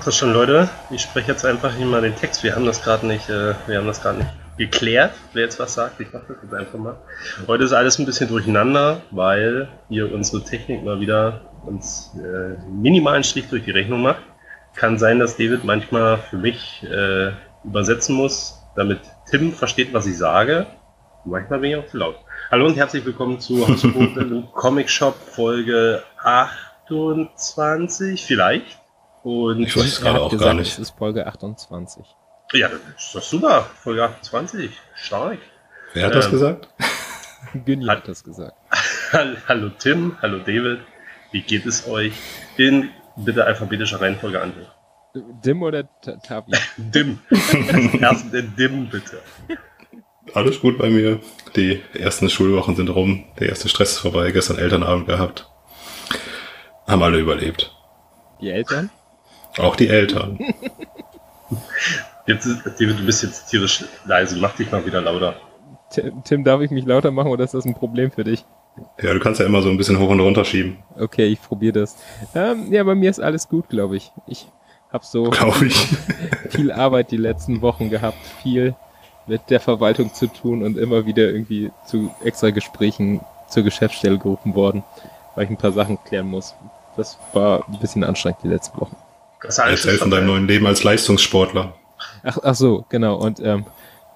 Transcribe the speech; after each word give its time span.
mach 0.00 0.06
das 0.06 0.16
schon, 0.16 0.32
Leute. 0.32 0.70
Ich 0.90 1.02
spreche 1.02 1.30
jetzt 1.30 1.44
einfach 1.44 1.74
hier 1.74 1.84
mal 1.84 2.00
den 2.00 2.16
Text. 2.16 2.42
Wir 2.42 2.54
haben 2.54 2.64
das 2.64 2.82
gerade 2.82 3.06
nicht, 3.06 3.28
äh, 3.28 3.52
wir 3.66 3.76
haben 3.76 3.86
das 3.86 4.00
gerade 4.00 4.18
nicht 4.18 4.30
geklärt, 4.56 5.12
wer 5.34 5.44
jetzt 5.44 5.58
was 5.58 5.74
sagt. 5.74 6.00
Ich 6.00 6.08
mach 6.10 6.22
das 6.26 6.38
jetzt 6.42 6.54
einfach 6.54 6.78
mal. 6.78 6.96
Heute 7.46 7.64
ist 7.64 7.74
alles 7.74 7.98
ein 7.98 8.06
bisschen 8.06 8.28
durcheinander, 8.28 9.02
weil 9.10 9.68
hier 9.90 10.10
unsere 10.10 10.42
Technik 10.42 10.84
mal 10.84 11.00
wieder 11.00 11.42
uns 11.66 12.16
äh, 12.16 12.56
minimalen 12.70 13.24
Strich 13.24 13.50
durch 13.50 13.64
die 13.64 13.72
Rechnung 13.72 14.00
macht. 14.00 14.22
Kann 14.74 14.98
sein, 14.98 15.18
dass 15.18 15.36
David 15.36 15.64
manchmal 15.64 16.16
für 16.16 16.38
mich 16.38 16.82
äh, 16.84 17.32
übersetzen 17.64 18.14
muss, 18.14 18.62
damit 18.76 19.00
Tim 19.30 19.52
versteht, 19.52 19.92
was 19.92 20.06
ich 20.06 20.16
sage. 20.16 20.66
Manchmal 21.26 21.58
bin 21.58 21.72
ich 21.72 21.76
auch 21.76 21.86
zu 21.86 21.98
laut. 21.98 22.16
Hallo 22.50 22.64
und 22.64 22.76
herzlich 22.76 23.04
willkommen 23.04 23.38
zu 23.38 23.66
Comic 24.54 24.88
Shop 24.88 25.14
Folge 25.14 26.02
28 26.22 28.24
vielleicht. 28.24 28.79
Und 29.22 29.60
Ich 29.60 29.76
weiß 29.76 30.00
gerade 30.00 30.20
auch 30.20 30.30
gesagt, 30.30 30.46
gar 30.46 30.54
nicht. 30.54 30.72
Es 30.72 30.78
ist 30.78 30.90
Folge 30.96 31.26
28. 31.26 32.04
ja, 32.54 32.68
das 32.68 32.80
ist 33.04 33.14
doch 33.14 33.22
super. 33.22 33.66
Folge 33.82 34.04
28. 34.04 34.70
Stark. 34.94 35.38
Wer 35.92 36.06
hat 36.06 36.14
das 36.14 36.26
Ähm, 36.26 36.30
gesagt? 36.32 36.68
Günni 37.64 37.86
Hat- 37.86 38.06
das 38.08 38.22
gesagt. 38.24 38.54
Hallo 39.12 39.70
Tim, 39.78 40.16
hallo 40.22 40.38
David. 40.38 40.80
Wie 41.32 41.42
geht 41.42 41.66
es 41.66 41.86
euch? 41.88 42.12
In 42.56 42.90
bitte 43.16 43.44
alphabetischer 43.44 44.00
Reihenfolge 44.00 44.40
an. 44.40 44.52
Dim 45.44 45.62
oder 45.62 45.84
Ta- 46.02 46.16
Tavi? 46.16 46.52
Dim. 46.76 47.18
Erst 48.00 48.32
den 48.32 48.54
Dim, 48.56 48.88
bitte. 48.88 49.20
Alles 50.34 50.60
gut 50.60 50.78
bei 50.78 50.88
mir. 50.90 51.20
Die 51.56 51.82
ersten 51.94 52.30
Schulwochen 52.30 52.76
sind 52.76 52.88
rum. 52.88 53.24
Der 53.40 53.48
erste 53.48 53.68
Stress 53.68 53.92
ist 53.92 53.98
vorbei. 53.98 54.30
Gestern 54.30 54.58
Elternabend 54.58 55.08
gehabt. 55.08 55.48
Haben 56.86 57.02
alle 57.02 57.18
überlebt. 57.18 57.74
Die 58.40 58.50
Eltern? 58.50 58.90
Auch 59.60 59.76
die 59.76 59.88
Eltern. 59.88 60.38
Jetzt 62.26 62.46
ist, 62.46 62.64
David, 62.64 62.98
du 63.00 63.06
bist 63.06 63.24
jetzt 63.24 63.48
tierisch 63.48 63.84
leise. 64.04 64.38
Mach 64.38 64.54
dich 64.54 64.70
mal 64.70 64.84
wieder 64.86 65.00
lauter. 65.00 65.34
Tim, 65.90 66.22
Tim, 66.22 66.44
darf 66.44 66.60
ich 66.60 66.70
mich 66.70 66.84
lauter 66.84 67.10
machen 67.10 67.32
oder 67.32 67.42
ist 67.42 67.54
das 67.54 67.64
ein 67.64 67.74
Problem 67.74 68.12
für 68.12 68.22
dich? 68.22 68.44
Ja, 69.02 69.12
du 69.12 69.18
kannst 69.18 69.40
ja 69.40 69.46
immer 69.46 69.62
so 69.62 69.68
ein 69.68 69.76
bisschen 69.76 69.98
hoch 69.98 70.10
und 70.10 70.20
runter 70.20 70.44
schieben. 70.44 70.78
Okay, 70.96 71.26
ich 71.26 71.42
probiere 71.42 71.80
das. 71.80 71.96
Ähm, 72.34 72.72
ja, 72.72 72.84
bei 72.84 72.94
mir 72.94 73.10
ist 73.10 73.18
alles 73.20 73.48
gut, 73.48 73.68
glaube 73.68 73.96
ich. 73.96 74.12
Ich 74.28 74.46
habe 74.92 75.04
so 75.04 75.24
Glaube 75.24 75.66
ich. 75.66 75.88
viel 76.50 76.70
Arbeit 76.70 77.10
die 77.10 77.16
letzten 77.16 77.62
Wochen 77.62 77.90
gehabt, 77.90 78.18
viel 78.42 78.74
mit 79.26 79.50
der 79.50 79.60
Verwaltung 79.60 80.14
zu 80.14 80.28
tun 80.28 80.62
und 80.62 80.78
immer 80.78 81.06
wieder 81.06 81.28
irgendwie 81.28 81.70
zu 81.86 82.10
extra 82.24 82.50
Gesprächen 82.50 83.20
zur 83.48 83.64
Geschäftsstelle 83.64 84.18
gerufen 84.18 84.54
worden, 84.54 84.84
weil 85.34 85.44
ich 85.44 85.50
ein 85.50 85.56
paar 85.56 85.72
Sachen 85.72 85.98
klären 86.04 86.28
muss. 86.28 86.54
Das 86.96 87.18
war 87.32 87.64
ein 87.68 87.78
bisschen 87.80 88.04
anstrengend 88.04 88.42
die 88.44 88.48
letzten 88.48 88.80
Wochen. 88.80 88.96
Das 89.42 89.54
ist 89.54 89.60
alles 89.60 89.84
Erzähl 89.84 89.98
von 89.98 90.10
deinem 90.10 90.26
neuen 90.26 90.46
Leben 90.46 90.66
als 90.66 90.84
Leistungssportler. 90.84 91.74
Ach, 92.22 92.38
ach 92.42 92.54
so, 92.54 92.84
genau. 92.88 93.16
Und 93.16 93.40
ähm, 93.40 93.64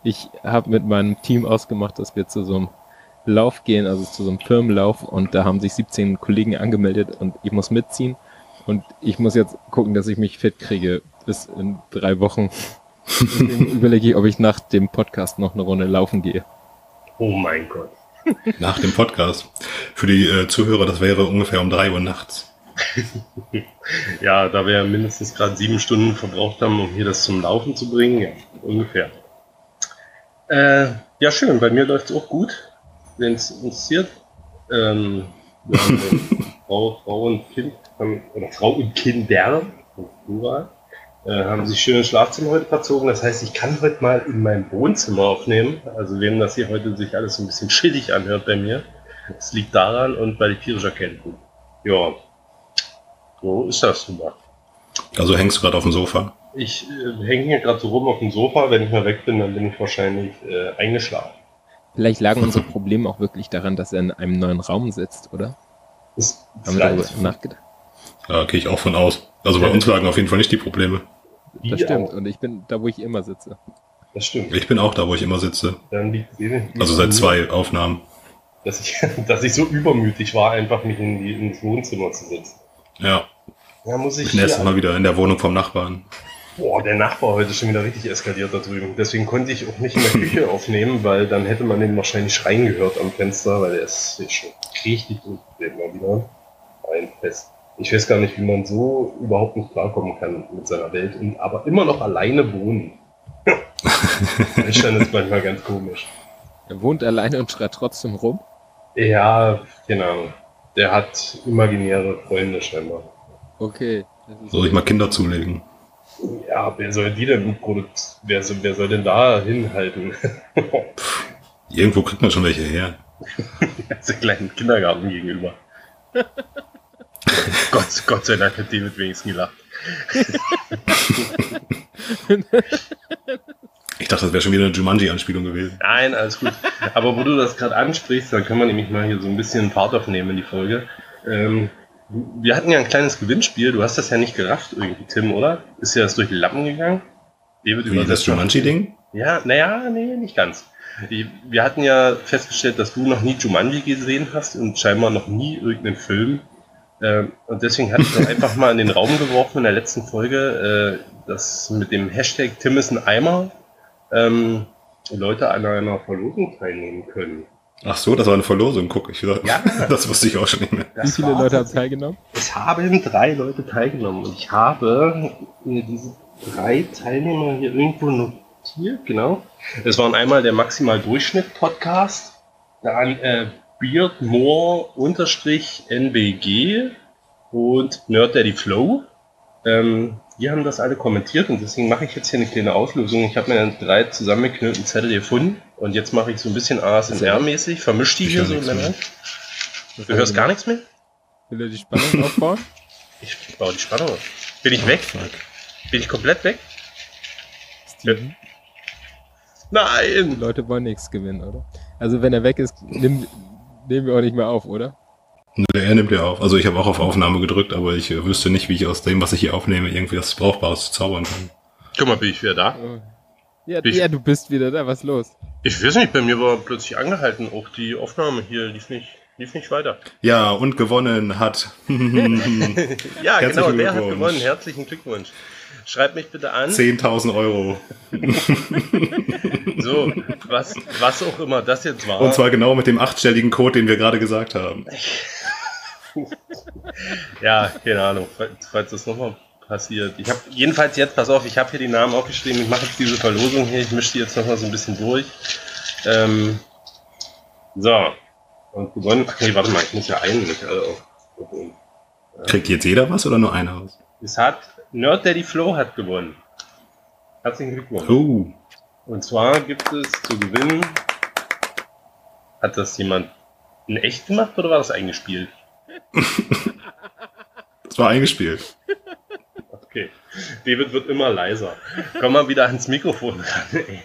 ich 0.03 0.29
habe 0.43 0.71
mit 0.71 0.85
meinem 0.85 1.21
Team 1.23 1.47
ausgemacht, 1.47 1.99
dass 1.99 2.15
wir 2.15 2.29
zu 2.29 2.45
so 2.45 2.57
einem 2.57 2.69
Lauf 3.27 3.65
gehen, 3.65 3.87
also 3.87 4.05
zu 4.05 4.23
so 4.23 4.31
einem 4.31 4.41
Firmenlauf. 4.41 5.03
Und 5.03 5.35
da 5.35 5.45
haben 5.45 5.61
sich 5.61 5.73
17 5.75 6.21
Kollegen 6.21 6.57
angemeldet 6.57 7.17
und 7.19 7.35
ich 7.43 7.53
muss 7.53 7.71
mitziehen. 7.71 8.17
Und 8.67 8.85
ich 9.01 9.19
muss 9.19 9.35
jetzt 9.35 9.57
gucken, 9.71 9.95
dass 9.95 10.09
ich 10.09 10.19
mich 10.19 10.39
fit 10.39 10.59
kriege 10.59 11.03
bis 11.27 11.47
in 11.47 11.79
drei 11.91 12.21
Wochen. 12.21 12.51
Überlege 13.59 14.09
ich, 14.09 14.17
ob 14.17 14.25
ich 14.25 14.39
nach 14.39 14.61
dem 14.61 14.89
Podcast 14.89 15.39
noch 15.39 15.55
eine 15.55 15.62
Runde 15.62 15.87
laufen 15.87 16.23
gehe. 16.23 16.45
Oh 17.19 17.33
mein 17.33 17.69
Gott. 17.69 17.91
Nach 18.59 18.79
dem 18.79 18.93
Podcast. 18.93 19.49
Für 19.95 20.06
die 20.06 20.27
äh, 20.27 20.49
Zuhörer, 20.49 20.87
das 20.87 21.01
wäre 21.01 21.25
ungefähr 21.25 21.61
um 21.61 21.69
drei 21.69 21.91
Uhr 21.91 22.01
nachts. 22.01 22.54
Ja, 24.21 24.49
da 24.49 24.67
wir 24.67 24.85
mindestens 24.85 25.35
gerade 25.35 25.57
sieben 25.57 25.79
Stunden 25.79 26.15
verbraucht 26.15 26.61
haben, 26.62 26.81
um 26.81 26.89
hier 26.89 27.05
das 27.05 27.25
zum 27.25 27.43
Laufen 27.43 27.77
zu 27.77 27.91
bringen, 27.91 28.21
ja, 28.21 28.29
ungefähr. 28.62 29.11
Äh, 30.49 30.87
ja, 31.21 31.31
schön, 31.31 31.61
bei 31.61 31.71
mir 31.71 31.85
läuft 31.85 32.11
es 32.11 32.17
auch 32.17 32.29
gut, 32.29 32.73
wenn 33.19 33.35
es 33.35 33.51
interessiert. 33.51 34.09
Ähm, 34.71 35.27
äh, 35.73 35.79
Frau, 36.67 37.01
Frau 37.05 37.23
und 37.25 37.49
Kind, 37.51 37.75
haben, 37.99 38.23
oder 38.35 38.49
Frau 38.53 38.71
und 38.73 38.95
Kinder, 38.95 39.62
Plural, 40.27 40.69
äh, 41.27 41.45
haben 41.45 41.67
sich 41.67 41.81
schön 41.81 41.97
ins 41.97 42.09
Schlafzimmer 42.09 42.51
heute 42.51 42.67
verzogen. 42.67 43.09
Das 43.09 43.23
heißt, 43.23 43.43
ich 43.43 43.55
kann 43.55 43.79
heute 43.81 44.03
mal 44.03 44.23
in 44.27 44.43
meinem 44.43 44.71
Wohnzimmer 44.71 45.23
aufnehmen. 45.23 45.81
Also 45.97 46.21
wem 46.21 46.39
das 46.39 46.55
hier 46.55 46.69
heute 46.69 46.97
sich 46.97 47.17
alles 47.17 47.37
so 47.37 47.43
ein 47.43 47.47
bisschen 47.47 47.69
chillig 47.71 48.12
anhört 48.12 48.47
bei 48.47 48.56
mir. 48.56 48.83
Das 49.29 49.53
liegt 49.55 49.75
daran 49.75 50.17
und 50.17 50.39
weil 50.39 50.53
ich 50.53 50.59
tierisch 50.59 50.85
erkältet 50.85 51.23
Ja, 51.85 52.15
so 53.44 53.69
ist 53.69 53.82
das 53.82 54.09
nun 54.09 54.19
mal. 54.19 54.32
Also 55.19 55.37
hängst 55.37 55.56
du 55.56 55.60
gerade 55.60 55.77
auf 55.77 55.82
dem 55.84 55.93
Sofa. 55.93 56.32
Ich 56.55 56.87
äh, 56.88 57.25
hänge 57.27 57.44
hier 57.44 57.60
gerade 57.60 57.78
so 57.81 57.88
rum 57.88 58.09
auf 58.09 58.19
dem 58.21 58.31
Sofa. 58.31 58.71
Wenn 58.71 58.82
ich 58.82 58.91
mal 58.91 59.05
weg 59.05 59.25
bin, 59.27 59.38
dann 59.41 59.55
bin 59.55 59.69
ich 59.69 59.78
wahrscheinlich 59.78 60.32
äh, 60.49 60.71
eingeschlafen. 60.78 61.31
Vielleicht 61.94 62.21
lagen 62.21 62.43
unsere 62.43 62.65
Probleme 62.72 63.09
auch 63.09 63.21
wirklich 63.21 63.49
daran, 63.49 63.77
dass 63.77 63.93
er 63.93 64.00
in 64.00 64.10
einem 64.12 64.38
neuen 64.38 64.60
Raum 64.60 64.91
sitzt, 64.93 65.32
oder? 65.32 65.56
Ist 66.16 66.47
Haben 66.66 66.77
wir 66.78 66.84
darüber 66.84 67.03
vielleicht- 67.05 67.22
nachgedacht? 67.22 67.60
Da 68.28 68.44
gehe 68.44 68.59
ich 68.59 68.69
auch 68.69 68.78
von 68.78 68.94
aus. 68.94 69.31
Also 69.44 69.61
bei 69.61 69.69
uns 69.71 69.84
lagen 69.87 70.06
auf 70.06 70.16
jeden 70.16 70.28
Fall 70.28 70.38
nicht 70.38 70.50
die 70.53 70.56
Probleme. 70.56 71.03
Die 71.62 71.71
Das 71.71 71.81
stimmt. 71.81 72.09
auch. 72.11 72.15
Und 72.15 72.26
ich 72.26 72.38
bin 72.38 72.65
da, 72.69 72.81
wo 72.81 72.88
ich 72.88 72.99
immer 73.00 73.22
sitze. 73.22 73.59
Das 74.15 74.25
stimmt. 74.26 74.55
Ich 74.55 74.66
bin 74.66 74.78
auch 74.78 74.94
da, 74.94 75.06
wo 75.09 75.15
ich 75.15 75.22
immer 75.22 75.38
sitze. 75.38 75.76
Dann 75.91 76.12
liegt 76.12 76.28
Also 76.81 76.94
seit 76.94 77.12
zwei 77.12 77.50
Aufnahmen. 77.50 78.00
Dass 78.65 78.81
ich, 78.81 78.97
dass 79.28 79.43
ich 79.43 79.53
so 79.55 79.65
übermütig 79.65 80.34
war, 80.34 80.53
einfach 80.53 80.84
mich 80.84 80.99
in 80.99 81.22
die, 81.22 81.32
ins 81.32 81.62
Wohnzimmer 81.62 82.12
zu 82.12 82.25
setzen. 82.26 82.55
Ja. 82.99 83.25
Ja, 83.84 83.99
muss 83.99 84.19
ich. 84.19 84.27
Ich 84.27 84.33
bin 84.33 84.41
erst 84.41 84.65
mal 84.65 84.77
wieder 84.77 84.97
in 84.97 85.03
der 85.03 85.17
Wohnung 85.17 85.39
vom 85.39 85.53
Nachbarn. 85.53 86.05
Boah, 86.56 86.83
der 86.83 86.95
Nachbar 86.95 87.34
heute 87.34 87.53
schon 87.53 87.69
wieder 87.69 87.84
richtig 87.84 88.09
eskaliert 88.11 88.55
da 88.55 88.59
drüben. 88.59 88.95
Deswegen 88.97 89.27
konnte 89.27 89.53
ich 89.53 89.69
auch 89.69 89.78
nicht 89.78 89.97
in 89.97 90.03
der 90.03 90.12
Küche 90.12 90.49
aufnehmen, 90.49 91.03
weil 91.03 91.27
dann 91.27 91.45
hätte 91.45 91.65
man 91.65 91.81
den 91.81 91.97
wahrscheinlich 91.97 92.33
schreien 92.33 92.67
gehört 92.67 92.99
am 92.99 93.11
Fenster, 93.11 93.61
weil 93.61 93.73
der 93.73 93.83
ist 93.83 94.19
jetzt 94.21 94.33
schon 94.33 94.50
richtig 94.84 95.21
durchgedreht 95.23 95.77
mal 95.77 95.93
wieder. 95.93 96.28
Ein 96.94 97.09
Fest. 97.21 97.50
Ich 97.77 97.93
weiß 97.93 98.06
gar 98.06 98.21
nicht, 98.21 98.39
wie 98.39 98.43
man 98.43 98.65
so 98.65 99.17
überhaupt 99.21 99.56
nicht 99.56 99.73
klarkommen 99.73 100.19
kann 100.21 100.44
mit 100.53 100.67
seiner 100.67 100.93
Welt 100.93 101.17
und 101.17 101.39
aber 101.41 101.67
immer 101.67 101.84
noch 101.84 102.00
alleine 102.00 102.53
wohnen. 102.53 102.93
Deutschland 104.56 105.03
ist 105.03 105.12
manchmal 105.12 105.43
ganz 105.43 105.62
komisch. 105.65 106.06
Er 106.69 106.81
wohnt 106.81 107.03
alleine 107.03 107.41
und 107.41 107.50
schreit 107.50 107.73
trotzdem 107.73 108.15
rum. 108.15 108.39
Ja, 108.94 109.61
keine 109.89 110.06
Ahnung. 110.06 110.33
Der 110.77 110.93
hat 110.93 111.39
imaginäre 111.44 112.19
Freunde 112.28 112.62
scheinbar. 112.62 113.03
Okay. 113.59 114.05
Soll 114.49 114.67
ich 114.67 114.73
mal 114.73 114.83
Kinder 114.83 115.11
zulegen? 115.11 115.63
Ja, 116.49 116.75
wer 116.79 116.93
soll 116.93 117.11
die 117.11 117.27
denn 117.27 117.59
produkt? 117.59 118.17
Wer 118.23 118.43
soll, 118.43 118.59
wer 118.63 118.75
soll 118.75 118.89
denn 118.89 119.05
da 119.05 119.41
hinhalten? 119.41 120.15
Irgendwo 121.71 122.03
kriegt 122.03 122.23
man 122.23 122.31
schon 122.31 122.45
welche 122.45 122.62
her. 122.62 122.95
Der 123.89 124.17
kleinen 124.17 124.55
Kindergarten 124.55 125.09
gegenüber. 125.09 125.55
Gott, 127.71 128.03
Gott 128.06 128.27
sei 128.27 128.37
Dank 128.37 128.56
hat 128.59 128.73
David 128.73 128.97
wenigstens 128.99 129.33
gelacht. 129.33 129.55
Ich 134.00 134.09
dachte, 134.09 134.25
das 134.25 134.33
wäre 134.33 134.43
schon 134.43 134.53
wieder 134.53 134.65
eine 134.65 134.75
Jumanji-Anspielung 134.75 135.45
gewesen. 135.45 135.79
Nein, 135.81 136.15
alles 136.15 136.41
gut. 136.41 136.53
Aber 136.95 137.17
wo 137.17 137.23
du 137.23 137.37
das 137.37 137.57
gerade 137.57 137.77
ansprichst, 137.77 138.33
dann 138.33 138.45
können 138.45 138.59
wir 138.59 138.67
nämlich 138.67 138.91
mal 138.91 139.07
hier 139.07 139.21
so 139.21 139.29
ein 139.29 139.37
bisschen 139.37 139.71
Fahrt 139.71 139.95
aufnehmen 139.95 140.31
in 140.31 140.37
die 140.37 140.43
Folge. 140.43 140.89
Ähm, 141.27 141.71
wir 142.09 142.56
hatten 142.56 142.71
ja 142.71 142.79
ein 142.79 142.89
kleines 142.89 143.19
Gewinnspiel. 143.19 143.73
Du 143.73 143.83
hast 143.83 143.99
das 143.99 144.11
ja 144.11 144.19
nicht 144.19 144.37
gerafft 144.37 144.73
irgendwie, 144.73 145.05
Tim, 145.06 145.33
oder? 145.33 145.65
Ist 145.81 145.95
ja 145.95 146.03
das 146.03 146.15
durch 146.15 146.29
die 146.29 146.35
Lappen 146.35 146.65
gegangen? 146.65 147.03
David 147.65 147.91
Wie 147.91 148.05
das. 148.05 148.27
Jumanji-Ding? 148.27 148.95
Ja, 149.12 149.41
naja, 149.45 149.89
nee, 149.91 150.17
nicht 150.17 150.37
ganz. 150.37 150.67
Wir 151.09 151.62
hatten 151.62 151.83
ja 151.83 152.15
festgestellt, 152.15 152.79
dass 152.79 152.95
du 152.95 153.06
noch 153.06 153.23
nie 153.23 153.37
Jumanji 153.39 153.81
gesehen 153.81 154.29
hast 154.33 154.55
und 154.56 154.79
scheinbar 154.79 155.11
noch 155.11 155.27
nie 155.27 155.56
irgendeinen 155.56 155.97
Film. 155.97 156.41
Ähm, 157.03 157.33
und 157.47 157.62
deswegen 157.62 157.93
hatte 157.93 158.03
ich 158.03 158.29
einfach 158.29 158.55
mal 158.55 158.71
in 158.71 158.79
den 158.79 158.91
Raum 158.91 159.19
geworfen 159.19 159.59
in 159.59 159.65
der 159.65 159.73
letzten 159.73 160.03
Folge, 160.03 161.00
äh, 161.00 161.29
dass 161.29 161.71
mit 161.71 161.91
dem 161.91 162.11
Hashtag 162.11 162.59
Tim 162.61 162.79
ist 162.79 162.93
ein 162.93 163.05
Eimer 163.05 163.50
ähm, 164.12 164.67
Leute 165.11 165.50
an 165.50 165.67
einer 165.67 165.99
Verlosung 166.00 166.57
teilnehmen 166.59 167.07
können. 167.09 167.47
Ach 167.87 167.97
so, 167.97 168.15
das 168.15 168.27
war 168.27 168.35
eine 168.35 168.43
Verlosung. 168.43 168.89
Guck, 168.89 169.11
ich 169.11 169.23
Ja. 169.23 169.63
das 169.89 170.09
wusste 170.09 170.29
ich 170.29 170.39
auch 170.39 170.47
schon 170.47 170.61
nicht 170.61 170.73
mehr. 170.73 170.87
Wie 171.03 171.11
viele 171.11 171.33
Leute 171.33 171.59
haben 171.59 171.71
teilgenommen? 171.71 172.17
Es 172.33 172.55
haben 172.55 173.03
drei 173.03 173.35
Leute 173.35 173.67
teilgenommen 173.67 174.25
und 174.25 174.39
ich 174.39 174.51
habe 174.51 175.31
diese 175.65 176.17
drei 176.55 176.87
Teilnehmer 176.93 177.59
hier 177.59 177.75
irgendwo 177.75 178.11
notiert, 178.11 179.05
genau. 179.05 179.43
Es 179.85 179.99
waren 179.99 180.15
einmal 180.15 180.43
der 180.43 180.53
Maximal 180.53 180.99
Durchschnitt 180.99 181.55
Podcast, 181.55 182.35
dann 182.83 183.19
äh, 183.19 183.47
Beardmore 183.81 184.87
unterstrich 184.95 185.85
NBG 185.89 186.91
und 187.53 188.03
Nerd 188.09 188.35
Daddy 188.35 188.53
Flow. 188.53 189.03
Ähm, 189.67 190.21
die 190.39 190.51
haben 190.51 190.65
das 190.65 190.81
alle 190.81 190.97
kommentiert 190.97 191.49
und 191.49 191.61
deswegen 191.61 191.89
mache 191.89 192.05
ich 192.05 192.15
jetzt 192.15 192.31
hier 192.31 192.41
eine 192.41 192.49
kleine 192.49 192.75
Auflösung. 192.75 193.25
Ich 193.25 193.37
habe 193.37 193.53
mir 193.53 193.77
drei 193.79 194.05
zusammengeknüllten 194.05 194.85
Zettel 194.85 195.11
gefunden 195.11 195.63
und 195.77 195.95
jetzt 195.95 196.13
mache 196.13 196.33
ich 196.33 196.41
so 196.41 196.49
ein 196.49 196.55
bisschen 196.55 196.81
ASMR-mäßig, 196.81 197.81
vermischt 197.81 198.19
die 198.19 198.27
Ich 198.27 198.33
hier 198.33 198.45
so. 198.45 198.55
Du 198.55 200.15
hörst 200.15 200.35
gar 200.35 200.49
nichts 200.49 200.67
mehr? 200.67 200.79
Will 201.51 201.63
er 201.63 201.69
die 201.69 201.79
Spannung 201.79 202.25
aufbauen? 202.25 202.59
Ich 203.21 203.57
baue 203.57 203.73
die 203.73 203.79
Spannung 203.79 204.11
auf. 204.11 204.19
Bin 204.63 204.75
ich 204.75 204.87
weg? 204.87 205.01
Fuck. 205.01 205.31
Bin 205.91 206.01
ich 206.01 206.09
komplett 206.09 206.45
weg? 206.45 206.59
Steven? 207.87 208.37
Die 208.37 209.67
Nein! 209.71 210.39
Leute 210.39 210.69
wollen 210.69 210.83
nichts 210.83 211.11
gewinnen, 211.11 211.43
oder? 211.43 211.65
Also 211.99 212.21
wenn 212.21 212.35
er 212.35 212.43
weg 212.43 212.59
ist, 212.59 212.75
nimm, 212.83 213.27
nehmen 213.89 214.07
wir 214.07 214.15
auch 214.15 214.21
nicht 214.21 214.35
mehr 214.37 214.49
auf, 214.49 214.67
oder? 214.67 214.99
Er 215.73 215.95
nimmt 215.95 216.11
ja 216.11 216.23
auf. 216.25 216.43
Also 216.43 216.56
ich 216.56 216.67
habe 216.67 216.79
auch 216.79 216.87
auf 216.87 216.99
Aufnahme 216.99 217.39
gedrückt, 217.41 217.73
aber 217.73 217.95
ich 217.95 218.11
äh, 218.11 218.25
wüsste 218.25 218.51
nicht, 218.51 218.69
wie 218.69 218.75
ich 218.75 218.87
aus 218.87 219.03
dem, 219.03 219.21
was 219.23 219.33
ich 219.33 219.41
hier 219.41 219.55
aufnehme, 219.55 219.89
irgendwie 219.89 220.19
was 220.19 220.35
Brauchbares 220.35 220.91
zaubern 220.93 221.25
kann. 221.25 221.51
Guck 221.97 222.09
mal, 222.09 222.17
bin 222.17 222.31
ich 222.31 222.43
wieder 222.43 222.55
da? 222.55 222.77
Oh. 222.83 223.01
Ja, 223.67 223.81
Ich- 223.85 223.97
ja, 223.97 224.09
du 224.09 224.19
bist 224.21 224.51
wieder 224.51 224.71
da, 224.71 224.87
was 224.87 224.99
ist 224.99 225.05
los? 225.05 225.31
Ich 225.62 225.83
weiß 225.83 225.95
nicht, 225.97 226.12
bei 226.12 226.21
mir 226.23 226.41
war 226.41 226.56
plötzlich 226.56 226.99
angehalten. 226.99 227.49
Auch 227.53 227.69
die 227.69 227.95
Aufnahme 227.95 228.43
hier 228.49 228.67
lief 228.67 228.91
nicht, 228.91 229.06
lief 229.39 229.55
nicht 229.55 229.71
weiter. 229.71 229.99
Ja, 230.23 230.51
und 230.51 230.77
gewonnen 230.77 231.39
hat. 231.39 231.71
Ja, 233.23 233.41
genau, 233.41 233.71
der 233.73 233.95
hat 233.95 234.09
gewonnen. 234.09 234.39
Herzlichen 234.41 234.87
Glückwunsch. 234.87 235.29
Schreibt 235.87 236.15
mich 236.15 236.29
bitte 236.31 236.53
an. 236.53 236.71
10.000 236.71 237.35
Euro. 237.35 237.79
So, 239.79 240.11
was, 240.49 240.75
was 241.00 241.23
auch 241.23 241.39
immer 241.41 241.61
das 241.61 241.85
jetzt 241.85 242.07
war. 242.09 242.21
Und 242.21 242.33
zwar 242.33 242.49
genau 242.50 242.75
mit 242.75 242.87
dem 242.87 242.99
achtstelligen 242.99 243.50
Code, 243.50 243.79
den 243.81 243.89
wir 243.89 243.97
gerade 243.99 244.19
gesagt 244.19 244.55
haben. 244.55 244.87
Ja, 247.40 247.70
keine 247.82 248.02
Ahnung, 248.02 248.28
falls, 248.70 248.90
das 248.90 249.06
nochmal 249.06 249.37
passiert. 249.66 250.14
Ich 250.19 250.28
habe 250.28 250.40
jedenfalls 250.50 250.96
jetzt, 250.96 251.16
pass 251.16 251.31
auf, 251.31 251.46
ich 251.46 251.58
habe 251.58 251.70
hier 251.70 251.81
die 251.81 251.88
Namen 251.88 252.14
aufgeschrieben. 252.14 252.62
Ich 252.62 252.69
mache 252.69 252.87
jetzt 252.87 252.99
diese 252.99 253.16
Verlosung 253.16 253.64
hier. 253.64 253.81
Ich 253.81 253.90
mische 253.93 254.12
die 254.12 254.19
jetzt 254.20 254.37
nochmal 254.37 254.56
so 254.56 254.66
ein 254.66 254.72
bisschen 254.72 254.96
durch. 254.96 255.26
Ähm, 256.06 256.58
so. 257.76 258.12
Und 258.72 258.94
gewonnen. 258.94 259.26
Ach 259.28 259.40
nee, 259.40 259.55
warte 259.55 259.70
mal, 259.70 259.82
ich 259.82 259.94
muss 259.94 260.08
ja 260.08 260.20
einen 260.20 260.43
nicht 260.43 260.64
alle 260.64 260.82
auf. 260.82 261.06
Kriegt 262.46 262.69
jetzt 262.69 262.84
jeder 262.84 263.08
was 263.11 263.26
oder 263.26 263.38
nur 263.38 263.52
einer 263.52 263.84
was? 263.84 263.99
Es 264.20 264.38
hat 264.38 264.58
Nerd 264.93 265.25
Daddy 265.26 265.43
Flow 265.43 265.76
hat 265.76 265.96
gewonnen. 265.96 266.37
Herzlichen 267.43 267.75
Glückwunsch. 267.75 268.08
Oh, 268.08 268.52
Und 269.06 269.22
zwar 269.22 269.61
gibt 269.61 269.93
es 269.93 270.11
zu 270.22 270.38
gewinnen. 270.38 270.84
Hat 272.62 272.76
das 272.76 272.96
jemand 272.96 273.31
in 273.87 273.96
echt 273.96 274.26
gemacht 274.26 274.56
oder 274.56 274.70
war 274.70 274.78
das 274.78 274.90
eingespielt? 274.90 275.49
Das 277.85 277.99
war 277.99 278.08
eingespielt. 278.11 278.76
Okay. 279.70 280.11
David 280.67 280.93
wird 280.93 281.08
immer 281.08 281.31
leiser. 281.31 281.76
Komm 282.20 282.32
mal 282.32 282.49
wieder 282.49 282.67
ans 282.67 282.88
Mikrofon 282.88 283.38
ran. 283.41 283.85
Ey. 283.87 284.00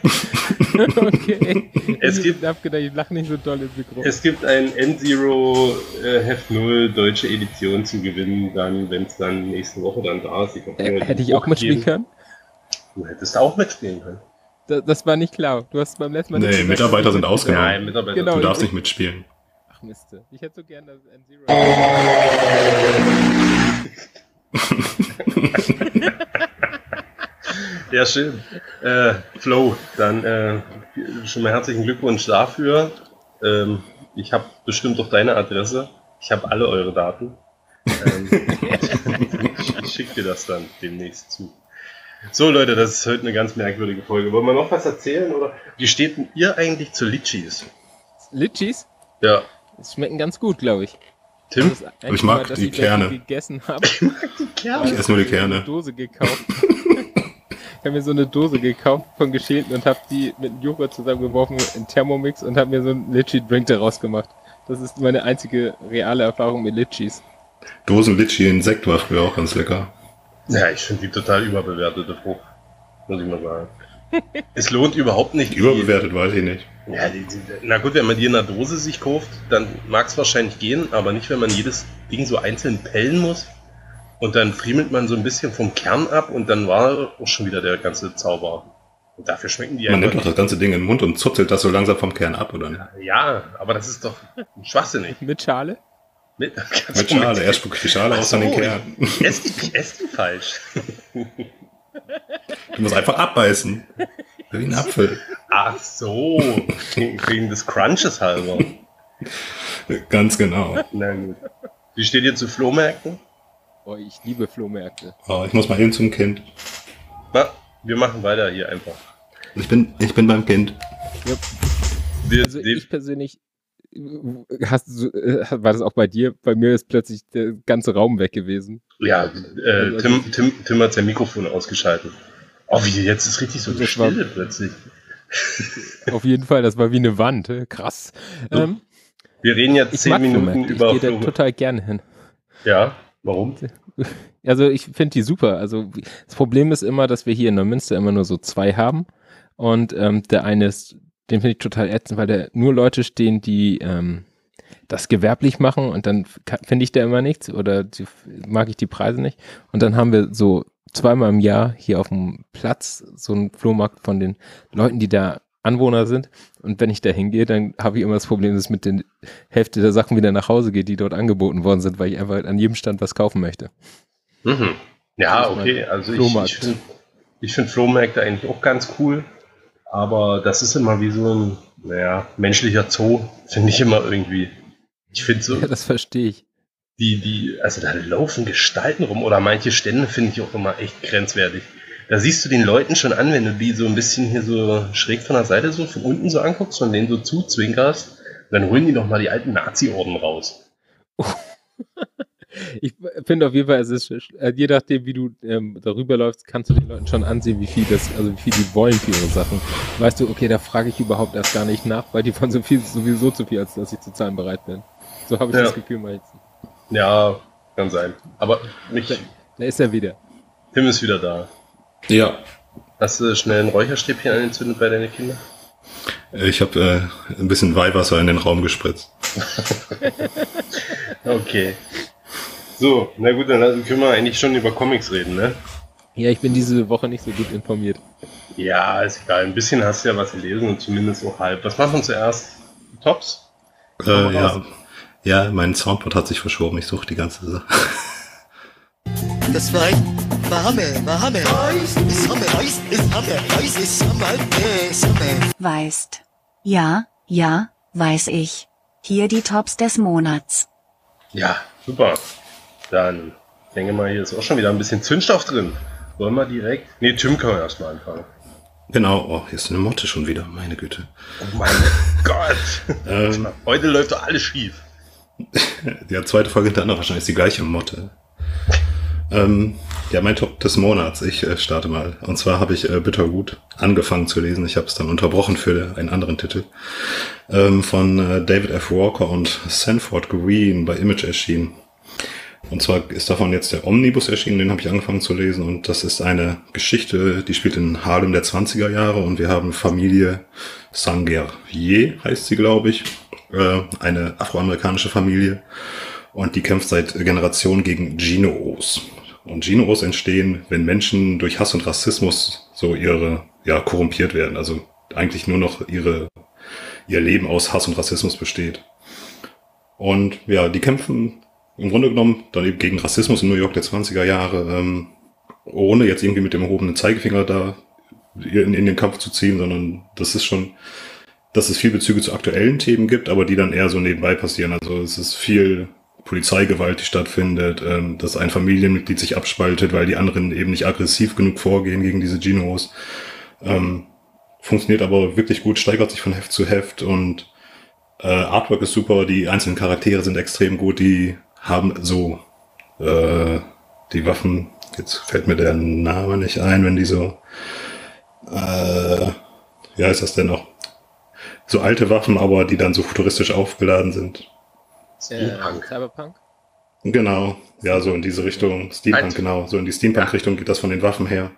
okay. 0.96 1.72
Es 2.00 2.20
ich 2.20 2.24
gibt- 2.24 2.44
ich 2.74 2.94
lach 2.94 3.10
nicht 3.10 3.28
so 3.30 3.38
doll 3.38 3.62
ins 3.62 3.76
Mikro. 3.76 4.04
Es 4.04 4.22
gibt 4.22 4.46
ein 4.46 4.76
N-Zero 4.76 5.76
äh, 6.04 6.20
Heft 6.24 6.52
0 6.52 6.92
deutsche 6.92 7.28
Edition 7.28 7.84
zu 7.86 8.00
gewinnen, 8.02 8.54
dann, 8.54 8.90
wenn 8.92 9.04
es 9.06 9.18
dann 9.18 9.50
nächste 9.50 9.82
Woche 9.82 10.04
dann 10.04 10.22
da 10.22 10.46
ist. 10.46 10.56
Ich 10.58 10.68
hab 10.68 10.80
äh, 10.80 11.04
hätte 11.04 11.24
ich 11.24 11.34
auch 11.34 11.48
mitspielen 11.48 11.84
können? 11.84 12.06
Du 12.96 13.08
hättest 13.08 13.36
auch 13.38 13.58
mitspielen 13.58 14.04
können. 14.04 14.20
Das, 14.68 14.84
das 14.86 15.06
war 15.08 15.16
nicht 15.16 15.34
klar. 15.34 15.66
Du 15.72 15.80
hast 15.80 15.98
beim 15.98 16.14
letzten 16.14 16.34
Mal 16.34 16.40
Nee, 16.40 16.64
Mitarbeiter 16.64 17.12
sind 17.12 17.26
ausgenommen. 17.26 17.66
Nein, 17.66 17.86
Mitarbeiter. 17.86 18.16
Genau. 18.16 18.36
Du 18.36 18.42
darfst 18.42 18.62
nicht 18.62 18.74
mitspielen. 18.74 19.26
Ach 19.80 19.84
Miste. 19.84 20.26
Ich 20.32 20.42
hätte 20.42 20.56
so 20.56 20.64
gern 20.64 20.86
das 20.86 21.06
N-Zero. 21.06 21.46
Ja, 27.92 28.06
schön. 28.06 28.44
Äh, 28.84 29.16
Flo, 29.40 29.76
dann 29.98 30.24
äh, 30.24 30.62
schon 31.26 31.42
mal 31.42 31.52
herzlichen 31.52 31.84
Glückwunsch 31.84 32.28
dafür. 32.28 32.92
Ähm, 33.44 33.82
ich 34.16 34.32
habe 34.32 34.46
bestimmt 34.64 35.00
auch 35.00 35.10
deine 35.10 35.36
Adresse. 35.36 35.90
Ich 36.22 36.32
habe 36.32 36.52
alle 36.52 36.68
eure 36.68 36.94
Daten. 36.94 37.36
Ähm, 37.88 38.30
ich 39.82 39.92
schicke 39.92 40.22
dir 40.22 40.24
das 40.24 40.46
dann 40.46 40.66
demnächst 40.84 41.32
zu. 41.32 41.52
So 42.32 42.52
Leute, 42.52 42.76
das 42.76 42.92
ist 42.92 43.06
heute 43.08 43.22
eine 43.22 43.34
ganz 43.34 43.56
merkwürdige 43.56 44.04
Folge. 44.04 44.32
Wollen 44.32 44.46
wir 44.46 44.54
noch 44.54 44.70
was 44.70 44.86
erzählen? 44.86 45.34
Oder 45.34 45.54
wie 45.78 45.88
steht 45.88 46.18
denn 46.18 46.28
ihr 46.36 46.60
eigentlich 46.60 46.92
zu 46.92 47.06
Litchis? 47.06 47.66
Litchis? 48.32 48.86
Ja, 49.22 49.42
Es 49.82 49.94
schmecken 49.94 50.18
ganz 50.18 50.40
gut, 50.40 50.58
glaube 50.60 50.84
ich. 50.84 50.98
Tim? 51.52 51.72
Einzige 51.72 52.14
Ich 52.16 52.24
mag 52.24 52.50
Mal, 52.50 52.56
die 52.56 52.66
ich 52.68 52.72
Kerne. 52.74 53.10
gegessen 53.10 53.62
habe. 53.68 53.86
Ich 53.86 54.02
esse 54.64 55.12
nur 55.12 55.24
die 55.24 55.28
eine 55.28 55.30
Kerne. 55.30 55.62
Dose 55.62 55.94
gekauft. 55.94 56.44
ich 56.50 57.80
habe 57.80 57.92
mir 57.92 58.02
so 58.02 58.12
eine 58.12 58.28
Dose 58.28 58.60
gekauft 58.60 59.06
von 59.18 59.32
geschälten 59.32 59.74
und 59.74 59.86
habe 59.86 60.00
die 60.12 60.34
mit 60.38 60.52
Joghurt 60.62 60.94
zusammengeworfen 60.94 61.58
in 61.76 61.88
Thermomix 61.88 62.44
und 62.44 62.58
habe 62.58 62.70
mir 62.70 62.84
so 62.84 62.90
einen 62.92 63.12
Litchi-Drink 63.12 63.66
daraus 63.68 64.00
gemacht. 64.00 64.30
Das 64.68 64.80
ist 64.82 65.00
meine 65.00 65.24
einzige 65.24 65.76
reale 65.90 66.24
Erfahrung 66.24 66.62
mit 66.62 66.76
Litchis. 66.76 67.24
Dosenlitschi 67.88 68.48
in 68.48 68.62
Sekt 68.62 68.86
war 68.86 69.00
früher 69.00 69.24
auch 69.24 69.36
ganz 69.36 69.56
lecker. 69.56 69.92
Ja, 70.50 70.70
ich 70.70 70.80
finde 70.82 71.04
die 71.08 71.12
total 71.12 71.44
überbewertete 71.44 72.16
Frucht. 72.22 72.42
Muss 73.08 73.22
ich 73.22 73.28
mal 73.28 73.42
sagen. 73.42 73.68
Es 74.56 74.70
lohnt 74.72 74.96
überhaupt 74.96 75.34
nicht. 75.34 75.54
die- 75.54 75.58
Überbewertet, 75.58 76.14
weiß 76.14 76.34
ich 76.34 76.44
nicht. 76.44 76.66
Ja, 76.88 77.08
die, 77.10 77.20
die, 77.26 77.40
na 77.62 77.78
gut, 77.78 77.94
wenn 77.94 78.06
man 78.06 78.18
die 78.18 78.26
in 78.26 78.36
einer 78.36 78.48
Dose 78.48 78.78
sich 78.80 79.00
kauft, 79.00 79.30
dann 79.50 79.68
mag 79.88 80.08
es 80.08 80.18
wahrscheinlich 80.18 80.58
gehen, 80.60 80.88
aber 80.92 81.14
nicht, 81.14 81.30
wenn 81.30 81.40
man 81.40 81.50
jedes 81.52 81.86
Ding 82.12 82.26
so 82.26 82.38
einzeln 82.38 82.80
pellen 82.80 83.20
muss. 83.20 83.48
Und 84.20 84.36
dann 84.36 84.54
friemelt 84.54 84.92
man 84.92 85.08
so 85.08 85.16
ein 85.16 85.24
bisschen 85.24 85.52
vom 85.54 85.74
Kern 85.76 86.08
ab 86.08 86.30
und 86.30 86.50
dann 86.50 86.68
war 86.68 87.14
auch 87.22 87.28
schon 87.28 87.46
wieder 87.46 87.62
der 87.62 87.78
ganze 87.78 88.16
Zauber. 88.16 88.76
Und 89.18 89.30
dafür 89.30 89.50
schmecken 89.50 89.78
die 89.78 89.88
Man 89.90 90.00
nimmt 90.00 90.16
doch 90.16 90.24
das 90.24 90.36
ganze 90.36 90.58
Ding 90.58 90.74
in 90.74 90.80
den 90.80 90.86
Mund 90.88 91.02
und 91.04 91.18
zutzelt 91.20 91.52
das 91.52 91.62
so 91.62 91.70
langsam 91.70 91.98
vom 91.98 92.14
Kern 92.14 92.36
ab, 92.36 92.54
oder 92.54 92.70
nicht? 92.70 92.82
Ja, 93.02 93.44
aber 93.60 93.74
das 93.76 93.88
ist 93.88 94.04
doch 94.04 94.16
schwachsinnig. 94.64 95.16
Mit 95.22 95.42
Schale? 95.42 95.78
Mit, 96.38 96.54
Mit 96.96 97.10
Schale. 97.10 97.44
Erst 97.44 97.60
spuckt 97.60 97.84
die 97.84 97.90
Schale 97.90 98.16
Ach 98.16 98.20
aus, 98.20 98.30
dann 98.30 98.42
den 98.42 98.52
so, 98.54 98.60
Kern. 98.60 98.82
Ich 99.00 99.18
die, 99.42 99.50
ich 99.68 99.76
ess 99.76 99.98
die 99.98 100.08
falsch. 100.08 100.60
Du 102.76 102.84
musst 102.84 102.96
einfach 102.96 103.18
abbeißen. 103.18 103.84
Wie 104.52 104.66
ein 104.66 104.74
Apfel. 104.74 105.20
Ach 105.50 105.78
so, 105.80 106.40
wegen 106.96 107.50
des 107.50 107.66
Crunches 107.66 108.22
halber. 108.22 108.58
Ganz 110.10 110.38
genau. 110.38 110.78
Na 110.92 111.14
gut. 111.14 111.36
Wie 111.96 112.04
steht 112.06 112.24
ihr 112.24 112.36
zu 112.36 112.48
Flohmärkten? 112.48 113.20
Oh, 113.86 113.96
ich 113.96 114.20
liebe 114.24 114.48
Flohmärkte. 114.48 115.14
Oh, 115.28 115.44
ich 115.46 115.54
muss 115.54 115.68
mal 115.68 115.80
eben 115.80 115.92
zum 115.92 116.12
Kind. 116.12 116.42
Na, 117.34 117.50
wir 117.84 117.98
machen 117.98 118.24
weiter 118.24 118.50
hier 118.50 118.70
einfach. 118.70 118.96
Ich 119.56 119.68
bin, 119.68 119.94
ich 120.00 120.14
bin 120.14 120.28
beim 120.28 120.46
Kind. 120.46 120.74
Wir, 122.30 122.46
Also 122.46 122.60
ich 122.60 122.90
persönlich, 122.90 123.40
hast 124.66 124.88
äh, 125.14 125.46
war 125.52 125.74
das 125.74 125.82
auch 125.82 125.94
bei 125.94 126.08
dir? 126.08 126.34
Bei 126.44 126.56
mir 126.56 126.74
ist 126.74 126.88
plötzlich 126.88 127.22
der 127.34 127.54
ganze 127.66 127.94
Raum 127.94 128.20
weg 128.20 128.32
gewesen. 128.32 128.82
ja, 129.00 129.26
äh, 129.26 129.98
Tim, 129.98 130.32
Tim, 130.32 130.52
Tim 130.66 130.82
hat 130.82 130.94
sein 130.94 131.06
Mikrofon 131.06 131.48
ausgeschaltet. 131.48 132.12
Oh, 132.68 132.80
wie, 132.84 133.02
jetzt 133.02 133.26
ist 133.26 133.42
richtig 133.42 133.62
so 133.62 133.72
Das 133.74 133.98
war- 133.98 134.12
still 134.12 134.26
plötzlich. 134.26 134.72
Auf 136.12 136.24
jeden 136.24 136.44
Fall, 136.44 136.62
das 136.62 136.78
war 136.78 136.92
wie 136.92 136.98
eine 136.98 137.18
Wand. 137.18 137.52
Krass. 137.70 138.12
Ähm, 138.52 138.82
Wir 139.42 139.56
reden 139.56 139.76
jetzt 139.76 139.94
ich 139.94 140.00
zehn 140.02 140.22
Minuten 140.22 140.46
Flohmärkte. 140.46 140.74
über 140.74 140.94
Ich 140.94 141.02
gehe 141.02 141.12
da 141.12 141.20
total 141.20 141.54
gerne 141.54 141.86
hin. 141.86 142.02
Ja, 142.66 142.96
warum? 143.24 143.56
Also 144.46 144.70
ich 144.70 144.86
finde 144.86 145.10
die 145.16 145.22
super. 145.22 145.58
Also 145.58 145.92
das 146.26 146.34
Problem 146.36 146.72
ist 146.72 146.82
immer, 146.82 147.08
dass 147.08 147.26
wir 147.26 147.34
hier 147.34 147.50
in 147.50 147.56
Neumünster 147.56 147.98
immer 147.98 148.14
nur 148.14 148.24
so 148.24 148.38
zwei 148.38 148.72
haben. 148.74 149.06
Und 149.58 149.92
ähm, 149.92 150.24
der 150.24 150.46
eine 150.46 150.66
ist, 150.68 150.96
den 151.30 151.42
finde 151.42 151.52
ich 151.52 151.58
total 151.58 151.90
ätzend, 151.90 152.18
weil 152.18 152.28
da 152.28 152.48
nur 152.54 152.74
Leute 152.74 153.04
stehen, 153.04 153.42
die 153.42 153.80
ähm, 153.80 154.26
das 154.88 155.08
gewerblich 155.08 155.60
machen 155.60 155.90
und 155.90 156.06
dann 156.06 156.26
finde 156.66 156.84
ich 156.84 156.92
da 156.92 157.04
immer 157.04 157.22
nichts 157.22 157.50
oder 157.50 157.84
die, 157.84 158.06
mag 158.48 158.70
ich 158.70 158.78
die 158.78 158.88
Preise 158.88 159.22
nicht. 159.22 159.40
Und 159.72 159.82
dann 159.82 159.96
haben 159.96 160.12
wir 160.12 160.30
so 160.32 160.66
zweimal 160.94 161.30
im 161.30 161.40
Jahr 161.40 161.74
hier 161.78 162.00
auf 162.00 162.10
dem 162.10 162.46
Platz 162.54 163.04
so 163.16 163.34
einen 163.34 163.52
Flohmarkt 163.52 164.00
von 164.04 164.20
den 164.20 164.36
Leuten, 164.74 165.00
die 165.00 165.10
da 165.10 165.42
Anwohner 165.62 166.08
sind. 166.08 166.30
Und 166.62 166.80
wenn 166.80 166.90
ich 166.90 167.02
da 167.02 167.10
hingehe, 167.10 167.46
dann 167.46 167.74
habe 167.80 167.98
ich 167.98 168.04
immer 168.04 168.14
das 168.16 168.28
Problem, 168.28 168.56
dass 168.56 168.70
mit 168.70 168.86
den 168.86 169.04
Hälfte 169.50 169.82
der 169.82 169.92
Sachen 169.92 170.18
wieder 170.18 170.32
nach 170.32 170.50
Hause 170.50 170.72
geht, 170.72 170.88
die 170.88 170.96
dort 170.96 171.14
angeboten 171.14 171.64
worden 171.64 171.82
sind, 171.82 172.00
weil 172.00 172.12
ich 172.12 172.20
einfach 172.20 172.44
an 172.44 172.58
jedem 172.58 172.76
Stand 172.76 173.02
was 173.02 173.14
kaufen 173.14 173.42
möchte. 173.42 173.70
Mhm. 174.44 174.72
Ja, 175.18 175.50
okay. 175.50 175.84
Also 175.84 176.14
ich, 176.14 176.18
Flohmarkt. 176.18 176.50
ich 176.50 176.58
finde 176.58 176.80
ich 177.42 177.54
find 177.54 177.70
Flohmärkte 177.70 178.22
eigentlich 178.22 178.50
auch 178.50 178.62
ganz 178.62 178.94
cool. 179.00 179.24
Aber 179.92 180.42
das 180.42 180.62
ist 180.62 180.76
immer 180.76 181.02
wie 181.02 181.12
so 181.12 181.34
ein, 181.34 181.58
naja, 181.84 182.28
menschlicher 182.38 182.86
Zoo, 182.90 183.22
finde 183.48 183.70
ich 183.70 183.82
immer 183.82 184.04
irgendwie. 184.04 184.50
Ich 185.12 185.24
finde 185.24 185.44
so, 185.44 185.56
Ja, 185.58 185.68
das 185.68 185.84
verstehe 185.84 186.30
ich. 186.30 186.46
die, 187.00 187.18
die, 187.18 187.60
also 187.64 187.82
da 187.82 187.94
laufen 187.94 188.46
Gestalten 188.46 189.04
rum 189.04 189.24
oder 189.24 189.40
manche 189.40 189.72
Stände 189.72 190.08
finde 190.08 190.32
ich 190.32 190.42
auch 190.42 190.54
immer 190.54 190.78
echt 190.80 191.02
grenzwertig. 191.02 191.64
da 192.10 192.20
siehst 192.20 192.46
du 192.46 192.50
den 192.50 192.64
Leuten 192.64 192.96
schon 192.96 193.14
an, 193.14 193.32
wenn 193.32 193.46
du 193.46 193.54
die 193.54 193.72
so 193.74 193.86
ein 193.88 193.96
bisschen 193.96 194.28
hier 194.28 194.44
so 194.44 194.86
schräg 194.94 195.22
von 195.22 195.36
der 195.36 195.46
Seite 195.46 195.72
so 195.72 195.86
von 195.86 196.04
unten 196.04 196.30
so 196.30 196.40
anguckst 196.42 196.82
und 196.82 196.92
denen 196.92 197.08
so 197.08 197.18
zuzwinkerst, 197.18 198.18
dann 198.52 198.70
holen 198.70 198.86
die 198.86 198.94
doch 198.94 199.08
mal 199.08 199.20
die 199.22 199.30
alten 199.30 199.54
Nazi-Orden 199.54 200.16
raus. 200.18 200.70
Ich 202.82 202.94
finde 203.26 203.48
auf 203.48 203.54
jeden 203.54 203.68
Fall, 203.68 203.80
es 203.80 203.90
ist, 203.90 204.12
äh, 204.12 204.54
je 204.56 204.68
nachdem, 204.68 205.06
wie 205.06 205.14
du 205.14 205.30
ähm, 205.44 205.80
darüber 205.82 206.18
läufst, 206.18 206.46
kannst 206.48 206.70
du 206.70 206.74
den 206.74 206.88
Leuten 206.88 207.08
schon 207.08 207.24
ansehen, 207.24 207.60
wie 207.60 207.68
viel 207.68 207.86
das, 207.90 208.10
also 208.18 208.32
wie 208.32 208.42
viel 208.42 208.54
die 208.54 208.76
wollen 208.76 208.94
für 208.94 209.12
ihre 209.12 209.28
Sachen. 209.30 209.62
Weißt 210.00 210.20
du, 210.20 210.30
okay, 210.30 210.48
da 210.48 210.58
frage 210.60 210.90
ich 210.90 211.00
überhaupt 211.00 211.36
erst 211.36 211.54
gar 211.54 211.66
nicht 211.66 211.86
nach, 211.86 212.06
weil 212.14 212.24
die 212.24 212.32
von 212.32 212.52
so 212.52 212.62
viel 212.62 212.80
sowieso 212.80 213.32
zu 213.32 213.46
viel, 213.46 213.60
als 213.60 213.76
dass 213.76 213.94
ich 213.94 214.00
zu 214.00 214.12
zahlen 214.14 214.36
bereit 214.36 214.66
bin. 214.66 214.82
So 215.28 215.40
habe 215.40 215.52
ich 215.52 215.58
Ja. 215.58 215.64
das 215.64 215.74
Gefühl 215.76 216.00
mal 216.00 216.14
jetzt. 216.14 216.30
Ja, 216.90 217.40
kann 217.76 217.90
sein. 217.90 218.14
Aber 218.38 218.60
mich, 218.92 219.08
Da 219.58 219.66
ist 219.66 219.80
er 219.80 219.92
wieder. 219.92 220.16
Tim 220.74 220.88
ist 220.88 221.02
wieder 221.02 221.20
da. 221.20 221.48
Ja, 222.08 222.38
Hast 223.00 223.20
du 223.22 223.34
schnell 223.36 223.62
ein 223.64 223.70
Räucherstäbchen 223.70 224.32
angezündet 224.32 224.78
bei 224.80 224.90
deinen 224.90 225.12
Kindern? 225.12 225.38
ich 226.34 226.60
habe 226.62 227.10
äh, 227.30 227.40
ein 227.40 227.48
bisschen 227.48 227.74
Weihwasser 227.76 228.20
in 228.20 228.28
den 228.28 228.38
Raum 228.38 228.62
gespritzt. 228.62 229.10
Okay. 231.26 231.76
So, 232.80 233.12
na 233.18 233.32
gut, 233.34 233.50
dann 233.50 233.84
können 233.84 234.00
wir 234.00 234.12
eigentlich 234.12 234.40
schon 234.40 234.56
über 234.56 234.72
Comics 234.72 235.12
reden, 235.12 235.36
ne? 235.36 235.54
Ja, 236.16 236.30
ich 236.30 236.40
bin 236.40 236.54
diese 236.54 236.88
Woche 236.88 237.10
nicht 237.10 237.24
so 237.24 237.32
gut 237.32 237.52
informiert. 237.52 238.00
Ja, 238.56 239.02
ist 239.02 239.22
egal. 239.26 239.46
Ein 239.46 239.54
bisschen 239.54 239.84
hast 239.84 240.04
du 240.04 240.10
ja 240.10 240.16
was 240.16 240.32
gelesen 240.32 240.70
und 240.70 240.82
zumindest 240.82 241.26
auch 241.26 241.38
halb. 241.40 241.64
Was 241.66 241.78
machen 241.78 241.94
wir 241.94 242.02
zuerst? 242.04 242.58
Tops? 243.04 243.50
Äh, 244.06 244.34
ja, 244.34 244.62
ja, 245.24 245.52
mein 245.52 245.76
Soundboard 245.76 246.16
hat 246.16 246.28
sich 246.28 246.40
verschoben. 246.40 246.78
Ich 246.78 246.88
suche 246.88 247.06
die 247.06 247.16
ganze 247.16 247.52
Sache. 247.52 247.66
Das 249.52 249.74
war 249.74 249.90
ist 253.78 254.04
Hammer. 254.04 255.52
Weißt. 255.58 256.22
Ja, 256.64 257.06
ja, 257.26 257.70
weiß 257.94 258.28
ich. 258.28 258.68
Hier 259.02 259.28
die 259.28 259.42
Tops 259.42 259.76
des 259.76 259.98
Monats. 259.98 260.68
Ja, 261.32 261.56
super. 261.86 262.14
Dann, 262.92 263.34
denke 263.76 263.94
mal, 263.94 264.10
hier 264.10 264.24
ist 264.24 264.34
auch 264.34 264.42
schon 264.42 264.58
wieder 264.58 264.70
ein 264.70 264.78
bisschen 264.78 265.04
Zündstoff 265.04 265.46
drin. 265.46 265.74
Wollen 266.18 266.36
wir 266.36 266.46
direkt? 266.46 267.02
Ne, 267.02 267.16
Tim 267.16 267.38
kann 267.38 267.52
wir 267.52 267.62
erstmal 267.62 267.92
anfangen. 267.94 268.26
Genau, 268.92 269.26
oh, 269.30 269.48
hier 269.48 269.58
ist 269.58 269.70
eine 269.70 269.80
Motte 269.80 270.08
schon 270.08 270.26
wieder, 270.26 270.46
meine 270.46 270.76
Güte. 270.76 271.08
Oh 271.42 271.58
mein 271.58 271.72
Gott. 272.24 272.82
Ähm, 273.08 273.48
Heute 273.66 273.88
läuft 273.88 274.12
doch 274.12 274.24
alles 274.24 274.42
schief. 274.42 274.82
die 276.10 276.22
zweite 276.26 276.50
Folge 276.50 276.70
hintereinander 276.70 276.98
wahrscheinlich 276.98 277.22
ist 277.22 277.28
die 277.28 277.36
gleiche 277.36 277.64
Motte. 277.64 278.10
Ähm, 279.32 279.76
ja, 280.12 280.22
mein 280.22 280.36
Top 280.36 280.60
des 280.60 280.76
Monats. 280.76 281.22
Ich 281.22 281.44
äh, 281.44 281.56
starte 281.58 281.88
mal. 281.88 282.18
Und 282.22 282.38
zwar 282.38 282.60
habe 282.60 282.74
ich 282.74 282.90
äh, 282.90 283.00
Bittergut 283.00 283.62
angefangen 283.78 284.28
zu 284.28 284.40
lesen. 284.40 284.66
Ich 284.66 284.76
habe 284.76 284.88
es 284.88 284.96
dann 284.96 285.10
unterbrochen 285.10 285.56
für 285.56 285.94
einen 285.98 286.10
anderen 286.10 286.38
Titel. 286.38 286.64
Ähm, 287.48 287.84
von 287.84 288.18
äh, 288.18 288.44
David 288.44 288.72
F. 288.72 288.90
Walker 288.90 289.30
und 289.30 289.60
Sanford 289.68 290.30
Green 290.30 290.86
bei 290.86 290.96
Image 290.96 291.24
erschienen. 291.26 291.76
Und 292.70 292.84
zwar 292.84 293.10
ist 293.10 293.30
davon 293.30 293.52
jetzt 293.52 293.72
der 293.74 293.86
Omnibus 293.88 294.30
erschienen, 294.30 294.60
den 294.60 294.72
habe 294.72 294.82
ich 294.82 294.90
angefangen 294.90 295.22
zu 295.22 295.34
lesen. 295.34 295.64
Und 295.64 295.90
das 295.90 296.04
ist 296.04 296.22
eine 296.22 296.58
Geschichte, 296.74 297.44
die 297.44 297.54
spielt 297.54 297.78
in 297.78 298.06
Harlem 298.06 298.32
der 298.32 298.44
20er 298.44 298.90
Jahre. 298.90 299.24
Und 299.24 299.40
wir 299.40 299.50
haben 299.50 299.74
Familie 299.74 300.46
Sanguerrier, 300.92 302.24
heißt 302.24 302.46
sie, 302.46 302.56
glaube 302.56 302.90
ich. 302.90 303.04
Äh, 303.52 303.82
eine 304.00 304.36
afroamerikanische 304.40 305.10
Familie. 305.10 305.64
Und 306.34 306.56
die 306.56 306.62
kämpft 306.62 306.90
seit 306.90 307.14
Generationen 307.14 307.84
gegen 307.84 308.18
Ginos. 308.18 309.02
Und 309.46 309.64
Ginos 309.64 310.04
entstehen, 310.04 310.66
wenn 310.70 310.86
Menschen 310.86 311.40
durch 311.40 311.60
Hass 311.60 311.74
und 311.74 311.88
Rassismus 311.88 312.70
so 312.76 312.94
ihre, 312.94 313.46
ja, 313.66 313.80
korrumpiert 313.80 314.36
werden. 314.36 314.58
Also 314.58 314.88
eigentlich 315.16 315.48
nur 315.48 315.58
noch 315.58 315.88
ihre, 315.88 316.28
ihr 317.08 317.20
Leben 317.20 317.48
aus 317.48 317.74
Hass 317.74 317.88
und 317.88 317.98
Rassismus 317.98 318.38
besteht. 318.38 318.84
Und 319.98 320.40
ja, 320.46 320.70
die 320.70 320.80
kämpfen 320.80 321.42
im 321.80 321.90
Grunde 321.90 322.10
genommen 322.10 322.44
dann 322.52 322.66
eben 322.66 322.78
gegen 322.78 323.00
Rassismus 323.00 323.42
in 323.42 323.50
New 323.50 323.56
York 323.56 323.74
der 323.74 323.84
20er 323.84 324.24
Jahre, 324.24 324.80
ähm, 324.80 325.08
ohne 325.66 326.06
jetzt 326.06 326.24
irgendwie 326.24 326.42
mit 326.42 326.54
dem 326.54 326.64
erhobenen 326.64 326.96
Zeigefinger 326.96 327.44
da 327.44 327.76
in, 328.36 328.74
in 328.74 328.86
den 328.86 328.96
Kampf 328.96 329.18
zu 329.18 329.32
ziehen, 329.32 329.58
sondern 329.58 330.04
das 330.16 330.36
ist 330.36 330.46
schon, 330.46 330.72
dass 331.54 331.70
es 331.70 331.78
viel 331.78 331.92
Bezüge 331.92 332.22
zu 332.22 332.34
aktuellen 332.34 332.80
Themen 332.80 333.08
gibt, 333.08 333.30
aber 333.30 333.46
die 333.46 333.56
dann 333.56 333.74
eher 333.74 333.90
so 333.90 334.00
nebenbei 334.00 334.36
passieren. 334.36 334.74
Also 334.74 335.02
es 335.02 335.18
ist 335.18 335.36
viel 335.36 335.88
Polizeigewalt, 336.26 337.00
die 337.00 337.06
stattfindet, 337.06 337.82
ähm, 337.86 338.18
dass 338.18 338.38
ein 338.38 338.50
Familienmitglied 338.50 339.20
sich 339.20 339.38
abspaltet, 339.38 339.94
weil 339.94 340.06
die 340.06 340.16
anderen 340.16 340.52
eben 340.52 340.72
nicht 340.72 340.86
aggressiv 340.86 341.36
genug 341.36 341.60
vorgehen 341.60 342.04
gegen 342.04 342.20
diese 342.20 342.40
Genos. 342.40 342.94
Ähm, 343.62 344.08
funktioniert 344.62 345.02
aber 345.02 345.38
wirklich 345.38 345.64
gut, 345.64 345.80
steigert 345.80 346.12
sich 346.12 346.22
von 346.22 346.34
Heft 346.34 346.52
zu 346.52 346.66
Heft 346.66 347.02
und 347.02 347.52
äh, 348.20 348.28
Artwork 348.28 348.82
ist 348.82 348.94
super, 348.94 349.26
die 349.26 349.48
einzelnen 349.48 349.78
Charaktere 349.78 350.22
sind 350.22 350.38
extrem 350.38 350.78
gut, 350.78 351.00
die 351.00 351.38
haben 351.62 351.94
so 352.04 352.40
äh, 353.00 353.60
die 354.14 354.26
Waffen, 354.26 354.70
jetzt 354.98 355.16
fällt 355.18 355.48
mir 355.48 355.56
der 355.56 355.74
Name 355.74 356.38
nicht 356.38 356.60
ein, 356.60 356.84
wenn 356.86 356.96
die 356.96 357.06
so 357.06 357.38
äh, 358.52 359.32
wie 359.96 360.06
heißt 360.06 360.22
das 360.22 360.34
denn 360.34 360.48
noch? 360.48 360.68
So 361.68 361.82
alte 361.82 362.10
Waffen, 362.10 362.38
aber 362.38 362.66
die 362.66 362.78
dann 362.78 362.94
so 362.94 363.04
futuristisch 363.04 363.52
aufgeladen 363.52 364.12
sind. 364.12 364.50
Steampunk. 365.22 365.84
Äh, 365.84 365.88
Cyberpunk? 365.88 366.36
Genau, 367.04 367.58
ja, 367.82 368.00
so 368.02 368.14
in 368.14 368.22
diese 368.22 368.44
Richtung. 368.44 368.92
Steampunk, 368.92 369.26
Alt. 369.26 369.36
genau. 369.36 369.68
So 369.68 369.78
in 369.78 369.86
die 369.86 369.92
Steampunk-Richtung 369.94 370.58
geht 370.58 370.68
das 370.68 370.80
von 370.80 370.90
den 370.90 371.02
Waffen 371.02 371.28
her. 371.28 371.52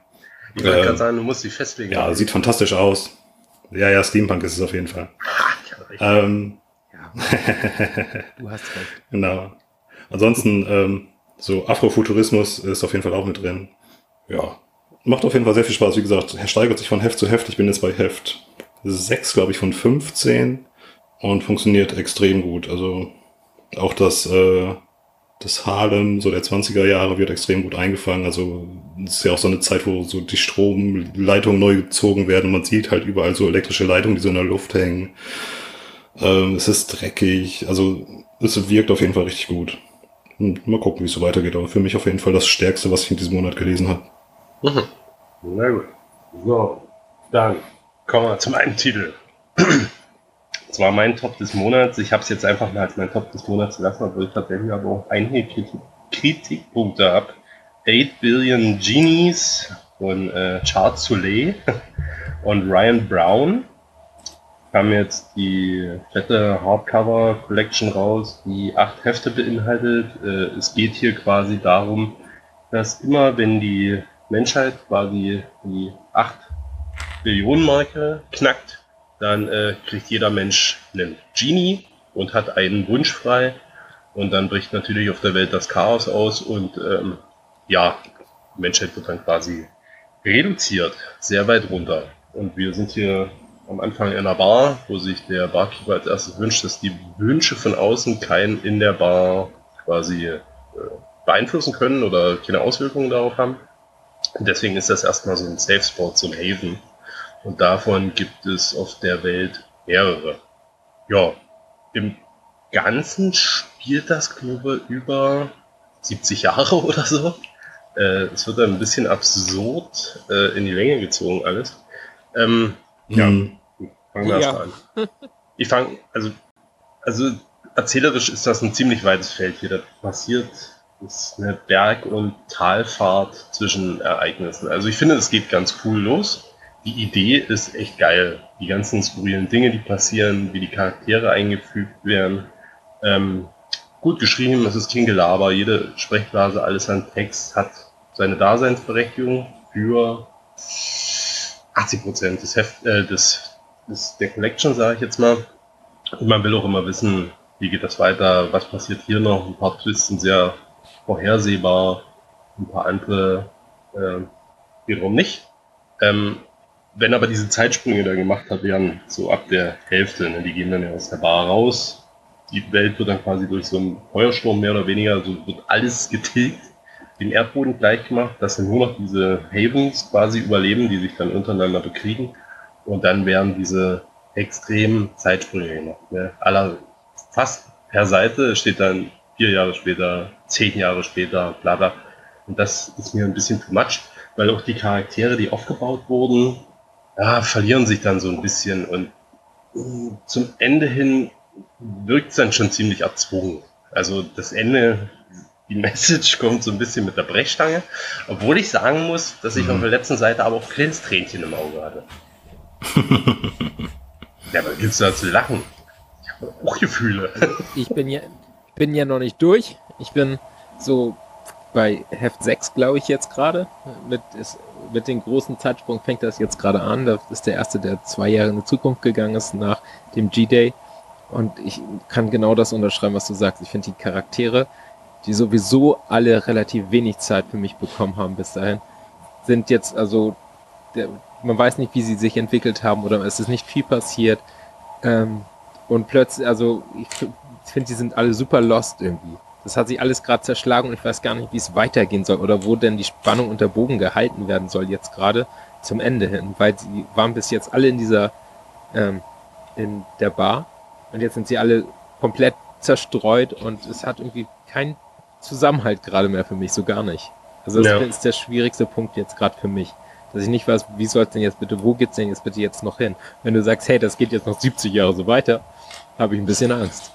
Ich 0.55 0.63
wollte 0.63 0.79
Äh, 0.79 0.83
gerade 0.83 0.97
sagen, 0.97 1.17
du 1.17 1.23
musst 1.23 1.43
dich 1.43 1.53
festlegen. 1.53 1.93
Ja, 1.93 2.13
sieht 2.13 2.29
fantastisch 2.29 2.73
aus. 2.73 3.11
Ja, 3.71 3.89
ja, 3.89 4.03
Steampunk 4.03 4.43
ist 4.43 4.53
es 4.57 4.61
auf 4.61 4.73
jeden 4.73 4.87
Fall. 4.87 5.09
Ich 5.65 5.71
hab 5.73 5.89
recht. 5.89 6.01
Ähm, 6.01 6.57
Du 8.37 8.49
hast 8.49 8.63
recht. 8.75 9.01
genau. 9.11 9.51
Ansonsten, 10.11 10.65
ähm, 10.69 11.07
so 11.37 11.67
Afrofuturismus 11.67 12.59
ist 12.59 12.83
auf 12.83 12.91
jeden 12.91 13.03
Fall 13.03 13.13
auch 13.13 13.25
mit 13.25 13.41
drin. 13.41 13.69
Ja, 14.29 14.59
macht 15.03 15.25
auf 15.25 15.33
jeden 15.33 15.45
Fall 15.45 15.53
sehr 15.53 15.63
viel 15.63 15.73
Spaß. 15.73 15.97
Wie 15.97 16.01
gesagt, 16.01 16.35
er 16.35 16.47
steigert 16.47 16.77
sich 16.77 16.87
von 16.87 17.01
Heft 17.01 17.17
zu 17.17 17.29
Heft. 17.29 17.49
Ich 17.49 17.57
bin 17.57 17.65
jetzt 17.67 17.81
bei 17.81 17.91
Heft 17.91 18.45
6, 18.83 19.33
glaube 19.33 19.51
ich, 19.51 19.57
von 19.57 19.73
15 19.73 20.65
und 21.19 21.43
funktioniert 21.43 21.97
extrem 21.97 22.41
gut. 22.41 22.69
Also 22.69 23.11
auch 23.77 23.93
das, 23.93 24.25
äh, 24.25 24.75
das 25.39 25.65
Harlem, 25.65 26.21
so 26.21 26.29
der 26.29 26.43
20er 26.43 26.85
Jahre, 26.85 27.17
wird 27.17 27.29
extrem 27.29 27.63
gut 27.63 27.75
eingefangen. 27.75 28.25
Also 28.25 28.67
es 29.05 29.17
ist 29.17 29.23
ja 29.23 29.33
auch 29.33 29.37
so 29.37 29.47
eine 29.47 29.59
Zeit, 29.59 29.87
wo 29.87 30.03
so 30.03 30.21
die 30.21 30.37
Stromleitungen 30.37 31.59
neu 31.59 31.77
gezogen 31.77 32.27
werden. 32.27 32.51
Man 32.51 32.63
sieht 32.63 32.91
halt 32.91 33.05
überall 33.05 33.35
so 33.35 33.47
elektrische 33.47 33.85
Leitungen, 33.85 34.15
die 34.15 34.21
so 34.21 34.29
in 34.29 34.35
der 34.35 34.43
Luft 34.43 34.73
hängen. 34.73 35.11
Ähm, 36.19 36.55
es 36.55 36.67
ist 36.67 36.87
dreckig. 36.87 37.67
Also 37.67 38.05
es 38.39 38.69
wirkt 38.69 38.91
auf 38.91 39.01
jeden 39.01 39.13
Fall 39.13 39.23
richtig 39.23 39.47
gut. 39.47 39.77
Und 40.41 40.65
mal 40.65 40.79
gucken, 40.79 41.01
wie 41.01 41.05
es 41.05 41.11
so 41.11 41.21
weitergeht. 41.21 41.55
Aber 41.55 41.67
für 41.67 41.79
mich 41.79 41.95
auf 41.95 42.07
jeden 42.07 42.17
Fall 42.17 42.33
das 42.33 42.47
Stärkste, 42.47 42.89
was 42.89 43.03
ich 43.03 43.11
in 43.11 43.17
diesem 43.17 43.35
Monat 43.35 43.55
gelesen 43.55 43.87
habe. 43.87 44.01
Mhm. 44.63 44.83
Na 45.43 45.69
gut. 45.69 45.85
So, 46.43 46.81
dann 47.31 47.57
kommen 48.07 48.27
wir 48.27 48.39
zum 48.39 48.55
einen 48.55 48.75
Titel. 48.75 49.13
Das 50.67 50.79
war 50.79 50.91
mein 50.91 51.15
Top 51.15 51.37
des 51.37 51.53
Monats. 51.53 51.99
Ich 51.99 52.11
habe 52.11 52.23
es 52.23 52.29
jetzt 52.29 52.43
einfach 52.43 52.73
mal 52.73 52.81
als 52.81 52.97
mein 52.97 53.11
Top 53.11 53.31
des 53.31 53.47
Monats 53.47 53.77
gelassen, 53.77 54.05
obwohl 54.05 54.23
ich 54.23 54.33
tatsächlich 54.33 54.71
aber 54.71 54.89
auch 54.89 55.09
einige 55.09 55.47
Kritik 55.47 55.79
Kritikpunkte 56.11 57.11
habe. 57.11 57.27
8 57.87 58.19
Billion 58.19 58.79
Genies 58.79 59.71
von 59.97 60.31
äh, 60.31 60.61
Charles 60.63 61.03
Soule 61.03 61.53
und 62.43 62.69
Ryan 62.69 63.07
Brown 63.07 63.65
kam 64.71 64.91
jetzt 64.91 65.35
die 65.35 65.99
fette 66.11 66.61
Hardcover 66.61 67.43
Collection 67.47 67.89
raus, 67.89 68.41
die 68.45 68.73
acht 68.75 69.03
Hefte 69.03 69.31
beinhaltet. 69.31 70.07
Äh, 70.23 70.57
es 70.57 70.73
geht 70.73 70.93
hier 70.93 71.13
quasi 71.15 71.59
darum, 71.59 72.15
dass 72.71 73.01
immer 73.01 73.37
wenn 73.37 73.59
die 73.59 74.01
Menschheit 74.29 74.73
quasi 74.87 75.43
die 75.63 75.91
8 76.13 76.35
Billionen 77.23 77.65
Marke 77.65 78.23
knackt, 78.31 78.83
dann 79.19 79.47
äh, 79.49 79.75
kriegt 79.85 80.09
jeder 80.09 80.29
Mensch 80.29 80.79
einen 80.93 81.17
Genie 81.37 81.85
und 82.13 82.33
hat 82.33 82.57
einen 82.57 82.87
Wunsch 82.87 83.11
frei. 83.11 83.53
Und 84.13 84.31
dann 84.31 84.49
bricht 84.49 84.73
natürlich 84.73 85.09
auf 85.09 85.21
der 85.21 85.33
Welt 85.33 85.53
das 85.53 85.69
Chaos 85.69 86.09
aus 86.09 86.41
und 86.41 86.77
ähm, 86.77 87.17
ja, 87.67 87.97
die 88.03 88.61
Menschheit 88.61 88.95
wird 88.95 89.07
dann 89.07 89.23
quasi 89.23 89.67
reduziert, 90.25 90.93
sehr 91.19 91.47
weit 91.47 91.69
runter. 91.69 92.03
Und 92.33 92.57
wir 92.57 92.73
sind 92.73 92.91
hier 92.91 93.29
am 93.71 93.79
Anfang 93.79 94.11
in 94.11 94.19
einer 94.19 94.35
Bar, 94.35 94.77
wo 94.87 94.99
sich 94.99 95.25
der 95.27 95.47
Barkeeper 95.47 95.93
als 95.93 96.07
erstes 96.07 96.37
wünscht, 96.39 96.63
dass 96.63 96.79
die 96.79 96.97
Wünsche 97.17 97.55
von 97.55 97.73
außen 97.73 98.19
keinen 98.19 98.63
in 98.63 98.79
der 98.79 98.93
Bar 98.93 99.49
quasi 99.85 100.27
äh, 100.27 100.39
beeinflussen 101.25 101.73
können 101.73 102.03
oder 102.03 102.37
keine 102.37 102.61
Auswirkungen 102.61 103.09
darauf 103.09 103.37
haben. 103.37 103.57
Und 104.35 104.47
deswegen 104.47 104.77
ist 104.77 104.89
das 104.89 105.03
erstmal 105.03 105.37
so 105.37 105.45
ein 105.45 105.57
Safe 105.57 105.83
Spot, 105.83 106.11
so 106.13 106.27
ein 106.27 106.33
Haven. 106.33 106.79
Und 107.43 107.61
davon 107.61 108.13
gibt 108.13 108.45
es 108.45 108.75
auf 108.75 108.99
der 108.99 109.23
Welt 109.23 109.63
mehrere. 109.87 110.35
Ja, 111.09 111.33
im 111.93 112.17
Ganzen 112.71 113.33
spielt 113.33 114.09
das, 114.09 114.35
glaube 114.35 114.81
ich, 114.83 114.89
über 114.89 115.49
70 116.01 116.43
Jahre 116.43 116.75
oder 116.83 117.05
so. 117.05 117.35
Äh, 117.95 118.25
es 118.33 118.47
wird 118.47 118.57
dann 118.57 118.73
ein 118.73 118.79
bisschen 118.79 119.07
absurd 119.07 120.23
äh, 120.29 120.57
in 120.57 120.65
die 120.65 120.71
Länge 120.71 120.99
gezogen 120.99 121.45
alles. 121.45 121.83
Ähm, 122.35 122.75
ja, 123.09 123.27
Mhm. 123.27 123.57
Fangen 124.13 124.27
wir 124.27 124.39
Ja. 124.39 124.57
an. 124.57 125.09
Ich 125.57 125.67
fange, 125.67 125.97
also, 126.13 126.31
also 127.03 127.31
erzählerisch 127.75 128.29
ist 128.29 128.47
das 128.47 128.61
ein 128.61 128.73
ziemlich 128.73 129.03
weites 129.03 129.31
Feld 129.31 129.57
hier. 129.59 129.69
Da 129.69 129.79
passiert 130.01 130.49
ist 131.05 131.35
eine 131.39 131.53
Berg- 131.53 132.05
und 132.05 132.35
Talfahrt 132.47 133.35
zwischen 133.51 134.01
Ereignissen. 134.01 134.69
Also 134.69 134.87
ich 134.87 134.97
finde, 134.97 135.15
es 135.15 135.29
geht 135.29 135.49
ganz 135.49 135.79
cool 135.83 135.99
los. 135.99 136.45
Die 136.85 137.03
Idee 137.03 137.37
ist 137.37 137.75
echt 137.75 137.97
geil. 137.97 138.39
Die 138.59 138.67
ganzen 138.67 139.01
skurrilen 139.03 139.49
Dinge, 139.49 139.71
die 139.71 139.79
passieren, 139.79 140.53
wie 140.53 140.59
die 140.59 140.67
Charaktere 140.67 141.31
eingefügt 141.31 142.03
werden. 142.03 142.45
Ähm, 143.03 143.47
gut 143.99 144.19
geschrieben, 144.19 144.65
es 144.65 144.75
ist 144.75 144.91
kein 144.91 145.05
Gelaber. 145.05 145.51
Jede 145.51 145.91
Sprechblase, 145.95 146.63
alles 146.63 146.89
an 146.89 147.07
Text 147.13 147.55
hat 147.55 147.71
seine 148.13 148.37
Daseinsberechtigung 148.37 149.47
für 149.73 150.27
80 151.73 152.03
Prozent 152.03 152.41
des, 152.41 152.55
Heft, 152.55 152.85
äh, 152.85 153.05
des, 153.05 153.50
des 153.91 154.17
der 154.17 154.29
Collection, 154.29 154.73
sage 154.73 154.95
ich 154.95 155.01
jetzt 155.01 155.19
mal. 155.19 155.37
Und 156.19 156.27
man 156.27 156.43
will 156.43 156.55
auch 156.55 156.65
immer 156.65 156.85
wissen, 156.85 157.31
wie 157.59 157.69
geht 157.69 157.83
das 157.83 157.99
weiter, 157.99 158.51
was 158.51 158.65
passiert 158.65 159.01
hier 159.05 159.19
noch. 159.19 159.45
Ein 159.45 159.55
paar 159.55 159.77
Twists 159.77 160.07
sind 160.07 160.21
sehr 160.21 160.55
vorhersehbar, 161.05 162.03
ein 162.57 162.67
paar 162.67 162.87
andere 162.87 163.49
äh, 163.93 164.21
wiederum 164.87 165.13
nicht. 165.13 165.47
Ähm, 166.01 166.37
wenn 166.95 167.13
aber 167.13 167.27
diese 167.27 167.47
Zeitsprünge 167.47 168.03
da 168.03 168.15
gemacht 168.15 168.49
hat, 168.49 168.63
werden 168.63 168.99
so 169.07 169.31
ab 169.31 169.47
der 169.49 169.77
Hälfte, 169.87 170.29
ne, 170.29 170.41
die 170.41 170.53
gehen 170.53 170.71
dann 170.71 170.83
ja 170.83 170.91
aus 170.91 171.09
der 171.09 171.17
Bar 171.17 171.47
raus. 171.47 172.05
Die 172.51 172.69
Welt 172.73 172.99
wird 172.99 173.07
dann 173.07 173.23
quasi 173.23 173.47
durch 173.47 173.67
so 173.67 173.77
einen 173.77 174.01
Feuersturm 174.11 174.59
mehr 174.59 174.71
oder 174.71 174.87
weniger, 174.87 175.21
so 175.23 175.47
wird 175.47 175.63
alles 175.67 176.09
getilgt, 176.09 176.59
dem 177.19 177.31
Erdboden 177.31 177.77
gleich 177.77 178.07
gemacht, 178.07 178.35
dass 178.39 178.57
dann 178.57 178.67
nur 178.67 178.87
noch 178.87 178.97
diese 178.97 179.41
Havens 179.51 180.09
quasi 180.09 180.39
überleben, 180.39 180.89
die 180.89 180.97
sich 180.97 181.15
dann 181.15 181.31
untereinander 181.31 181.79
bekriegen. 181.79 182.35
Und 182.85 183.03
dann 183.03 183.25
werden 183.25 183.55
diese 183.57 184.03
extremen 184.35 185.09
Zeitsprünge 185.17 185.75
gemacht. 185.75 186.11
Ne? 186.11 186.31
Aller, 186.39 186.77
fast 187.31 187.65
per 187.89 188.05
Seite 188.05 188.55
steht 188.55 188.79
dann 188.79 189.11
vier 189.37 189.51
Jahre 189.51 189.73
später, 189.73 190.31
zehn 190.47 190.77
Jahre 190.77 191.03
später, 191.03 191.55
bla 191.61 191.75
bla. 191.75 191.93
Und 192.47 192.57
das 192.59 192.93
ist 192.97 193.13
mir 193.13 193.25
ein 193.25 193.33
bisschen 193.33 193.61
too 193.61 193.73
much, 193.73 193.99
weil 194.35 194.49
auch 194.49 194.61
die 194.61 194.73
Charaktere, 194.73 195.37
die 195.37 195.51
aufgebaut 195.51 196.03
wurden, 196.07 196.59
ja, 197.17 197.41
verlieren 197.41 197.85
sich 197.85 198.01
dann 198.01 198.19
so 198.19 198.29
ein 198.29 198.41
bisschen 198.41 198.85
und 198.85 199.11
mh, 199.73 200.17
zum 200.25 200.53
Ende 200.59 200.87
hin 200.87 201.29
wirkt 202.05 202.29
es 202.29 202.35
dann 202.37 202.53
schon 202.53 202.71
ziemlich 202.71 203.01
erzwungen. 203.01 203.61
Also 203.91 204.23
das 204.23 204.53
Ende, 204.53 205.09
die 205.69 205.75
Message 205.87 206.39
kommt 206.39 206.63
so 206.63 206.71
ein 206.71 206.77
bisschen 206.77 207.05
mit 207.05 207.17
der 207.17 207.23
Brechstange, 207.23 207.83
obwohl 208.29 208.57
ich 208.57 208.69
sagen 208.69 209.05
muss, 209.07 209.35
dass 209.41 209.57
ich 209.57 209.65
Mhm. 209.67 209.71
auf 209.75 209.79
der 209.81 209.89
letzten 209.89 210.17
Seite 210.17 210.45
aber 210.45 210.55
auch 210.57 210.63
ein 210.63 210.69
kleines 210.69 211.01
Tränchen 211.01 211.43
im 211.43 211.53
Auge 211.53 211.81
hatte. 211.83 212.03
Ja, 214.53 214.59
aber 214.59 214.73
gibt's 214.75 214.97
da 214.97 215.13
zu 215.13 215.29
lachen? 215.29 215.61
Ich 216.23 216.29
habe 216.29 216.53
auch 216.65 216.79
Gefühle. 216.79 217.31
ich 217.75 217.89
bin 217.89 218.07
ja, 218.07 218.21
bin 218.75 218.95
ja 218.95 219.05
noch 219.05 219.19
nicht 219.19 219.41
durch. 219.41 219.77
Ich 219.99 220.11
bin 220.11 220.39
so 220.79 221.15
bei 221.73 222.03
Heft 222.09 222.43
6, 222.43 222.73
glaube 222.73 222.97
ich, 222.97 223.07
jetzt 223.07 223.29
gerade. 223.29 223.67
Mit, 224.07 224.21
mit 224.91 225.07
dem 225.07 225.23
großen 225.23 225.57
Zeitsprung 225.59 226.01
fängt 226.01 226.23
das 226.23 226.39
jetzt 226.39 226.59
gerade 226.59 226.81
an. 226.81 227.05
Das 227.05 227.21
ist 227.29 227.47
der 227.47 227.55
erste, 227.55 227.79
der 227.79 228.03
zwei 228.03 228.29
Jahre 228.29 228.49
in 228.49 228.57
die 228.57 228.65
Zukunft 228.65 229.01
gegangen 229.01 229.35
ist 229.35 229.53
nach 229.53 229.81
dem 230.15 230.29
G-Day. 230.29 230.73
Und 231.29 231.57
ich 231.59 231.81
kann 232.09 232.29
genau 232.29 232.55
das 232.55 232.73
unterschreiben, 232.73 233.15
was 233.15 233.27
du 233.27 233.33
sagst. 233.33 233.61
Ich 233.61 233.69
finde 233.69 233.91
die 233.91 234.03
Charaktere, 234.03 234.67
die 235.25 235.33
sowieso 235.33 235.99
alle 236.09 236.47
relativ 236.47 236.91
wenig 236.91 237.19
Zeit 237.19 237.45
für 237.49 237.57
mich 237.57 237.75
bekommen 237.75 238.17
haben 238.17 238.35
bis 238.35 238.53
dahin, 238.53 238.81
sind 239.45 239.69
jetzt 239.69 239.95
also, 239.95 240.35
der, 240.93 241.07
man 241.43 241.57
weiß 241.57 241.77
nicht, 241.77 241.93
wie 241.95 242.01
sie 242.01 242.15
sich 242.15 242.37
entwickelt 242.37 242.83
haben 242.83 243.03
oder 243.03 243.21
es 243.25 243.39
ist 243.39 243.47
nicht 243.47 243.65
viel 243.65 243.83
passiert. 243.83 244.39
Ähm, 245.03 245.41
und 245.87 246.07
plötzlich, 246.07 246.47
also 246.47 246.83
ich 246.99 247.07
finde, 247.71 247.87
die 247.87 247.93
sind 247.93 248.17
alle 248.17 248.33
super 248.33 248.61
lost 248.61 249.01
irgendwie. 249.01 249.37
Das 249.63 249.77
hat 249.77 249.87
sich 249.89 249.99
alles 250.01 250.23
gerade 250.23 250.41
zerschlagen 250.43 250.87
und 250.89 250.93
ich 250.95 251.03
weiß 251.05 251.21
gar 251.21 251.35
nicht, 251.35 251.51
wie 251.53 251.57
es 251.57 251.75
weitergehen 251.75 252.25
soll 252.25 252.37
oder 252.37 252.63
wo 252.65 252.75
denn 252.75 252.97
die 252.97 253.03
Spannung 253.03 253.49
und 253.49 253.61
der 253.61 253.67
Bogen 253.67 253.99
gehalten 253.99 254.47
werden 254.47 254.69
soll 254.69 254.89
jetzt 254.89 255.13
gerade 255.13 255.45
zum 255.81 255.99
Ende 255.99 256.27
hin, 256.27 256.55
weil 256.57 256.77
sie 256.77 257.05
waren 257.15 257.33
bis 257.33 257.51
jetzt 257.51 257.73
alle 257.73 257.87
in 257.87 257.97
dieser, 257.97 258.31
ähm, 258.95 259.21
in 259.75 260.03
der 260.19 260.29
Bar 260.31 260.65
und 261.11 261.21
jetzt 261.21 261.35
sind 261.35 261.47
sie 261.47 261.57
alle 261.57 261.85
komplett 262.19 262.55
zerstreut 262.79 263.53
und 263.53 263.85
es 263.85 264.05
hat 264.05 264.19
irgendwie 264.19 264.47
keinen 264.71 264.95
Zusammenhalt 265.41 266.01
gerade 266.03 266.29
mehr 266.29 266.45
für 266.45 266.55
mich, 266.55 266.71
so 266.71 266.83
gar 266.83 267.03
nicht. 267.03 267.31
Also 267.65 267.81
das 267.83 267.91
Ja. 267.91 267.97
ist 267.99 268.21
der 268.25 268.31
schwierigste 268.31 268.85
Punkt 268.85 269.17
jetzt 269.17 269.37
gerade 269.37 269.55
für 269.59 269.67
mich. 269.67 269.93
Dass 270.33 270.43
ich 270.43 270.49
nicht 270.49 270.67
weiß, 270.67 270.85
wie 270.97 271.07
soll 271.07 271.23
es 271.23 271.29
denn 271.29 271.41
jetzt 271.41 271.59
bitte, 271.59 271.83
wo 271.83 271.93
geht's 271.93 272.15
denn 272.15 272.29
jetzt 272.29 272.43
bitte 272.43 272.61
jetzt 272.61 272.83
noch 272.83 272.97
hin? 272.97 273.15
Wenn 273.43 273.53
du 273.53 273.63
sagst, 273.63 273.87
hey, 273.89 273.99
das 273.99 274.17
geht 274.17 274.31
jetzt 274.31 274.47
noch 274.47 274.59
70 274.59 274.93
Jahre 274.93 275.13
so 275.13 275.27
weiter, 275.27 275.63
habe 276.17 276.35
ich 276.35 276.41
ein 276.41 276.45
bisschen 276.45 276.71
Angst. 276.71 277.11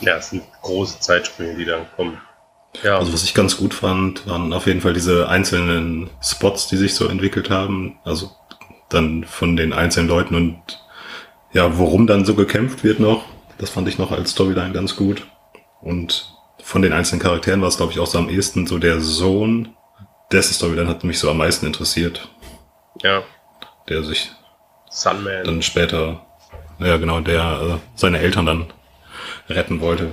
Ja, 0.00 0.16
es 0.16 0.30
sind 0.30 0.42
große 0.62 1.00
Zeitsprünge, 1.00 1.54
die 1.54 1.64
dann 1.64 1.86
kommen. 1.96 2.20
Ja, 2.82 2.98
Also 2.98 3.12
was 3.12 3.24
ich 3.24 3.34
ganz 3.34 3.56
gut 3.56 3.72
fand, 3.72 4.26
waren 4.26 4.52
auf 4.52 4.66
jeden 4.66 4.80
Fall 4.80 4.92
diese 4.92 5.28
einzelnen 5.28 6.10
Spots, 6.20 6.68
die 6.68 6.76
sich 6.76 6.94
so 6.94 7.08
entwickelt 7.08 7.50
haben. 7.50 7.98
Also 8.04 8.30
dann 8.88 9.24
von 9.24 9.56
den 9.56 9.72
einzelnen 9.72 10.08
Leuten 10.08 10.34
und 10.34 10.60
ja, 11.52 11.78
worum 11.78 12.06
dann 12.06 12.24
so 12.24 12.34
gekämpft 12.34 12.84
wird 12.84 13.00
noch. 13.00 13.24
Das 13.58 13.70
fand 13.70 13.88
ich 13.88 13.98
noch 13.98 14.12
als 14.12 14.32
Storyline 14.32 14.72
ganz 14.72 14.96
gut. 14.96 15.26
Und 15.80 16.34
von 16.62 16.82
den 16.82 16.92
einzelnen 16.92 17.22
Charakteren 17.22 17.62
war 17.62 17.68
es, 17.68 17.78
glaube 17.78 17.92
ich, 17.92 17.98
auch 17.98 18.06
so 18.06 18.18
am 18.18 18.28
ehesten 18.28 18.66
so 18.66 18.78
der 18.78 19.00
Sohn. 19.00 19.75
Dessen 20.32 20.54
Storyline 20.54 20.88
hat 20.88 21.04
mich 21.04 21.18
so 21.18 21.30
am 21.30 21.38
meisten 21.38 21.66
interessiert. 21.66 22.28
ja, 23.02 23.22
Der 23.88 24.02
sich 24.02 24.30
Sunman. 24.90 25.44
dann 25.44 25.62
später, 25.62 26.24
ja 26.78 26.96
genau, 26.96 27.20
der 27.20 27.42
äh, 27.42 27.78
seine 27.94 28.18
Eltern 28.18 28.46
dann 28.46 28.66
retten 29.48 29.80
wollte. 29.80 30.10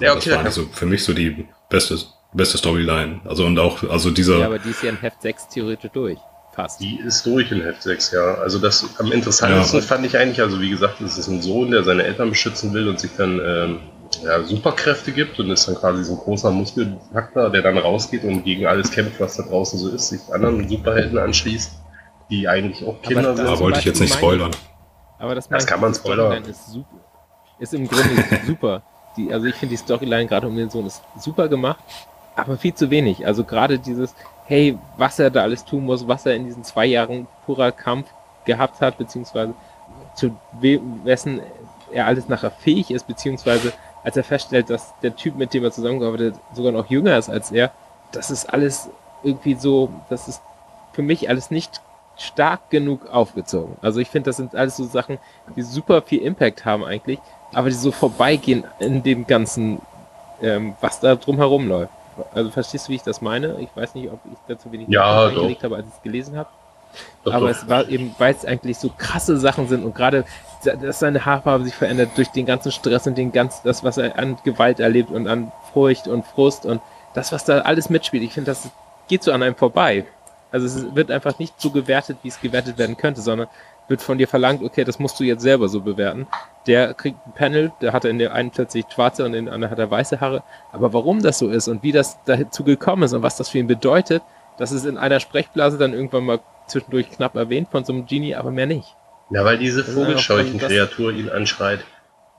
Ja, 0.00 0.14
das 0.14 0.26
okay. 0.26 0.36
war 0.36 0.44
also 0.44 0.66
für 0.72 0.86
mich 0.86 1.04
so 1.04 1.12
die 1.12 1.46
beste, 1.68 1.98
beste 2.32 2.58
Storyline. 2.58 3.20
Also 3.24 3.44
und 3.44 3.58
auch, 3.58 3.82
also 3.90 4.10
dieser, 4.10 4.38
Ja, 4.38 4.46
aber 4.46 4.58
die 4.58 4.70
ist 4.70 4.82
ja 4.82 4.90
in 4.90 4.96
Heft 5.00 5.22
6 5.22 5.48
theoretisch 5.48 5.90
durch. 5.92 6.18
Fast. 6.54 6.80
Die 6.80 7.00
ist 7.00 7.26
durch 7.26 7.50
in 7.50 7.60
Heft 7.62 7.82
6, 7.82 8.12
ja. 8.12 8.34
Also 8.34 8.58
das 8.60 8.88
am 8.98 9.10
interessantesten 9.12 9.80
Ja. 9.80 9.86
fand 9.86 10.06
ich 10.06 10.16
eigentlich, 10.16 10.40
also 10.40 10.60
wie 10.60 10.70
gesagt, 10.70 11.00
es 11.00 11.18
ist 11.18 11.26
ein 11.28 11.42
Sohn, 11.42 11.72
der 11.72 11.82
seine 11.84 12.04
Eltern 12.04 12.30
beschützen 12.30 12.72
will 12.72 12.88
und 12.88 13.00
sich 13.00 13.10
dann 13.16 13.40
ähm, 13.44 13.80
ja, 14.22 14.42
Superkräfte 14.42 15.12
gibt 15.12 15.38
und 15.40 15.50
ist 15.50 15.66
dann 15.68 15.74
quasi 15.76 16.04
so 16.04 16.12
ein 16.12 16.18
großer 16.18 16.50
Muskelpacker, 16.50 17.50
der 17.50 17.62
dann 17.62 17.78
rausgeht 17.78 18.24
und 18.24 18.44
gegen 18.44 18.66
alles 18.66 18.90
kämpft, 18.90 19.18
was 19.20 19.36
da 19.36 19.42
draußen 19.44 19.78
so 19.78 19.88
ist, 19.90 20.08
sich 20.08 20.20
anderen 20.32 20.68
Superhelden 20.68 21.18
anschließt, 21.18 21.72
die 22.30 22.46
eigentlich 22.48 22.86
auch 22.86 23.00
Kinder 23.02 23.22
das- 23.22 23.36
sind. 23.38 23.46
da 23.48 23.58
wollte 23.58 23.78
ich 23.80 23.84
jetzt 23.84 24.00
nicht 24.00 24.14
spoilern. 24.14 24.50
Aber 25.18 25.34
das, 25.34 25.48
Das 25.48 25.66
kann 25.66 25.80
man 25.80 25.94
spoilern. 25.94 26.42
Ist, 26.44 26.66
super, 26.70 26.96
ist 27.58 27.72
im 27.74 27.88
Grunde 27.88 28.24
super. 28.46 28.82
Die, 29.16 29.32
also 29.32 29.46
ich 29.46 29.54
finde 29.54 29.70
die 29.74 29.76
Storyline 29.78 30.26
gerade 30.26 30.46
um 30.48 30.56
den 30.56 30.68
Sohn 30.70 30.86
ist 30.86 31.00
super 31.18 31.48
gemacht, 31.48 31.78
aber 32.36 32.56
viel 32.56 32.74
zu 32.74 32.90
wenig. 32.90 33.24
Also 33.26 33.44
gerade 33.44 33.78
dieses, 33.78 34.14
hey, 34.46 34.76
was 34.96 35.18
er 35.20 35.30
da 35.30 35.42
alles 35.42 35.64
tun 35.64 35.84
muss, 35.84 36.06
was 36.08 36.26
er 36.26 36.34
in 36.34 36.44
diesen 36.46 36.64
zwei 36.64 36.86
Jahren 36.86 37.26
purer 37.46 37.70
Kampf 37.72 38.08
gehabt 38.44 38.80
hat, 38.80 38.98
beziehungsweise 38.98 39.54
zu 40.16 40.36
we 40.60 40.80
wessen 41.04 41.40
er 41.92 42.06
alles 42.06 42.28
nachher 42.28 42.50
fähig 42.50 42.90
ist, 42.90 43.06
beziehungsweise 43.06 43.72
als 44.04 44.16
er 44.16 44.24
feststellt, 44.24 44.70
dass 44.70 44.94
der 45.02 45.16
Typ, 45.16 45.36
mit 45.36 45.52
dem 45.54 45.64
er 45.64 45.72
zusammengearbeitet 45.72 46.34
hat, 46.34 46.56
sogar 46.56 46.72
noch 46.72 46.90
jünger 46.90 47.18
ist 47.18 47.30
als 47.30 47.50
er, 47.50 47.72
das 48.12 48.30
ist 48.30 48.52
alles 48.52 48.90
irgendwie 49.22 49.54
so, 49.54 49.90
das 50.10 50.28
ist 50.28 50.42
für 50.92 51.02
mich 51.02 51.28
alles 51.28 51.50
nicht 51.50 51.80
stark 52.16 52.70
genug 52.70 53.10
aufgezogen. 53.10 53.76
Also 53.82 53.98
ich 53.98 54.08
finde, 54.08 54.30
das 54.30 54.36
sind 54.36 54.54
alles 54.54 54.76
so 54.76 54.84
Sachen, 54.84 55.18
die 55.56 55.62
super 55.62 56.02
viel 56.02 56.20
Impact 56.20 56.64
haben 56.64 56.84
eigentlich, 56.84 57.18
aber 57.52 57.68
die 57.68 57.74
so 57.74 57.90
vorbeigehen 57.90 58.64
in 58.78 59.02
dem 59.02 59.26
ganzen, 59.26 59.80
ähm, 60.40 60.74
was 60.80 61.00
da 61.00 61.16
drumherum 61.16 61.66
läuft. 61.66 61.90
Also 62.32 62.50
verstehst 62.50 62.86
du, 62.86 62.92
wie 62.92 62.96
ich 62.96 63.02
das 63.02 63.20
meine? 63.20 63.56
Ich 63.58 63.68
weiß 63.74 63.96
nicht, 63.96 64.08
ob 64.12 64.20
ich 64.30 64.38
dazu 64.46 64.70
wenig 64.70 64.88
Ja, 64.88 65.30
habe, 65.32 65.76
als 65.76 65.86
ich 65.88 65.94
es 65.94 66.02
gelesen 66.02 66.36
habe. 66.36 66.48
Doch, 67.24 67.34
aber 67.34 67.48
doch. 67.48 67.56
es 67.56 67.68
war 67.68 67.88
eben, 67.88 68.14
weil 68.18 68.34
es 68.34 68.44
eigentlich 68.44 68.78
so 68.78 68.90
krasse 68.96 69.36
Sachen 69.38 69.68
sind 69.68 69.84
und 69.84 69.94
gerade, 69.94 70.24
dass 70.64 70.98
seine 70.98 71.24
Haarfarbe 71.24 71.64
sich 71.64 71.74
verändert 71.74 72.10
durch 72.16 72.28
den 72.28 72.46
ganzen 72.46 72.72
Stress 72.72 73.06
und 73.06 73.16
den 73.18 73.32
ganz, 73.32 73.62
das, 73.62 73.84
was 73.84 73.98
er 73.98 74.18
an 74.18 74.38
Gewalt 74.44 74.80
erlebt 74.80 75.10
und 75.10 75.28
an 75.28 75.52
Furcht 75.72 76.08
und 76.08 76.24
Frust 76.24 76.66
und 76.66 76.80
das, 77.14 77.32
was 77.32 77.44
da 77.44 77.60
alles 77.60 77.90
mitspielt. 77.90 78.22
Ich 78.22 78.32
finde, 78.32 78.50
das 78.50 78.68
geht 79.08 79.22
so 79.22 79.32
an 79.32 79.42
einem 79.42 79.54
vorbei. 79.54 80.04
Also 80.50 80.66
es 80.66 80.94
wird 80.94 81.10
einfach 81.10 81.38
nicht 81.38 81.60
so 81.60 81.70
gewertet, 81.70 82.18
wie 82.22 82.28
es 82.28 82.40
gewertet 82.40 82.78
werden 82.78 82.96
könnte, 82.96 83.20
sondern 83.20 83.48
wird 83.88 84.02
von 84.02 84.18
dir 84.18 84.28
verlangt, 84.28 84.62
okay, 84.62 84.84
das 84.84 84.98
musst 84.98 85.18
du 85.20 85.24
jetzt 85.24 85.42
selber 85.42 85.68
so 85.68 85.80
bewerten. 85.80 86.26
Der 86.66 86.94
kriegt 86.94 87.18
ein 87.26 87.32
Panel, 87.32 87.72
der 87.80 87.92
hat 87.92 88.04
in 88.04 88.18
der 88.18 88.32
einen 88.32 88.50
plötzlich 88.50 88.86
schwarze 88.88 89.24
und 89.24 89.34
in 89.34 89.46
der 89.46 89.54
anderen 89.54 89.70
hat 89.70 89.78
er 89.78 89.90
weiße 89.90 90.20
Haare. 90.20 90.42
Aber 90.72 90.92
warum 90.92 91.22
das 91.22 91.38
so 91.38 91.48
ist 91.48 91.68
und 91.68 91.82
wie 91.82 91.92
das 91.92 92.18
dazu 92.24 92.64
gekommen 92.64 93.02
ist 93.02 93.12
und 93.12 93.22
was 93.22 93.36
das 93.36 93.50
für 93.50 93.58
ihn 93.58 93.66
bedeutet, 93.66 94.22
das 94.58 94.72
ist 94.72 94.84
in 94.86 94.98
einer 94.98 95.20
Sprechblase 95.20 95.78
dann 95.78 95.92
irgendwann 95.92 96.24
mal 96.24 96.40
zwischendurch 96.66 97.10
knapp 97.10 97.34
erwähnt 97.36 97.68
von 97.70 97.84
so 97.84 97.92
einem 97.92 98.06
Genie, 98.06 98.34
aber 98.34 98.50
mehr 98.50 98.66
nicht. 98.66 98.94
Ja, 99.30 99.44
weil 99.44 99.58
diese 99.58 99.80
Das 99.80 99.88
ist 99.88 99.96
einfach- 99.96 100.06
vogelscheuchen 100.08 100.46
also 100.54 100.58
das- 100.58 100.68
Kreatur 100.68 101.12
ihn 101.12 101.28
anschreit. 101.30 101.80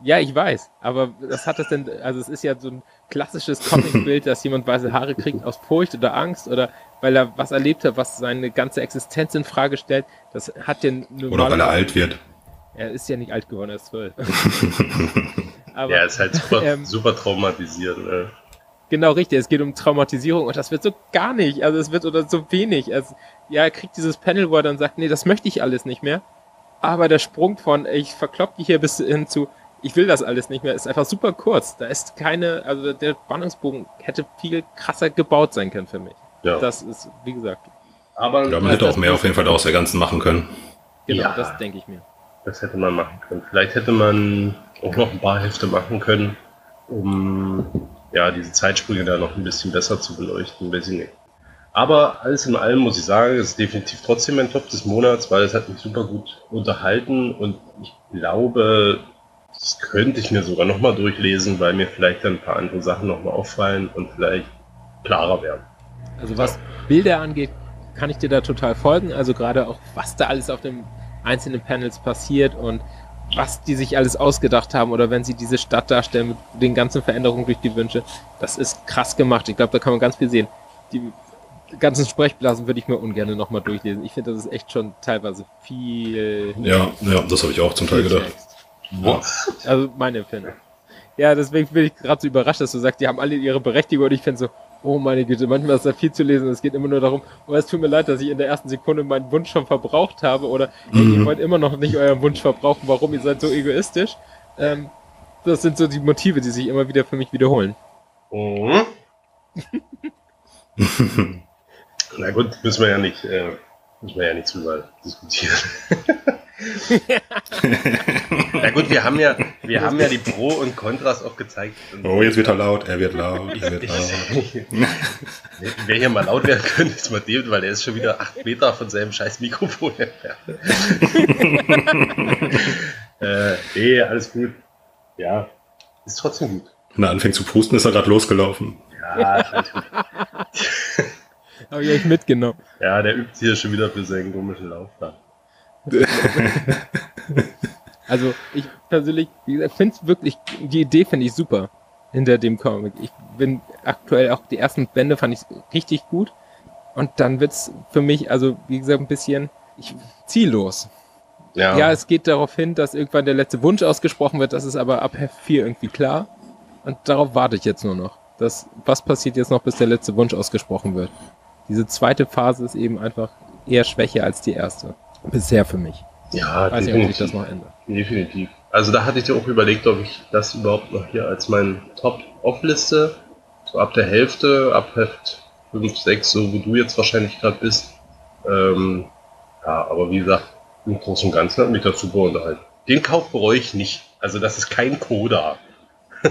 Ja, 0.03 0.19
ich 0.19 0.35
weiß, 0.35 0.71
aber 0.81 1.11
was 1.21 1.47
hat 1.47 1.57
das 1.57 1.69
denn, 1.69 1.89
also 2.03 2.19
es 2.19 2.27
ist 2.27 2.43
ja 2.43 2.59
so 2.59 2.67
ein 2.69 2.83
klassisches 3.09 3.69
Comic-Bild, 3.69 4.27
dass 4.27 4.43
jemand 4.43 4.67
weiße 4.67 4.91
Haare 4.91 5.15
kriegt 5.15 5.43
aus 5.45 5.55
Furcht 5.55 5.95
oder 5.95 6.13
Angst 6.13 6.49
oder 6.49 6.69
weil 7.01 7.15
er 7.15 7.31
was 7.37 7.51
erlebt 7.51 7.85
hat, 7.85 7.95
was 7.95 8.17
seine 8.17 8.51
ganze 8.51 8.81
Existenz 8.81 9.33
in 9.35 9.45
Frage 9.45 9.77
stellt. 9.77 10.05
Das 10.33 10.51
hat 10.63 10.83
den 10.83 11.05
Oder 11.31 11.49
weil 11.49 11.59
er 11.61 11.69
alt 11.69 11.95
wird. 11.95 12.19
Er 12.75 12.91
ist 12.91 13.07
ja 13.07 13.15
nicht 13.15 13.31
alt 13.31 13.47
geworden, 13.47 13.69
er 13.69 13.77
ist 13.77 13.85
zwölf. 13.85 14.13
aber, 15.75 15.91
Ja, 15.95 16.03
ist 16.03 16.19
halt 16.19 16.35
super, 16.35 16.61
ähm, 16.63 16.85
super 16.85 17.15
traumatisiert. 17.15 17.97
Ne? 17.97 18.29
Genau, 18.89 19.11
richtig. 19.11 19.39
Es 19.39 19.49
geht 19.49 19.61
um 19.61 19.73
Traumatisierung 19.73 20.45
und 20.45 20.55
das 20.55 20.69
wird 20.71 20.83
so 20.83 20.93
gar 21.11 21.33
nicht. 21.33 21.63
Also 21.63 21.79
es 21.79 21.91
wird 21.91 22.05
oder 22.05 22.27
so 22.29 22.45
wenig. 22.51 22.93
Also, 22.93 23.15
ja, 23.49 23.63
er 23.63 23.71
kriegt 23.71 23.97
dieses 23.97 24.17
Panel, 24.17 24.49
wo 24.51 24.57
er 24.57 24.63
dann 24.63 24.77
sagt, 24.77 24.97
nee, 24.97 25.07
das 25.07 25.25
möchte 25.25 25.47
ich 25.47 25.61
alles 25.63 25.85
nicht 25.85 26.03
mehr. 26.03 26.21
Aber 26.81 27.07
der 27.07 27.19
Sprung 27.19 27.57
von, 27.57 27.85
ich 27.87 28.13
verklopp 28.13 28.57
dich 28.57 28.67
hier 28.67 28.79
bis 28.79 28.97
hin 28.97 29.25
zu, 29.27 29.47
ich 29.81 29.95
will 29.95 30.05
das 30.07 30.21
alles 30.23 30.49
nicht 30.49 30.63
mehr, 30.63 30.73
ist 30.75 30.87
einfach 30.87 31.05
super 31.05 31.33
kurz. 31.33 31.77
Da 31.77 31.85
ist 31.87 32.15
keine, 32.15 32.63
also 32.65 32.93
der 32.93 33.15
Spannungsbogen 33.25 33.87
hätte 34.01 34.25
viel 34.39 34.63
krasser 34.75 35.09
gebaut 35.09 35.53
sein 35.53 35.71
können 35.71 35.87
für 35.87 35.99
mich. 35.99 36.13
Ja. 36.43 36.59
Das 36.59 36.81
ist, 36.83 37.09
wie 37.23 37.33
gesagt, 37.33 37.67
Aber 38.15 38.47
Ja, 38.49 38.59
man 38.59 38.69
hätte 38.71 38.87
auch 38.89 38.97
mehr 38.97 39.13
auf 39.13 39.23
jeden 39.23 39.35
Fall 39.35 39.47
aus 39.47 39.63
der 39.63 39.71
ganzen 39.73 39.97
machen 39.99 40.19
können. 40.19 40.47
genau, 41.07 41.23
Ja. 41.23 41.33
das 41.35 41.57
denke 41.57 41.77
ich 41.79 41.87
mir. 41.87 42.01
Das 42.45 42.61
hätte 42.61 42.77
man 42.77 42.93
machen 42.93 43.19
können. 43.27 43.43
Vielleicht 43.49 43.73
hätte 43.75 43.91
man 43.91 44.55
auch 44.83 44.95
noch 44.95 45.11
ein 45.11 45.19
paar 45.19 45.39
Hefte 45.39 45.65
machen 45.67 45.99
können, 45.99 46.37
um 46.87 47.65
ja, 48.15 48.31
diese 48.31 48.53
Zeitsprünge 48.53 49.03
da 49.03 49.17
noch 49.17 49.35
ein 49.35 49.43
bisschen 49.43 49.71
besser 49.71 49.99
zu 49.99 50.15
beleuchten, 50.15 50.71
weiß 50.71 50.87
ich 50.87 50.97
nicht. 50.99 51.11
Aber 51.73 52.23
alles 52.23 52.45
in 52.45 52.55
allem 52.55 52.79
muss 52.79 52.97
ich 52.97 53.03
sagen, 53.03 53.35
es 53.35 53.49
ist 53.49 53.59
definitiv 53.59 54.01
trotzdem 54.01 54.37
mein 54.37 54.49
Top 54.49 54.69
des 54.69 54.85
Monats, 54.85 55.29
weil 55.29 55.43
es 55.43 55.53
hat 55.53 55.67
mich 55.67 55.79
super 55.79 56.05
gut 56.05 56.41
unterhalten 56.49 57.35
und 57.35 57.57
ich 57.81 57.93
glaube, 58.13 59.01
das 59.53 59.79
könnte 59.79 60.21
ich 60.21 60.31
mir 60.31 60.43
sogar 60.43 60.65
nochmal 60.65 60.95
durchlesen, 60.95 61.59
weil 61.59 61.73
mir 61.73 61.87
vielleicht 61.87 62.23
dann 62.23 62.35
ein 62.35 62.41
paar 62.41 62.55
andere 62.55 62.81
Sachen 62.81 63.09
nochmal 63.09 63.33
auffallen 63.33 63.89
und 63.93 64.09
vielleicht 64.15 64.47
klarer 65.03 65.41
werden. 65.41 65.61
Also 66.17 66.37
was 66.37 66.57
Bilder 66.87 67.19
angeht, 67.19 67.49
kann 67.95 68.09
ich 68.09 68.17
dir 68.17 68.29
da 68.29 68.39
total 68.39 68.75
folgen. 68.75 69.11
Also 69.11 69.33
gerade 69.33 69.67
auch, 69.67 69.79
was 69.93 70.15
da 70.15 70.27
alles 70.27 70.49
auf 70.49 70.61
den 70.61 70.85
einzelnen 71.25 71.59
Panels 71.59 71.99
passiert 71.99 72.55
und 72.55 72.79
was 73.33 73.63
die 73.63 73.75
sich 73.75 73.97
alles 73.97 74.15
ausgedacht 74.15 74.73
haben 74.73 74.91
oder 74.91 75.09
wenn 75.09 75.23
sie 75.23 75.33
diese 75.33 75.57
Stadt 75.57 75.89
darstellen 75.89 76.29
mit 76.29 76.37
den 76.53 76.75
ganzen 76.75 77.01
Veränderungen 77.01 77.45
durch 77.45 77.57
die 77.57 77.75
Wünsche. 77.75 78.03
Das 78.39 78.57
ist 78.57 78.85
krass 78.87 79.15
gemacht. 79.15 79.49
Ich 79.49 79.57
glaube, 79.57 79.71
da 79.71 79.79
kann 79.79 79.93
man 79.93 79.99
ganz 79.99 80.17
viel 80.17 80.29
sehen. 80.29 80.47
Die 80.91 81.11
ganzen 81.79 82.05
Sprechblasen 82.05 82.67
würde 82.67 82.79
ich 82.79 82.87
mir 82.87 82.97
ungern 82.97 83.35
nochmal 83.35 83.61
durchlesen. 83.61 84.05
Ich 84.05 84.13
finde, 84.13 84.33
das 84.33 84.45
ist 84.45 84.51
echt 84.51 84.71
schon 84.71 84.93
teilweise 85.01 85.45
viel. 85.61 86.53
Ja, 86.61 86.91
ja, 87.01 87.21
das 87.23 87.43
habe 87.43 87.51
ich 87.51 87.59
auch 87.61 87.73
zum 87.73 87.87
Teil 87.87 88.03
gedacht. 88.03 88.25
Text. 88.25 89.67
Also 89.67 89.89
meine 89.97 90.19
Empfindung. 90.19 90.53
Ja, 91.17 91.33
deswegen 91.33 91.67
bin 91.67 91.85
ich 91.85 91.95
gerade 91.95 92.21
so 92.21 92.27
überrascht, 92.27 92.61
dass 92.61 92.71
du 92.73 92.79
sagst, 92.79 92.99
die 92.99 93.07
haben 93.07 93.19
alle 93.19 93.35
ihre 93.35 93.59
Berechtigung 93.59 94.05
und 94.05 94.11
ich 94.11 94.21
finde 94.21 94.37
so, 94.37 94.49
oh 94.85 94.99
meine 94.99 95.25
Güte, 95.25 95.47
manchmal 95.47 95.75
ist 95.75 95.85
da 95.85 95.93
viel 95.93 96.11
zu 96.11 96.23
lesen. 96.23 96.47
Es 96.49 96.61
geht 96.61 96.73
immer 96.73 96.87
nur 96.87 96.99
darum, 96.99 97.21
oh, 97.47 97.53
es 97.55 97.65
tut 97.67 97.81
mir 97.81 97.87
leid, 97.87 98.07
dass 98.07 98.21
ich 98.21 98.29
in 98.29 98.37
der 98.37 98.47
ersten 98.47 98.69
Sekunde 98.69 99.03
meinen 99.03 99.31
Wunsch 99.31 99.49
schon 99.49 99.65
verbraucht 99.65 100.23
habe 100.23 100.47
oder 100.47 100.71
hey, 100.91 101.03
ihr 101.03 101.25
wollt 101.25 101.39
immer 101.39 101.57
noch 101.57 101.77
nicht 101.77 101.95
euren 101.95 102.21
Wunsch 102.21 102.41
verbrauchen, 102.41 102.83
warum 102.87 103.13
ihr 103.13 103.19
seid 103.21 103.41
so 103.41 103.47
egoistisch. 103.47 104.15
Ähm, 104.57 104.89
das 105.43 105.61
sind 105.61 105.77
so 105.77 105.87
die 105.87 105.99
Motive, 105.99 106.41
die 106.41 106.51
sich 106.51 106.67
immer 106.67 106.87
wieder 106.87 107.03
für 107.03 107.15
mich 107.15 107.33
wiederholen. 107.33 107.75
Mhm. 108.31 108.85
Na 112.17 112.31
gut, 112.31 112.57
müssen 112.63 112.81
wir 112.81 112.89
ja 112.89 112.97
nicht, 112.97 113.23
äh, 113.25 113.51
müssen 114.01 114.19
wir 114.19 114.27
ja 114.27 114.33
nicht 114.33 114.53
drüber 114.53 114.89
diskutieren. 115.03 115.55
Na 118.61 118.69
gut, 118.71 118.89
wir 118.89 119.03
haben 119.03 119.19
ja, 119.19 119.35
wir 119.61 119.81
haben 119.81 119.99
ja 119.99 120.07
die 120.07 120.17
Pro 120.17 120.53
und 120.53 120.75
Kontras 120.75 121.23
auch 121.23 121.35
gezeigt. 121.35 121.75
Oh, 122.03 122.21
jetzt 122.21 122.37
wird 122.37 122.47
er 122.47 122.55
laut, 122.55 122.87
er 122.87 122.99
wird 122.99 123.13
laut, 123.13 123.61
er 123.61 123.71
wird 123.71 123.87
laut. 123.87 124.11
Wer 125.85 125.95
hier 125.95 126.09
mal 126.09 126.23
laut 126.23 126.47
werden 126.47 126.63
könnte, 126.63 126.95
ist 126.95 127.11
mal 127.11 127.19
David, 127.19 127.49
weil 127.49 127.61
der 127.61 127.71
ist 127.71 127.83
schon 127.83 127.95
wieder 127.95 128.21
acht 128.21 128.45
Meter 128.45 128.73
von 128.73 128.89
seinem 128.89 129.11
scheiß 129.11 129.39
Mikrofon 129.41 129.91
entfernt. 129.97 130.37
äh, 133.19 133.55
nee, 133.75 134.01
alles 134.01 134.31
gut. 134.31 134.51
Ja, 135.17 135.49
ist 136.05 136.15
trotzdem 136.15 136.47
gut. 136.49 136.63
Wenn 136.95 137.03
er 137.03 137.09
anfängt 137.09 137.35
zu 137.35 137.43
pusten, 137.43 137.75
ist 137.75 137.83
er 137.85 137.91
gerade 137.91 138.09
losgelaufen. 138.09 138.77
Ja, 139.01 139.41
ist 139.41 139.53
alles 139.53 139.71
gut. 139.73 139.83
Habe 141.71 141.83
ich 141.83 141.89
euch 141.89 142.05
mitgenommen. 142.05 142.59
ja, 142.79 143.01
der 143.01 143.17
übt 143.17 143.31
hier 143.39 143.55
schon 143.55 143.71
wieder 143.73 143.89
für 143.89 144.05
seinen 144.05 144.31
komischen 144.31 144.69
Lauf 144.69 144.91
da. 144.99 145.17
Also 148.07 148.33
ich 148.53 148.65
persönlich, 148.89 149.27
finde 149.45 149.95
es 149.95 150.05
wirklich, 150.05 150.37
die 150.59 150.81
Idee 150.81 151.05
finde 151.05 151.25
ich 151.25 151.33
super 151.33 151.69
hinter 152.11 152.37
dem 152.37 152.57
Comic. 152.57 152.93
Ich 153.01 153.11
bin 153.37 153.61
aktuell 153.83 154.31
auch 154.31 154.41
die 154.49 154.57
ersten 154.57 154.87
Bände 154.87 155.17
fand 155.17 155.33
ich 155.33 155.41
richtig 155.73 156.07
gut. 156.09 156.33
Und 156.93 157.11
dann 157.17 157.39
wird's 157.39 157.71
für 157.89 158.01
mich, 158.01 158.31
also 158.31 158.57
wie 158.67 158.79
gesagt, 158.79 159.01
ein 159.01 159.07
bisschen 159.07 159.49
ich, 159.77 159.95
ziellos. 160.27 160.87
Ja, 161.55 161.77
Ja, 161.77 161.91
es 161.91 162.07
geht 162.07 162.27
darauf 162.27 162.55
hin, 162.55 162.75
dass 162.75 162.93
irgendwann 162.93 163.25
der 163.25 163.33
letzte 163.33 163.61
Wunsch 163.63 163.83
ausgesprochen 163.83 164.39
wird. 164.39 164.53
Das 164.53 164.63
ist 164.63 164.75
aber 164.75 165.01
ab 165.01 165.17
Heft 165.17 165.35
4 165.41 165.65
irgendwie 165.65 165.87
klar. 165.87 166.27
Und 166.85 166.97
darauf 167.05 167.33
warte 167.33 167.55
ich 167.55 167.65
jetzt 167.65 167.83
nur 167.83 167.95
noch. 167.95 168.17
Das, 168.37 168.67
was 168.85 169.01
passiert 169.01 169.35
jetzt 169.35 169.51
noch, 169.51 169.61
bis 169.61 169.77
der 169.77 169.87
letzte 169.87 170.15
Wunsch 170.15 170.33
ausgesprochen 170.33 170.95
wird? 170.95 171.09
Diese 171.67 171.85
zweite 171.87 172.25
Phase 172.25 172.63
ist 172.63 172.75
eben 172.75 172.99
einfach 172.99 173.29
eher 173.65 173.83
schwächer 173.83 174.23
als 174.23 174.41
die 174.41 174.53
erste. 174.53 174.93
Bisher 175.31 175.65
für 175.65 175.77
mich. 175.77 176.03
ja 176.31 176.71
Weiß 176.71 176.85
nicht, 176.85 176.95
ob 176.95 177.01
sich 177.01 177.17
definitiv. 177.17 177.17
das 177.17 177.33
noch 177.33 177.47
ändert. 177.47 177.73
Definitiv. 177.87 178.49
Also 178.71 178.91
da 178.91 179.05
hatte 179.05 179.19
ich 179.19 179.25
dir 179.25 179.35
auch 179.35 179.47
überlegt, 179.47 179.87
ob 179.87 180.01
ich 180.01 180.21
das 180.31 180.55
überhaupt 180.55 180.91
noch 180.91 181.05
hier 181.07 181.27
als 181.27 181.49
mein 181.49 181.81
Top 181.95 182.19
aufliste. 182.43 183.15
So 183.71 183.79
ab 183.79 183.93
der 183.93 184.05
Hälfte, 184.05 184.71
ab 184.73 184.89
Heft 184.95 185.41
5, 185.71 185.97
6, 185.97 186.31
so 186.31 186.53
wo 186.53 186.57
du 186.59 186.75
jetzt 186.75 186.97
wahrscheinlich 186.97 187.39
gerade 187.39 187.57
bist. 187.59 187.93
Ähm, 188.47 189.05
ja, 189.65 189.87
aber 189.89 190.11
wie 190.11 190.19
gesagt, 190.19 190.45
im 190.85 190.99
Großen 190.99 191.29
und 191.29 191.35
Ganzen 191.35 191.63
hat 191.63 191.71
mich 191.71 191.81
das 191.83 191.99
super 191.99 192.19
unterhalten. 192.19 192.61
Den 192.87 193.01
Kauf 193.01 193.31
bereue 193.31 193.57
ich 193.57 193.73
nicht. 193.73 194.03
Also 194.19 194.39
das 194.39 194.57
ist 194.57 194.69
kein 194.69 194.99
Coda. 194.99 195.57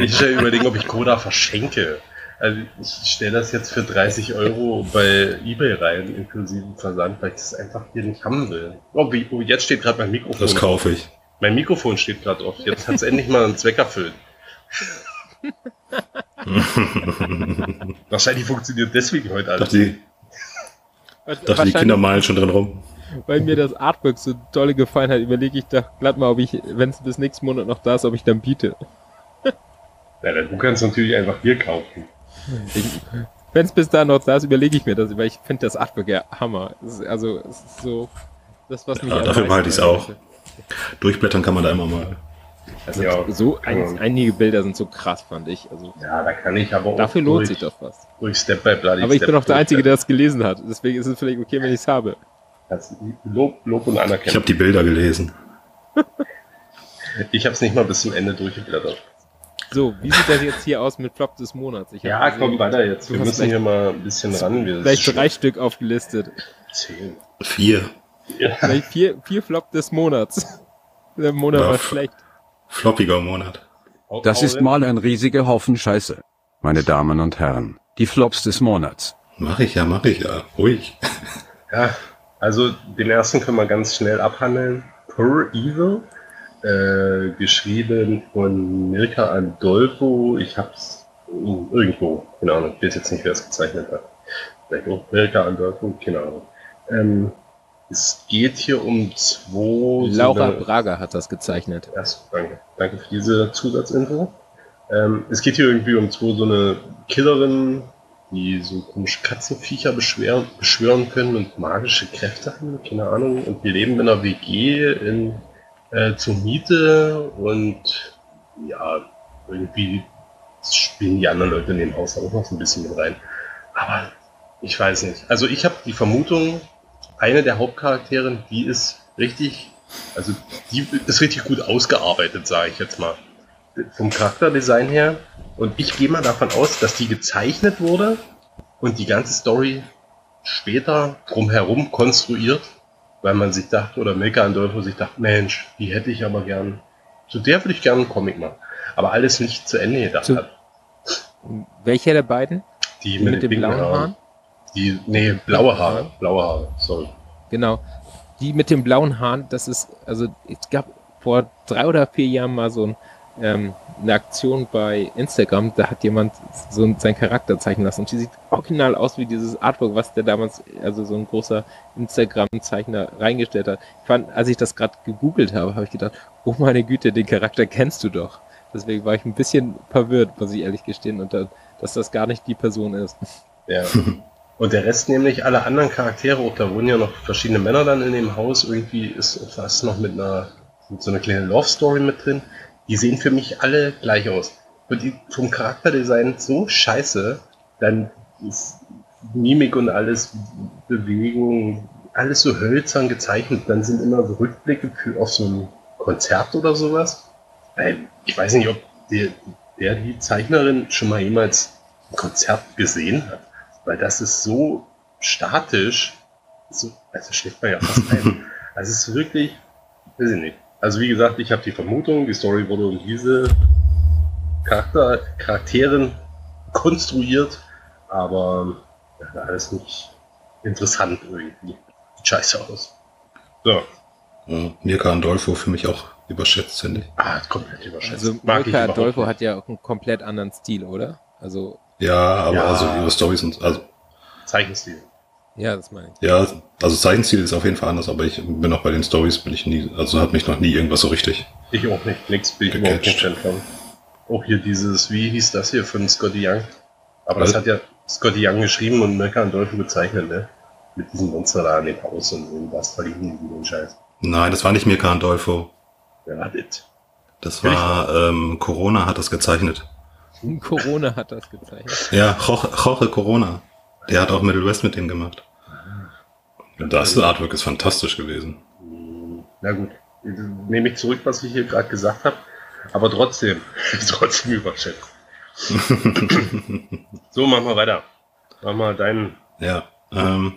ich 0.00 0.20
überlegen, 0.20 0.66
ob 0.66 0.76
ich 0.76 0.86
Coda 0.86 1.16
verschenke. 1.16 1.98
Also 2.40 2.60
ich 2.80 2.88
stelle 3.10 3.32
das 3.32 3.52
jetzt 3.52 3.72
für 3.72 3.82
30 3.82 4.34
Euro 4.34 4.84
bei 4.92 5.38
Ebay 5.44 5.74
rein, 5.74 6.14
inklusive 6.14 6.66
Versand, 6.76 7.22
weil 7.22 7.30
ich 7.30 7.36
das 7.36 7.54
einfach 7.54 7.84
hier 7.92 8.02
nicht 8.02 8.24
haben 8.24 8.50
will. 8.50 8.76
Oh, 8.92 9.10
wie, 9.12 9.26
oh 9.30 9.40
jetzt 9.40 9.64
steht 9.64 9.82
gerade 9.82 9.98
mein 9.98 10.10
Mikrofon. 10.10 10.40
Das 10.40 10.54
kaufe 10.54 10.90
ich. 10.90 11.08
Mein 11.40 11.54
Mikrofon 11.54 11.96
steht 11.96 12.22
gerade 12.22 12.44
auf. 12.44 12.58
Jetzt 12.58 12.88
hat 12.88 12.96
es 12.96 13.02
endlich 13.08 13.28
mal 13.28 13.44
einen 13.44 13.56
Zweck 13.56 13.78
erfüllt. 13.78 14.12
Wahrscheinlich 18.10 18.44
funktioniert 18.44 18.94
deswegen 18.94 19.30
heute 19.30 19.50
alles. 19.50 19.60
Dachte 19.60 19.78
die, 19.78 19.98
dachte 21.26 21.40
die 21.42 21.48
Wahrscheinlich- 21.48 21.74
Kinder 21.74 21.96
malen 21.96 22.22
schon 22.22 22.36
drin 22.36 22.50
rum. 22.50 22.82
weil 23.26 23.40
mir 23.40 23.56
das 23.56 23.74
Artwork 23.74 24.18
so 24.18 24.34
dolle 24.52 24.74
gefallen 24.74 25.10
hat, 25.10 25.20
überlege 25.20 25.58
ich 25.58 25.64
da 25.66 25.82
glatt 26.00 26.16
mal, 26.18 26.30
ob 26.30 26.38
ich, 26.40 26.58
wenn 26.64 26.90
es 26.90 27.02
bis 27.02 27.18
nächsten 27.18 27.46
Monat 27.46 27.66
noch 27.66 27.78
da 27.78 27.94
ist, 27.94 28.04
ob 28.04 28.14
ich 28.14 28.24
dann 28.24 28.40
biete. 28.40 28.74
Ja, 30.22 30.32
du 30.32 30.56
kannst 30.56 30.82
natürlich 30.82 31.14
einfach 31.14 31.36
hier 31.42 31.58
kaufen. 31.58 32.04
Wenn 33.52 33.66
es 33.66 33.72
bis 33.72 33.88
da 33.88 34.04
noch 34.04 34.22
da 34.24 34.36
ist, 34.36 34.44
überlege 34.44 34.76
ich 34.76 34.84
mir 34.86 34.94
das, 34.94 35.16
weil 35.16 35.26
ich 35.26 35.38
finde 35.44 35.66
das 35.66 35.76
Artwork 35.76 36.08
ja 36.08 36.24
Hammer. 36.30 36.74
Es 36.84 36.94
ist, 37.00 37.06
also 37.06 37.38
es 37.38 37.58
ist 37.60 37.82
so 37.82 38.08
das, 38.68 38.86
was 38.88 39.02
mich 39.02 39.12
Ja, 39.12 39.22
dafür 39.22 39.44
behalte 39.44 39.68
ich's 39.68 39.78
auch. 39.80 40.08
interessiert. 40.08 40.18
Durchblättern 41.00 41.42
kann 41.42 41.54
man 41.54 41.64
da 41.64 41.70
immer 41.70 41.86
mal. 41.86 42.16
Also 42.86 43.02
Ja, 43.02 43.24
so 43.28 43.58
ein, 43.64 43.78
man. 43.80 43.98
einige 43.98 44.32
Bilder 44.32 44.62
sind 44.62 44.76
so 44.76 44.86
krass, 44.86 45.22
fand 45.22 45.48
ich. 45.48 45.68
Also 45.70 45.94
Ja, 46.02 46.22
da 46.22 46.32
kann 46.32 46.56
ich 46.56 46.74
aber 46.74 46.90
auch 46.90 46.96
dafür 46.96 47.22
lohnt 47.22 47.40
durch, 47.40 47.48
sich 47.48 47.58
das 47.58 47.74
fast. 47.74 48.06
durch 48.20 48.36
Step 48.38 48.62
by 48.62 48.76
Bloody 48.76 49.02
Aber 49.02 49.12
ich 49.12 49.18
Step 49.18 49.26
bin 49.28 49.36
auch 49.36 49.44
der. 49.44 49.56
Einzige, 49.56 49.82
der 49.82 49.92
das 49.94 50.06
gelesen 50.06 50.42
hat. 50.44 50.60
Deswegen 50.68 50.98
ist 50.98 51.06
es 51.06 51.18
vielleicht 51.18 51.38
okay, 51.40 51.60
wenn 51.60 51.68
ich 51.68 51.80
es 51.80 51.88
habe. 51.88 52.16
Das 52.68 52.96
Lob, 53.24 53.58
Lob 53.64 53.86
und 53.86 53.94
Ich 53.94 54.00
Anerkennung. 54.00 54.36
habe 54.36 54.46
die 54.46 54.54
Bilder 54.54 54.82
gelesen. 54.84 55.32
Ich 57.30 57.46
habe 57.46 57.52
es 57.52 57.60
nicht 57.60 57.76
mal 57.76 57.84
bis 57.84 58.00
zum 58.00 58.12
Ende 58.12 58.34
durchgeblättert. 58.34 58.96
So, 59.74 59.92
wie 60.00 60.10
sieht 60.12 60.28
das 60.28 60.40
jetzt 60.40 60.62
hier 60.64 60.80
aus 60.80 61.00
mit 61.00 61.16
Flop 61.16 61.34
des 61.34 61.52
Monats? 61.52 61.92
Ja, 62.00 62.28
gesehen, 62.28 62.40
komm 62.40 62.58
weiter 62.60 62.84
jetzt. 62.84 63.10
Wir 63.10 63.18
müssen 63.18 63.46
hier 63.46 63.58
mal 63.58 63.88
ein 63.88 64.04
bisschen 64.04 64.32
ran. 64.32 64.64
Wir 64.64 64.82
Gleich 64.82 65.04
drei 65.04 65.28
Stück 65.28 65.58
aufgelistet. 65.58 66.30
zehn. 66.72 67.16
Vier. 67.42 67.90
Ja. 68.38 68.54
Gleich 68.60 68.84
vier, 68.84 69.20
vier 69.24 69.42
Flop 69.42 69.72
des 69.72 69.90
Monats. 69.90 70.60
Der 71.16 71.32
Monat 71.32 71.60
Ja, 71.62 71.70
war 71.70 71.78
schlecht. 71.78 72.12
Floppiger 72.68 73.20
Monat. 73.20 73.66
Das 74.22 74.44
ist 74.44 74.60
mal 74.60 74.84
ein 74.84 74.96
riesiger 74.98 75.44
Haufen 75.48 75.76
Scheiße. 75.76 76.20
Meine 76.62 76.84
Damen 76.84 77.18
und 77.18 77.40
Herren, 77.40 77.80
die 77.98 78.06
Flops 78.06 78.44
des 78.44 78.60
Monats. 78.60 79.16
Mach 79.38 79.58
ich 79.58 79.74
ja, 79.74 79.84
mach 79.84 80.04
ich 80.04 80.20
ja. 80.20 80.42
Ruhig. 80.56 80.96
Ja, 81.72 81.90
also 82.38 82.70
den 82.96 83.10
ersten 83.10 83.40
können 83.40 83.56
wir 83.56 83.66
ganz 83.66 83.96
schnell 83.96 84.20
abhandeln. 84.20 84.84
Per 85.08 85.48
Evil, 85.52 86.02
äh, 86.64 87.30
geschrieben 87.38 88.22
von 88.32 88.90
Mirka 88.90 89.30
Andolfo. 89.30 90.38
Ich 90.38 90.56
hab's 90.58 91.06
irgendwo, 91.28 92.26
keine 92.40 92.52
Ahnung, 92.52 92.74
ich 92.76 92.86
weiß 92.86 92.94
jetzt 92.96 93.12
nicht, 93.12 93.24
wer 93.24 93.32
es 93.32 93.44
gezeichnet 93.44 93.86
hat. 93.92 94.02
Vielleicht 94.68 94.88
auch 94.88 95.04
Mirka 95.12 95.44
Andolfo, 95.44 95.94
keine 96.02 96.20
Ahnung. 96.20 96.42
Ähm, 96.90 97.32
Es 97.90 98.24
geht 98.28 98.56
hier 98.56 98.82
um 98.82 99.14
zwei. 99.14 100.08
Laura 100.10 100.52
so 100.52 100.64
Braga 100.64 100.98
hat 100.98 101.14
das 101.14 101.28
gezeichnet. 101.28 101.90
Erst, 101.94 102.28
danke. 102.32 102.58
Danke 102.78 102.96
für 102.98 103.08
diese 103.10 103.52
Zusatzinfo. 103.52 104.32
Ähm, 104.90 105.24
es 105.30 105.42
geht 105.42 105.56
hier 105.56 105.66
irgendwie 105.66 105.94
um 105.94 106.10
zwei 106.10 106.34
so 106.34 106.44
eine 106.44 106.76
Killerin, 107.08 107.82
die 108.30 108.60
so 108.62 108.80
komische 108.80 109.20
Katzenviecher 109.22 109.92
beschweren, 109.92 110.46
beschwören 110.58 111.10
können 111.10 111.36
und 111.36 111.58
magische 111.58 112.06
Kräfte 112.06 112.54
haben, 112.54 112.80
keine 112.88 113.06
Ahnung. 113.08 113.44
Und 113.44 113.62
wir 113.62 113.72
leben 113.72 113.94
in 113.94 114.00
einer 114.00 114.22
WG 114.22 114.92
in, 114.94 115.34
äh, 115.94 116.16
zur 116.16 116.34
Miete 116.34 117.30
und 117.30 118.18
ja, 118.68 119.04
irgendwie 119.48 120.04
spielen 120.62 121.20
die 121.20 121.28
anderen 121.28 121.52
Leute 121.52 121.72
in 121.72 121.78
dem 121.78 121.96
Haus 121.96 122.18
auch 122.18 122.32
noch 122.32 122.44
so 122.44 122.54
ein 122.54 122.58
bisschen 122.58 122.82
mit 122.82 122.96
rein. 122.96 123.16
Aber 123.74 124.12
ich 124.60 124.78
weiß 124.78 125.04
nicht. 125.04 125.24
Also 125.28 125.46
ich 125.46 125.64
habe 125.64 125.74
die 125.84 125.92
Vermutung, 125.92 126.60
eine 127.18 127.42
der 127.42 127.58
Hauptcharaktere, 127.58 128.38
die 128.50 128.66
ist 128.66 129.00
richtig, 129.18 129.70
also 130.16 130.32
die 130.72 130.86
ist 131.06 131.20
richtig 131.20 131.44
gut 131.44 131.60
ausgearbeitet, 131.60 132.46
sage 132.46 132.70
ich 132.70 132.78
jetzt 132.78 132.98
mal. 132.98 133.14
Vom 133.96 134.10
Charakterdesign 134.10 134.88
her. 134.88 135.16
Und 135.56 135.74
ich 135.76 135.96
gehe 135.96 136.08
mal 136.08 136.22
davon 136.22 136.50
aus, 136.52 136.80
dass 136.80 136.96
die 136.96 137.08
gezeichnet 137.08 137.80
wurde 137.80 138.16
und 138.80 138.98
die 138.98 139.06
ganze 139.06 139.32
Story 139.32 139.82
später 140.42 141.16
drumherum 141.28 141.90
konstruiert, 141.90 142.62
weil 143.24 143.32
man 143.32 143.54
sich 143.54 143.70
dachte, 143.70 143.98
oder 144.00 144.14
Milka 144.14 144.44
und 144.44 144.52
Dolpho 144.54 144.82
sich 144.82 144.96
dachte, 144.96 145.18
Mensch, 145.18 145.66
die 145.78 145.86
hätte 145.86 146.10
ich 146.10 146.26
aber 146.26 146.42
gern, 146.42 146.80
zu 147.26 147.40
der 147.40 147.64
würde 147.64 147.72
ich 147.72 147.80
gerne 147.80 148.02
einen 148.02 148.10
Comic 148.10 148.38
machen. 148.38 148.56
Aber 148.96 149.12
alles 149.12 149.40
nicht 149.40 149.66
zu 149.66 149.78
Ende 149.78 150.02
gedacht 150.02 150.26
Zu- 150.26 150.36
hat. 150.36 150.50
Welcher 151.84 152.12
der 152.12 152.22
beiden? 152.22 152.62
Die, 153.02 153.16
Die 153.16 153.24
mit 153.24 153.42
den 153.42 153.48
pinken 153.48 153.70
blauen 153.70 153.80
Haaren? 153.80 154.16
Die, 154.76 155.00
nee, 155.06 155.32
blaue 155.46 155.78
Haare. 155.78 156.10
Blaue 156.20 156.42
Haare, 156.42 156.68
sorry. 156.76 157.08
Genau. 157.48 157.80
Die 158.40 158.52
mit 158.52 158.68
den 158.68 158.84
blauen 158.84 159.18
Haaren, 159.18 159.46
das 159.48 159.68
ist, 159.68 159.88
also 160.04 160.26
es 160.46 160.68
gab 160.68 160.84
vor 161.20 161.50
drei 161.66 161.86
oder 161.86 162.06
vier 162.06 162.26
Jahren 162.26 162.54
mal 162.54 162.68
so 162.68 162.88
ein, 162.88 162.96
ähm, 163.40 163.74
eine 164.02 164.14
Aktion 164.14 164.66
bei 164.70 165.10
Instagram, 165.16 165.72
da 165.76 165.90
hat 165.90 166.02
jemand 166.04 166.32
so 166.70 166.84
ein- 166.84 166.98
seinen 166.98 167.16
Charakter 167.16 167.58
zeichnen 167.58 167.84
lassen 167.84 168.02
und 168.02 168.10
die 168.12 168.18
sieht 168.18 168.30
original 168.50 168.94
aus 168.94 169.18
wie 169.18 169.26
dieses 169.26 169.60
Artwork, 169.60 169.94
was 169.94 170.12
der 170.14 170.22
damals, 170.24 170.62
also 170.82 171.04
so 171.04 171.14
ein 171.14 171.26
großer 171.26 171.64
Instagram-Zeichner 171.96 173.08
reingestellt 173.18 173.68
hat. 173.68 173.78
Ich 174.02 174.06
fand, 174.06 174.32
als 174.32 174.48
ich 174.48 174.56
das 174.56 174.74
gerade 174.74 174.94
gegoogelt 175.04 175.52
habe, 175.54 175.74
habe 175.74 175.84
ich 175.84 175.90
gedacht, 175.90 176.12
oh 176.44 176.54
meine 176.58 176.82
Güte, 176.84 177.12
den 177.12 177.26
Charakter 177.26 177.66
kennst 177.66 178.02
du 178.04 178.08
doch. 178.08 178.40
Deswegen 178.72 179.04
war 179.04 179.14
ich 179.14 179.24
ein 179.24 179.34
bisschen 179.34 179.76
verwirrt, 179.90 180.40
muss 180.40 180.52
ich 180.52 180.62
ehrlich 180.62 180.82
gestehen, 180.84 181.20
und 181.20 181.32
dann, 181.32 181.48
dass 181.80 181.94
das 181.94 182.10
gar 182.10 182.26
nicht 182.26 182.46
die 182.46 182.54
Person 182.54 182.94
ist. 182.94 183.16
Ja. 183.66 183.84
Und 184.56 184.72
der 184.72 184.84
Rest 184.84 185.08
nämlich, 185.08 185.44
alle 185.44 185.66
anderen 185.66 185.90
Charaktere, 185.90 186.38
auch 186.40 186.54
da 186.54 186.72
wohnen 186.72 186.86
ja 186.86 186.96
noch 186.96 187.10
verschiedene 187.24 187.58
Männer 187.58 187.84
dann 187.84 188.02
in 188.02 188.12
dem 188.12 188.36
Haus, 188.36 188.62
irgendwie 188.62 189.06
ist 189.08 189.52
fast 189.52 189.82
noch 189.82 189.98
mit 189.98 190.12
einer, 190.12 190.46
mit 190.90 191.02
so 191.02 191.10
einer 191.10 191.18
kleinen 191.18 191.48
Love 191.48 191.66
Story 191.66 191.98
mit 191.98 192.24
drin. 192.24 192.40
Die 192.88 192.96
sehen 192.96 193.18
für 193.18 193.30
mich 193.30 193.62
alle 193.62 193.92
gleich 193.92 194.28
aus. 194.28 194.58
Und 194.88 195.02
die 195.02 195.14
vom 195.30 195.50
Charakterdesign 195.50 196.34
so 196.38 196.68
scheiße, 196.68 197.40
dann 197.80 198.10
ist 198.46 198.80
Mimik 199.32 199.76
und 199.76 199.88
alles, 199.88 200.36
Bewegung, 200.88 201.88
alles 202.12 202.42
so 202.42 202.60
hölzern 202.60 203.08
gezeichnet. 203.08 203.62
Dann 203.66 203.82
sind 203.82 204.02
immer 204.02 204.26
so 204.26 204.34
Rückblicke 204.34 204.90
für, 204.90 205.20
auf 205.20 205.30
so 205.30 205.46
ein 205.46 205.68
Konzert 205.98 206.54
oder 206.54 206.74
sowas. 206.74 207.30
Weil 207.76 208.08
Ich 208.26 208.36
weiß 208.36 208.54
nicht, 208.54 208.68
ob 208.68 208.76
der, 209.10 209.28
der 209.78 209.94
die 209.94 210.18
Zeichnerin 210.18 210.90
schon 210.90 211.08
mal 211.08 211.20
jemals 211.20 211.78
ein 212.10 212.16
Konzert 212.16 212.76
gesehen 212.76 213.26
hat. 213.28 213.40
Weil 213.86 213.96
das 213.96 214.20
ist 214.20 214.42
so 214.42 214.86
statisch, 215.20 216.14
so, 216.70 216.92
also 217.12 217.32
schlägt 217.32 217.62
man 217.62 217.72
ja 217.72 217.80
fast 217.80 218.10
ein. 218.10 218.44
Also 218.76 218.90
es 218.90 219.06
ist 219.06 219.14
wirklich, 219.14 219.56
weiß 220.18 220.32
ich 220.32 220.40
nicht. 220.40 220.56
Also 220.84 221.00
wie 221.00 221.08
gesagt, 221.08 221.38
ich 221.38 221.50
habe 221.50 221.62
die 221.62 221.72
Vermutung, 221.72 222.26
die 222.26 222.34
Story 222.34 222.68
wurde 222.68 222.86
um 222.86 222.98
diese 222.98 223.48
Charakter, 224.66 225.18
Charakteren 225.38 226.12
konstruiert, 226.74 227.58
aber 228.08 228.76
ja, 229.18 229.40
alles 229.44 229.72
nicht 229.72 230.10
interessant 230.62 231.20
irgendwie. 231.22 231.78
Sieht 232.16 232.28
scheiße 232.28 232.60
aus. 232.68 232.94
So, 233.64 233.80
Äh, 234.46 234.72
Mirka 234.82 235.10
Andolfo 235.10 235.54
für 235.54 235.70
mich 235.70 235.86
auch 235.86 236.04
überschätzt, 236.28 236.82
finde 236.82 237.00
ich. 237.00 237.06
ah, 237.16 237.40
komplett 237.48 237.82
überschätzt. 237.86 238.22
Also 238.22 238.38
Mag 238.42 238.66
Adolfo 238.74 239.20
nicht. 239.20 239.28
hat 239.30 239.40
ja 239.40 239.56
auch 239.56 239.66
einen 239.66 239.80
komplett 239.80 240.22
anderen 240.22 240.52
Stil, 240.52 240.84
oder? 240.84 241.18
Also, 241.40 241.78
Ja, 241.98 242.14
aber 242.44 242.56
Ja. 242.56 242.64
also 242.66 242.84
ihre 242.84 243.10
Storys 243.10 243.40
sind, 243.40 243.62
also 243.62 243.80
Zeichenstil. 244.44 245.02
Ja, 245.56 245.76
das 245.76 245.90
meine 245.92 246.08
ich. 246.08 246.28
ja, 246.28 246.46
also 246.82 246.96
Zeichenstil 246.96 247.42
ist 247.42 247.52
auf 247.52 247.64
jeden 247.64 247.76
Fall 247.76 247.88
anders, 247.90 248.08
aber 248.08 248.24
ich 248.24 248.42
bin 248.46 248.72
auch 248.72 248.82
bei 248.82 248.90
den 248.90 249.02
Stories 249.04 249.38
bin 249.38 249.54
ich 249.54 249.66
nie, 249.66 249.90
also 249.96 250.20
hat 250.20 250.32
mich 250.32 250.46
noch 250.46 250.58
nie 250.60 250.72
irgendwas 250.72 251.00
so 251.00 251.08
richtig. 251.08 251.46
Ich 251.70 251.86
auch 251.88 252.04
nicht. 252.04 252.28
Nix 252.30 252.52
bin 252.52 252.68
ich 252.68 252.74
überhaupt 252.74 253.06
nicht 253.06 253.20
Fan 253.20 253.34
von. 253.36 253.60
Auch 254.28 254.44
hier 254.44 254.58
dieses, 254.58 255.10
wie 255.10 255.28
hieß 255.30 255.52
das 255.52 255.70
hier 255.70 255.84
von 255.84 256.08
Scotty 256.08 256.46
Young? 256.48 256.62
Aber 257.26 257.40
das 257.40 257.50
Was? 257.50 257.56
hat 257.56 257.66
ja 257.66 257.80
Scotty 258.08 258.46
Young 258.46 258.60
geschrieben 258.60 259.02
und 259.02 259.16
Mirka 259.16 259.42
Andolfo 259.42 259.76
gezeichnet, 259.76 260.28
ne? 260.28 260.48
Mit 260.96 261.12
diesem 261.12 261.30
Monster 261.30 261.62
da 261.62 261.78
an 261.78 261.86
dem 261.86 262.02
Haus 262.02 262.32
und 262.32 262.48
so, 262.48 262.68
was 262.72 262.94
verlieben 262.94 263.38
die 263.40 263.48
den 263.48 263.64
Scheiß. 263.64 263.96
Nein, 264.20 264.50
das 264.50 264.64
war 264.64 264.72
nicht 264.72 264.86
Mirka 264.86 265.10
Andolfo. 265.10 265.70
Wer 266.26 266.38
war 266.38 266.50
das? 266.50 266.84
Das 267.40 267.62
war, 267.64 268.08
ähm, 268.14 268.58
Corona 268.58 269.04
hat 269.06 269.18
das 269.18 269.30
gezeichnet. 269.30 269.86
Corona 270.60 271.14
hat 271.16 271.32
das 271.32 271.50
gezeichnet. 271.50 272.08
Ja, 272.12 272.36
Jorge, 272.46 272.68
Jorge 272.84 273.08
Corona. 273.08 273.60
Der 274.08 274.20
hat 274.20 274.30
auch 274.30 274.42
Middle 274.42 274.64
West 274.64 274.84
mit 274.84 274.96
dem 274.96 275.08
gemacht. 275.08 275.42
Und 276.78 276.92
das 276.92 277.16
Artwork 277.16 277.52
ist 277.52 277.62
fantastisch 277.62 278.16
gewesen. 278.16 278.58
Na 279.62 279.72
gut, 279.72 279.90
nehme 280.68 280.88
ich 280.90 280.96
zurück, 280.96 281.20
was 281.24 281.42
ich 281.42 281.52
hier 281.52 281.64
gerade 281.64 281.88
gesagt 281.88 282.24
habe. 282.24 282.36
Aber 282.92 283.10
trotzdem, 283.10 283.60
trotzdem 284.08 284.52
überschätzt. 284.52 285.08
so, 287.30 287.46
machen 287.46 287.64
wir 287.64 287.76
weiter. 287.76 288.02
Mach 288.62 288.74
mal 288.74 288.94
deinen. 288.94 289.36
Ja, 289.60 289.84
ähm, 290.12 290.54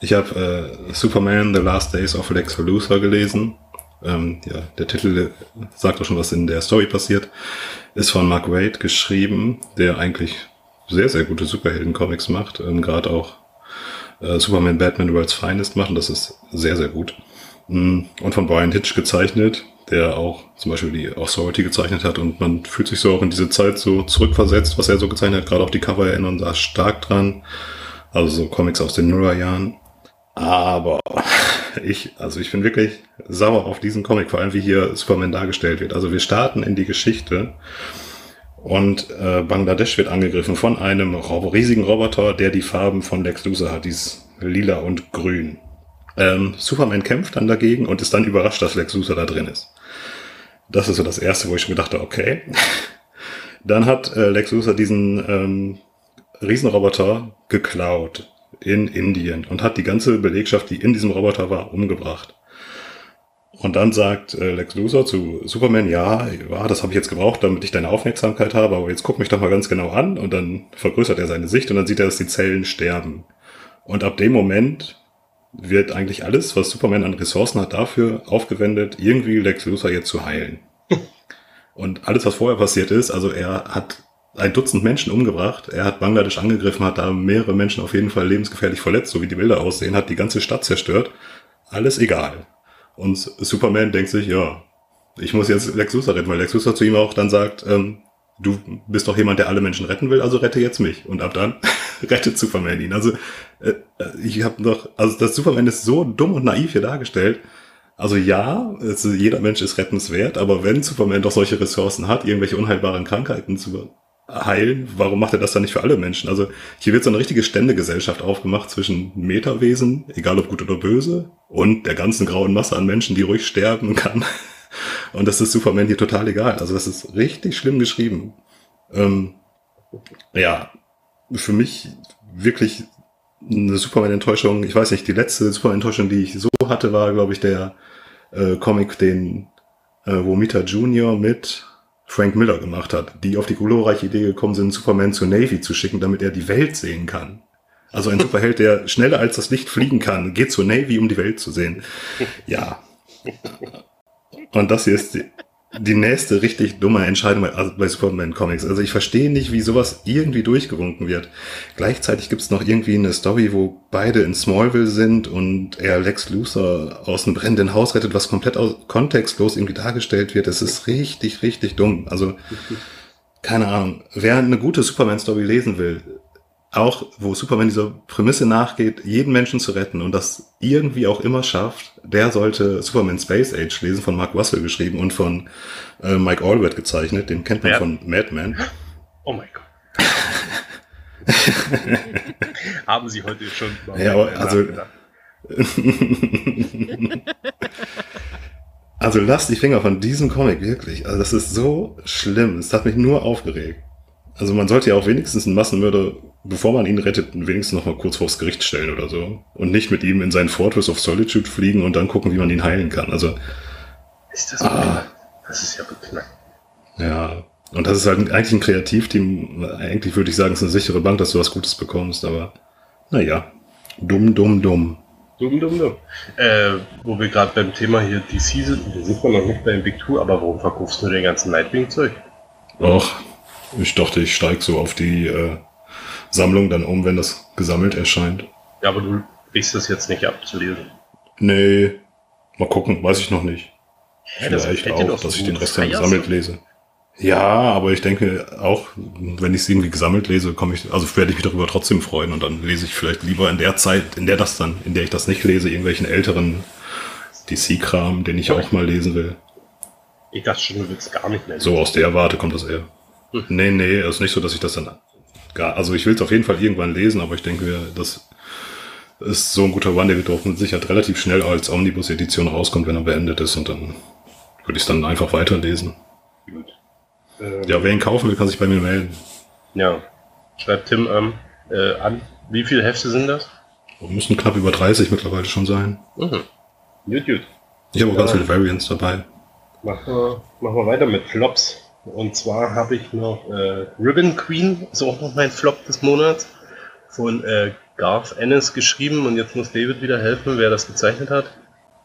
ich 0.00 0.14
habe 0.14 0.78
äh, 0.88 0.94
Superman 0.94 1.54
The 1.54 1.60
Last 1.60 1.92
Days 1.92 2.16
of 2.16 2.30
Lex 2.30 2.56
Luthor 2.58 3.00
gelesen. 3.00 3.56
Ähm, 4.02 4.40
ja, 4.46 4.62
der 4.78 4.86
Titel 4.86 5.18
äh, 5.18 5.66
sagt 5.76 6.00
auch 6.00 6.04
schon, 6.06 6.16
was 6.16 6.32
in 6.32 6.46
der 6.46 6.62
Story 6.62 6.86
passiert. 6.86 7.28
Ist 7.94 8.10
von 8.10 8.26
Mark 8.26 8.50
Waid 8.50 8.80
geschrieben, 8.80 9.60
der 9.76 9.98
eigentlich 9.98 10.36
sehr, 10.90 11.08
sehr 11.08 11.24
gute 11.24 11.44
Superhelden-Comics 11.44 12.28
macht. 12.28 12.60
Ähm, 12.60 12.82
Gerade 12.82 13.10
auch 13.10 13.34
äh, 14.20 14.38
Superman 14.38 14.78
Batman 14.78 15.14
World's 15.14 15.32
Finest 15.32 15.76
macht 15.76 15.90
und 15.90 15.94
das 15.94 16.10
ist 16.10 16.38
sehr, 16.52 16.76
sehr 16.76 16.88
gut. 16.88 17.14
Mm, 17.68 18.02
Und 18.20 18.34
von 18.34 18.46
Brian 18.46 18.72
Hitch 18.72 18.94
gezeichnet, 18.94 19.64
der 19.90 20.16
auch 20.16 20.44
zum 20.56 20.70
Beispiel 20.70 20.90
die 20.92 21.16
Authority 21.16 21.62
gezeichnet 21.62 22.04
hat 22.04 22.18
und 22.18 22.40
man 22.40 22.64
fühlt 22.64 22.88
sich 22.88 23.00
so 23.00 23.14
auch 23.14 23.22
in 23.22 23.30
diese 23.30 23.48
Zeit 23.48 23.78
so 23.78 24.02
zurückversetzt, 24.02 24.78
was 24.78 24.88
er 24.88 24.98
so 24.98 25.08
gezeichnet 25.08 25.42
hat. 25.42 25.48
Gerade 25.48 25.64
auch 25.64 25.70
die 25.70 25.80
Cover 25.80 26.06
erinnern 26.06 26.38
da 26.38 26.54
stark 26.54 27.02
dran. 27.02 27.42
Also 28.12 28.28
so 28.28 28.48
Comics 28.48 28.80
aus 28.80 28.94
den 28.94 29.08
Nullerjahren. 29.08 29.76
Aber 30.34 31.00
ich, 31.84 32.14
also 32.18 32.40
ich 32.40 32.50
bin 32.50 32.64
wirklich 32.64 32.92
sauer 33.28 33.66
auf 33.66 33.80
diesen 33.80 34.02
Comic, 34.02 34.30
vor 34.30 34.40
allem 34.40 34.52
wie 34.52 34.60
hier 34.60 34.96
Superman 34.96 35.32
dargestellt 35.32 35.80
wird. 35.80 35.92
Also 35.92 36.12
wir 36.12 36.20
starten 36.20 36.62
in 36.62 36.76
die 36.76 36.86
Geschichte 36.86 37.52
und 38.62 39.08
äh, 39.10 39.42
Bangladesch 39.42 39.96
wird 39.96 40.08
angegriffen 40.08 40.56
von 40.56 40.78
einem 40.78 41.14
riesigen 41.14 41.84
Roboter, 41.84 42.34
der 42.34 42.50
die 42.50 42.62
Farben 42.62 43.02
von 43.02 43.24
Lex 43.24 43.44
Luthor 43.44 43.72
hat, 43.72 43.84
dies 43.84 44.28
lila 44.40 44.78
und 44.78 45.12
grün. 45.12 45.58
Ähm, 46.16 46.54
Superman 46.58 47.02
kämpft 47.02 47.36
dann 47.36 47.46
dagegen 47.46 47.86
und 47.86 48.02
ist 48.02 48.12
dann 48.12 48.24
überrascht, 48.24 48.60
dass 48.60 48.74
Lex 48.74 48.94
Luthor 48.94 49.16
da 49.16 49.24
drin 49.24 49.46
ist. 49.46 49.68
Das 50.68 50.88
ist 50.88 50.96
so 50.96 51.02
das 51.02 51.18
erste, 51.18 51.48
wo 51.48 51.56
ich 51.56 51.66
gedacht 51.66 51.94
habe, 51.94 52.02
okay. 52.02 52.42
Dann 53.64 53.84
hat 53.84 54.16
äh, 54.16 54.30
Lex 54.30 54.52
Luthor 54.52 54.74
diesen 54.74 55.18
ähm, 55.28 55.78
Riesenroboter 56.40 57.34
geklaut 57.48 58.32
in 58.60 58.88
Indien 58.88 59.44
und 59.44 59.62
hat 59.62 59.76
die 59.76 59.82
ganze 59.82 60.18
Belegschaft, 60.18 60.70
die 60.70 60.76
in 60.76 60.92
diesem 60.92 61.10
Roboter 61.10 61.50
war, 61.50 61.72
umgebracht. 61.74 62.34
Und 63.62 63.76
dann 63.76 63.92
sagt 63.92 64.32
äh, 64.32 64.54
Lex 64.54 64.74
Luthor 64.74 65.04
zu 65.04 65.42
Superman, 65.44 65.86
ja, 65.86 66.26
ja 66.28 66.66
das 66.66 66.82
habe 66.82 66.92
ich 66.92 66.96
jetzt 66.96 67.10
gebraucht, 67.10 67.44
damit 67.44 67.62
ich 67.62 67.70
deine 67.70 67.90
Aufmerksamkeit 67.90 68.54
habe, 68.54 68.74
aber 68.74 68.88
jetzt 68.88 69.02
guck 69.02 69.18
mich 69.18 69.28
doch 69.28 69.38
mal 69.38 69.50
ganz 69.50 69.68
genau 69.68 69.90
an. 69.90 70.16
Und 70.16 70.32
dann 70.32 70.64
vergrößert 70.74 71.18
er 71.18 71.26
seine 71.26 71.46
Sicht 71.46 71.70
und 71.70 71.76
dann 71.76 71.86
sieht 71.86 72.00
er, 72.00 72.06
dass 72.06 72.16
die 72.16 72.26
Zellen 72.26 72.64
sterben. 72.64 73.24
Und 73.84 74.02
ab 74.02 74.16
dem 74.16 74.32
Moment 74.32 74.98
wird 75.52 75.92
eigentlich 75.92 76.24
alles, 76.24 76.56
was 76.56 76.70
Superman 76.70 77.04
an 77.04 77.12
Ressourcen 77.12 77.60
hat, 77.60 77.74
dafür 77.74 78.22
aufgewendet, 78.24 78.96
irgendwie 78.98 79.40
Lex 79.40 79.66
Luthor 79.66 79.90
jetzt 79.90 80.08
zu 80.08 80.24
heilen. 80.24 80.60
Und 81.74 82.08
alles, 82.08 82.24
was 82.24 82.36
vorher 82.36 82.56
passiert 82.56 82.90
ist, 82.90 83.10
also 83.10 83.30
er 83.30 83.64
hat 83.64 84.04
ein 84.36 84.54
Dutzend 84.54 84.84
Menschen 84.84 85.12
umgebracht, 85.12 85.68
er 85.68 85.84
hat 85.84 86.00
Bangladesch 86.00 86.38
angegriffen, 86.38 86.86
hat 86.86 86.96
da 86.96 87.10
mehrere 87.10 87.54
Menschen 87.54 87.84
auf 87.84 87.92
jeden 87.92 88.10
Fall 88.10 88.26
lebensgefährlich 88.26 88.80
verletzt, 88.80 89.12
so 89.12 89.20
wie 89.20 89.26
die 89.26 89.34
Bilder 89.34 89.60
aussehen, 89.60 89.94
hat 89.94 90.08
die 90.08 90.16
ganze 90.16 90.40
Stadt 90.40 90.64
zerstört. 90.64 91.10
Alles 91.68 91.98
egal. 91.98 92.46
Und 92.96 93.16
Superman 93.16 93.92
denkt 93.92 94.10
sich, 94.10 94.26
ja, 94.26 94.62
ich 95.18 95.34
muss 95.34 95.48
jetzt 95.48 95.74
Lex 95.74 95.92
Luthor 95.92 96.14
retten, 96.14 96.28
weil 96.28 96.38
Lex 96.38 96.54
Luthor 96.54 96.74
zu 96.74 96.84
ihm 96.84 96.96
auch 96.96 97.14
dann 97.14 97.30
sagt, 97.30 97.64
ähm, 97.66 97.98
du 98.40 98.58
bist 98.88 99.08
doch 99.08 99.16
jemand, 99.16 99.38
der 99.38 99.48
alle 99.48 99.60
Menschen 99.60 99.86
retten 99.86 100.10
will, 100.10 100.22
also 100.22 100.38
rette 100.38 100.60
jetzt 100.60 100.80
mich. 100.80 101.06
Und 101.06 101.22
ab 101.22 101.34
dann 101.34 101.56
rettet 102.02 102.38
Superman 102.38 102.80
ihn. 102.80 102.92
Also 102.92 103.12
äh, 103.60 103.74
ich 104.22 104.42
habe 104.42 104.62
noch, 104.62 104.88
also 104.96 105.18
das 105.18 105.34
Superman 105.34 105.66
ist 105.66 105.82
so 105.82 106.04
dumm 106.04 106.34
und 106.34 106.44
naiv 106.44 106.72
hier 106.72 106.80
dargestellt. 106.80 107.40
Also 107.96 108.16
ja, 108.16 108.74
es, 108.80 109.04
jeder 109.04 109.40
Mensch 109.40 109.60
ist 109.60 109.76
rettenswert, 109.76 110.38
aber 110.38 110.64
wenn 110.64 110.82
Superman 110.82 111.20
doch 111.20 111.32
solche 111.32 111.60
Ressourcen 111.60 112.08
hat, 112.08 112.24
irgendwelche 112.24 112.56
unheilbaren 112.56 113.04
Krankheiten 113.04 113.58
zu 113.58 113.90
heilen, 114.32 114.88
warum 114.96 115.18
macht 115.18 115.32
er 115.32 115.38
das 115.38 115.52
dann 115.52 115.62
nicht 115.62 115.72
für 115.72 115.82
alle 115.82 115.96
Menschen? 115.96 116.28
Also 116.28 116.48
hier 116.78 116.92
wird 116.92 117.04
so 117.04 117.10
eine 117.10 117.18
richtige 117.18 117.42
Ständegesellschaft 117.42 118.22
aufgemacht 118.22 118.70
zwischen 118.70 119.12
Metawesen, 119.14 120.04
egal 120.14 120.38
ob 120.38 120.48
gut 120.48 120.62
oder 120.62 120.76
böse, 120.76 121.30
und 121.48 121.84
der 121.84 121.94
ganzen 121.94 122.26
grauen 122.26 122.52
Masse 122.52 122.76
an 122.76 122.86
Menschen, 122.86 123.16
die 123.16 123.22
ruhig 123.22 123.46
sterben 123.46 123.94
kann. 123.94 124.24
Und 125.12 125.26
das 125.26 125.40
ist 125.40 125.50
Superman 125.50 125.88
hier 125.88 125.96
total 125.96 126.28
egal. 126.28 126.58
Also 126.58 126.74
das 126.74 126.86
ist 126.86 127.16
richtig 127.16 127.56
schlimm 127.56 127.80
geschrieben. 127.80 128.34
Ähm, 128.92 129.34
ja, 130.32 130.70
für 131.32 131.52
mich 131.52 131.88
wirklich 132.32 132.84
eine 133.50 133.76
Superman-Enttäuschung. 133.76 134.62
Ich 134.62 134.74
weiß 134.74 134.92
nicht, 134.92 135.08
die 135.08 135.12
letzte 135.12 135.50
Superman-Enttäuschung, 135.52 136.08
die 136.08 136.22
ich 136.22 136.34
so 136.38 136.48
hatte, 136.64 136.92
war, 136.92 137.12
glaube 137.12 137.32
ich, 137.32 137.40
der 137.40 137.74
äh, 138.30 138.56
Comic, 138.56 138.98
den 138.98 139.48
äh, 140.04 140.12
Womita 140.12 140.60
Jr. 140.60 141.18
mit 141.18 141.66
Frank 142.10 142.34
Miller 142.34 142.58
gemacht 142.58 142.92
hat, 142.92 143.22
die 143.22 143.36
auf 143.36 143.46
die 143.46 143.54
glorreiche 143.54 144.06
Idee 144.06 144.22
gekommen 144.22 144.56
sind, 144.56 144.72
Superman 144.72 145.12
zur 145.12 145.28
Navy 145.28 145.60
zu 145.60 145.74
schicken, 145.74 146.00
damit 146.00 146.22
er 146.22 146.32
die 146.32 146.48
Welt 146.48 146.74
sehen 146.74 147.06
kann. 147.06 147.44
Also 147.92 148.10
ein 148.10 148.18
Superheld, 148.18 148.58
der 148.58 148.88
schneller 148.88 149.20
als 149.20 149.36
das 149.36 149.50
Licht 149.50 149.68
fliegen 149.68 150.00
kann, 150.00 150.34
geht 150.34 150.50
zur 150.50 150.64
Navy, 150.64 150.98
um 150.98 151.08
die 151.08 151.16
Welt 151.16 151.38
zu 151.38 151.52
sehen. 151.52 151.84
Ja. 152.48 152.82
Und 154.50 154.72
das 154.72 154.86
hier 154.86 154.94
ist 154.94 155.14
die, 155.14 155.24
die 155.78 155.94
nächste 155.94 156.42
richtig 156.42 156.80
dumme 156.80 157.06
Entscheidung 157.06 157.42
bei, 157.42 157.52
also 157.52 157.72
bei 157.78 157.86
Superman 157.86 158.34
Comics. 158.34 158.64
Also 158.64 158.82
ich 158.82 158.90
verstehe 158.90 159.30
nicht, 159.30 159.52
wie 159.52 159.60
sowas 159.60 160.00
irgendwie 160.04 160.42
durchgewunken 160.42 161.06
wird. 161.06 161.28
Gleichzeitig 161.76 162.28
gibt 162.28 162.42
es 162.42 162.50
noch 162.50 162.66
irgendwie 162.66 162.96
eine 162.96 163.12
Story, 163.12 163.52
wo 163.52 163.80
beide 163.90 164.22
in 164.22 164.34
Smallville 164.34 164.88
sind 164.88 165.28
und 165.28 165.78
er 165.78 166.00
Lex 166.00 166.28
Luthor 166.30 167.08
aus 167.08 167.26
einem 167.26 167.34
brennenden 167.34 167.72
Haus 167.72 167.94
rettet, 167.94 168.14
was 168.14 168.28
komplett 168.28 168.56
aus, 168.56 168.76
kontextlos 168.88 169.56
irgendwie 169.56 169.74
dargestellt 169.74 170.34
wird. 170.34 170.48
Es 170.48 170.60
ist 170.60 170.88
richtig, 170.88 171.42
richtig 171.42 171.76
dumm. 171.76 172.08
Also 172.08 172.34
keine 173.42 173.68
Ahnung. 173.68 174.02
Wer 174.14 174.38
eine 174.38 174.58
gute 174.58 174.82
Superman-Story 174.82 175.44
lesen 175.44 175.78
will, 175.78 176.02
auch 176.72 177.06
wo 177.18 177.34
Superman 177.34 177.66
dieser 177.68 177.90
Prämisse 178.06 178.46
nachgeht, 178.46 179.04
jeden 179.04 179.32
Menschen 179.32 179.58
zu 179.58 179.72
retten 179.72 180.00
und 180.02 180.12
das 180.12 180.54
irgendwie 180.60 181.06
auch 181.08 181.20
immer 181.20 181.42
schafft, 181.42 181.92
der 182.04 182.30
sollte 182.30 182.82
Superman 182.82 183.18
Space 183.18 183.52
Age 183.52 183.80
lesen, 183.82 184.02
von 184.02 184.14
Mark 184.16 184.34
Russell 184.34 184.62
geschrieben 184.62 184.98
und 185.00 185.12
von 185.12 185.48
äh, 186.02 186.16
Mike 186.16 186.44
Allred 186.44 186.76
gezeichnet. 186.76 187.28
Den 187.28 187.42
kennt 187.42 187.64
man 187.64 187.72
Ja. 187.72 187.78
von 187.78 187.98
Mad 188.06 188.28
Men. 188.32 188.56
Oh 189.24 189.32
mein 189.32 189.48
Gott. 189.52 189.64
Haben 192.86 193.08
Sie 193.08 193.22
heute 193.22 193.44
schon 193.46 193.70
mal 193.86 194.00
Ja, 194.00 194.12
aber 194.12 194.32
also-? 194.38 194.66
Also 199.02 199.18
lasst 199.18 199.48
die 199.48 199.56
Finger 199.56 199.80
von 199.80 199.98
diesem 200.00 200.28
Comic, 200.28 200.60
wirklich. 200.60 201.06
Also 201.06 201.18
das 201.18 201.32
ist 201.32 201.54
so 201.54 201.96
schlimm. 202.04 202.58
Es 202.58 202.72
hat 202.74 202.84
mich 202.84 202.96
nur 202.96 203.22
aufgeregt. 203.22 203.82
Also 204.40 204.54
man 204.54 204.68
sollte 204.68 204.90
ja 204.90 204.96
auch 204.96 205.06
wenigstens 205.06 205.46
einen 205.46 205.54
Massenmörder, 205.54 206.12
bevor 206.44 206.72
man 206.72 206.86
ihn 206.86 206.98
rettet, 206.98 207.28
wenigstens 207.34 207.72
noch 207.78 207.84
mal 207.84 207.98
kurz 207.98 208.16
vors 208.16 208.38
Gericht 208.38 208.64
stellen 208.64 208.90
oder 208.90 209.08
so. 209.10 209.44
Und 209.54 209.70
nicht 209.70 209.90
mit 209.90 210.02
ihm 210.02 210.22
in 210.22 210.30
seinen 210.30 210.48
Fortress 210.48 210.88
of 210.88 210.98
Solitude 210.98 211.48
fliegen 211.48 211.84
und 211.84 211.94
dann 211.94 212.08
gucken, 212.08 212.32
wie 212.32 212.38
man 212.38 212.48
ihn 212.48 212.64
heilen 212.64 212.88
kann. 212.88 213.12
Also, 213.12 213.34
Ist 214.32 214.52
das 214.52 214.62
beknackt? 214.62 215.10
Das 215.46 215.62
ist 215.62 215.78
ja 215.78 215.84
beknackt. 215.84 216.30
ja. 216.98 217.44
Und 217.72 217.86
das 217.86 217.98
ist 217.98 218.06
halt 218.06 218.32
eigentlich 218.32 218.52
ein 218.52 218.60
Kreativteam. 218.60 219.64
Eigentlich 219.78 220.16
würde 220.16 220.30
ich 220.30 220.36
sagen, 220.36 220.54
es 220.54 220.58
ist 220.60 220.64
eine 220.64 220.72
sichere 220.72 221.00
Bank, 221.00 221.18
dass 221.18 221.30
du 221.30 221.38
was 221.38 221.52
Gutes 221.52 221.76
bekommst. 221.76 222.24
Aber 222.24 222.52
naja, 223.10 223.52
dumm, 223.98 224.34
dumm, 224.34 224.60
dumm. 224.60 224.98
Dumm, 225.38 225.60
dumm, 225.60 225.78
dumm. 225.78 225.96
Äh, 226.36 226.72
wo 227.04 227.16
wir 227.18 227.28
gerade 227.28 227.52
beim 227.54 227.72
Thema 227.72 228.00
hier 228.00 228.20
DC 228.20 228.64
sind, 228.66 228.94
wir 228.94 229.04
sind 229.04 229.20
zwar 229.20 229.30
noch 229.30 229.46
nicht 229.46 229.64
beim 229.64 229.82
Big 229.84 229.98
Two, 230.00 230.20
aber 230.20 230.34
warum 230.40 230.58
verkaufst 230.58 231.00
du 231.02 231.08
den 231.10 231.22
ganzen 231.22 231.52
Nightwing-Zeug? 231.52 232.10
Och, 232.80 233.08
ich 233.78 233.94
dachte, 233.94 234.20
ich 234.20 234.34
steig 234.34 234.62
so 234.62 234.78
auf 234.78 234.94
die 234.94 235.26
äh, 235.26 235.56
Sammlung 236.30 236.70
dann 236.70 236.84
um, 236.84 237.04
wenn 237.04 237.16
das 237.16 237.46
gesammelt 237.56 237.94
erscheint. 237.94 238.44
Ja, 238.82 238.90
aber 238.90 239.00
du 239.00 239.22
kriegst 239.52 239.74
das 239.74 239.88
jetzt 239.88 240.08
nicht 240.08 240.24
abzulesen. 240.24 240.90
Nee, 241.38 241.92
mal 242.58 242.68
gucken, 242.68 243.02
weiß 243.02 243.18
ich 243.18 243.30
noch 243.30 243.42
nicht. 243.42 243.72
Hä, 244.24 244.48
das 244.50 244.64
Vielleicht 244.66 244.86
dir 244.86 245.12
auch, 245.12 245.20
dass 245.20 245.34
so 245.34 245.40
ich 245.40 245.44
den. 245.44 245.56
Rest 245.56 245.76
dann 245.78 245.90
gesammelt 245.90 246.26
lese. 246.28 246.58
Ja, 247.18 247.38
aber 247.38 247.92
ich 247.92 248.00
denke 248.00 248.46
auch, 248.60 248.88
wenn 248.96 249.52
ich 249.52 249.62
es 249.62 249.68
irgendwie 249.68 249.90
gesammelt 249.90 250.28
lese, 250.28 250.54
komme 250.54 250.74
ich, 250.74 250.90
also 250.90 251.16
werde 251.16 251.32
ich 251.32 251.36
mich 251.36 251.44
darüber 251.44 251.66
trotzdem 251.66 252.00
freuen 252.00 252.32
und 252.32 252.42
dann 252.42 252.62
lese 252.62 252.86
ich 252.86 252.94
vielleicht 252.94 253.22
lieber 253.24 253.50
in 253.50 253.58
der 253.58 253.76
Zeit, 253.76 254.16
in 254.16 254.26
der 254.26 254.38
das 254.38 254.56
dann, 254.56 254.78
in 254.86 254.94
der 254.94 255.02
ich 255.02 255.10
das 255.10 255.28
nicht 255.28 255.44
lese, 255.44 255.68
irgendwelchen 255.68 256.06
älteren 256.06 256.64
DC-Kram, 257.50 258.24
den 258.24 258.38
ich 258.38 258.52
auch 258.52 258.72
mal 258.72 258.86
lesen 258.86 259.14
will. 259.14 259.36
Ich 260.32 260.44
dachte 260.44 260.62
schon, 260.62 260.78
du 260.78 260.88
willst 260.88 261.12
gar 261.12 261.28
nicht 261.28 261.46
mehr. 261.46 261.60
So 261.60 261.78
aus 261.78 261.92
der 261.92 262.14
Warte 262.14 262.38
kommt 262.38 262.54
das 262.54 262.64
eher. 262.64 262.84
Nee, 263.48 263.70
nee, 263.70 263.98
es 264.00 264.16
ist 264.16 264.20
nicht 264.20 264.32
so, 264.32 264.40
dass 264.40 264.54
ich 264.54 264.60
das 264.60 264.72
dann 264.74 264.90
gar, 265.54 265.76
also 265.76 265.94
ich 265.94 266.04
will 266.06 266.14
es 266.14 266.22
auf 266.22 266.30
jeden 266.30 266.44
Fall 266.44 266.62
irgendwann 266.62 266.94
lesen, 266.94 267.20
aber 267.20 267.34
ich 267.34 267.42
denke 267.42 267.64
mir, 267.64 267.78
das 267.94 268.28
ist 269.20 269.52
so 269.52 269.64
ein 269.64 269.72
guter 269.72 269.94
One, 269.94 270.08
der 270.08 270.16
wird 270.16 270.30
auch 270.30 270.44
mit 270.44 270.58
Sicherheit 270.58 270.88
relativ 270.88 271.18
schnell 271.18 271.42
als 271.42 271.70
Omnibus-Edition 271.70 272.48
rauskommt, 272.48 272.86
wenn 272.86 272.96
er 272.96 273.02
beendet 273.02 273.40
ist 273.40 273.56
und 273.56 273.68
dann 273.68 273.94
würde 274.64 274.76
ich 274.76 274.82
es 274.82 274.86
dann 274.86 275.04
einfach 275.04 275.32
weiterlesen. 275.32 275.94
Gut. 276.50 276.66
Ähm, 277.40 277.62
Ja, 277.68 277.82
wer 277.82 277.92
ihn 277.92 278.00
kaufen 278.00 278.28
will, 278.28 278.36
kann 278.36 278.48
sich 278.48 278.58
bei 278.58 278.66
mir 278.66 278.80
melden. 278.80 279.14
ja. 279.74 280.00
Schreibt 280.58 280.88
Tim 280.90 281.08
ähm, 281.10 281.32
äh, 281.70 281.94
an. 282.00 282.20
Wie 282.50 282.64
viele 282.64 282.82
Hefte 282.82 283.08
sind 283.08 283.26
das? 283.28 283.48
Müssen 284.00 284.36
knapp 284.36 284.56
über 284.56 284.70
30 284.70 285.10
mittlerweile 285.10 285.46
schon 285.46 285.64
sein. 285.64 285.98
Mhm. 286.16 286.42
Gut, 287.06 287.24
gut. 287.26 287.40
Ich 287.94 288.02
habe 288.02 288.12
auch 288.12 288.16
ganz 288.18 288.30
Ja. 288.32 288.36
viele 288.36 288.48
Variants 288.48 288.86
dabei. 288.88 289.24
Machen 289.82 290.14
wir, 290.14 290.42
machen 290.60 290.76
wir 290.76 290.86
weiter 290.86 291.06
mit 291.06 291.26
Flops. 291.28 291.80
Und 292.04 292.34
zwar 292.36 292.74
habe 292.74 292.96
ich 292.96 293.12
noch 293.12 293.48
äh, 293.50 293.86
Ribbon 293.98 294.36
Queen, 294.36 294.86
ist 294.90 295.02
auch 295.02 295.20
noch 295.20 295.34
mein 295.34 295.50
Flop 295.50 295.84
des 295.86 296.02
Monats, 296.02 296.46
von 297.08 297.44
äh, 297.44 297.72
Garth 297.96 298.36
Ennis 298.38 298.72
geschrieben. 298.72 299.26
Und 299.26 299.36
jetzt 299.36 299.54
muss 299.56 299.72
David 299.72 300.00
wieder 300.00 300.18
helfen, 300.18 300.58
wer 300.58 300.70
das 300.70 300.86
gezeichnet 300.86 301.30
hat. 301.30 301.44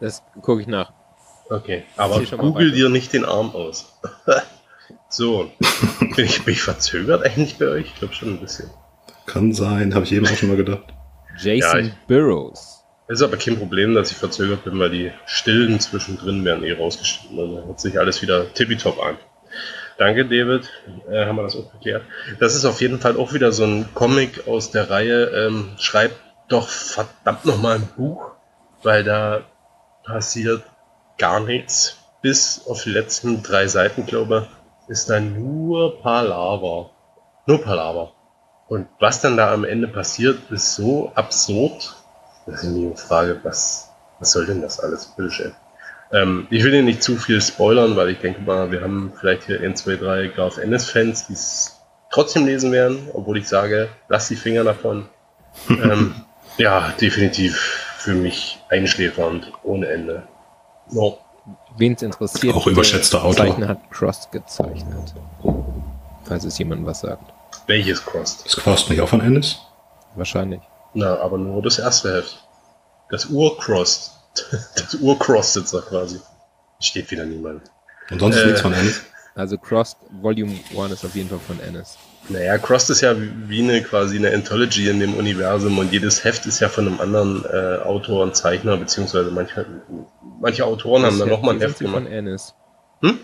Das 0.02 0.22
gucke 0.42 0.62
ich 0.62 0.68
nach. 0.68 0.92
Okay, 1.50 1.84
aber 1.96 2.22
google 2.38 2.72
dir 2.72 2.90
nicht 2.90 3.14
den 3.14 3.24
Arm 3.24 3.52
aus. 3.52 4.00
so, 5.10 5.52
bin 6.16 6.26
ich, 6.26 6.44
bin 6.44 6.54
ich 6.54 6.62
verzögert 6.62 7.24
eigentlich 7.24 7.58
bei 7.60 7.68
euch? 7.68 7.86
Ich 7.86 7.96
glaube 7.96 8.14
schon 8.16 8.30
ein 8.30 8.40
bisschen. 8.40 8.70
Kann 9.28 9.54
sein, 9.54 9.94
habe 9.94 10.06
ich 10.06 10.12
eben 10.12 10.26
auch 10.28 10.36
schon 10.36 10.50
mal 10.50 10.58
gedacht. 10.58 10.86
Jason 11.38 11.60
Ja, 11.60 11.78
ich- 11.88 11.94
Burrows. 12.08 12.84
Es 13.08 13.20
ist 13.20 13.22
aber 13.22 13.38
kein 13.38 13.58
Problem, 13.60 13.94
dass 13.94 14.10
ich 14.10 14.18
verzögert 14.18 14.64
bin, 14.64 14.80
weil 14.80 14.90
die 14.90 15.12
Stillen 15.28 15.80
zwischendrin 15.80 16.44
werden 16.44 16.64
eh 16.64 16.74
rausgeschnitten. 16.74 17.38
Dann 17.38 17.66
hört 17.68 17.80
sich 17.80 18.00
alles 18.00 18.24
wieder 18.24 18.52
tippitopp 18.56 19.00
an. 19.00 19.18
Danke, 19.98 20.26
David. 20.26 20.70
Äh, 21.10 21.26
haben 21.26 21.38
wir 21.38 21.44
das 21.44 21.56
auch 21.56 21.72
geklärt. 21.72 22.04
Das 22.40 22.54
ist 22.56 22.66
auf 22.66 22.82
jeden 22.82 23.00
Fall 23.00 23.18
auch 23.18 23.34
wieder 23.34 23.52
so 23.52 23.64
ein 23.64 23.88
Comic 23.94 24.48
aus 24.48 24.72
der 24.72 24.90
Reihe. 24.90 25.26
Ähm, 25.28 25.72
schreibt 25.78 26.16
doch 26.50 26.68
verdammt 26.68 27.46
nochmal 27.46 27.78
ein 27.78 27.88
Buch, 27.96 28.32
weil 28.84 29.04
da 29.04 29.42
passiert 30.04 30.64
gar 31.18 31.40
nichts. 31.40 31.98
Bis 32.22 32.66
auf 32.68 32.84
die 32.84 32.90
letzten 32.90 33.44
drei 33.44 33.68
Seiten, 33.68 34.06
glaube 34.06 34.48
ich, 34.88 34.92
ist 34.92 35.10
da 35.10 35.20
nur 35.20 36.02
Palaver. 36.02 36.90
Nur 37.46 37.62
Palaver. 37.62 38.14
Und 38.68 38.88
was 39.00 39.22
dann 39.22 39.38
da 39.38 39.54
am 39.54 39.64
Ende 39.64 39.88
passiert, 39.88 40.40
ist 40.50 40.76
so 40.76 41.12
absurd. 41.14 41.96
Das 42.48 42.64
ist 42.64 42.76
die 42.76 42.92
Frage, 42.96 43.40
was, 43.44 43.92
was 44.20 44.32
soll 44.32 44.48
denn 44.48 44.62
das 44.62 44.80
alles? 44.80 45.06
Bitteschön. 45.16 45.54
Ähm, 46.12 46.48
ich 46.50 46.64
will 46.64 46.72
dir 46.72 46.84
nicht 46.84 47.04
zu 47.04 47.18
viel 47.18 47.42
spoilern, 47.42 47.96
weil 47.96 48.10
ich 48.10 48.20
denke 48.20 48.42
mal, 48.42 48.72
wir 48.72 48.82
haben 48.82 49.14
vielleicht 49.20 49.44
hier 49.44 49.62
1, 49.62 49.84
2, 49.84 49.96
3 49.96 50.28
Garth 50.28 50.58
Ennis-Fans, 50.58 51.28
die 51.28 51.34
es 51.34 51.80
trotzdem 52.12 52.46
lesen 52.46 52.72
werden, 52.72 53.10
obwohl 53.14 53.38
ich 53.38 53.48
sage, 53.48 53.90
lass 54.08 54.28
die 54.28 54.36
Finger 54.36 54.64
davon. 54.64 55.08
ähm, 55.70 56.16
ja, 56.58 56.94
definitiv 57.00 57.58
für 57.98 58.14
mich 58.14 58.60
einschläfernd, 58.70 59.52
ohne 59.64 59.88
Ende. 59.88 60.24
No. 60.92 61.18
Wen 61.78 61.94
es 61.94 62.02
interessiert, 62.02 62.56
Auch 62.56 62.68
überschätzter 62.68 63.18
der 63.20 63.26
Autor. 63.28 63.46
Zeichner 63.46 63.68
hat 63.68 63.92
Cross 63.92 64.30
gezeichnet. 64.32 65.14
Falls 66.24 66.44
es 66.44 66.58
jemandem 66.58 66.86
was 66.88 67.02
sagt. 67.02 67.34
Welches 67.68 68.04
Crossed? 68.04 68.46
Das 68.46 68.56
kostet 68.58 68.92
mich 68.92 69.02
auch 69.02 69.10
von 69.10 69.22
Ennis. 69.22 69.60
Wahrscheinlich. 70.16 70.62
Na, 70.94 71.20
aber 71.20 71.38
nur 71.38 71.62
das 71.62 71.80
erste 71.80 72.16
Heft. 72.16 72.48
Das 73.10 73.26
Ur-Crossed. 73.28 74.12
Das 74.76 74.96
Ur-Crossed 74.96 75.74
da 75.74 75.82
quasi. 75.82 76.20
Steht 76.80 77.10
wieder 77.12 77.26
niemand. 77.26 77.62
Und 78.12 78.20
sonst 78.20 78.38
Äh. 78.38 78.46
nichts 78.48 78.62
von 78.62 78.74
Ennis. 78.74 79.02
Also 79.34 79.58
Crossed 79.58 79.98
Volume 80.22 80.58
1 80.78 80.94
ist 80.94 81.06
auf 81.06 81.14
jeden 81.16 81.30
Fall 81.30 81.40
von 81.40 81.60
Ennis. 81.60 81.98
Naja, 82.30 82.58
Crossed 82.58 82.90
ist 82.90 83.02
ja 83.02 83.16
wie 83.18 83.62
eine 83.62 83.82
quasi 83.84 84.18
eine 84.18 84.34
Anthology 84.34 84.90
in 84.90 85.00
dem 85.00 85.14
Universum 85.16 85.78
und 85.78 85.92
jedes 85.92 86.24
Heft 86.24 86.46
ist 86.46 86.60
ja 86.62 86.70
von 86.70 86.88
einem 86.88 87.00
anderen 87.02 87.44
äh, 87.46 87.84
Autor 87.84 88.24
und 88.24 88.36
Zeichner, 88.36 88.78
beziehungsweise 88.78 89.32
manche, 89.32 89.66
manche 90.40 90.66
Autoren 90.66 91.04
haben 91.04 91.10
Bis 91.12 91.20
dann 91.20 91.30
nochmal 91.30 91.56
ein 91.56 91.62
Heft 91.62 91.78
sind 91.78 91.88
sie 91.88 91.94
von 91.94 92.04
gemacht. 92.06 92.18
Ennis. 92.18 92.56
Hm? 93.02 93.20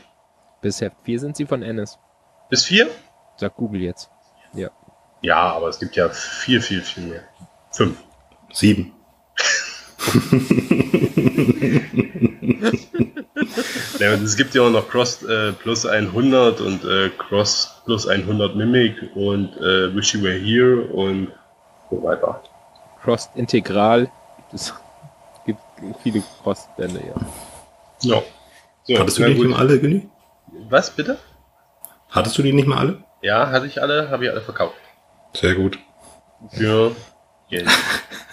Bis 0.61 0.81
Heft 0.81 0.97
4 1.03 1.19
sind 1.19 1.37
sie 1.37 1.45
von 1.45 1.63
Ennis. 1.63 1.97
Bis 2.49 2.65
vier? 2.65 2.89
Sag 3.37 3.55
Google 3.55 3.81
jetzt. 3.81 4.09
Ja. 4.53 4.69
Ja, 5.21 5.53
aber 5.53 5.69
es 5.69 5.79
gibt 5.79 5.95
ja 5.95 6.09
viel, 6.09 6.61
viel, 6.61 6.81
viel 6.81 7.03
mehr. 7.03 7.21
Fünf. 7.71 7.97
Sieben. 8.51 8.91
Ja, 13.99 14.13
und 14.13 14.23
es 14.23 14.35
gibt 14.35 14.55
ja 14.55 14.63
auch 14.63 14.69
noch 14.69 14.89
Cross 14.89 15.23
äh, 15.23 15.51
plus 15.53 15.85
100 15.85 16.59
und 16.61 16.83
äh, 16.85 17.09
Cross 17.17 17.81
plus 17.85 18.07
100 18.07 18.55
Mimic 18.55 18.95
und 19.15 19.55
äh, 19.57 19.95
Wish 19.95 20.13
You 20.15 20.23
Were 20.23 20.37
Here 20.37 20.81
und 20.87 21.27
so 21.89 22.01
weiter. 22.01 22.41
Cross 23.03 23.29
Integral. 23.35 24.09
Es 24.53 24.73
gibt 25.45 25.59
viele 26.03 26.23
Cross-Bände, 26.43 26.99
ja. 26.99 27.15
Ja. 28.01 28.21
So, 28.83 28.99
Hattest 28.99 29.19
du 29.19 29.23
die 29.23 29.33
nicht 29.35 29.47
mal 29.49 29.59
alle, 29.59 29.79
Günni? 29.79 30.09
Was, 30.69 30.89
bitte? 30.89 31.17
Hattest 32.09 32.37
du 32.37 32.41
die 32.41 32.53
nicht 32.53 32.67
mal 32.67 32.79
alle? 32.79 33.03
Ja, 33.21 33.49
hatte 33.49 33.67
ich 33.67 33.81
alle, 33.81 34.09
habe 34.09 34.25
ich 34.25 34.31
alle 34.31 34.41
verkauft. 34.41 34.75
Sehr 35.33 35.55
gut. 35.55 35.79
Für 36.49 36.95
Geld. 37.49 37.67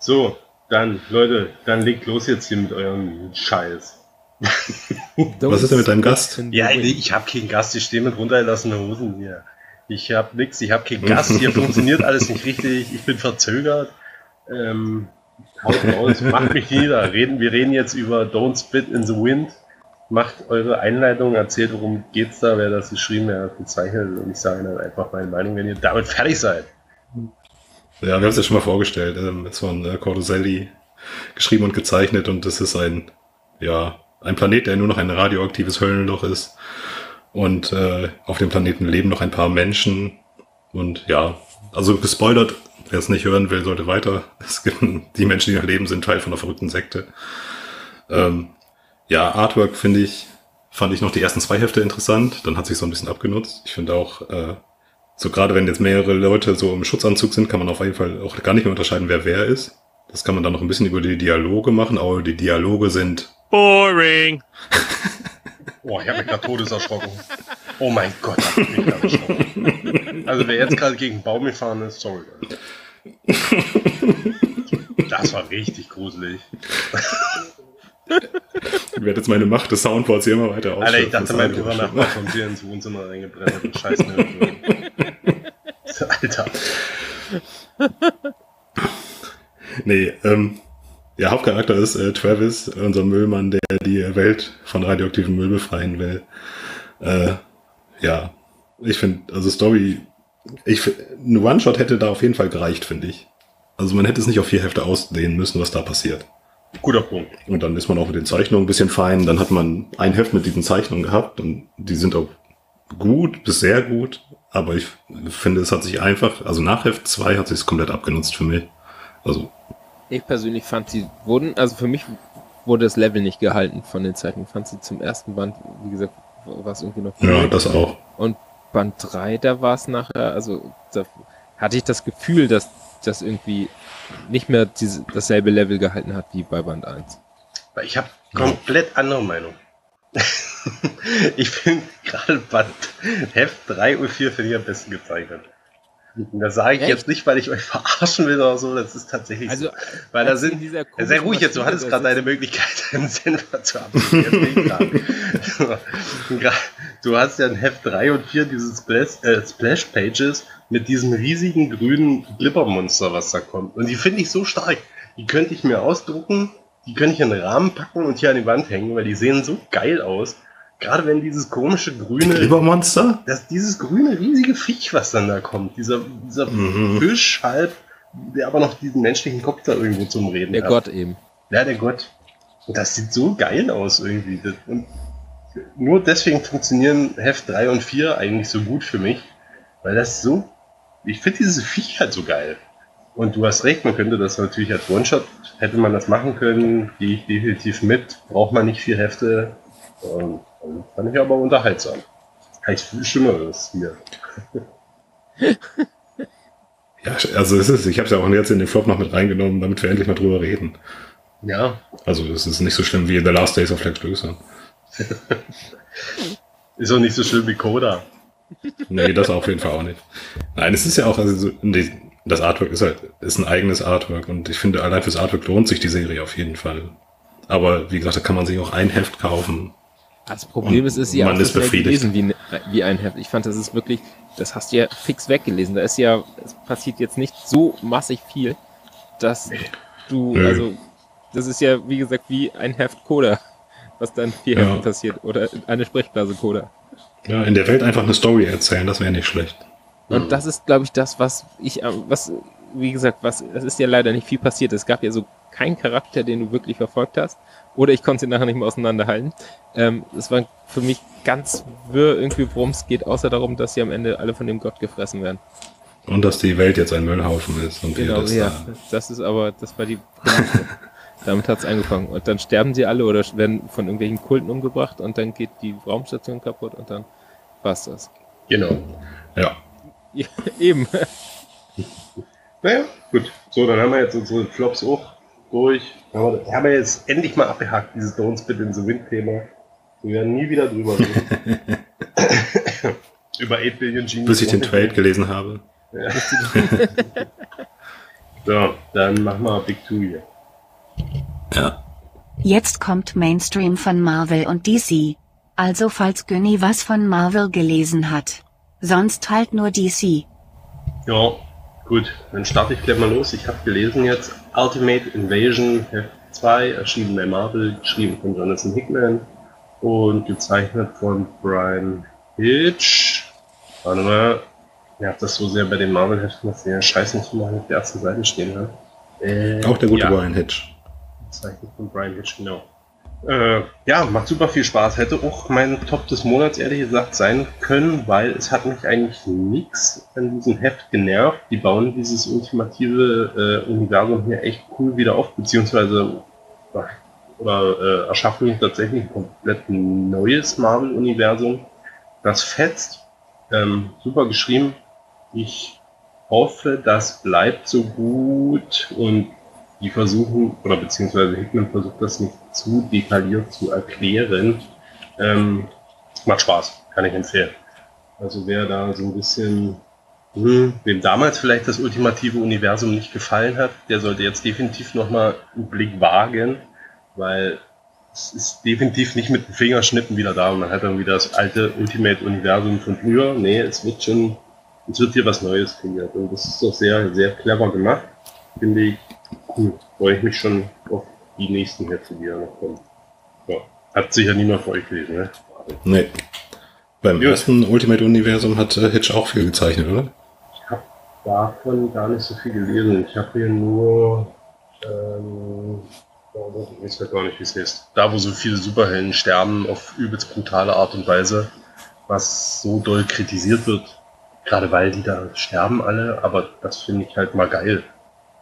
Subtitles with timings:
[0.00, 0.36] so,
[0.70, 3.98] dann, Leute, dann legt los jetzt hier mit eurem Scheiß.
[5.40, 6.42] Was ist denn mit deinem Gast?
[6.50, 9.44] Ja, ich habe keinen Gast, ich stehe mit runtergelassenen Hosen hier.
[9.88, 13.92] Ich habe nix, ich habe keinen Gast, hier funktioniert alles nicht richtig, ich bin verzögert.
[14.50, 15.08] Ähm,
[15.62, 17.12] haut raus, macht mich nieder.
[17.12, 19.50] Reden, wir reden jetzt über Don't Spit in the Wind.
[20.08, 24.38] Macht eure Einleitung, erzählt, worum geht's da, wer das geschrieben, wer das gezeichnet und ich
[24.38, 26.64] sage dann einfach meine Meinung, wenn ihr damit fertig seid.
[28.00, 29.16] Ja, wir haben es ja schon mal vorgestellt.
[29.18, 30.68] Ähm, Es von äh, Cordoselli
[31.34, 33.10] geschrieben und gezeichnet und es ist ein,
[33.60, 36.56] ja, ein Planet, der nur noch ein radioaktives Höllenloch ist.
[37.32, 40.18] Und äh, auf dem Planeten leben noch ein paar Menschen.
[40.72, 41.36] Und ja,
[41.72, 42.54] also gespoilert,
[42.88, 44.24] wer es nicht hören will, sollte weiter.
[44.40, 44.82] Es gibt
[45.16, 47.06] die Menschen, die noch leben, sind Teil von einer verrückten Sekte.
[48.08, 48.50] Ähm,
[49.08, 50.26] ja, Artwork finde ich,
[50.70, 52.46] fand ich noch die ersten zwei Hefte interessant.
[52.46, 53.62] Dann hat sich so ein bisschen abgenutzt.
[53.66, 54.54] Ich finde auch, äh,
[55.20, 58.22] so gerade wenn jetzt mehrere Leute so im Schutzanzug sind, kann man auf jeden Fall
[58.22, 59.76] auch gar nicht mehr unterscheiden, wer wer ist.
[60.08, 63.28] Das kann man dann noch ein bisschen über die Dialoge machen, aber die Dialoge sind
[63.50, 64.42] Boring.
[65.82, 67.10] Boah, ich habe mich gerade todes erschrocken.
[67.80, 70.24] Oh mein Gott, hab ich mich gerade erschrocken.
[70.26, 72.24] Also wer jetzt gerade gegen Baum gefahren ist, sorry.
[75.10, 76.40] Das war richtig gruselig.
[78.96, 81.12] Ich werde jetzt meine Macht des Soundboards hier immer weiter Alter, ich ausschöpfen.
[81.12, 84.00] dachte, mein Bruder Nachbar kommt hier ins Wohnzimmer reingebrennt und scheiß
[86.22, 86.46] Alter.
[89.84, 90.60] Nee, ähm,
[91.16, 96.22] ja, Hauptcharakter ist äh, Travis, unser Müllmann, der die Welt von radioaktivem Müll befreien will.
[97.00, 97.34] Äh,
[98.00, 98.32] ja,
[98.82, 100.00] ich finde, also Story,
[100.64, 103.26] ich ein One-Shot hätte da auf jeden Fall gereicht, finde ich.
[103.76, 106.24] Also man hätte es nicht auf vier Hefte ausdehnen müssen, was da passiert.
[106.82, 107.30] Guter Punkt.
[107.48, 109.26] Und dann ist man auch mit den Zeichnungen ein bisschen fein.
[109.26, 112.28] Dann hat man ein Heft mit diesen Zeichnungen gehabt und die sind auch
[112.98, 114.22] gut bis sehr gut.
[114.50, 114.86] Aber ich
[115.28, 118.44] finde, es hat sich einfach, also nach Heft 2 hat sich es komplett abgenutzt für
[118.44, 118.66] mich.
[119.24, 119.50] Also,
[120.08, 122.04] Ich persönlich fand sie wurden, also für mich
[122.66, 124.42] wurde das Level nicht gehalten von den Zeiten.
[124.42, 125.54] Ich fand sie zum ersten Band,
[125.84, 126.14] wie gesagt,
[126.46, 127.12] war es irgendwie noch.
[127.20, 127.96] ja, das auch.
[128.16, 128.36] Und
[128.72, 131.04] Band 3, da war es nachher, also da
[131.58, 132.68] hatte ich das Gefühl, dass
[133.04, 133.68] das irgendwie
[134.28, 137.18] nicht mehr diese, dasselbe Level gehalten hat wie bei Band 1.
[137.74, 139.54] Weil ich habe komplett andere Meinung.
[141.36, 142.74] ich finde gerade Band
[143.32, 145.42] Heft 3 und 4 finde ich am besten gezeichnet.
[146.32, 146.88] Das sage ich Echt?
[146.90, 149.70] jetzt nicht, weil ich euch verarschen will oder so, das ist tatsächlich Also, so.
[150.12, 150.60] Weil da sind,
[150.98, 153.78] sehr ruhig jetzt, du hattest gerade deine Möglichkeit, einen Senfer zu.
[156.30, 156.52] Gra-
[157.04, 161.12] du hast ja in Heft 3 und 4 diese Splash, äh, Splash Pages mit diesem
[161.12, 163.76] riesigen grünen Glippermonster, was da kommt.
[163.76, 164.78] Und die finde ich so stark.
[165.16, 166.50] Die könnte ich mir ausdrucken,
[166.86, 169.14] die könnte ich in den Rahmen packen und hier an die Wand hängen, weil die
[169.14, 170.36] sehen so geil aus.
[170.80, 173.22] Gerade wenn dieses komische grüne Übermonster?
[173.26, 176.98] das, dieses grüne riesige Viech, was dann da kommt, dieser, dieser Mhm.
[176.98, 177.72] Fisch halb,
[178.34, 180.68] der aber noch diesen menschlichen Kopf da irgendwo zum Reden Der hat.
[180.70, 181.16] Gott eben.
[181.50, 182.10] Ja, der Gott.
[182.66, 184.40] Und das sieht so geil aus irgendwie.
[184.66, 184.86] Und
[185.76, 189.22] nur deswegen funktionieren Heft 3 und 4 eigentlich so gut für mich,
[189.82, 190.48] weil das so,
[191.04, 192.56] ich finde dieses Viech halt so geil.
[193.14, 195.26] Und du hast recht, man könnte das natürlich als One-Shot,
[195.58, 199.56] hätte man das machen können, gehe ich definitiv mit, braucht man nicht vier Hefte.
[200.00, 201.98] Und, und fand ich aber unterhaltsam.
[202.62, 203.96] Kann ich viel Schlimmeres hier.
[207.02, 209.12] Ja, also es ist, ich habe es ja auch jetzt in den Flop noch mit
[209.12, 210.76] reingenommen, damit wir endlich mal drüber reden.
[211.42, 214.36] Ja, Also es ist nicht so schlimm wie The Last Days of Lex Luthor.
[216.76, 218.02] ist auch nicht so schlimm wie Coda.
[218.88, 219.98] Nee, das auf jeden Fall auch nicht.
[220.56, 221.50] Nein, es ist ja auch, also
[222.26, 225.68] das Artwork ist halt, ist ein eigenes Artwork und ich finde, allein fürs Artwork lohnt
[225.68, 226.90] sich die Serie auf jeden Fall.
[227.48, 229.72] Aber wie gesagt, da kann man sich auch ein Heft kaufen.
[230.30, 232.34] Das Problem ist, ist ja man auch ist schnell gelesen wie,
[232.70, 233.16] wie ein Heft.
[233.18, 234.00] Ich fand, das ist wirklich,
[234.36, 235.74] das hast du ja fix weggelesen.
[235.74, 238.56] Da ist ja, es passiert jetzt nicht so massig viel,
[239.18, 239.50] dass
[240.08, 240.46] du, Nö.
[240.46, 240.72] also,
[241.34, 243.38] das ist ja, wie gesagt, wie ein Heft Coda,
[243.98, 244.64] was dann vier Ja.
[244.66, 245.16] Heften passiert.
[245.24, 246.70] Oder eine Sprechblase Coda.
[247.26, 249.56] Ja, in der Welt einfach eine Story erzählen, das wäre nicht schlecht.
[250.08, 250.28] Und Mhm.
[250.28, 252.32] das ist, glaube ich, das, was ich, am- was,
[252.74, 254.72] wie gesagt, was, es ist ja leider nicht viel passiert.
[254.72, 257.38] Es gab ja so keinen Charakter, den du wirklich verfolgt hast.
[257.76, 259.32] Oder ich konnte sie nachher nicht mehr auseinanderhalten.
[259.74, 263.82] Ähm, es war für mich ganz wirr irgendwie, worum es geht, außer darum, dass sie
[263.82, 265.38] am Ende alle von dem Gott gefressen werden.
[266.06, 268.48] Und dass die Welt jetzt ein Müllhaufen ist und wir Genau, das ja.
[268.48, 268.72] da.
[268.90, 269.98] Das ist aber, das war die.
[271.26, 272.06] Damit hat's angefangen.
[272.06, 275.74] Und dann sterben sie alle oder werden von irgendwelchen Kulten umgebracht und dann geht die
[275.86, 277.04] Raumstation kaputt und dann
[277.62, 278.10] war's das.
[278.48, 278.78] Genau.
[279.36, 279.56] Ja.
[280.12, 280.26] Ja,
[280.58, 280.88] eben.
[282.62, 283.32] Naja, gut.
[283.48, 285.12] So, dann haben wir jetzt unsere Flops auch
[285.50, 285.82] durch.
[286.12, 289.42] Haben wir, haben wir jetzt endlich mal abgehakt, dieses Don't Spit in the Wind-Thema.
[290.02, 291.78] Wir werden nie wieder drüber reden.
[293.38, 294.26] Über 8 Billion Genies.
[294.26, 295.60] Bis ich den Trade gelesen habe.
[298.46, 300.22] So, dann machen wir Big Two hier.
[301.54, 301.84] Ja.
[302.38, 305.16] Jetzt kommt Mainstream von Marvel und DC.
[305.56, 308.42] Also falls Günni was von Marvel gelesen hat.
[308.80, 310.24] Sonst halt nur DC.
[311.06, 311.32] Ja,
[311.90, 312.10] gut.
[312.32, 313.34] Dann starte ich gleich mal los.
[313.34, 319.20] Ich habe gelesen jetzt Ultimate Invasion Heft 2, erschienen bei Marvel, geschrieben von Jonathan Hickman
[319.82, 323.30] und gezeichnet von Brian Hitch.
[323.82, 324.40] Warte mal.
[325.00, 328.00] Ja, das so sehr bei den Marvel-Heften, dass der Scheiß nicht mal auf der ersten
[328.00, 328.68] Seite stehen hat.
[329.20, 330.10] Äh, Auch der gute ja.
[330.10, 330.74] Brian Hitch.
[331.30, 332.62] Zeichen von Brian Hitch, genau.
[333.26, 334.96] Äh, ja, macht super viel Spaß.
[334.96, 339.26] Hätte auch mein Top des Monats ehrlich gesagt sein können, weil es hat mich eigentlich
[339.26, 341.40] nichts an diesem Heft genervt.
[341.50, 346.22] Die bauen dieses ultimative äh, Universum hier echt cool wieder auf, beziehungsweise
[347.40, 351.64] oder äh, erschaffen tatsächlich ein komplett neues Marvel-Universum.
[352.22, 353.00] Das fetzt.
[353.52, 354.74] Ähm, super geschrieben.
[355.32, 355.80] Ich
[356.28, 359.28] hoffe, das bleibt so gut und
[359.80, 364.60] die versuchen, oder beziehungsweise Hickman versucht das nicht zu detailliert zu erklären.
[365.18, 365.68] Ähm,
[366.26, 367.50] macht Spaß, kann ich empfehlen.
[368.18, 369.76] Also wer da so ein bisschen,
[370.34, 375.36] hm, wem damals vielleicht das ultimative Universum nicht gefallen hat, der sollte jetzt definitiv nochmal
[375.54, 376.58] einen Blick wagen,
[377.16, 377.58] weil
[378.12, 381.34] es ist definitiv nicht mit dem Fingerschnippen wieder da und man hat dann wieder das
[381.34, 383.34] alte Ultimate-Universum von früher.
[383.34, 384.36] Nee, es wird schon,
[384.90, 388.04] es wird hier was Neues kreiert und das ist doch sehr, sehr clever gemacht,
[388.58, 388.98] finde ich.
[389.56, 389.72] Cool.
[389.98, 391.04] Freue ich mich schon auf
[391.38, 392.80] die nächsten Hefte, die da noch kommen.
[393.48, 393.56] Ja.
[393.94, 395.30] Hat sicher niemand für euch gelesen, ne?
[395.84, 396.08] Nee.
[397.02, 397.28] Beim Gut.
[397.28, 400.08] ersten Ultimate-Universum hat äh, Hitch auch viel gezeichnet, oder?
[400.54, 400.82] Ich habe
[401.24, 403.06] davon gar nicht so viel gelesen.
[403.08, 404.26] Ich habe hier nur,
[404.84, 405.80] ähm,
[406.34, 407.88] oh, ich weiß gar nicht, wie es heißt.
[407.94, 411.50] Da, wo so viele Superhelden sterben auf übelst brutale Art und Weise,
[412.06, 413.98] was so doll kritisiert wird.
[414.44, 417.82] Gerade weil die da sterben alle, aber das finde ich halt mal geil.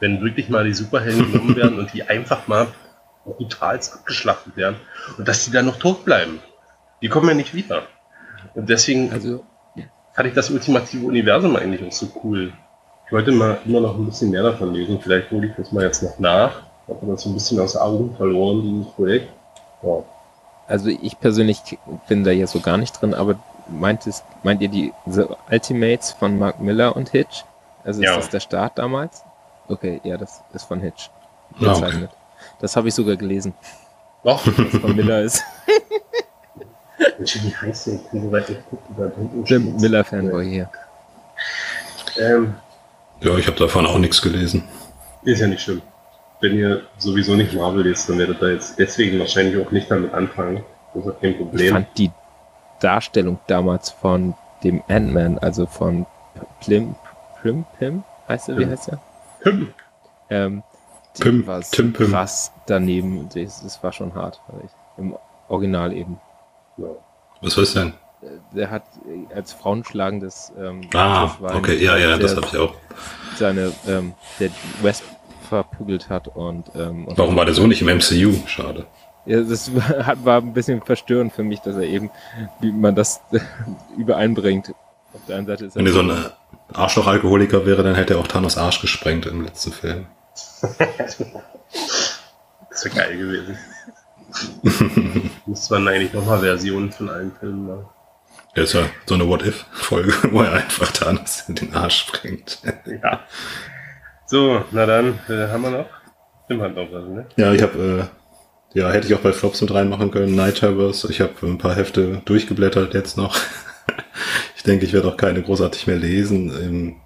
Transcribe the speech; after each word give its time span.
Wenn 0.01 0.23
wirklich 0.23 0.49
mal 0.49 0.65
die 0.65 0.75
Superhelden 0.75 1.33
genommen 1.33 1.57
werden 1.57 1.79
und 1.79 1.93
die 1.93 2.03
einfach 2.05 2.47
mal 2.49 2.69
brutal 3.25 3.77
abgeschlachtet 3.77 4.57
werden 4.57 4.77
und 5.19 5.27
dass 5.29 5.45
die 5.45 5.51
dann 5.51 5.67
noch 5.67 5.79
tot 5.79 6.05
bleiben. 6.05 6.41
Die 7.03 7.09
kommen 7.09 7.29
ja 7.29 7.35
nicht 7.35 7.55
wieder. 7.55 7.83
Und 8.55 8.69
deswegen 8.71 9.13
Also, 9.13 9.45
fand 10.15 10.29
ich 10.29 10.35
das 10.35 10.51
ultimative 10.51 11.07
Universum 11.07 11.55
eigentlich 11.57 11.85
auch 11.87 11.93
so 11.93 12.09
cool. 12.25 12.53
Ich 13.07 13.13
wollte 13.13 13.33
mal 13.33 13.59
immer 13.65 13.81
noch 13.81 13.97
ein 13.97 14.07
bisschen 14.07 14.31
mehr 14.31 14.43
davon 14.43 14.73
lesen. 14.75 15.01
Vielleicht 15.01 15.31
hole 15.31 15.47
ich 15.49 15.53
das 15.57 15.73
mal 15.73 15.85
jetzt 15.85 16.03
noch 16.03 16.19
nach. 16.19 16.63
Ich 16.87 16.95
habe 16.95 17.07
das 17.07 17.23
so 17.23 17.31
ein 17.31 17.35
bisschen 17.35 17.61
aus 17.61 17.77
Augen 17.77 18.15
verloren, 18.17 18.63
dieses 18.63 18.93
Projekt. 18.95 19.33
Ja. 19.83 20.03
also 20.67 20.89
ich 20.89 21.19
persönlich 21.21 21.61
bin 22.09 22.25
da 22.25 22.31
jetzt 22.33 22.51
so 22.53 22.61
gar 22.61 22.77
nicht 22.79 23.01
drin, 23.01 23.15
aber 23.15 23.37
meint, 23.69 24.07
es, 24.07 24.25
meint 24.43 24.61
ihr 24.61 24.69
die 24.69 24.93
The 25.07 25.27
Ultimates 25.51 26.13
von 26.13 26.39
Mark 26.39 26.61
Miller 26.61 26.97
und 26.97 27.11
Hitch? 27.11 27.45
Also 27.85 28.01
ist 28.01 28.07
Ja. 28.09 28.17
das 28.17 28.29
der 28.31 28.41
Start 28.41 28.77
damals? 28.79 29.23
Okay, 29.69 30.01
ja, 30.05 30.16
das 30.16 30.43
ist 30.53 30.64
von 30.64 30.81
Hitch. 30.81 31.11
Ja, 31.59 31.73
okay. 31.77 32.09
Das 32.61 32.77
habe 32.77 32.89
ich 32.89 32.95
sogar 32.95 33.16
gelesen, 33.16 33.55
Doch, 34.25 34.47
was 34.47 34.81
von 34.81 34.97
Miller 34.97 35.23
ist. 35.23 35.43
wie 37.19 37.55
heißt 37.57 37.87
der? 37.87 37.95
Ich 37.95 38.09
bin 38.11 38.33
weit 38.33 38.47
geguckt, 38.47 38.83
steht's. 39.47 39.81
Miller-Fanboy 39.83 40.49
hier. 40.49 40.71
Ähm, 42.19 42.55
Ja, 43.21 43.37
ich 43.37 43.47
habe 43.47 43.57
davon 43.59 43.87
auch 43.87 43.99
nichts 43.99 44.21
gelesen. 44.23 44.64
ist 45.23 45.41
ja 45.41 45.47
nicht 45.47 45.62
schlimm. 45.62 45.83
Wenn 46.41 46.55
ihr 46.57 46.83
sowieso 46.99 47.35
nicht 47.35 47.53
Marvel 47.55 47.87
lest, 47.87 48.09
dann 48.09 48.19
werdet 48.19 48.41
ihr 48.41 48.53
jetzt 48.55 48.79
deswegen 48.79 49.19
wahrscheinlich 49.19 49.64
auch 49.64 49.71
nicht 49.73 49.91
damit 49.91 50.14
anfangen. 50.14 50.64
Das 50.95 51.05
ist 51.07 51.21
kein 51.21 51.31
Ich 51.33 51.39
Problem. 51.39 51.73
fand 51.75 51.99
die 51.99 52.11
Darstellung 52.81 53.39
damals 53.49 53.91
von 53.91 54.35
dem 54.62 54.83
Ant-Man, 54.89 55.39
also 55.39 55.66
von 55.66 56.07
Plim, 56.61 56.95
Plim, 57.41 57.64
Pim, 57.79 58.05
heißt 58.29 58.49
er, 58.51 58.59
wie 58.59 58.66
heißt 58.66 58.89
er? 58.89 59.01
Hm. 59.53 59.69
Ähm, 60.31 60.63
die 61.17 61.23
Pim, 61.23 61.47
war 61.47 61.61
Tim 61.63 61.93
Pim. 61.93 62.11
krass 62.11 62.53
daneben. 62.67 63.29
Das, 63.35 63.63
das 63.63 63.83
war 63.83 63.93
schon 63.93 64.15
hart, 64.15 64.41
fand 64.47 64.65
ich. 64.65 64.71
Im 64.99 65.17
Original 65.49 65.93
eben. 65.93 66.21
Ja. 66.77 66.87
Was 67.41 67.55
soll 67.55 67.65
es 67.65 67.73
denn? 67.75 67.93
Der 68.53 68.71
hat 68.71 68.83
äh, 69.07 69.33
als 69.35 69.53
frauenschlagendes 69.53 70.53
ähm, 70.59 70.83
Ah, 70.93 71.31
war 71.41 71.55
okay, 71.57 71.77
ja, 71.83 71.97
ja, 71.97 72.09
der 72.09 72.19
das 72.19 72.37
habe 72.37 72.47
ich 72.47 72.57
auch. 72.59 72.75
Seine, 73.37 73.73
ähm, 73.87 74.15
der 74.41 74.51
West 74.83 75.05
verprügelt 75.49 76.09
hat 76.11 76.29
und, 76.29 76.71
ähm, 76.75 77.07
und 77.07 77.17
Warum 77.17 77.37
war 77.37 77.45
der 77.45 77.55
so 77.55 77.67
nicht 77.67 77.81
im 77.81 77.87
MCU? 77.89 78.35
Schade. 78.47 78.87
Ja, 79.25 79.41
das 79.43 79.75
war, 79.75 80.07
hat- 80.07 80.25
war 80.25 80.41
ein 80.41 80.53
bisschen 80.53 80.83
verstörend 80.83 81.33
für 81.33 81.45
mich, 81.45 81.61
dass 81.61 81.77
er 81.77 81.85
eben, 81.85 82.11
wie 82.61 82.73
man 82.73 82.95
das 82.97 83.21
übereinbringt. 83.97 84.75
Auf 85.13 85.21
der 85.27 85.37
einen 85.37 85.47
Seite 85.47 85.65
ist 85.67 85.77
er 85.77 85.81
Wenn 85.81 85.87
er 85.87 85.93
so 85.93 86.01
ein 86.01 86.11
äh, 86.11 86.31
Arschloch-Alkoholiker 86.75 87.67
wäre, 87.67 87.83
dann 87.83 87.95
hätte 87.95 88.15
er 88.15 88.21
auch 88.21 88.27
Thanos 88.27 88.59
Arsch 88.59 88.81
gesprengt 88.81 89.27
im 89.27 89.45
letzten 89.45 89.73
Film. 89.73 90.07
Das 92.71 92.85
wäre 92.85 92.95
geil 92.95 93.19
gewesen. 93.19 93.59
Müsste 95.47 95.75
man 95.75 95.89
eigentlich 95.89 96.13
nochmal 96.13 96.39
Versionen 96.39 96.93
von 96.93 97.09
allen 97.09 97.33
Filmen 97.41 97.67
machen. 97.67 97.87
Das 98.55 98.67
ist 98.67 98.75
ja 98.75 98.83
so 99.07 99.15
eine 99.15 99.27
What-If-Folge, 99.27 100.13
wo 100.31 100.43
er 100.43 100.53
einfach 100.53 100.93
Thanos 100.93 101.45
in 101.49 101.57
den 101.57 101.75
Arsch 101.75 101.99
sprengt. 101.99 102.61
Ja. 103.03 103.21
So, 104.27 104.65
na 104.71 104.87
dann, 104.87 105.19
äh, 105.29 105.49
haben 105.49 105.63
wir 105.63 105.71
noch? 105.71 105.87
Hat 106.63 106.75
noch 106.75 106.93
was, 106.93 107.05
ne? 107.09 107.27
Ja, 107.37 107.53
ich 107.53 107.63
habe, 107.63 108.11
äh, 108.75 108.79
ja, 108.79 108.91
hätte 108.91 109.09
ich 109.09 109.15
auch 109.15 109.21
bei 109.21 109.33
Flops 109.33 109.61
mit 109.61 109.75
reinmachen 109.75 110.11
können, 110.11 110.35
Nightverse. 110.35 111.11
Ich 111.11 111.21
habe 111.21 111.35
ein 111.43 111.59
paar 111.59 111.75
Hefte 111.75 112.23
durchgeblättert 112.25 112.95
jetzt 112.95 113.17
noch. 113.17 113.37
ich 114.57 114.62
denke, 114.62 114.84
ich 114.84 114.93
werde 114.93 115.09
auch 115.09 115.16
keine 115.16 115.43
großartig 115.43 115.86
mehr 115.86 115.97
lesen. 115.97 116.51
Ähm, 116.51 116.97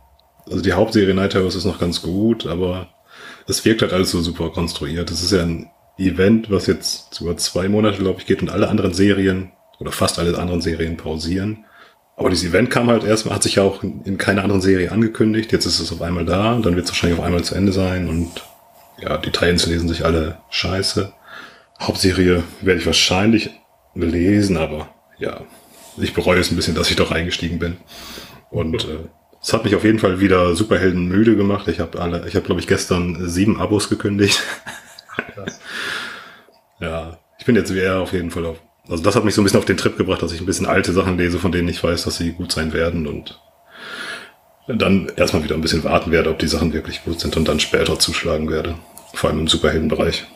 Also 0.46 0.62
die 0.62 0.72
Hauptserie 0.72 1.14
Nightverse 1.14 1.56
ist 1.58 1.64
noch 1.64 1.78
ganz 1.78 2.02
gut, 2.02 2.46
aber 2.46 2.88
es 3.46 3.64
wirkt 3.64 3.82
halt 3.82 3.92
alles 3.92 4.10
so 4.10 4.20
super 4.20 4.50
konstruiert. 4.50 5.10
Es 5.10 5.22
ist 5.22 5.32
ja 5.32 5.42
ein 5.42 5.70
Event, 5.98 6.50
was 6.50 6.66
jetzt 6.66 7.20
über 7.20 7.36
zwei 7.36 7.68
Monate, 7.68 7.98
glaube 7.98 8.20
ich, 8.20 8.26
geht 8.26 8.42
und 8.42 8.50
alle 8.50 8.68
anderen 8.68 8.92
Serien 8.94 9.52
oder 9.78 9.92
fast 9.92 10.18
alle 10.18 10.36
anderen 10.38 10.60
Serien 10.60 10.96
pausieren. 10.96 11.64
Aber 12.16 12.30
dieses 12.30 12.48
Event 12.50 12.70
kam 12.70 12.88
halt 12.88 13.04
erstmal, 13.04 13.34
hat 13.34 13.42
sich 13.42 13.56
ja 13.56 13.62
auch 13.62 13.82
in, 13.82 14.02
in 14.04 14.18
keiner 14.18 14.42
anderen 14.42 14.62
Serie 14.62 14.92
angekündigt. 14.92 15.52
Jetzt 15.52 15.66
ist 15.66 15.80
es 15.80 15.92
auf 15.92 16.02
einmal 16.02 16.24
da, 16.24 16.54
dann 16.58 16.76
wird 16.76 16.84
es 16.86 16.90
wahrscheinlich 16.90 17.18
auf 17.18 17.24
einmal 17.24 17.44
zu 17.44 17.54
Ende 17.54 17.72
sein 17.72 18.08
und 18.08 18.30
ja, 19.00 19.16
die 19.18 19.30
Teils 19.30 19.66
lesen 19.66 19.88
sich 19.88 20.04
alle 20.04 20.38
scheiße. 20.50 21.12
Hauptserie 21.80 22.42
werde 22.60 22.80
ich 22.80 22.86
wahrscheinlich 22.86 23.50
lesen, 23.94 24.56
aber 24.56 24.88
ja, 25.18 25.40
ich 25.96 26.14
bereue 26.14 26.38
es 26.38 26.50
ein 26.50 26.56
bisschen, 26.56 26.74
dass 26.74 26.90
ich 26.90 26.96
doch 26.96 27.10
eingestiegen 27.10 27.58
bin. 27.58 27.76
Und 28.50 28.84
äh, 28.84 28.98
es 29.42 29.52
hat 29.52 29.64
mich 29.64 29.74
auf 29.74 29.84
jeden 29.84 29.98
Fall 29.98 30.20
wieder 30.20 30.54
Superhelden 30.54 31.08
müde 31.08 31.36
gemacht. 31.36 31.68
Ich 31.68 31.80
habe 31.80 32.00
alle, 32.00 32.26
ich 32.28 32.34
habe 32.36 32.46
glaube 32.46 32.60
ich 32.60 32.66
gestern 32.66 33.28
sieben 33.28 33.60
Abos 33.60 33.88
gekündigt. 33.88 34.42
Ja, 36.80 37.18
ich 37.38 37.46
bin 37.46 37.54
jetzt 37.54 37.70
eher 37.70 38.00
auf 38.00 38.12
jeden 38.12 38.32
Fall 38.32 38.44
auf. 38.44 38.60
Also 38.88 39.04
das 39.04 39.14
hat 39.14 39.24
mich 39.24 39.36
so 39.36 39.40
ein 39.40 39.44
bisschen 39.44 39.60
auf 39.60 39.64
den 39.64 39.76
Trip 39.76 39.96
gebracht, 39.96 40.20
dass 40.20 40.32
ich 40.32 40.40
ein 40.40 40.46
bisschen 40.46 40.66
alte 40.66 40.92
Sachen 40.92 41.16
lese, 41.16 41.38
von 41.38 41.52
denen 41.52 41.68
ich 41.68 41.82
weiß, 41.82 42.02
dass 42.02 42.16
sie 42.16 42.32
gut 42.32 42.50
sein 42.50 42.72
werden 42.72 43.06
und 43.06 43.40
dann 44.66 45.10
erstmal 45.16 45.44
wieder 45.44 45.54
ein 45.54 45.60
bisschen 45.60 45.84
warten 45.84 46.10
werde, 46.10 46.30
ob 46.30 46.40
die 46.40 46.48
Sachen 46.48 46.72
wirklich 46.72 47.04
gut 47.04 47.20
sind 47.20 47.36
und 47.36 47.46
dann 47.46 47.60
später 47.60 47.98
zuschlagen 48.00 48.50
werde. 48.50 48.74
Vor 49.14 49.30
allem 49.30 49.40
im 49.40 49.48
Superheldenbereich. 49.48 50.26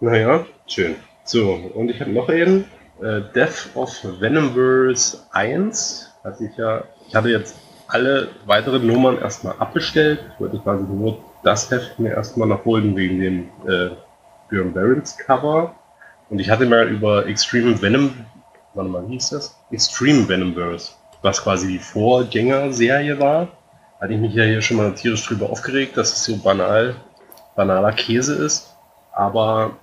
Naja, 0.00 0.46
schön. 0.66 0.96
So, 1.24 1.52
und 1.52 1.90
ich 1.90 2.00
habe 2.00 2.12
noch 2.12 2.28
einen. 2.28 2.64
Äh, 3.00 3.22
Death 3.34 3.70
of 3.74 3.90
Venomverse 4.20 5.18
1. 5.32 6.12
Hatte 6.24 6.44
ich 6.44 6.56
ja, 6.56 6.82
ich 7.06 7.14
hatte 7.14 7.28
jetzt 7.28 7.56
alle 7.86 8.28
weiteren 8.44 8.86
Nummern 8.86 9.18
erstmal 9.18 9.54
abbestellt. 9.58 10.20
Wollte 10.38 10.58
quasi 10.58 10.84
nur 10.84 11.18
das 11.44 11.70
Heft 11.70 11.98
mir 11.98 12.10
erstmal 12.10 12.48
nachholen 12.48 12.96
wegen 12.96 13.20
dem 13.20 13.48
äh, 13.66 13.90
Björn 14.48 14.72
Barons 14.72 15.16
Cover. 15.16 15.74
Und 16.28 16.40
ich 16.40 16.50
hatte 16.50 16.66
mal 16.66 16.88
über 16.88 17.26
Extreme 17.26 17.80
Venom, 17.80 18.26
warte 18.74 18.90
mal, 18.90 19.08
wie 19.08 19.14
hieß 19.14 19.30
das? 19.30 19.56
Extreme 19.70 20.28
Venomverse, 20.28 20.92
was 21.22 21.42
quasi 21.42 21.68
die 21.68 21.78
Vorgängerserie 21.78 23.18
war. 23.18 23.48
Hatte 24.00 24.12
ich 24.12 24.20
mich 24.20 24.34
ja 24.34 24.44
hier 24.44 24.60
schon 24.60 24.76
mal 24.76 24.92
tierisch 24.94 25.26
drüber 25.26 25.50
aufgeregt, 25.50 25.96
dass 25.96 26.12
es 26.12 26.24
so 26.24 26.36
banal, 26.36 26.96
banaler 27.56 27.92
Käse 27.92 28.34
ist. 28.34 28.74
Aber 29.12 29.78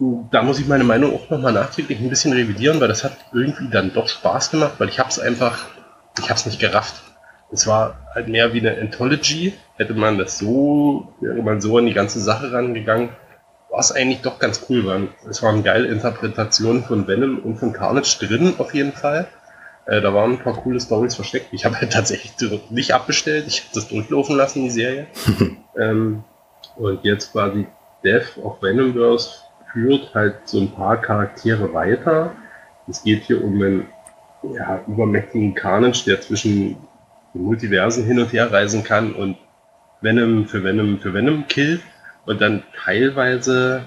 da 0.00 0.42
muss 0.42 0.58
ich 0.58 0.66
meine 0.66 0.84
Meinung 0.84 1.14
auch 1.14 1.30
nochmal 1.30 1.52
nachträglich 1.52 2.00
ein 2.00 2.08
bisschen 2.08 2.32
revidieren, 2.32 2.80
weil 2.80 2.88
das 2.88 3.04
hat 3.04 3.16
irgendwie 3.32 3.68
dann 3.68 3.92
doch 3.92 4.08
Spaß 4.08 4.50
gemacht, 4.50 4.74
weil 4.78 4.88
ich 4.88 4.98
habe 4.98 5.08
es 5.08 5.18
einfach, 5.18 5.66
ich 6.18 6.28
habe 6.28 6.34
es 6.34 6.46
nicht 6.46 6.58
gerafft. 6.58 7.02
Es 7.52 7.66
war 7.66 7.96
halt 8.12 8.28
mehr 8.28 8.52
wie 8.52 8.60
eine 8.60 8.80
Anthology. 8.80 9.54
Hätte 9.76 9.94
man 9.94 10.18
das 10.18 10.38
so, 10.38 11.12
wäre 11.20 11.40
man 11.42 11.60
so 11.60 11.78
an 11.78 11.86
die 11.86 11.92
ganze 11.92 12.20
Sache 12.20 12.52
rangegangen, 12.52 13.10
war 13.70 13.78
es 13.78 13.92
eigentlich 13.92 14.22
doch 14.22 14.40
ganz 14.40 14.66
cool. 14.68 14.84
Weil 14.84 15.08
es 15.30 15.42
waren 15.42 15.62
geile 15.62 15.86
Interpretationen 15.86 16.82
von 16.82 17.06
Venom 17.06 17.38
und 17.38 17.58
von 17.58 17.72
Carnage 17.72 18.18
drin, 18.18 18.54
auf 18.58 18.74
jeden 18.74 18.92
Fall. 18.92 19.28
Äh, 19.86 20.00
da 20.00 20.12
waren 20.12 20.32
ein 20.32 20.38
paar 20.38 20.54
coole 20.54 20.80
Stories 20.80 21.14
versteckt. 21.14 21.48
Ich 21.52 21.64
habe 21.64 21.78
halt 21.80 21.92
tatsächlich 21.92 22.32
nicht 22.70 22.92
abbestellt. 22.92 23.46
Ich 23.46 23.60
habe 23.60 23.70
das 23.74 23.88
durchlaufen 23.88 24.36
lassen, 24.36 24.64
die 24.64 24.70
Serie. 24.70 25.06
ähm, 25.78 26.24
und 26.76 27.04
jetzt 27.04 27.30
quasi 27.30 27.66
Death 28.02 28.36
of 28.42 28.60
Venomverse 28.62 29.43
führt 29.74 30.14
halt 30.14 30.36
so 30.44 30.60
ein 30.60 30.72
paar 30.72 30.96
Charaktere 31.02 31.74
weiter. 31.74 32.32
Es 32.88 33.02
geht 33.02 33.24
hier 33.24 33.44
um 33.44 33.54
einen 33.60 33.86
ja, 34.42 34.80
übermächtigen 34.86 35.54
Carnage, 35.54 36.04
der 36.06 36.20
zwischen 36.20 36.76
den 37.34 37.42
Multiversen 37.42 38.04
hin 38.04 38.20
und 38.20 38.32
her 38.32 38.50
reisen 38.50 38.84
kann 38.84 39.14
und 39.14 39.36
Venom 40.00 40.46
für 40.46 40.62
Venom 40.62 41.00
für 41.00 41.12
Venom 41.12 41.46
killt 41.48 41.82
und 42.24 42.40
dann 42.40 42.62
teilweise 42.84 43.84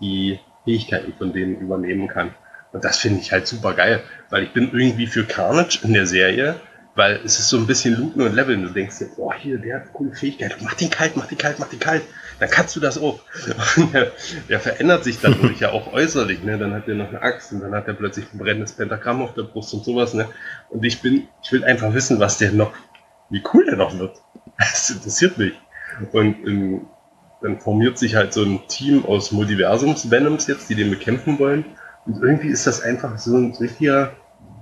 die 0.00 0.40
Fähigkeiten 0.64 1.12
von 1.16 1.32
denen 1.32 1.58
übernehmen 1.60 2.08
kann. 2.08 2.34
Und 2.72 2.84
das 2.84 2.98
finde 2.98 3.20
ich 3.20 3.32
halt 3.32 3.46
super 3.46 3.74
geil, 3.74 4.02
weil 4.30 4.44
ich 4.44 4.52
bin 4.52 4.70
irgendwie 4.72 5.06
für 5.06 5.24
Carnage 5.24 5.80
in 5.82 5.94
der 5.94 6.06
Serie, 6.06 6.56
weil 6.94 7.20
es 7.24 7.38
ist 7.38 7.48
so 7.48 7.56
ein 7.56 7.66
bisschen 7.66 7.96
looten 7.96 8.22
und 8.22 8.34
leveln. 8.34 8.62
Du 8.62 8.68
denkst 8.68 8.98
dir, 8.98 9.08
boah, 9.16 9.34
hier, 9.34 9.58
der 9.58 9.76
hat 9.76 9.92
coole 9.92 10.14
Fähigkeit. 10.14 10.56
Mach 10.60 10.74
den 10.74 10.90
kalt, 10.90 11.16
mach 11.16 11.26
den 11.26 11.38
kalt, 11.38 11.58
mach 11.58 11.68
den 11.68 11.80
kalt. 11.80 12.02
Dann 12.38 12.50
kannst 12.50 12.76
du 12.76 12.80
das 12.80 12.98
auch. 12.98 13.20
Der, 13.92 14.12
der 14.48 14.60
verändert 14.60 15.04
sich 15.04 15.20
dadurch 15.20 15.60
ja 15.60 15.70
auch 15.70 15.92
äußerlich. 15.92 16.42
Ne? 16.42 16.58
Dann 16.58 16.72
hat 16.72 16.88
er 16.88 16.94
noch 16.94 17.08
eine 17.08 17.22
Axt 17.22 17.52
und 17.52 17.60
dann 17.60 17.74
hat 17.74 17.88
er 17.88 17.94
plötzlich 17.94 18.26
ein 18.32 18.38
brennendes 18.38 18.72
Pentagramm 18.72 19.22
auf 19.22 19.34
der 19.34 19.42
Brust 19.42 19.74
und 19.74 19.84
sowas. 19.84 20.14
Ne? 20.14 20.28
Und 20.70 20.84
ich 20.84 21.00
bin, 21.00 21.28
ich 21.42 21.52
will 21.52 21.64
einfach 21.64 21.92
wissen, 21.92 22.20
was 22.20 22.38
der 22.38 22.52
noch, 22.52 22.72
wie 23.30 23.42
cool 23.52 23.64
der 23.64 23.76
noch 23.76 23.98
wird. 23.98 24.16
Das 24.58 24.90
interessiert 24.90 25.38
mich. 25.38 25.52
Und 26.12 26.46
ähm, 26.46 26.86
dann 27.42 27.60
formiert 27.60 27.96
sich 27.96 28.16
halt 28.16 28.32
so 28.32 28.42
ein 28.42 28.66
Team 28.66 29.04
aus 29.04 29.30
Multiversums-Venoms 29.30 30.48
jetzt, 30.48 30.68
die 30.68 30.74
den 30.74 30.90
bekämpfen 30.90 31.38
wollen. 31.38 31.64
Und 32.06 32.22
irgendwie 32.22 32.48
ist 32.48 32.66
das 32.66 32.80
einfach 32.82 33.18
so 33.18 33.36
ein 33.36 33.54
richtiger 33.54 34.12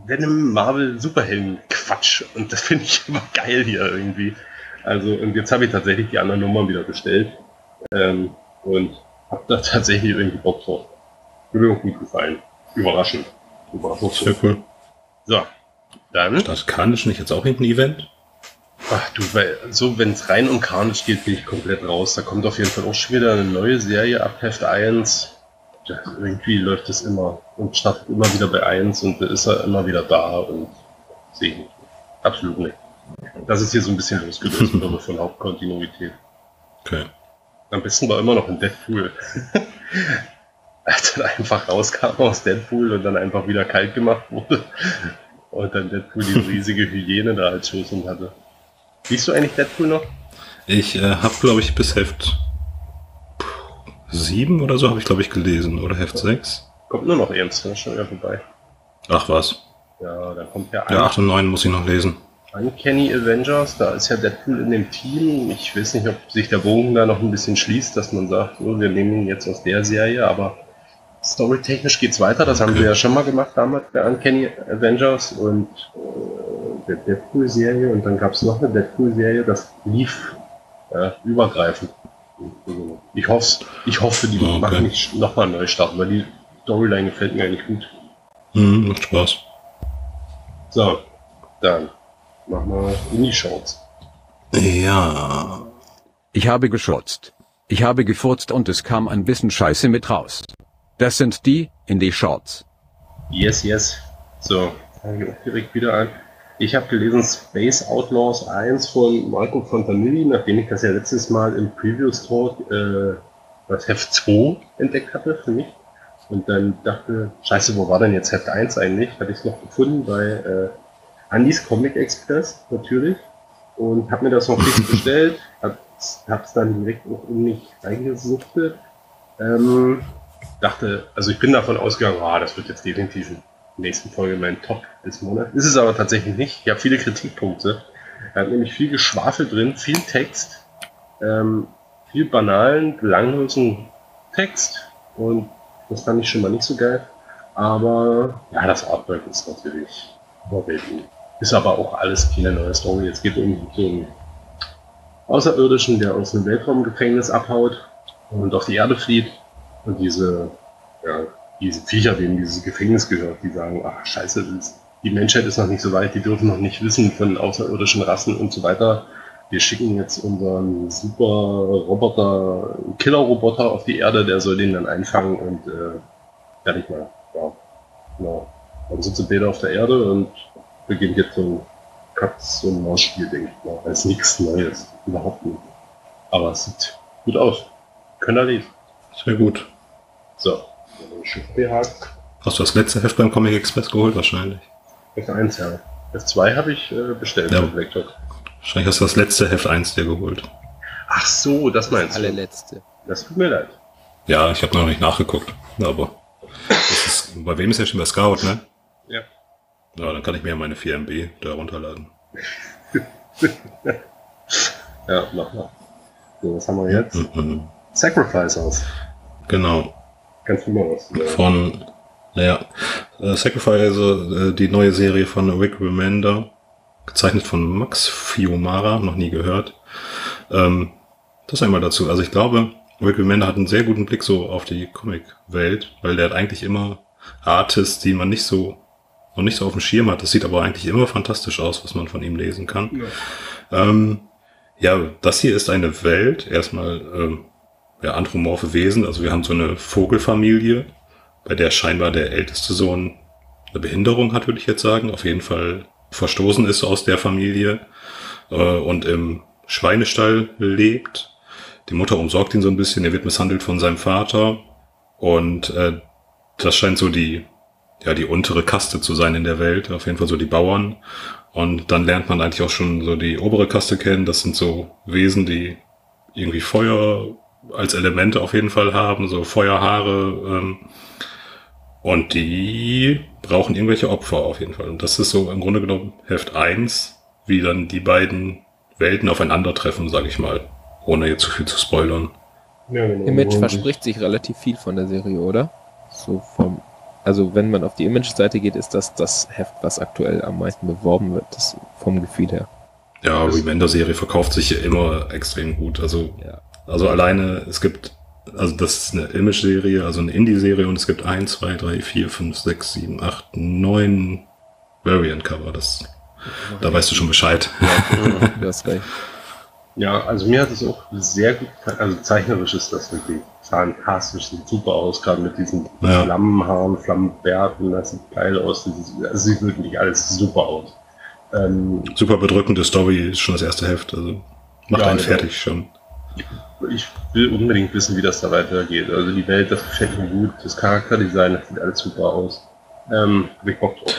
Venom 0.07 0.53
Marvel 0.53 1.01
Superhelden 1.01 1.59
Quatsch 1.71 2.25
und 2.35 2.53
das 2.53 2.61
finde 2.61 2.85
ich 2.85 3.03
immer 3.09 3.23
geil 3.33 3.65
hier 3.65 3.91
irgendwie. 3.91 4.35
Also 4.85 5.15
und 5.15 5.35
jetzt 5.35 5.51
habe 5.51 5.65
ich 5.65 5.73
tatsächlich 5.73 6.11
die 6.11 6.19
anderen 6.19 6.41
Nummern 6.41 6.69
wieder 6.69 6.83
bestellt 6.83 7.33
ähm, 7.93 8.35
und 8.65 8.97
habe 9.31 9.45
da 9.49 9.57
tatsächlich 9.63 10.13
irgendwie 10.17 10.39
Bock 10.39 10.65
drauf. 10.65 10.87
Würde 11.53 11.69
mir 11.69 11.77
auch 11.77 11.83
gut 11.83 11.99
gefallen. 11.99 12.43
Überraschend. 12.75 13.27
Überraschend. 13.73 14.13
Sehr 14.13 14.35
cool. 14.43 14.63
So, 15.25 15.43
dann. 16.13 16.43
Das 16.45 16.67
Carnage 16.67 17.09
nicht 17.09 17.19
jetzt 17.19 17.33
auch 17.33 17.45
irgendein 17.45 17.71
Event? 17.71 18.11
Ach 18.91 19.11
du, 19.15 19.23
weil 19.35 19.57
so 19.71 19.99
wenn 19.99 20.13
es 20.13 20.29
rein 20.29 20.49
um 20.49 20.61
Carnage 20.61 21.05
geht, 21.07 21.25
bin 21.25 21.35
ich 21.35 21.47
komplett 21.47 21.87
raus. 21.87 22.15
Da 22.15 22.23
kommt 22.23 22.47
auf 22.47 22.59
jeden 22.59 22.71
Fall 22.71 22.85
auch 22.85 22.95
schon 22.95 23.17
wieder 23.17 23.33
eine 23.33 23.45
neue 23.45 23.81
Serie 23.81 24.23
ab 24.23 24.37
Heft 24.41 24.63
1. 24.63 25.33
Ja, 25.87 25.99
irgendwie 26.19 26.59
läuft 26.59 26.89
es 26.89 27.03
immer 27.03 27.41
und 27.57 27.77
startet 27.77 28.09
immer 28.09 28.33
wieder 28.33 28.49
bei 28.49 28.63
1 28.63 29.03
und 29.03 29.21
dann 29.21 29.31
ist 29.31 29.47
er 29.47 29.65
immer 29.65 29.87
wieder 29.87 30.03
da 30.03 30.39
und 30.39 30.69
sehe 31.33 31.53
ich 31.53 31.59
nicht. 31.59 31.71
Absolut 32.23 32.59
nicht. 32.59 32.75
Das 33.47 33.61
ist 33.61 33.73
hier 33.73 33.83
so 33.83 33.91
ein 33.91 33.97
bisschen 33.97 34.25
losgelöst 34.25 34.73
von 35.05 35.19
Hauptkontinuität. 35.19 36.13
Okay. 36.81 37.05
Am 37.71 37.83
besten 37.83 38.09
war 38.09 38.19
immer 38.19 38.35
noch 38.35 38.49
ein 38.49 38.59
Deadpool. 38.59 39.13
Als 40.85 41.15
dann 41.15 41.27
einfach 41.27 41.69
rauskam 41.69 42.15
aus 42.19 42.45
Deadpool 42.45 42.93
und 42.93 43.03
dann 43.03 43.17
einfach 43.17 43.49
wieder 43.49 43.65
kalt 43.65 43.95
gemacht 43.95 44.23
wurde. 44.31 44.65
Und 45.51 45.75
dann 45.75 45.91
Deadpool 45.91 46.23
die 46.23 46.39
riesige 46.51 46.89
Hyäne 46.89 47.35
da 47.35 47.49
als 47.49 47.71
Schoßhund 47.71 48.07
hatte. 48.07 48.31
Siehst 49.03 49.27
du 49.27 49.33
eigentlich 49.33 49.53
Deadpool 49.55 49.89
noch? 49.89 50.03
Ich 50.67 50.97
äh, 50.97 51.17
habe, 51.17 51.35
glaube 51.41 51.61
ich, 51.61 51.75
bis 51.75 51.97
Heft 51.97 52.39
7 54.11 54.61
oder 54.61 54.79
so 54.79 54.89
habe 54.89 55.01
ich, 55.01 55.05
glaube 55.05 55.23
ich, 55.23 55.31
gelesen. 55.31 55.83
Oder 55.83 55.97
Heft 55.97 56.19
6. 56.19 56.69
Kommt 56.89 57.07
nur 57.07 57.17
noch 57.17 57.31
eins, 57.31 57.65
ne? 57.65 57.75
schon 57.75 57.95
wieder 57.95 58.07
vorbei. 58.07 58.41
Ach 59.09 59.29
was. 59.29 59.63
Ja, 60.01 60.35
da 60.35 60.45
kommt 60.45 60.73
ja 60.73 60.85
Ja, 60.89 61.05
8 61.05 61.19
und 61.19 61.27
9 61.27 61.47
muss 61.47 61.65
ich 61.65 61.71
noch 61.71 61.87
lesen. 61.87 62.17
Uncanny 62.59 63.13
Avengers, 63.13 63.77
da 63.77 63.91
ist 63.91 64.09
ja 64.09 64.17
Deadpool 64.17 64.61
in 64.61 64.71
dem 64.71 64.91
Team. 64.91 65.51
Ich 65.51 65.77
weiß 65.77 65.95
nicht, 65.95 66.09
ob 66.09 66.15
sich 66.31 66.49
der 66.49 66.59
Bogen 66.59 66.95
da 66.95 67.05
noch 67.05 67.21
ein 67.21 67.31
bisschen 67.31 67.57
schließt, 67.57 67.97
dass 67.97 68.13
man 68.13 68.29
sagt, 68.29 68.61
oh, 68.61 68.79
wir 68.81 68.89
nehmen 68.89 69.13
ihn 69.23 69.27
jetzt 69.27 69.47
aus 69.49 69.63
der 69.63 69.85
Serie, 69.85 70.27
aber 70.27 70.57
storytechnisch 71.23 72.01
geht's 72.01 72.19
weiter. 72.19 72.47
Das 72.47 72.61
haben 72.61 72.75
wir 72.75 72.83
ja 72.83 72.95
schon 72.95 73.13
mal 73.13 73.25
gemacht 73.25 73.51
damals 73.57 73.85
bei 73.93 74.03
Uncanny 74.07 74.49
Avengers 74.71 75.33
und 75.33 75.69
äh, 75.95 76.87
der 76.89 76.97
Deadpool-Serie 76.97 77.91
und 77.93 78.07
dann 78.07 78.17
gab's 78.17 78.43
noch 78.43 78.63
eine 78.63 78.73
Deadpool-Serie, 78.73 79.45
das 79.45 79.71
lief 79.85 80.35
äh, 80.93 81.11
übergreifend. 81.25 81.91
Ich 83.15 83.29
hoffe, 83.29 83.65
ich 83.87 84.01
hoffe, 84.01 84.29
die 84.29 84.39
Okay. 84.39 84.59
machen 84.59 84.83
nicht 84.83 85.15
nochmal 85.15 85.47
neu 85.47 85.67
starten, 85.67 85.99
weil 85.99 86.09
die 86.09 86.25
Storyline 86.63 87.11
gefällt 87.11 87.35
mir 87.35 87.45
eigentlich 87.45 87.67
gut. 87.67 87.89
Hm, 88.53 88.89
macht 88.89 89.03
Spaß. 89.05 89.37
So, 90.71 90.99
dann 91.61 91.89
machen 92.47 92.71
wir 92.71 92.95
in 93.13 93.23
die 93.23 93.33
Shorts. 93.33 93.81
Ja. 94.53 95.67
Ich 96.33 96.49
habe 96.49 96.71
geschurzt. 96.71 97.35
Ich 97.69 97.83
habe 97.83 98.05
gefurzt 98.05 98.53
und 98.53 98.69
es 98.69 98.85
kam 98.85 99.09
ein 99.09 99.25
bisschen 99.25 99.51
Scheiße 99.51 99.89
mit 99.89 100.09
raus. 100.09 100.45
Das 100.99 101.19
sind 101.19 101.47
die, 101.47 101.71
in 101.87 101.99
die 101.99 102.13
Shorts. 102.13 102.65
Yes, 103.31 103.63
yes. 103.65 103.97
So, 104.41 104.73
direkt 105.45 105.75
wieder 105.75 105.95
an. 105.95 106.09
Ich 106.59 106.75
habe 106.75 106.87
gelesen 106.87 107.23
Space 107.23 107.87
Outlaws 107.87 108.49
1 108.49 108.89
von 108.89 109.31
Marco 109.31 109.63
Fontanilli, 109.63 110.25
nachdem 110.25 110.59
ich 110.59 110.69
das 110.69 110.83
ja 110.83 110.91
letztes 110.91 111.29
Mal 111.29 111.55
im 111.57 111.71
Previous 111.73 112.27
Talk 112.27 112.61
äh, 112.71 113.17
das 113.69 113.89
Heft 113.89 114.15
2 114.15 114.57
entdeckt 114.79 115.13
hatte 115.13 115.39
für 115.45 115.51
mich. 115.51 115.67
Und 116.29 116.49
dann 116.49 116.79
dachte, 116.83 117.31
scheiße, 117.43 117.77
wo 117.77 117.89
war 117.89 117.99
denn 117.99 118.15
jetzt 118.15 118.33
Heft 118.33 118.49
1 118.49 118.79
eigentlich? 118.79 119.11
Hatte 119.21 119.33
ich 119.33 119.39
es 119.39 119.45
noch 119.45 119.61
gefunden 119.61 120.05
bei 120.05 120.23
äh, 120.23 120.69
Andys 121.31 121.67
Comic 121.67 121.97
Express 121.97 122.65
natürlich. 122.71 123.17
Und 123.77 124.11
habe 124.11 124.25
mir 124.25 124.31
das 124.31 124.49
noch 124.49 124.59
nicht 124.59 124.91
bestellt, 124.91 125.39
hab's, 125.63 126.25
hab's 126.29 126.53
dann 126.55 126.85
direkt 126.85 127.07
auch 127.07 127.29
in 127.29 127.45
mich 127.45 127.69
reingesuchtet. 127.83 128.79
Ähm, 129.39 130.03
dachte, 130.61 131.07
also 131.15 131.31
ich 131.31 131.39
bin 131.39 131.53
davon 131.53 131.77
ausgegangen, 131.77 132.19
ah, 132.23 132.39
das 132.39 132.57
wird 132.57 132.69
jetzt 132.69 132.85
definitiv 132.85 133.29
in 133.29 133.35
der 133.37 133.43
nächsten 133.77 134.11
Folge 134.11 134.37
mein 134.37 134.63
Top 134.63 134.83
des 135.05 135.21
Monats. 135.23 135.55
Ist 135.55 135.67
es 135.67 135.77
aber 135.77 135.95
tatsächlich 135.95 136.37
nicht. 136.37 136.63
Ich 136.65 136.71
habe 136.71 136.81
viele 136.81 136.97
Kritikpunkte. 136.97 137.83
Er 138.35 138.43
hat 138.43 138.51
nämlich 138.51 138.73
viel 138.73 138.91
Geschwafel 138.91 139.47
drin, 139.47 139.77
viel 139.77 139.99
Text, 139.99 140.65
ähm, 141.21 141.69
viel 142.11 142.25
banalen, 142.25 142.97
belanglosen 142.97 143.89
Text 144.35 144.91
und 145.17 145.51
das 145.89 146.03
fand 146.03 146.21
ich 146.21 146.29
schon 146.29 146.41
mal 146.43 146.51
nicht 146.51 146.65
so 146.65 146.77
geil. 146.77 147.07
Aber 147.55 148.41
ja, 148.51 148.67
das 148.67 148.89
Artwork 148.89 149.27
ist 149.27 149.49
natürlich 149.49 150.15
überwältigend. 150.47 151.09
Ist 151.41 151.53
aber 151.53 151.79
auch 151.79 151.95
alles 151.95 152.31
keine 152.35 152.53
neue 152.53 152.75
Story. 152.75 153.09
Es 153.09 153.23
geht 153.23 153.37
um 153.37 153.67
so 153.75 153.83
einen 153.83 154.07
Außerirdischen, 155.29 155.99
der 155.99 156.15
aus 156.15 156.35
einem 156.35 156.47
Weltraumgefängnis 156.47 157.31
abhaut 157.31 157.89
und 158.31 158.55
auf 158.55 158.65
die 158.67 158.77
Erde 158.77 158.97
flieht. 158.97 159.27
Und 159.85 160.01
diese, 160.01 160.51
ja, 161.05 161.21
diese 161.61 161.81
Viecher, 161.83 162.15
denen 162.15 162.39
dieses 162.39 162.63
Gefängnis 162.63 163.09
gehört, 163.09 163.39
die 163.43 163.51
sagen, 163.51 163.83
ach 163.85 164.05
scheiße, 164.05 164.45
die 165.03 165.11
Menschheit 165.11 165.45
ist 165.45 165.59
noch 165.59 165.67
nicht 165.67 165.83
so 165.83 165.93
weit, 165.93 166.15
die 166.15 166.21
dürfen 166.21 166.49
noch 166.49 166.57
nicht 166.57 166.83
wissen 166.83 167.13
von 167.13 167.37
außerirdischen 167.37 168.03
Rassen 168.03 168.37
und 168.37 168.53
so 168.53 168.63
weiter. 168.63 169.05
Wir 169.51 169.61
schicken 169.61 169.97
jetzt 169.97 170.19
unseren 170.25 170.91
super 170.91 171.25
Roboter, 171.25 172.77
Killer-Roboter 172.99 173.71
auf 173.71 173.85
die 173.85 173.99
Erde, 173.99 174.25
der 174.25 174.41
soll 174.41 174.57
den 174.57 174.73
dann 174.73 174.87
einfangen 174.87 175.37
und 175.37 175.73
äh, 175.73 176.01
fertig 176.65 176.91
mal. 176.91 177.09
Ja, 177.35 177.53
genau. 178.19 178.47
Dann 178.91 179.03
sind 179.03 179.17
sie 179.17 179.45
auf 179.45 179.61
der 179.61 179.71
Erde 179.71 180.11
und 180.11 180.29
beginnt 180.87 181.17
jetzt 181.17 181.35
so 181.35 181.43
ein 181.43 181.67
Katz- 182.15 182.65
und 182.65 182.83
Maus-Spiel, 182.83 183.29
denke 183.29 183.51
ich 183.51 183.65
mal. 183.65 183.79
Das 183.85 184.01
ist 184.01 184.05
nichts 184.07 184.41
Neues, 184.41 184.89
überhaupt 185.07 185.45
nicht. 185.45 185.59
Aber 186.31 186.51
es 186.51 186.65
sieht 186.65 186.99
gut 187.25 187.37
aus. 187.37 187.67
Könnt 188.21 188.39
ihr 188.39 188.45
lesen. 188.45 188.69
Sehr 189.25 189.35
gut. 189.35 189.67
So, 190.37 190.63
Schiff 191.23 191.47
behakt. 191.55 192.11
Hast 192.45 192.59
du 192.59 192.63
das 192.63 192.75
letzte 192.75 193.03
Heft 193.03 193.17
beim 193.17 193.31
Comic 193.31 193.55
Express 193.55 193.91
geholt? 193.91 194.15
Wahrscheinlich. 194.15 194.61
F1, 195.17 195.59
ja. 195.61 195.81
F2 196.15 196.57
habe 196.57 196.73
ich 196.73 196.93
äh, 196.93 197.15
bestellt. 197.15 197.51
Ja. 197.51 197.63
Wahrscheinlich 197.63 198.87
hast 198.87 199.01
du 199.01 199.05
das 199.05 199.17
letzte 199.17 199.51
Heft 199.51 199.67
1 199.67 199.95
dir 199.95 200.05
geholt. 200.05 200.43
Ach 201.09 201.27
so, 201.27 201.71
das 201.71 201.91
meinst 201.91 202.15
du. 202.17 202.21
Allerletzte. 202.21 202.83
Das 203.07 203.25
tut 203.25 203.37
mir 203.37 203.49
leid. 203.49 203.69
Ja, 204.27 204.51
ich 204.51 204.63
habe 204.63 204.77
noch 204.77 204.87
nicht 204.87 205.01
nachgeguckt. 205.01 205.53
Aber 205.83 206.11
das 206.69 207.07
ist, 207.07 207.45
bei 207.45 207.57
wem 207.59 207.71
ist 207.71 207.79
erschienen? 207.79 208.01
Bei 208.01 208.07
Scout, 208.07 208.45
ne? 208.45 208.61
Ja. 209.09 209.21
Ja, 209.99 210.13
dann 210.13 210.23
kann 210.23 210.35
ich 210.35 210.43
mir 210.43 210.51
ja 210.51 210.57
meine 210.57 210.77
4 210.77 210.95
MB 210.97 211.31
da 211.41 211.53
runterladen. 211.53 212.09
Ja, 215.09 215.25
mach 215.33 215.53
mal. 215.53 215.71
So, 216.43 216.57
was 216.57 216.67
haben 216.69 216.79
wir 216.85 216.93
jetzt? 216.93 217.15
Mhm. 217.37 217.63
Sacrifice 217.93 218.59
aus. 218.59 218.83
Genau. 219.49 219.95
Mal 220.49 220.91
was? 220.91 221.11
äh, 221.13 221.25
Von, 221.27 221.85
naja, 222.35 222.67
äh, 223.21 223.35
Sacrifice, 223.37 223.97
äh, 223.97 224.53
die 224.53 224.69
neue 224.69 224.93
Serie 224.93 225.27
von 225.27 225.49
Rick 225.61 225.81
Remender, 225.81 226.51
gezeichnet 227.07 227.45
von 227.45 227.69
Max 227.69 228.09
Fiumara, 228.09 228.99
noch 228.99 229.15
nie 229.17 229.31
gehört. 229.31 229.75
Ähm, 230.51 230.93
das 231.47 231.63
einmal 231.63 231.81
dazu. 231.81 232.11
Also 232.11 232.23
ich 232.23 232.31
glaube, 232.31 232.73
Rick 233.01 233.19
Remender 233.19 233.47
hat 233.47 233.57
einen 233.57 233.67
sehr 233.69 233.85
guten 233.85 234.07
Blick 234.07 234.23
so 234.23 234.49
auf 234.49 234.65
die 234.65 234.87
Comic-Welt, 234.89 235.97
weil 236.03 236.17
der 236.17 236.27
hat 236.27 236.33
eigentlich 236.33 236.63
immer 236.63 236.99
Artists, 237.45 238.01
die 238.01 238.15
man 238.15 238.29
nicht 238.29 238.45
so, 238.45 238.77
noch 239.37 239.45
nicht 239.45 239.57
so 239.57 239.67
auf 239.67 239.73
dem 239.73 239.81
Schirm 239.81 240.11
hat. 240.11 240.23
Das 240.23 240.31
sieht 240.31 240.45
aber 240.45 240.63
eigentlich 240.63 240.87
immer 240.87 241.07
fantastisch 241.07 241.61
aus, 241.61 241.85
was 241.85 241.95
man 241.95 242.09
von 242.09 242.23
ihm 242.23 242.37
lesen 242.37 242.67
kann. 242.67 243.03
Ähm, 243.71 244.21
ja, 244.79 245.11
das 245.21 245.41
hier 245.41 245.55
ist 245.55 245.71
eine 245.71 246.03
Welt, 246.03 246.47
erstmal 246.47 247.01
ähm, 247.15 247.45
ja, 248.03 248.15
anthropomorphe 248.15 248.73
Wesen. 248.73 249.07
Also 249.07 249.23
wir 249.23 249.33
haben 249.33 249.45
so 249.45 249.53
eine 249.53 249.77
Vogelfamilie, 249.77 250.87
bei 251.45 251.55
der 251.55 251.71
scheinbar 251.71 252.11
der 252.11 252.33
älteste 252.33 252.73
Sohn 252.73 253.19
eine 253.71 253.81
Behinderung 253.81 254.33
hat, 254.33 254.47
würde 254.47 254.59
ich 254.59 254.67
jetzt 254.67 254.83
sagen. 254.83 255.11
Auf 255.11 255.25
jeden 255.25 255.41
Fall 255.41 255.87
verstoßen 256.11 256.67
ist 256.67 256.85
aus 256.85 257.05
der 257.05 257.19
Familie 257.19 257.81
äh, 258.51 258.55
und 258.55 259.05
im 259.05 259.43
Schweinestall 259.67 260.51
lebt. 260.59 261.31
Die 261.89 261.95
Mutter 261.95 262.19
umsorgt 262.19 262.55
ihn 262.55 262.63
so 262.63 262.69
ein 262.69 262.77
bisschen, 262.77 263.05
er 263.05 263.13
wird 263.13 263.25
misshandelt 263.25 263.63
von 263.63 263.79
seinem 263.79 263.97
Vater 263.97 264.59
und 265.19 265.71
äh, 265.71 266.01
das 266.59 266.77
scheint 266.77 266.99
so 266.99 267.09
die 267.09 267.45
ja 268.05 268.15
die 268.15 268.25
untere 268.25 268.63
Kaste 268.63 269.01
zu 269.01 269.15
sein 269.15 269.35
in 269.35 269.45
der 269.45 269.59
Welt, 269.59 269.91
auf 269.91 270.07
jeden 270.07 270.19
Fall 270.19 270.29
so 270.29 270.37
die 270.37 270.45
Bauern. 270.45 270.97
Und 271.53 271.91
dann 271.91 272.05
lernt 272.05 272.29
man 272.29 272.41
eigentlich 272.41 272.63
auch 272.63 272.71
schon 272.71 273.03
so 273.03 273.17
die 273.17 273.39
obere 273.39 273.67
Kaste 273.67 273.97
kennen. 273.97 274.27
Das 274.27 274.41
sind 274.41 274.55
so 274.55 274.91
Wesen, 275.07 275.47
die 275.47 275.79
irgendwie 276.35 276.61
Feuer 276.61 277.35
als 277.73 277.95
Elemente 277.95 278.41
auf 278.43 278.53
jeden 278.53 278.71
Fall 278.71 278.93
haben, 278.93 279.29
so 279.29 279.43
Feuerhaare. 279.43 280.43
Ähm, 280.47 280.79
und 282.03 282.35
die 282.35 283.21
brauchen 283.43 283.75
irgendwelche 283.75 284.11
Opfer 284.11 284.37
auf 284.37 284.61
jeden 284.61 284.75
Fall. 284.75 284.89
Und 284.89 285.03
das 285.03 285.19
ist 285.19 285.31
so 285.31 285.51
im 285.51 285.61
Grunde 285.61 285.81
genommen 285.81 286.13
Heft 286.27 286.55
1, 286.55 287.19
wie 287.47 287.61
dann 287.61 287.89
die 287.89 288.01
beiden 288.01 288.65
Welten 288.99 289.29
aufeinandertreffen, 289.29 290.09
sage 290.09 290.29
ich 290.29 290.39
mal. 290.39 290.61
Ohne 291.05 291.27
jetzt 291.29 291.43
zu 291.43 291.51
viel 291.51 291.67
zu 291.67 291.79
spoilern. 291.79 292.31
Ja, 292.91 293.07
genau. 293.07 293.27
Image 293.27 293.55
verspricht 293.55 294.05
sich 294.05 294.21
relativ 294.21 294.57
viel 294.59 294.77
von 294.77 294.97
der 294.97 295.09
Serie, 295.09 295.41
oder? 295.41 295.73
So 296.11 296.43
vom, 296.55 296.81
also 297.27 297.55
wenn 297.55 297.71
man 297.71 297.83
auf 297.83 297.97
die 297.97 298.05
Image-Seite 298.05 298.61
geht, 298.61 298.77
ist 298.77 298.95
das 298.95 299.15
das 299.15 299.49
Heft, 299.51 299.75
was 299.83 299.99
aktuell 299.99 300.43
am 300.43 300.59
meisten 300.61 300.87
beworben 300.87 301.35
wird, 301.35 301.45
das 301.51 301.77
vom 301.99 302.21
Gefühl 302.21 302.49
her. 302.49 302.69
Ja, 303.23 303.45
Remender-Serie 303.45 304.15
verkauft 304.15 304.53
sich 304.53 304.85
immer 304.85 305.33
extrem 305.33 305.77
gut. 305.77 306.01
Also 306.01 306.35
Ja. 306.45 306.63
Also 306.87 307.09
alleine, 307.09 307.67
es 307.69 307.81
gibt, 307.81 308.13
also 308.57 308.77
das 308.77 308.97
ist 308.97 309.15
eine 309.15 309.25
Image-Serie, 309.25 310.05
also 310.05 310.21
eine 310.21 310.31
Indie-Serie 310.31 310.87
und 310.87 310.97
es 310.97 311.09
gibt 311.09 311.27
1, 311.27 311.51
2, 311.51 311.75
3, 311.75 312.01
4, 312.01 312.31
5, 312.31 312.57
6, 312.57 312.93
7, 312.93 313.23
8, 313.23 313.57
9 313.57 314.47
Variant-Cover. 315.03 315.73
Das, 315.73 316.05
da 316.81 316.93
weißt 316.93 317.11
du 317.11 317.17
schon 317.17 317.27
Bescheid. 317.29 317.71
Du 318.61 318.69
hast 318.69 318.87
recht. 318.87 319.03
Ja, 319.97 320.25
also 320.27 320.47
mir 320.47 320.61
hat 320.61 320.71
es 320.71 320.87
auch 320.87 321.03
sehr 321.13 321.55
gut 321.55 321.69
gefallen. 321.79 321.99
Also 321.99 322.17
zeichnerisch 322.23 322.75
ist 322.75 322.93
das 322.93 323.13
wirklich 323.13 323.41
fantastisch, 323.69 324.49
sieht 324.49 324.67
super 324.69 324.93
aus, 324.93 325.21
gerade 325.23 325.43
mit 325.43 325.57
diesen 325.59 325.89
Ja. 326.01 326.23
Flammenhaaren, 326.25 326.97
Flammenbärten, 326.99 327.93
das 327.93 328.13
sieht 328.13 328.31
geil 328.35 328.59
aus. 328.61 328.85
Das 328.85 328.97
ist, 328.99 329.15
das 329.23 329.45
sieht 329.45 329.63
wirklich 329.63 329.99
alles 329.99 330.37
super 330.37 330.61
aus. 330.67 330.97
Ähm, 331.55 332.03
Super 332.15 332.37
bedrückende 332.39 332.83
Story, 332.85 333.31
ist 333.31 333.39
schon 333.39 333.55
das 333.55 333.63
erste 333.63 333.87
Heft. 333.89 334.13
Also 334.15 334.41
macht 334.89 335.03
Ja, 335.03 335.09
einen 335.09 335.19
genau. 335.19 335.29
fertig 335.29 335.57
schon. 335.57 335.89
ich 336.91 337.07
will 337.33 337.53
unbedingt 337.55 337.95
wissen, 337.95 338.17
wie 338.17 338.23
das 338.23 338.41
da 338.41 338.51
weitergeht. 338.51 339.09
Also 339.11 339.33
die 339.33 339.47
Welt, 339.47 339.71
das 339.71 339.81
gefällt 339.83 340.19
mir 340.19 340.29
gut. 340.29 340.51
Das 340.63 340.77
Charakterdesign, 340.77 341.55
das 341.55 341.69
sieht 341.69 341.79
alles 341.79 341.99
super 342.01 342.25
aus. 342.25 342.67
Ähm, 343.13 343.49
hab 343.59 343.69
ich 343.69 343.79
Bock 343.79 343.97
drauf. 343.97 344.15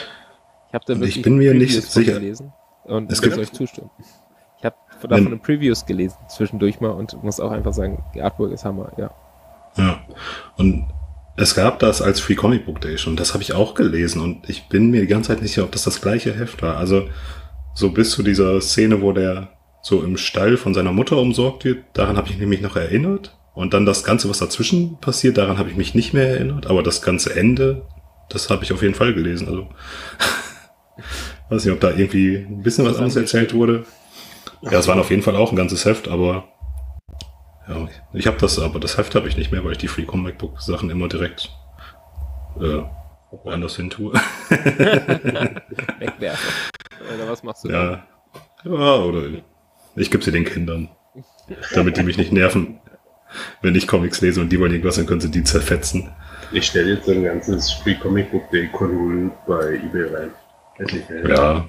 Ich 0.69 0.73
habe 0.73 0.85
da 0.87 0.93
wirklich 0.95 1.17
ich 1.17 1.21
bin 1.21 1.37
mir 1.37 1.53
nicht 1.53 1.73
Previews 1.75 1.93
sicher. 1.93 2.13
gelesen 2.13 2.53
und 2.85 3.11
Es 3.11 3.21
gibt- 3.21 3.37
euch 3.37 3.51
zustimmen. 3.51 3.89
Ich 4.59 4.65
habe 4.65 4.75
davon 5.03 5.27
eine 5.27 5.37
Previews 5.37 5.85
gelesen 5.85 6.17
zwischendurch 6.29 6.79
mal 6.79 6.89
und 6.91 7.21
muss 7.23 7.39
auch 7.39 7.51
einfach 7.51 7.73
sagen, 7.73 8.03
die 8.15 8.21
Artwork 8.21 8.51
ist 8.53 8.65
Hammer, 8.65 8.91
ja. 8.97 9.11
Ja. 9.77 9.99
Und 10.57 10.87
es 11.37 11.53
gab 11.53 11.79
das 11.79 12.01
als 12.01 12.19
Free 12.19 12.35
Comic 12.35 12.65
Book 12.65 12.81
Day 12.81 12.97
schon. 12.97 13.15
Das 13.15 13.33
habe 13.33 13.43
ich 13.43 13.53
auch 13.53 13.75
gelesen 13.75 14.21
und 14.21 14.49
ich 14.49 14.67
bin 14.69 14.89
mir 14.89 15.01
die 15.01 15.07
ganze 15.07 15.29
Zeit 15.29 15.41
nicht 15.41 15.51
sicher, 15.51 15.63
ob 15.63 15.71
das 15.71 15.83
das 15.83 16.01
gleiche 16.01 16.33
Heft 16.33 16.61
war. 16.63 16.77
Also 16.77 17.07
so 17.75 17.91
bis 17.91 18.09
zu 18.09 18.23
dieser 18.23 18.59
Szene, 18.59 19.01
wo 19.01 19.11
der 19.11 19.49
so 19.83 20.03
im 20.03 20.17
Stall 20.17 20.57
von 20.57 20.73
seiner 20.73 20.91
Mutter 20.91 21.17
umsorgt 21.17 21.63
wird, 21.63 21.83
daran 21.93 22.17
habe 22.17 22.29
ich 22.29 22.37
mich 22.39 22.61
noch 22.61 22.75
erinnert. 22.75 23.37
Und 23.53 23.73
dann 23.73 23.85
das 23.85 24.03
Ganze, 24.03 24.29
was 24.29 24.39
dazwischen 24.39 24.99
passiert, 24.99 25.37
daran 25.37 25.57
habe 25.57 25.69
ich 25.69 25.75
mich 25.75 25.95
nicht 25.95 26.13
mehr 26.13 26.27
erinnert. 26.27 26.67
Aber 26.67 26.83
das 26.83 27.01
ganze 27.01 27.35
Ende, 27.35 27.87
das 28.29 28.49
habe 28.49 28.63
ich 28.63 28.73
auf 28.73 28.81
jeden 28.81 28.95
Fall 28.95 29.13
gelesen. 29.13 29.47
Also 29.47 29.67
weiß 31.49 31.65
nicht, 31.65 31.73
ob 31.73 31.79
da 31.79 31.91
irgendwie 31.91 32.35
ein 32.35 32.63
bisschen 32.63 32.85
was 32.85 32.95
anderes 32.95 33.15
erzählt 33.15 33.53
wurde. 33.53 33.85
Ja, 34.61 34.79
es 34.79 34.87
waren 34.87 34.99
auf 34.99 35.11
jeden 35.11 35.21
Fall 35.21 35.35
auch 35.35 35.51
ein 35.51 35.55
ganzes 35.55 35.85
Heft, 35.85 36.07
aber 36.07 36.47
ja, 37.67 37.87
ich 38.13 38.27
habe 38.27 38.37
das, 38.37 38.59
aber 38.59 38.79
das 38.79 38.97
Heft 38.97 39.15
habe 39.15 39.27
ich 39.27 39.37
nicht 39.37 39.51
mehr, 39.51 39.63
weil 39.63 39.73
ich 39.73 39.77
die 39.77 39.87
Free 39.87 40.05
Comic 40.05 40.37
Book 40.37 40.61
Sachen 40.61 40.89
immer 40.89 41.07
direkt 41.07 41.49
äh, 42.59 42.83
woanders 43.31 43.75
hin 43.75 43.89
tue. 43.89 44.13
Wegwerfen. 45.99 46.49
Oder 47.15 47.29
was 47.29 47.43
machst 47.43 47.65
du? 47.65 47.69
ja. 47.69 48.03
ja, 48.63 48.95
oder 48.95 49.23
ich 49.95 50.11
gebe 50.11 50.23
sie 50.23 50.31
den 50.31 50.45
Kindern, 50.45 50.89
damit 51.73 51.97
die 51.97 52.03
mich 52.03 52.17
nicht 52.17 52.31
nerven. 52.31 52.79
Wenn 53.61 53.75
ich 53.75 53.87
Comics 53.87 54.21
lese 54.21 54.39
und 54.39 54.49
die 54.49 54.59
wollen 54.59 54.71
irgendwas, 54.71 54.95
dann 54.95 55.05
können 55.05 55.19
sie 55.19 55.31
die 55.31 55.43
zerfetzen. 55.43 56.09
Ich 56.51 56.67
stelle 56.67 56.93
jetzt 56.93 57.09
ein 57.09 57.23
ganzes 57.23 57.71
Free 57.71 57.95
Comic 57.95 58.31
Book 58.31 58.49
Day 58.51 58.69
Konvol 58.69 59.31
bei 59.45 59.75
eBay 59.75 60.15
rein. 60.15 60.31
Ja, 61.27 61.65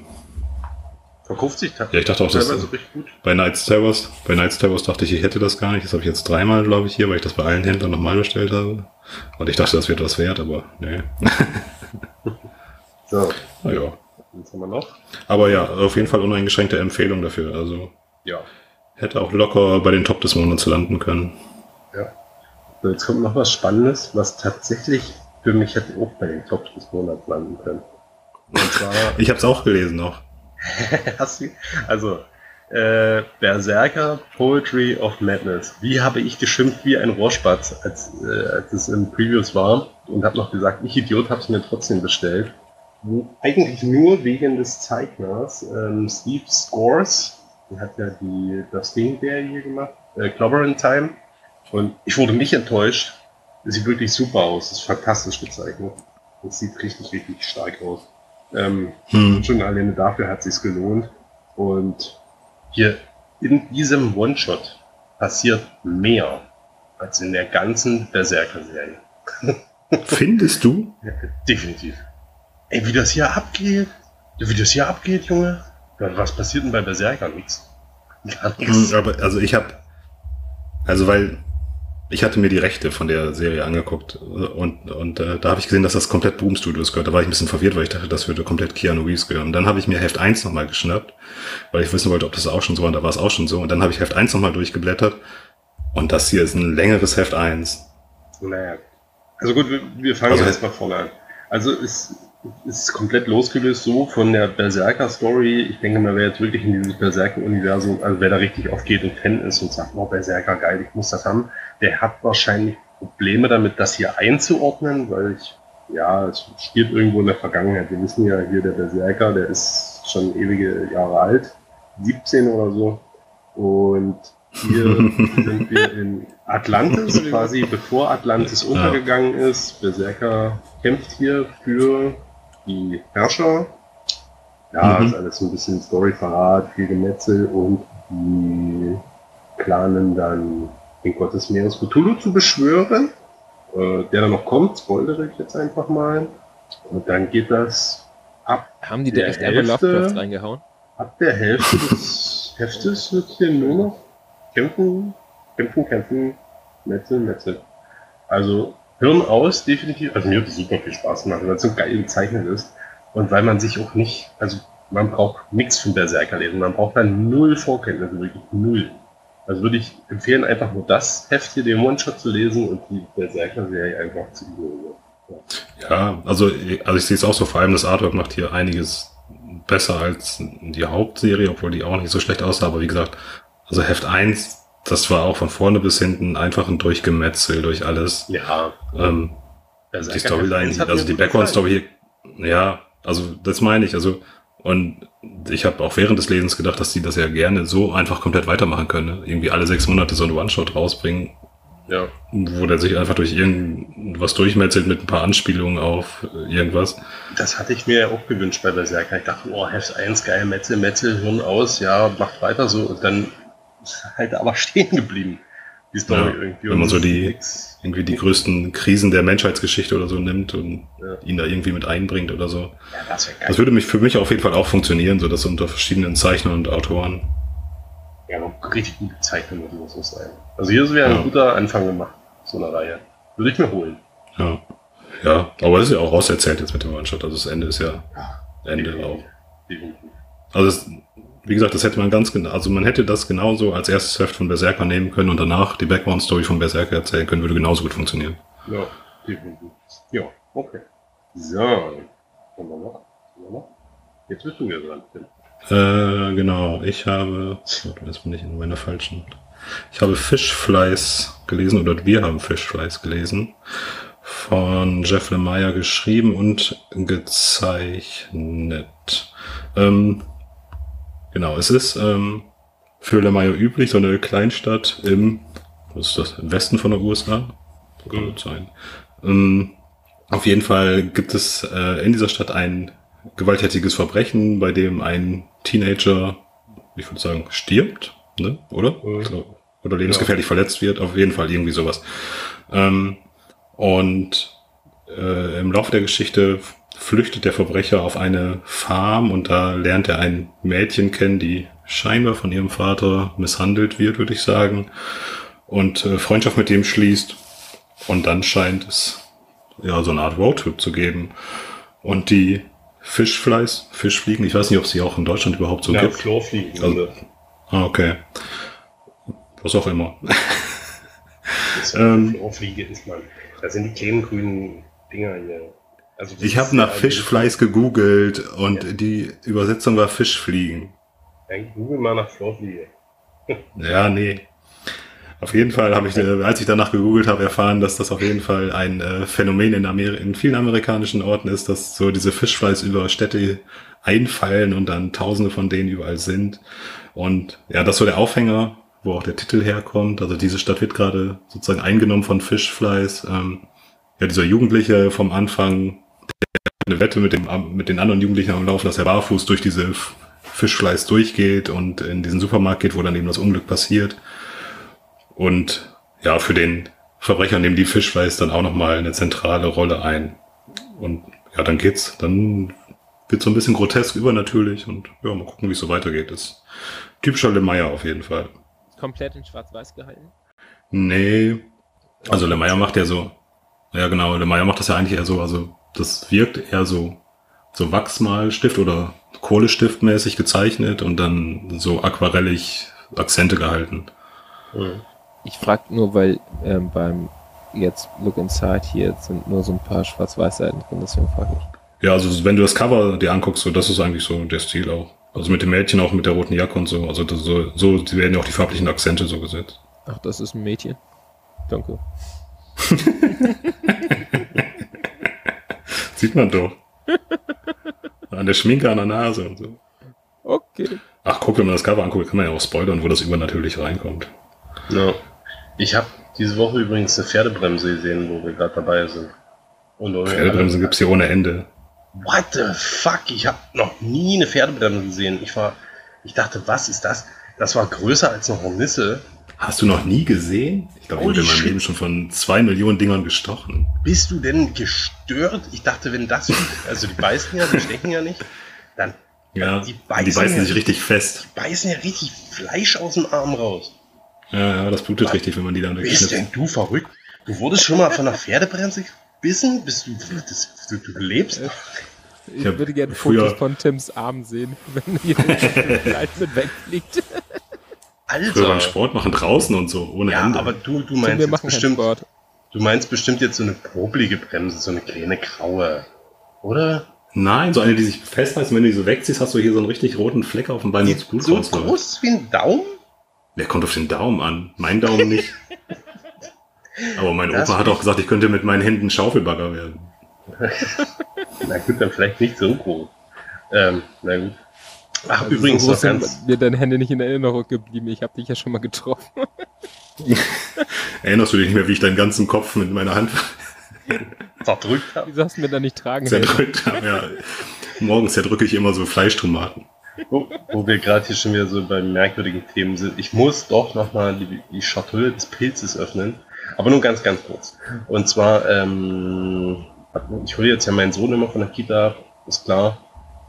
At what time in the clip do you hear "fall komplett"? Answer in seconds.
378.22-379.36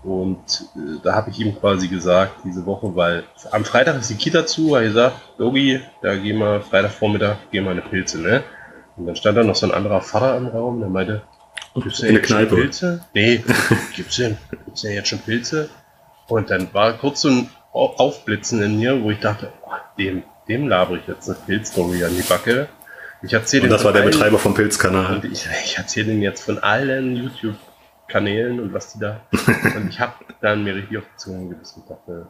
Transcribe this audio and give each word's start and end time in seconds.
Und 0.04 0.66
äh, 0.76 1.00
da 1.04 1.14
habe 1.14 1.30
ich 1.30 1.40
ihm 1.40 1.60
quasi 1.60 1.88
gesagt, 1.90 2.38
diese 2.46 2.66
Woche, 2.66 2.96
weil 2.96 3.24
am 3.52 3.66
Freitag 3.66 4.00
ist 4.00 4.10
die 4.10 4.16
Kita 4.16 4.46
zu, 4.46 4.76
habe 4.76 4.86
ich 4.86 4.94
gesagt, 4.94 5.16
Logi, 5.38 5.82
da 6.02 6.16
gehen 6.16 6.38
wir 6.38 6.62
Freitagvormittag, 6.62 7.36
gehen 7.52 7.66
wir 7.66 7.72
eine 7.72 7.82
Pilze, 7.82 8.20
ne? 8.22 8.44
Und 8.96 9.08
dann 9.08 9.16
stand 9.16 9.38
da 9.38 9.44
noch 9.44 9.56
so 9.56 9.66
ein 9.66 9.74
anderer 9.74 10.02
Vater 10.02 10.38
im 10.38 10.48
Raum, 10.48 10.80
der 10.80 10.90
meinte, 10.90 11.22
gibt's 11.76 12.00
denn 12.00 12.16
jetzt 12.16 12.30
schon. 12.30 12.48
Pilze? 12.48 13.06
Nee, 13.14 13.44
gibt's 13.96 14.16
denn, 14.18 14.38
gibt's 14.66 14.82
denn 14.82 14.94
jetzt 14.94 15.10
schon 15.10 15.20
Pilze? 15.20 15.70
Und 16.28 16.50
dann 16.50 16.74
war 16.74 16.94
kurz 16.94 17.22
so 17.22 17.30
ein 17.30 17.50
Au- 17.74 17.94
Aufblitzen 17.98 18.62
in 18.62 18.78
mir, 18.80 19.02
wo 19.04 19.12
ich 19.12 19.20
dachte, 19.20 19.52
oh, 19.66 19.72
dem, 19.98 20.24
dem 20.48 20.68
laber 20.68 20.96
ich 20.96 21.08
jetzt 21.08 21.28
eine 21.30 21.38
Pilzstory 21.46 22.04
an 22.06 22.16
die 22.16 22.22
Backe. 22.24 22.68
Ich 23.22 23.34
erzähle 23.34 23.64
Und 23.64 23.70
das 23.70 23.84
war 23.84 23.92
der 23.92 24.04
allen- 24.04 24.12
Betreiber 24.12 24.40
vom 24.40 24.54
Pilzkanal. 24.54 25.22
ich, 25.30 25.46
ich 25.66 25.78
erzähle 25.78 26.14
Ihnen 26.14 26.22
jetzt 26.22 26.42
von 26.44 26.58
allen 26.60 27.14
YouTube-Kanälen 28.10 28.60
und 28.60 28.74
was 28.74 28.94
die 28.94 29.00
da. 29.00 29.22
und 29.76 29.90
ich 29.90 30.00
habe 30.00 30.14
dann 30.42 30.64
mir 30.64 30.76
richtig 30.76 30.98
auf 30.98 31.04
die 31.14 31.18
Zunge 31.18 31.50
gebissen 31.50 31.82
und 31.82 31.90
dachte, 31.90 32.28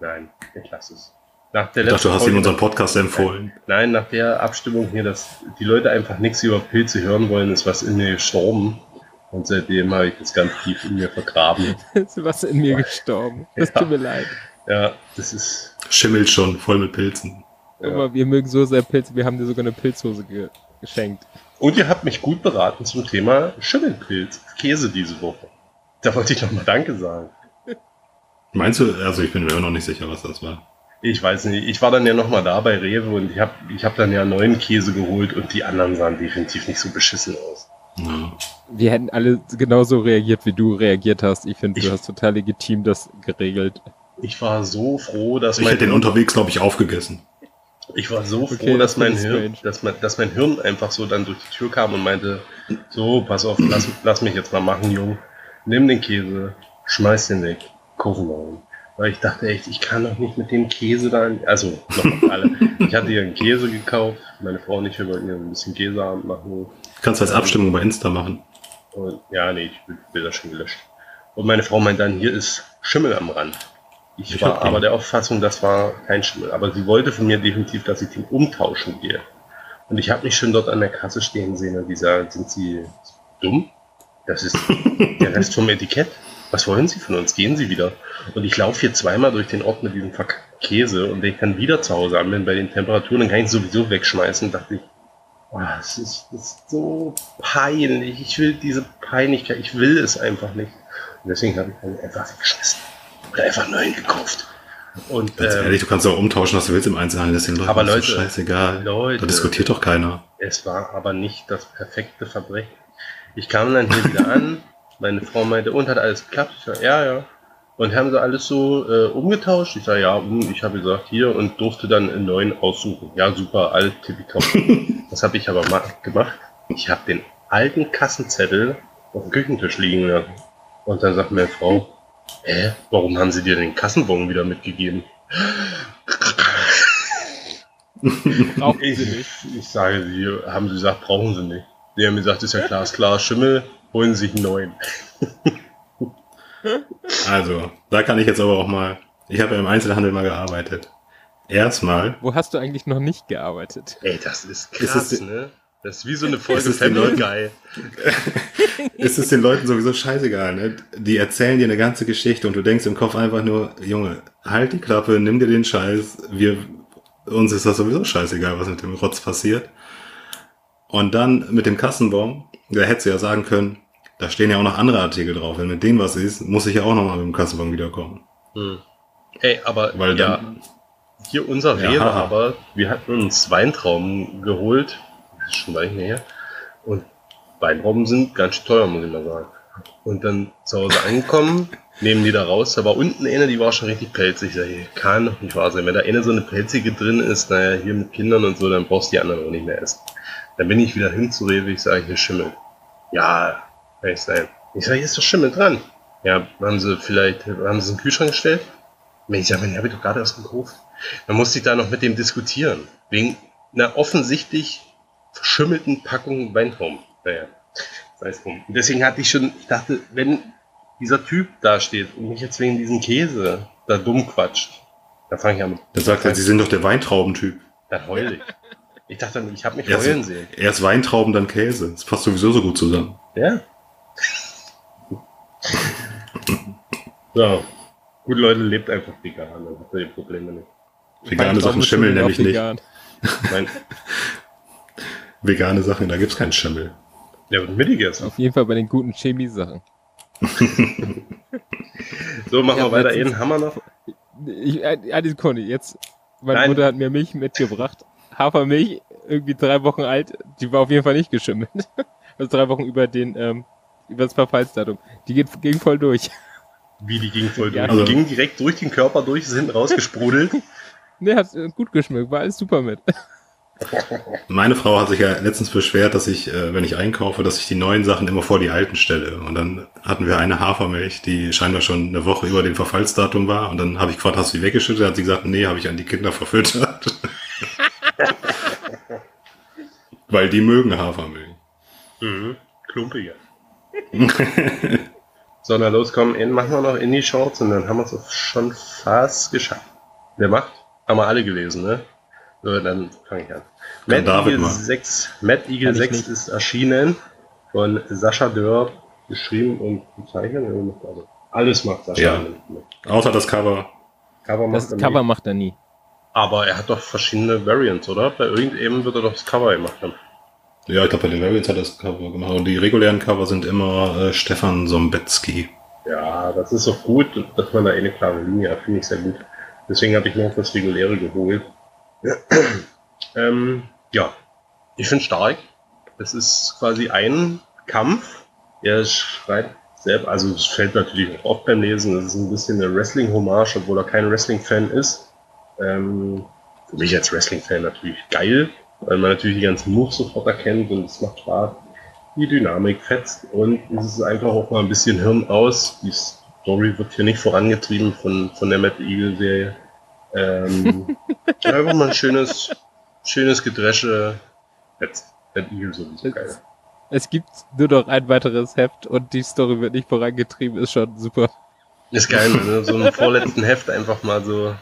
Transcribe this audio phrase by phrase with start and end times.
[0.00, 0.30] nein,
[0.62, 1.12] ich lasse es.
[1.52, 3.52] Nach der Ich dachte, du hast ihm unseren Podcast empfohlen.
[3.66, 7.66] Nein, nach der Abstimmung hier, dass die Leute einfach nichts über Pilze hören wollen, ist
[7.66, 8.80] was in mir gestorben.
[9.30, 11.74] Und seitdem habe ich das ganz tief in mir vergraben.
[11.94, 13.46] Ist was in mir gestorben.
[13.56, 13.80] Das Ja.
[13.80, 14.26] tut mir leid.
[14.68, 15.76] Ja, das ist.
[15.90, 17.44] Schimmelt schon, voll mit Pilzen.
[17.80, 17.88] Ja.
[17.88, 20.48] Aber wir mögen so sehr Pilze, wir haben dir sogar eine Pilzhose ge
[20.80, 21.26] geschenkt.
[21.58, 25.46] Und ihr habt mich gut beraten zum Thema Schimmelpilz, Käse diese Woche.
[26.02, 27.30] Da wollte ich nochmal Danke sagen.
[28.52, 30.66] Meinst du, also ich bin mir immer noch nicht sicher, was das war.
[31.02, 33.84] Ich weiß nicht, ich war dann ja nochmal da bei Rewe und ich habe ich
[33.84, 37.68] hab dann ja neuen Käse geholt und die anderen sahen definitiv nicht so beschissen aus.
[37.98, 38.32] Ja.
[38.70, 41.46] Wir hätten alle genauso reagiert, wie du reagiert hast.
[41.46, 43.80] Ich finde, Ich- du hast total legitim das geregelt.
[44.22, 47.20] Ich war so froh, dass Ich hätte den unterwegs, glaube ich, aufgegessen.
[47.94, 50.90] Ich war so froh, Okay, dass das mein Hirn, dass mein, dass mein Hirn einfach
[50.90, 52.40] so dann durch die Tür kam und meinte,
[52.90, 55.18] so, pass auf, lass, lass mich jetzt mal machen, Jung.
[55.64, 57.58] Nimm den Käse, schmeiß den weg,
[58.04, 58.58] einen neuen.
[58.96, 62.50] Weil ich dachte echt, ich kann doch nicht mit dem Käse dann, also noch alle.
[62.78, 65.74] Ich hatte hier einen Käse gekauft, meine Frau und ich, wir wollten hier ein bisschen
[65.74, 66.66] Käseabend machen.
[67.02, 68.42] Kannst du als Abstimmung bei Insta machen.
[68.92, 70.78] Und ja, nee, ich will, will das schon gelöscht.
[71.34, 73.58] Und meine Frau meint dann, hier ist Schimmel am Rand.
[74.18, 76.52] Ich, war aber der Auffassung, das war kein Schimmel.
[76.52, 79.20] Aber sie wollte von mir definitiv, dass ich den umtauschen gehe.
[79.88, 82.50] Und ich habe mich schon dort an der Kasse stehen sehen und die sagen, sind
[82.50, 82.84] Sie
[83.40, 83.70] dumm?
[84.26, 84.56] Das ist
[85.20, 86.08] der Rest vom Etikett.
[86.50, 87.34] was wollen Sie von uns?
[87.34, 87.92] Gehen Sie wieder.
[88.34, 91.38] Und ich laufe hier zweimal durch den Ort mit diesem Verk Käse und wenn ich
[91.38, 94.50] dann wieder zu Hause an bin bei den Temperaturen, dann kann ich sowieso wegschmeißen.
[94.50, 94.80] dachte ich,
[95.50, 98.20] oh, das, ist, das ist so peinlich.
[98.20, 100.72] Ich will diese Peinlichkeit, ich will es einfach nicht.
[101.22, 102.80] Und deswegen habe ich ihn einfach weggeschmissen.
[103.36, 104.46] Oder einfach neuen gekauft.
[105.10, 107.34] Und, Ganz ähm, ehrlich, du kannst auch umtauschen, was du willst im Einzelhandel.
[107.34, 108.82] Das ist den Leuten Aber so Leute, scheißegal.
[108.82, 109.20] Leute.
[109.20, 110.24] da diskutiert doch keiner.
[110.38, 112.72] Es war aber nicht das perfekte Verbrechen.
[113.34, 114.62] Ich kam dann hier wieder an,
[114.98, 116.52] meine Frau meinte, und hat alles geklappt?
[116.58, 117.24] Ich sag, ja, ja.
[117.76, 119.76] Und haben sie alles so äh, umgetauscht?
[119.76, 120.18] Ich sage, ja,
[120.50, 123.10] ich habe gesagt, hier und durfte dann einen neuen aussuchen.
[123.16, 124.42] Ja, super, alt, tippitopp.
[125.10, 126.38] Was habe ich aber ma gemacht?
[126.70, 128.76] Ich habe den alten Kassenzettel
[129.12, 130.32] auf dem Küchentisch liegen lassen.
[130.86, 131.95] Und dann sagt meine Frau,
[132.44, 135.04] hä, warum haben sie dir den Kassenbon wieder mitgegeben?
[138.58, 139.30] Brauchen sie Ich, nicht.
[139.58, 141.66] ich sage, sie haben sie gesagt, brauchen sie nicht.
[141.96, 144.74] Die haben gesagt, ist ja klar, ist klar, Schimmel, holen sie sich einen neuen.
[147.30, 148.98] Also, da kann ich jetzt aber auch mal.
[149.28, 150.90] Ich habe ja im Einzelhandel mal gearbeitet.
[151.48, 153.98] Erstmal, Wo hast du eigentlich noch nicht gearbeitet?
[154.02, 155.50] Ey, das ist Ist krass, es- ne?
[155.82, 157.50] Das ist wie so eine Folge Ist Family Guy.
[158.96, 160.76] ist es den Leuten sowieso scheißegal, ne?
[160.96, 164.72] Die erzählen dir eine ganze Geschichte und du denkst im Kopf einfach nur, Junge, halt
[164.72, 166.56] die Klappe, nimm dir den Scheiß, wir,
[167.26, 169.68] uns ist das sowieso scheißegal, was mit dem Rotz passiert.
[170.88, 173.78] Und dann mit dem Kassenbon, da hättest du ja sagen können,
[174.18, 175.58] da stehen ja auch noch andere Artikel drauf.
[175.58, 178.24] Wenn mit denen was ist, muss ich ja auch nochmal mit dem Kassenbon wiederkommen.
[178.54, 178.78] Hm.
[179.40, 180.62] Ey, aber Weil ja, dann,
[181.30, 184.98] hier unser Ja, aber wir hatten uns Weintrauben geholt.
[185.46, 186.22] Ist schon weit her.
[186.84, 187.04] Und
[187.60, 189.46] Weintrauben sind ganz schön teuer, muss ich mal sagen.
[190.04, 191.68] Und dann zu Hause angekommen,
[192.00, 192.74] nehmen die da raus.
[192.74, 194.50] Da war unten eine, die war schon richtig pelzig.
[194.50, 195.86] Ich sag, hier kann doch nicht wahr sein.
[195.86, 198.86] Wenn da eine so eine pelzige drin ist, naja, hier mit Kindern und so, dann
[198.86, 200.00] brauchst du die anderen auch nicht mehr essen.
[200.58, 202.52] Dann bin ich wieder hin zu Rewe, ich sage, hier Schimmel.
[203.12, 203.62] Ja,
[204.00, 204.48] kann ich sein.
[204.74, 205.80] Ich sage, hier ist doch Schimmel dran.
[206.24, 208.60] Ja, haben sie vielleicht, haben sie es in den Kühlschrank gestellt?
[209.28, 210.74] Ich sage, den habe ich doch gerade erst gekauft.
[211.26, 212.86] Dann musste ich da noch mit dem diskutieren.
[213.10, 213.36] Wegen
[213.74, 214.85] einer offensichtlich
[215.36, 216.98] verschimmelten Packung Weintrauben.
[217.24, 217.46] Naja,
[218.20, 218.62] sei es drum.
[218.66, 220.38] Und deswegen hatte ich schon, ich dachte, wenn
[221.00, 224.82] dieser Typ da steht und mich jetzt wegen diesem Käse da dumm quatscht,
[225.30, 225.80] dann fange ich an.
[225.92, 227.60] da sagt er, sie sind doch der Weintraubentyp.
[227.90, 228.40] Dann heul ich.
[229.08, 230.48] Ich dachte, ich habe mich Erst, heulen sehen.
[230.56, 231.90] erst Weintrauben, dann Käse.
[231.92, 233.16] Das passt sowieso so gut zusammen.
[233.36, 233.60] Ja.
[237.34, 237.64] so.
[238.24, 240.66] Gut, Leute, lebt einfach vegan, dann habt ihr die Probleme nicht.
[241.24, 242.48] Vegane Sachen schimmeln nämlich nicht.
[242.48, 242.80] vegan.
[243.52, 243.68] Mein,
[245.42, 246.92] Vegane Sachen, da gibt's keinen Schimmel.
[247.50, 248.26] der wird mitgegessen.
[248.26, 249.80] Auf jeden Fall bei den guten Chemie-Sachen.
[252.50, 253.08] So, machen Ja, wir weiter.
[253.10, 253.76] Einen Hammer noch.
[254.46, 255.96] Ich, eine Sekunde, jetzt,
[256.42, 256.70] meine Nein.
[256.70, 258.04] Mutter hat mir Milch mitgebracht.
[258.36, 261.70] Hafermilch, irgendwie drei Wochen alt, die war auf jeden Fall nicht geschimmelt.
[262.38, 263.64] Also drei Wochen über den, ähm,
[264.10, 264.98] über das Verfallsdatum.
[265.26, 266.30] Die geht, ging voll durch.
[267.00, 267.76] Wie, die ging voll durch.
[267.76, 267.86] Ja.
[267.86, 270.52] Die Also- ging direkt durch den Körper durch, ist hinten rausgesprudelt.
[271.18, 273.00] Ne, hat äh, gut geschmeckt, war alles super mit.
[274.48, 277.66] Meine Frau hat sich ja letztens beschwert, dass ich, äh, wenn ich einkaufe, dass ich
[277.66, 279.38] die neuen Sachen immer vor die alten stelle.
[279.38, 283.70] Und dann hatten wir eine Hafermilch, die scheinbar schon eine Woche über dem Verfallsdatum war.
[283.70, 285.06] Und dann habe ich gefragt, hast du die weggeschüttet?
[285.06, 287.06] Hat sie gesagt, nee, habe ich an die Kinder verfüttert.
[290.28, 291.54] Weil die mögen Hafermilch.
[292.20, 292.56] mhm.
[292.92, 293.34] Klumpige.
[295.62, 298.04] so, na los, komm, in, machen wir noch in die Shorts und dann haben wir
[298.04, 299.84] es schon fast geschafft.
[300.38, 300.72] Wer macht?
[301.06, 302.00] Haben wir alle gelesen, ne?
[302.66, 303.62] So, dann fange ich an.
[304.08, 304.70] Kann Matt David Eagle mal.
[304.70, 306.28] 6, Matt Eagle Kann ich 6 nicht.
[306.30, 307.14] ist erschienen
[307.70, 308.90] von Sascha Dörr,
[309.28, 310.64] geschrieben und gezeichnet.
[311.06, 312.20] Also alles macht Sascha.
[312.22, 312.40] Ja.
[313.08, 313.86] Außer das Cover.
[314.42, 315.28] Cover macht Das er Cover nicht.
[315.28, 315.74] macht er nie.
[316.32, 318.30] Aber er hat doch verschiedene Variants, oder?
[318.30, 320.14] Bei irgendeinem wird er doch das Cover gemacht haben.
[320.88, 322.50] Ja, ich glaube, bei den Variants hat er das Cover gemacht.
[322.50, 325.68] Und die regulären Cover sind immer äh, Stefan Sombetzky.
[326.04, 329.18] Ja, das ist auch gut, dass man da eine klare Linie hat, finde ich sehr
[329.18, 329.36] gut.
[329.88, 331.62] Deswegen habe ich mir auch das Reguläre geholt.
[333.36, 333.82] ähm,
[334.12, 334.32] ja,
[334.96, 335.56] ich finde stark.
[336.18, 338.46] Es ist quasi ein Kampf.
[338.82, 339.76] Er schreibt
[340.06, 343.76] selbst, also es fällt natürlich auch oft beim Lesen, es ist ein bisschen eine Wrestling-Hommage,
[343.76, 345.32] obwohl er kein Wrestling-Fan ist.
[345.80, 346.44] Ähm,
[346.88, 348.70] für mich als Wrestling-Fan natürlich geil,
[349.00, 351.72] weil man natürlich die ganzen Moves sofort erkennt und es macht Spaß.
[352.36, 356.00] Die Dynamik fetzt und es ist einfach auch mal ein bisschen Hirn aus.
[356.02, 359.76] Die Story wird hier nicht vorangetrieben von, von der Matt Eagle Serie.
[360.36, 361.16] Ähm,
[361.64, 362.70] einfach mal ein schönes,
[363.24, 364.38] schönes Gedresche.
[365.00, 365.24] Matt
[365.72, 366.56] Eagle sowieso geil.
[367.10, 367.48] Es gibt
[367.78, 371.48] nur noch ein weiteres Heft und die Story wird nicht vorangetrieben, ist schon super.
[372.10, 372.84] Ist geil, ne?
[372.84, 374.74] so im vorletzten Heft einfach mal so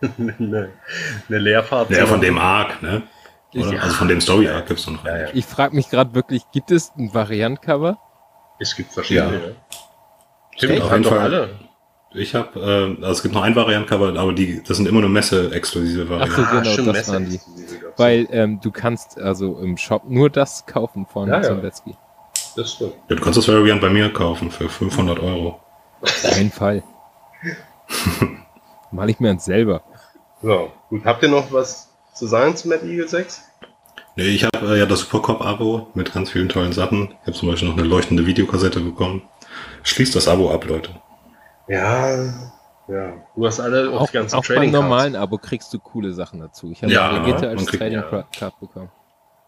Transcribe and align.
eine, 0.18 0.70
eine 1.28 1.38
Leerfahrt. 1.38 1.90
Ja, 1.90 2.06
von 2.06 2.20
dem 2.20 2.38
Arc, 2.38 2.82
ne? 2.82 3.02
Oder? 3.54 3.72
Ich- 3.72 3.80
Also 3.82 3.94
von 3.94 4.08
dem 4.08 4.20
Story 4.20 4.48
Arc 4.48 4.66
gibt's 4.66 4.86
noch 4.86 5.04
Ja, 5.04 5.12
einen. 5.12 5.26
ja. 5.26 5.30
Ich 5.34 5.44
frage 5.46 5.74
mich 5.76 5.88
gerade 5.90 6.14
wirklich, 6.14 6.42
gibt 6.52 6.70
es 6.70 6.92
ein 6.96 7.12
Variantcover? 7.14 7.98
Es 8.58 8.74
gibt 8.74 8.92
verschiedene. 8.92 9.32
Ja. 9.38 9.46
Ja. 9.48 9.54
Stimmt, 10.56 10.80
auf 10.82 10.90
haben 10.90 11.02
jeden 11.02 11.02
doch 11.04 11.10
Fall. 11.10 11.20
alle. 11.20 11.50
Ich 12.14 12.34
habe, 12.34 12.58
äh, 12.58 13.02
also 13.04 13.12
es 13.12 13.22
gibt 13.22 13.34
noch 13.34 13.42
ein 13.42 13.54
Variantcover, 13.54 14.18
aber 14.18 14.32
die, 14.32 14.62
das 14.66 14.78
sind 14.78 14.88
immer 14.88 15.00
nur 15.00 15.10
Messe-exklusive 15.10 16.04
Ach 16.04 16.10
Varianten. 16.10 16.36
so, 16.36 16.50
genau, 16.60 16.70
stimmt, 16.72 16.88
das 16.96 17.08
waren 17.12 17.28
die. 17.28 17.40
Weil 17.96 18.26
ähm, 18.30 18.60
du 18.62 18.70
kannst 18.70 19.18
also 19.20 19.58
im 19.58 19.76
Shop 19.76 20.04
nur 20.08 20.30
das 20.30 20.64
kaufen 20.66 21.06
von 21.06 21.28
Ja, 21.28 21.36
ja. 21.36 21.42
Zembetzky. 21.42 21.96
Das 22.56 22.72
stimmt. 22.72 22.94
Ja, 23.08 23.16
du 23.16 23.22
kannst 23.22 23.36
das 23.36 23.46
Variant 23.48 23.80
bei 23.80 23.90
mir 23.90 24.10
kaufen 24.12 24.50
für 24.50 24.68
500 24.68 25.20
Euro. 25.20 25.60
Auf 26.00 26.22
keinen 26.22 26.50
Fall. 26.50 26.82
Mal 28.90 29.10
ich 29.10 29.20
mir 29.20 29.30
eins 29.30 29.44
selber. 29.44 29.82
So, 30.42 30.72
gut. 30.88 31.04
Habt 31.04 31.22
ihr 31.22 31.28
noch 31.28 31.52
was 31.52 31.90
zu 32.14 32.26
sagen 32.26 32.56
zu 32.56 32.68
Mad 32.68 32.86
Eagle 32.86 33.08
6? 33.08 33.42
Nee, 34.16 34.24
ich 34.28 34.44
habe 34.44 34.74
äh, 34.74 34.78
ja 34.78 34.86
das 34.86 35.00
Supercop-Abo 35.00 35.88
mit 35.94 36.12
ganz 36.12 36.30
vielen 36.30 36.48
tollen 36.48 36.72
Sachen. 36.72 37.14
Ich 37.22 37.26
habe 37.26 37.32
zum 37.34 37.50
Beispiel 37.50 37.68
noch 37.68 37.76
eine 37.76 37.86
leuchtende 37.86 38.24
Videokassette 38.26 38.80
bekommen. 38.80 39.22
Schließt 39.82 40.16
das 40.16 40.26
Abo 40.26 40.52
ab, 40.52 40.64
Leute. 40.66 40.90
Ja, 41.68 42.14
ja. 42.88 43.12
Du 43.36 43.46
hast 43.46 43.60
alle 43.60 43.90
auch, 43.90 44.00
Auch, 44.02 44.06
die 44.08 44.14
ganzen 44.14 44.36
auch 44.36 44.40
beim 44.42 44.56
Trading 44.56 44.72
Cards. 44.72 44.82
normalen 44.82 45.16
Abo 45.16 45.38
kriegst 45.38 45.72
du 45.74 45.78
coole 45.78 46.12
Sachen 46.12 46.40
dazu. 46.40 46.70
Ich 46.70 46.82
habe 46.82 46.92
Ja, 46.92 47.10
eine 47.10 47.20
Brigitte 47.20 47.46
man 47.46 47.58
als 47.58 47.66
kriegt- 47.66 47.82
Trading 47.82 47.98
ja. 48.10 48.24
Card 48.38 48.60
bekommen. 48.60 48.90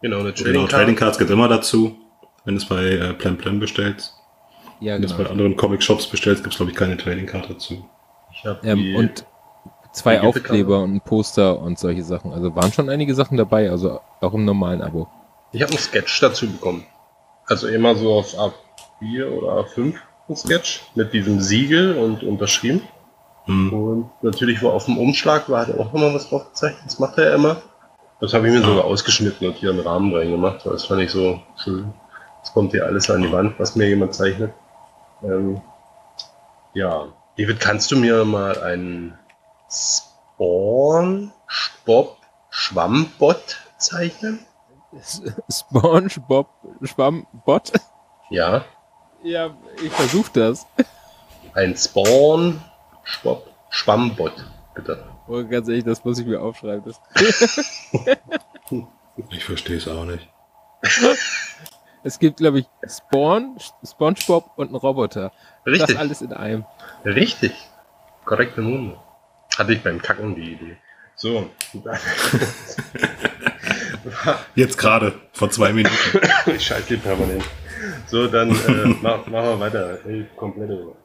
Genau, 0.01 0.19
eine 0.19 0.33
Trading, 0.33 0.45
Genau, 0.53 0.59
Card. 0.61 0.71
Trading 0.71 0.95
Cards 0.95 1.17
gibt 1.17 1.29
immer 1.31 1.47
dazu. 1.47 1.95
Wenn 2.45 2.55
du 2.55 2.61
es 2.61 2.67
bei 2.67 2.83
äh, 2.83 3.13
Plan 3.13 3.37
Plan 3.37 3.59
bestellst. 3.59 4.15
Ja, 4.79 4.95
Wenn 4.95 5.01
du 5.01 5.07
es 5.07 5.11
genau. 5.15 5.25
bei 5.25 5.29
anderen 5.31 5.55
Comic-Shops 5.55 6.07
bestellst, 6.07 6.43
gibt 6.43 6.53
es, 6.53 6.57
glaube 6.57 6.71
ich, 6.71 6.77
keine 6.77 6.97
Trading 6.97 7.27
Card 7.27 7.49
dazu. 7.49 7.87
Ich 8.31 8.43
hab 8.45 8.63
Ähm, 8.65 8.95
und 8.95 9.25
zwei 9.91 10.21
Aufkleber 10.21 10.79
und 10.79 10.95
ein 10.95 11.01
Poster 11.01 11.59
und 11.59 11.77
solche 11.77 12.03
Sachen. 12.03 12.33
Also 12.33 12.55
waren 12.55 12.71
schon 12.71 12.89
einige 12.89 13.13
Sachen 13.13 13.37
dabei, 13.37 13.69
also 13.69 13.99
auch 14.21 14.33
im 14.33 14.45
normalen 14.45 14.81
Abo. 14.81 15.07
ich 15.51 15.61
habe 15.61 15.71
einen 15.71 15.79
Sketch 15.79 16.19
dazu 16.21 16.49
bekommen. 16.49 16.85
Also 17.45 17.67
immer 17.67 17.93
so 17.95 18.13
auf 18.13 18.33
A4 18.35 19.29
oder 19.29 19.49
A5 19.65 19.79
ein 19.79 19.99
Sketch 20.35 20.81
mit 20.95 21.13
diesem 21.13 21.39
Siegel 21.41 21.97
und 21.97 22.23
unterschrieben. 22.23 22.81
Hm. 23.45 23.73
Und 23.73 24.09
natürlich 24.21 24.61
war 24.63 24.73
auf 24.73 24.85
dem 24.85 24.97
Umschlag 24.97 25.49
war 25.49 25.65
halt 25.65 25.79
auch 25.79 25.93
immer 25.93 26.13
was 26.13 26.29
drauf 26.29 26.49
gezeichnet. 26.49 26.83
Das 26.85 26.99
macht 26.99 27.17
er 27.17 27.29
ja 27.29 27.35
immer. 27.35 27.61
Das 28.19 28.33
habe 28.33 28.47
ich 28.47 28.53
mir 28.53 28.61
Ah. 28.63 28.67
sogar 28.67 28.85
ausgeschnitten 28.85 29.47
und 29.47 29.55
hier 29.55 29.71
einen 29.71 29.79
Rahmen 29.79 30.13
reingemacht, 30.15 30.65
weil 30.65 30.73
das 30.73 30.85
fand 30.85 31.01
ich 31.01 31.11
so 31.11 31.39
schön. 31.63 31.91
Es 32.43 32.53
kommt 32.53 32.71
hier 32.71 32.85
alles 32.85 33.09
an 33.09 33.21
die 33.21 33.31
Wand, 33.31 33.59
was 33.59 33.75
mir 33.75 33.87
jemand 33.87 34.13
zeichnet. 34.13 34.53
Ähm, 35.23 35.61
ja, 36.73 37.07
David, 37.37 37.59
kannst 37.59 37.91
du 37.91 37.97
mir 37.97 38.25
mal 38.25 38.61
einen 38.61 39.17
Spawn 39.69 41.31
Bob 41.85 42.17
Schwammbot 42.49 43.57
zeichnen? 43.77 44.39
SpongeBob 45.51 46.47
Schwammbot? 46.83 47.71
Ja, 48.29 48.63
Ja, 49.23 49.55
ich 49.83 49.91
versuche 49.91 50.31
das. 50.33 50.65
ein 51.53 51.75
Spawn 51.75 52.61
Schwab 53.03 53.43
Schwammbot, 53.69 54.33
bitte. 54.75 55.03
Oh, 55.27 55.43
ganz 55.43 55.67
ehrlich, 55.67 55.83
das 55.83 56.03
muss 56.03 56.19
ich 56.19 56.25
mir 56.25 56.41
aufschreiben. 56.41 56.83
Das 56.83 56.99
Ich 59.29 59.43
verstehe 59.43 59.77
es 59.77 59.87
auch 59.87 60.05
nicht. 60.05 60.27
Es 62.03 62.17
gibt, 62.17 62.37
glaube 62.37 62.57
ich, 62.59 62.65
Spawn, 62.89 63.57
SpongeBob 63.87 64.53
und 64.55 64.69
einen 64.69 64.75
Roboter. 64.75 65.31
Richtig. 65.67 65.89
Das 65.89 65.97
alles 65.97 66.21
in 66.23 66.33
einem. 66.33 66.65
Richtig. 67.05 67.53
Korrekte 68.25 68.61
Munde. 68.61 68.97
Hatte 69.55 69.73
ich 69.73 69.83
beim 69.83 70.01
Kacken 70.01 70.33
die 70.33 70.53
Idee. 70.53 70.77
So. 71.15 71.47
Jetzt 74.55 74.79
gerade, 74.79 75.13
vor 75.33 75.51
zwei 75.51 75.73
Minuten. 75.73 75.95
ich 76.47 76.73
die 76.89 76.97
permanent. 76.97 77.43
So, 78.07 78.27
dann 78.27 78.51
äh, 78.51 78.95
mach, 79.01 79.25
machen 79.27 79.49
wir 79.49 79.59
weiter. 79.59 79.99
Ey, 80.05 80.27
komplette. 80.35 80.95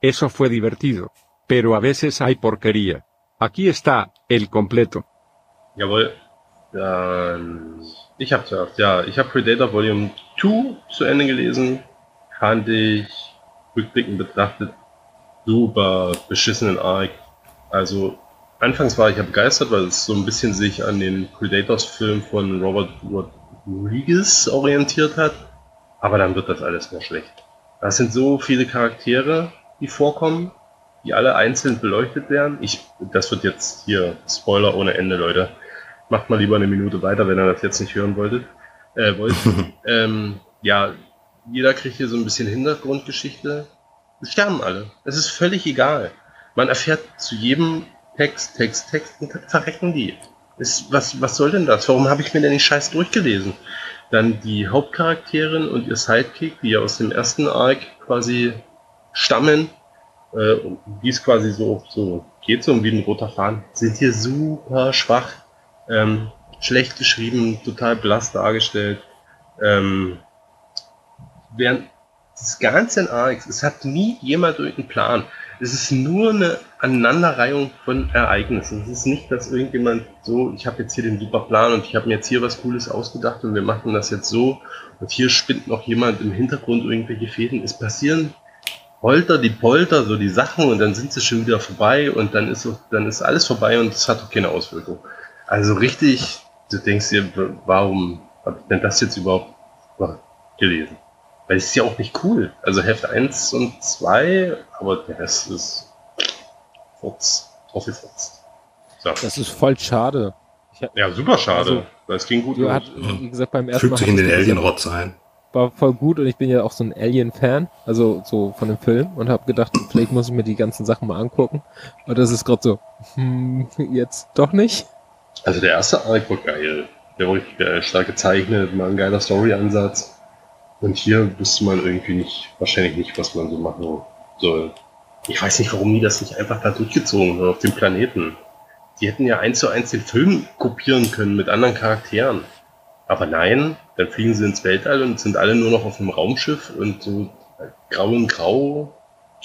Eso 0.00 0.28
fue 0.28 0.48
divertido. 0.48 1.10
Pero 1.46 1.74
a 1.74 1.80
veces 1.80 2.20
hay 2.20 2.34
porquería. 2.36 3.04
Aquí 3.38 3.68
está, 3.68 4.12
el 4.28 4.48
completo. 4.48 5.04
Jawohl. 5.76 6.12
Dann. 6.72 7.82
Ich 8.18 8.32
habe 8.32 8.44
zuerst, 8.44 8.78
ja, 8.78 9.04
ich 9.04 9.18
habe 9.18 9.28
Predator 9.28 9.72
Volume 9.72 10.10
2 10.40 10.76
zu 10.90 11.04
Ende 11.04 11.26
gelesen. 11.26 11.82
Fand 12.38 12.68
ich 12.68 13.08
rückblickend 13.76 14.18
betrachtet 14.18 14.72
super 15.46 16.12
beschissenen 16.28 16.78
Arc. 16.78 17.10
Also, 17.70 18.18
anfangs 18.58 18.98
war 18.98 19.10
ich 19.10 19.16
ja 19.16 19.22
begeistert, 19.22 19.70
weil 19.70 19.84
es 19.84 20.04
so 20.04 20.12
ein 20.12 20.24
bisschen 20.24 20.52
sich 20.52 20.84
an 20.84 21.00
den 21.00 21.28
Predators-Film 21.28 22.22
von 22.22 22.60
Robert 22.60 22.90
Rodriguez 23.04 24.48
orientiert 24.48 25.16
hat. 25.16 25.34
Aber 26.06 26.18
dann 26.18 26.36
wird 26.36 26.48
das 26.48 26.62
alles 26.62 26.92
nur 26.92 27.02
schlecht. 27.02 27.32
Das 27.80 27.96
sind 27.96 28.12
so 28.12 28.38
viele 28.38 28.64
Charaktere, 28.64 29.50
die 29.80 29.88
vorkommen, 29.88 30.52
die 31.04 31.14
alle 31.14 31.34
einzeln 31.34 31.80
beleuchtet 31.80 32.30
werden. 32.30 32.58
Ich, 32.60 32.86
das 33.12 33.32
wird 33.32 33.42
jetzt 33.42 33.86
hier 33.86 34.16
Spoiler 34.28 34.76
ohne 34.76 34.94
Ende, 34.94 35.16
Leute. 35.16 35.48
Macht 36.08 36.30
mal 36.30 36.38
lieber 36.38 36.54
eine 36.54 36.68
Minute 36.68 37.02
weiter, 37.02 37.26
wenn 37.26 37.40
ihr 37.40 37.52
das 37.52 37.60
jetzt 37.62 37.80
nicht 37.80 37.96
hören 37.96 38.14
wolltet. 38.14 38.44
Äh, 38.94 39.18
wollt. 39.18 39.34
ähm, 39.84 40.38
ja, 40.62 40.94
jeder 41.50 41.74
kriegt 41.74 41.96
hier 41.96 42.06
so 42.06 42.16
ein 42.16 42.22
bisschen 42.22 42.46
Hintergrundgeschichte. 42.46 43.66
Es 44.22 44.30
sterben 44.30 44.62
alle. 44.62 44.86
Es 45.02 45.16
ist 45.16 45.30
völlig 45.30 45.66
egal. 45.66 46.12
Man 46.54 46.68
erfährt 46.68 47.00
zu 47.18 47.34
jedem 47.34 47.84
Text, 48.16 48.56
Text, 48.56 48.92
Text 48.92 49.14
und 49.18 49.32
verrecken 49.48 49.92
die. 49.92 50.16
Ist, 50.56 50.92
was, 50.92 51.20
was 51.20 51.36
soll 51.36 51.50
denn 51.50 51.66
das? 51.66 51.88
Warum 51.88 52.08
habe 52.08 52.22
ich 52.22 52.32
mir 52.32 52.42
denn 52.42 52.52
den 52.52 52.60
Scheiß 52.60 52.92
durchgelesen? 52.92 53.54
Dann 54.10 54.40
die 54.40 54.68
Hauptcharakterin 54.68 55.68
und 55.68 55.88
ihr 55.88 55.96
Sidekick, 55.96 56.60
die 56.60 56.70
ja 56.70 56.80
aus 56.80 56.98
dem 56.98 57.10
ersten 57.10 57.48
Arc 57.48 57.78
quasi 58.04 58.52
stammen, 59.12 59.70
äh, 60.32 60.54
und 60.54 60.78
wie 61.02 61.08
es 61.08 61.22
quasi 61.22 61.52
so, 61.52 61.82
so 61.88 62.24
geht, 62.44 62.64
so 62.64 62.82
wie 62.82 62.90
ein 62.90 63.04
roter 63.04 63.28
Faden, 63.28 63.64
sind 63.72 63.96
hier 63.96 64.12
super 64.12 64.92
schwach, 64.92 65.32
ähm, 65.88 66.30
schlecht 66.60 66.96
geschrieben, 66.96 67.60
total 67.64 67.96
blass 67.96 68.32
dargestellt. 68.32 69.02
Ähm, 69.62 70.18
während 71.56 71.84
das 72.34 72.58
Ganze 72.58 73.00
in 73.00 73.08
Arcs, 73.08 73.46
es 73.46 73.62
hat 73.62 73.84
nie 73.84 74.18
jemand 74.20 74.58
irgendeinen 74.58 74.88
Plan. 74.88 75.24
Es 75.58 75.72
ist 75.72 75.90
nur 75.90 76.30
eine 76.30 76.58
Aneinanderreihung 76.78 77.70
von 77.84 78.10
Ereignissen. 78.12 78.82
Es 78.82 78.88
ist 78.88 79.06
nicht, 79.06 79.30
dass 79.30 79.50
irgendjemand 79.50 80.04
so, 80.22 80.52
ich 80.54 80.66
habe 80.66 80.82
jetzt 80.82 80.94
hier 80.94 81.04
den 81.04 81.18
super 81.18 81.40
Plan 81.40 81.72
und 81.72 81.84
ich 81.84 81.96
habe 81.96 82.06
mir 82.06 82.16
jetzt 82.16 82.28
hier 82.28 82.42
was 82.42 82.60
Cooles 82.60 82.90
ausgedacht 82.90 83.44
und 83.44 83.54
wir 83.54 83.62
machen 83.62 83.94
das 83.94 84.10
jetzt 84.10 84.28
so 84.28 84.60
und 85.00 85.10
hier 85.10 85.30
spinnt 85.30 85.66
noch 85.68 85.82
jemand 85.82 86.20
im 86.20 86.32
Hintergrund 86.32 86.84
irgendwelche 86.84 87.28
Fäden. 87.28 87.62
Es 87.62 87.78
passieren 87.78 88.34
Polter, 89.00 89.38
die 89.38 89.50
Polter, 89.50 90.04
so 90.04 90.16
die 90.16 90.28
Sachen 90.28 90.70
und 90.70 90.78
dann 90.78 90.94
sind 90.94 91.12
sie 91.12 91.20
schon 91.20 91.46
wieder 91.46 91.60
vorbei 91.60 92.10
und 92.10 92.34
dann 92.34 92.48
ist, 92.48 92.68
dann 92.90 93.06
ist 93.06 93.22
alles 93.22 93.46
vorbei 93.46 93.78
und 93.78 93.92
es 93.92 94.08
hat 94.08 94.22
auch 94.22 94.30
keine 94.30 94.48
Auswirkung. 94.48 94.98
Also 95.46 95.74
richtig, 95.74 96.40
du 96.70 96.78
denkst 96.78 97.10
dir, 97.10 97.28
warum 97.66 98.20
habe 98.44 98.58
ich 98.60 98.66
denn 98.66 98.82
das 98.82 99.00
jetzt 99.00 99.16
überhaupt 99.16 99.54
gelesen? 100.58 100.96
Weil 101.46 101.58
es 101.58 101.66
ist 101.66 101.76
ja 101.76 101.84
auch 101.84 101.96
nicht 101.98 102.18
cool. 102.24 102.52
Also 102.62 102.82
Heft 102.82 103.08
1 103.08 103.52
und 103.52 103.82
2, 103.82 104.56
aber 104.78 104.96
der 105.08 105.18
Rest 105.20 105.50
ist 105.50 105.85
Furz, 107.00 107.50
draufgefurzt. 107.70 108.42
So. 109.00 109.10
Das 109.10 109.38
ist 109.38 109.48
voll 109.50 109.78
schade. 109.78 110.34
Ich 110.72 110.82
hab, 110.82 110.96
Ja, 110.96 111.10
super 111.10 111.38
schade, 111.38 111.58
Also, 111.58 111.82
weil 112.06 112.16
es 112.16 112.26
ging 112.26 112.42
gut 112.42 112.58
hat, 112.68 112.84
wie 112.96 113.30
gesagt, 113.30 113.52
beim 113.52 113.68
ersten 113.68 113.80
Fügt 113.80 113.90
Mal 113.92 113.96
sich 113.98 114.08
in 114.08 114.16
den 114.16 114.30
Alien-Rotz 114.30 114.86
ein. 114.86 115.14
war 115.52 115.70
voll 115.70 115.94
gut 115.94 116.18
und 116.18 116.26
ich 116.26 116.36
bin 116.36 116.50
ja 116.50 116.62
auch 116.62 116.72
so 116.72 116.84
ein 116.84 116.92
Alien-Fan, 116.92 117.68
also 117.86 118.22
so 118.26 118.54
von 118.58 118.68
dem 118.68 118.78
Film 118.78 119.08
und 119.16 119.28
habe 119.28 119.44
gedacht, 119.46 119.72
vielleicht 119.90 120.12
muss 120.12 120.28
ich 120.28 120.34
mir 120.34 120.42
die 120.42 120.56
ganzen 120.56 120.84
Sachen 120.84 121.08
mal 121.08 121.18
angucken. 121.18 121.62
Und 122.06 122.18
das 122.18 122.30
ist 122.30 122.44
gerade 122.44 122.60
so, 122.62 122.78
hm, 123.14 123.68
jetzt 123.92 124.28
doch 124.34 124.52
nicht. 124.52 124.86
Also 125.44 125.60
der 125.60 125.70
erste 125.70 126.04
Arc 126.04 126.28
war 126.28 126.36
geil. 126.38 126.88
Der 127.18 127.26
war 127.28 127.34
richtig 127.34 127.56
geil, 127.58 127.82
stark 127.82 128.06
gezeichnet, 128.08 128.74
mal 128.74 128.90
ein 128.90 128.96
geiler 128.96 129.20
Story-Ansatz. 129.20 130.18
Und 130.82 130.98
hier 130.98 131.38
wüsste 131.38 131.64
man 131.64 131.82
irgendwie 131.82 132.14
nicht, 132.16 132.50
wahrscheinlich 132.58 132.96
nicht, 132.96 133.18
was 133.18 133.34
man 133.34 133.50
so 133.50 133.56
machen 133.56 134.02
soll. 134.38 134.70
Ich 135.28 135.42
weiß 135.42 135.58
nicht, 135.58 135.72
warum 135.72 135.94
die 135.94 136.00
das 136.00 136.20
nicht 136.20 136.36
einfach 136.36 136.62
da 136.62 136.70
durchgezogen 136.70 137.38
haben 137.38 137.48
auf 137.48 137.58
dem 137.58 137.72
Planeten. 137.72 138.36
Die 139.00 139.08
hätten 139.08 139.26
ja 139.26 139.38
eins 139.38 139.58
zu 139.58 139.68
eins 139.68 139.90
den 139.90 140.00
Film 140.00 140.46
kopieren 140.58 141.10
können 141.10 141.36
mit 141.36 141.48
anderen 141.48 141.74
Charakteren. 141.74 142.44
Aber 143.08 143.26
nein, 143.26 143.76
dann 143.96 144.08
fliegen 144.08 144.34
sie 144.34 144.44
ins 144.44 144.64
Weltall 144.64 145.02
und 145.02 145.20
sind 145.20 145.36
alle 145.36 145.54
nur 145.54 145.70
noch 145.70 145.84
auf 145.84 146.00
einem 146.00 146.10
Raumschiff 146.10 146.70
und 146.76 147.02
so 147.02 147.30
grau 147.90 148.12
in 148.12 148.26
grau 148.26 148.94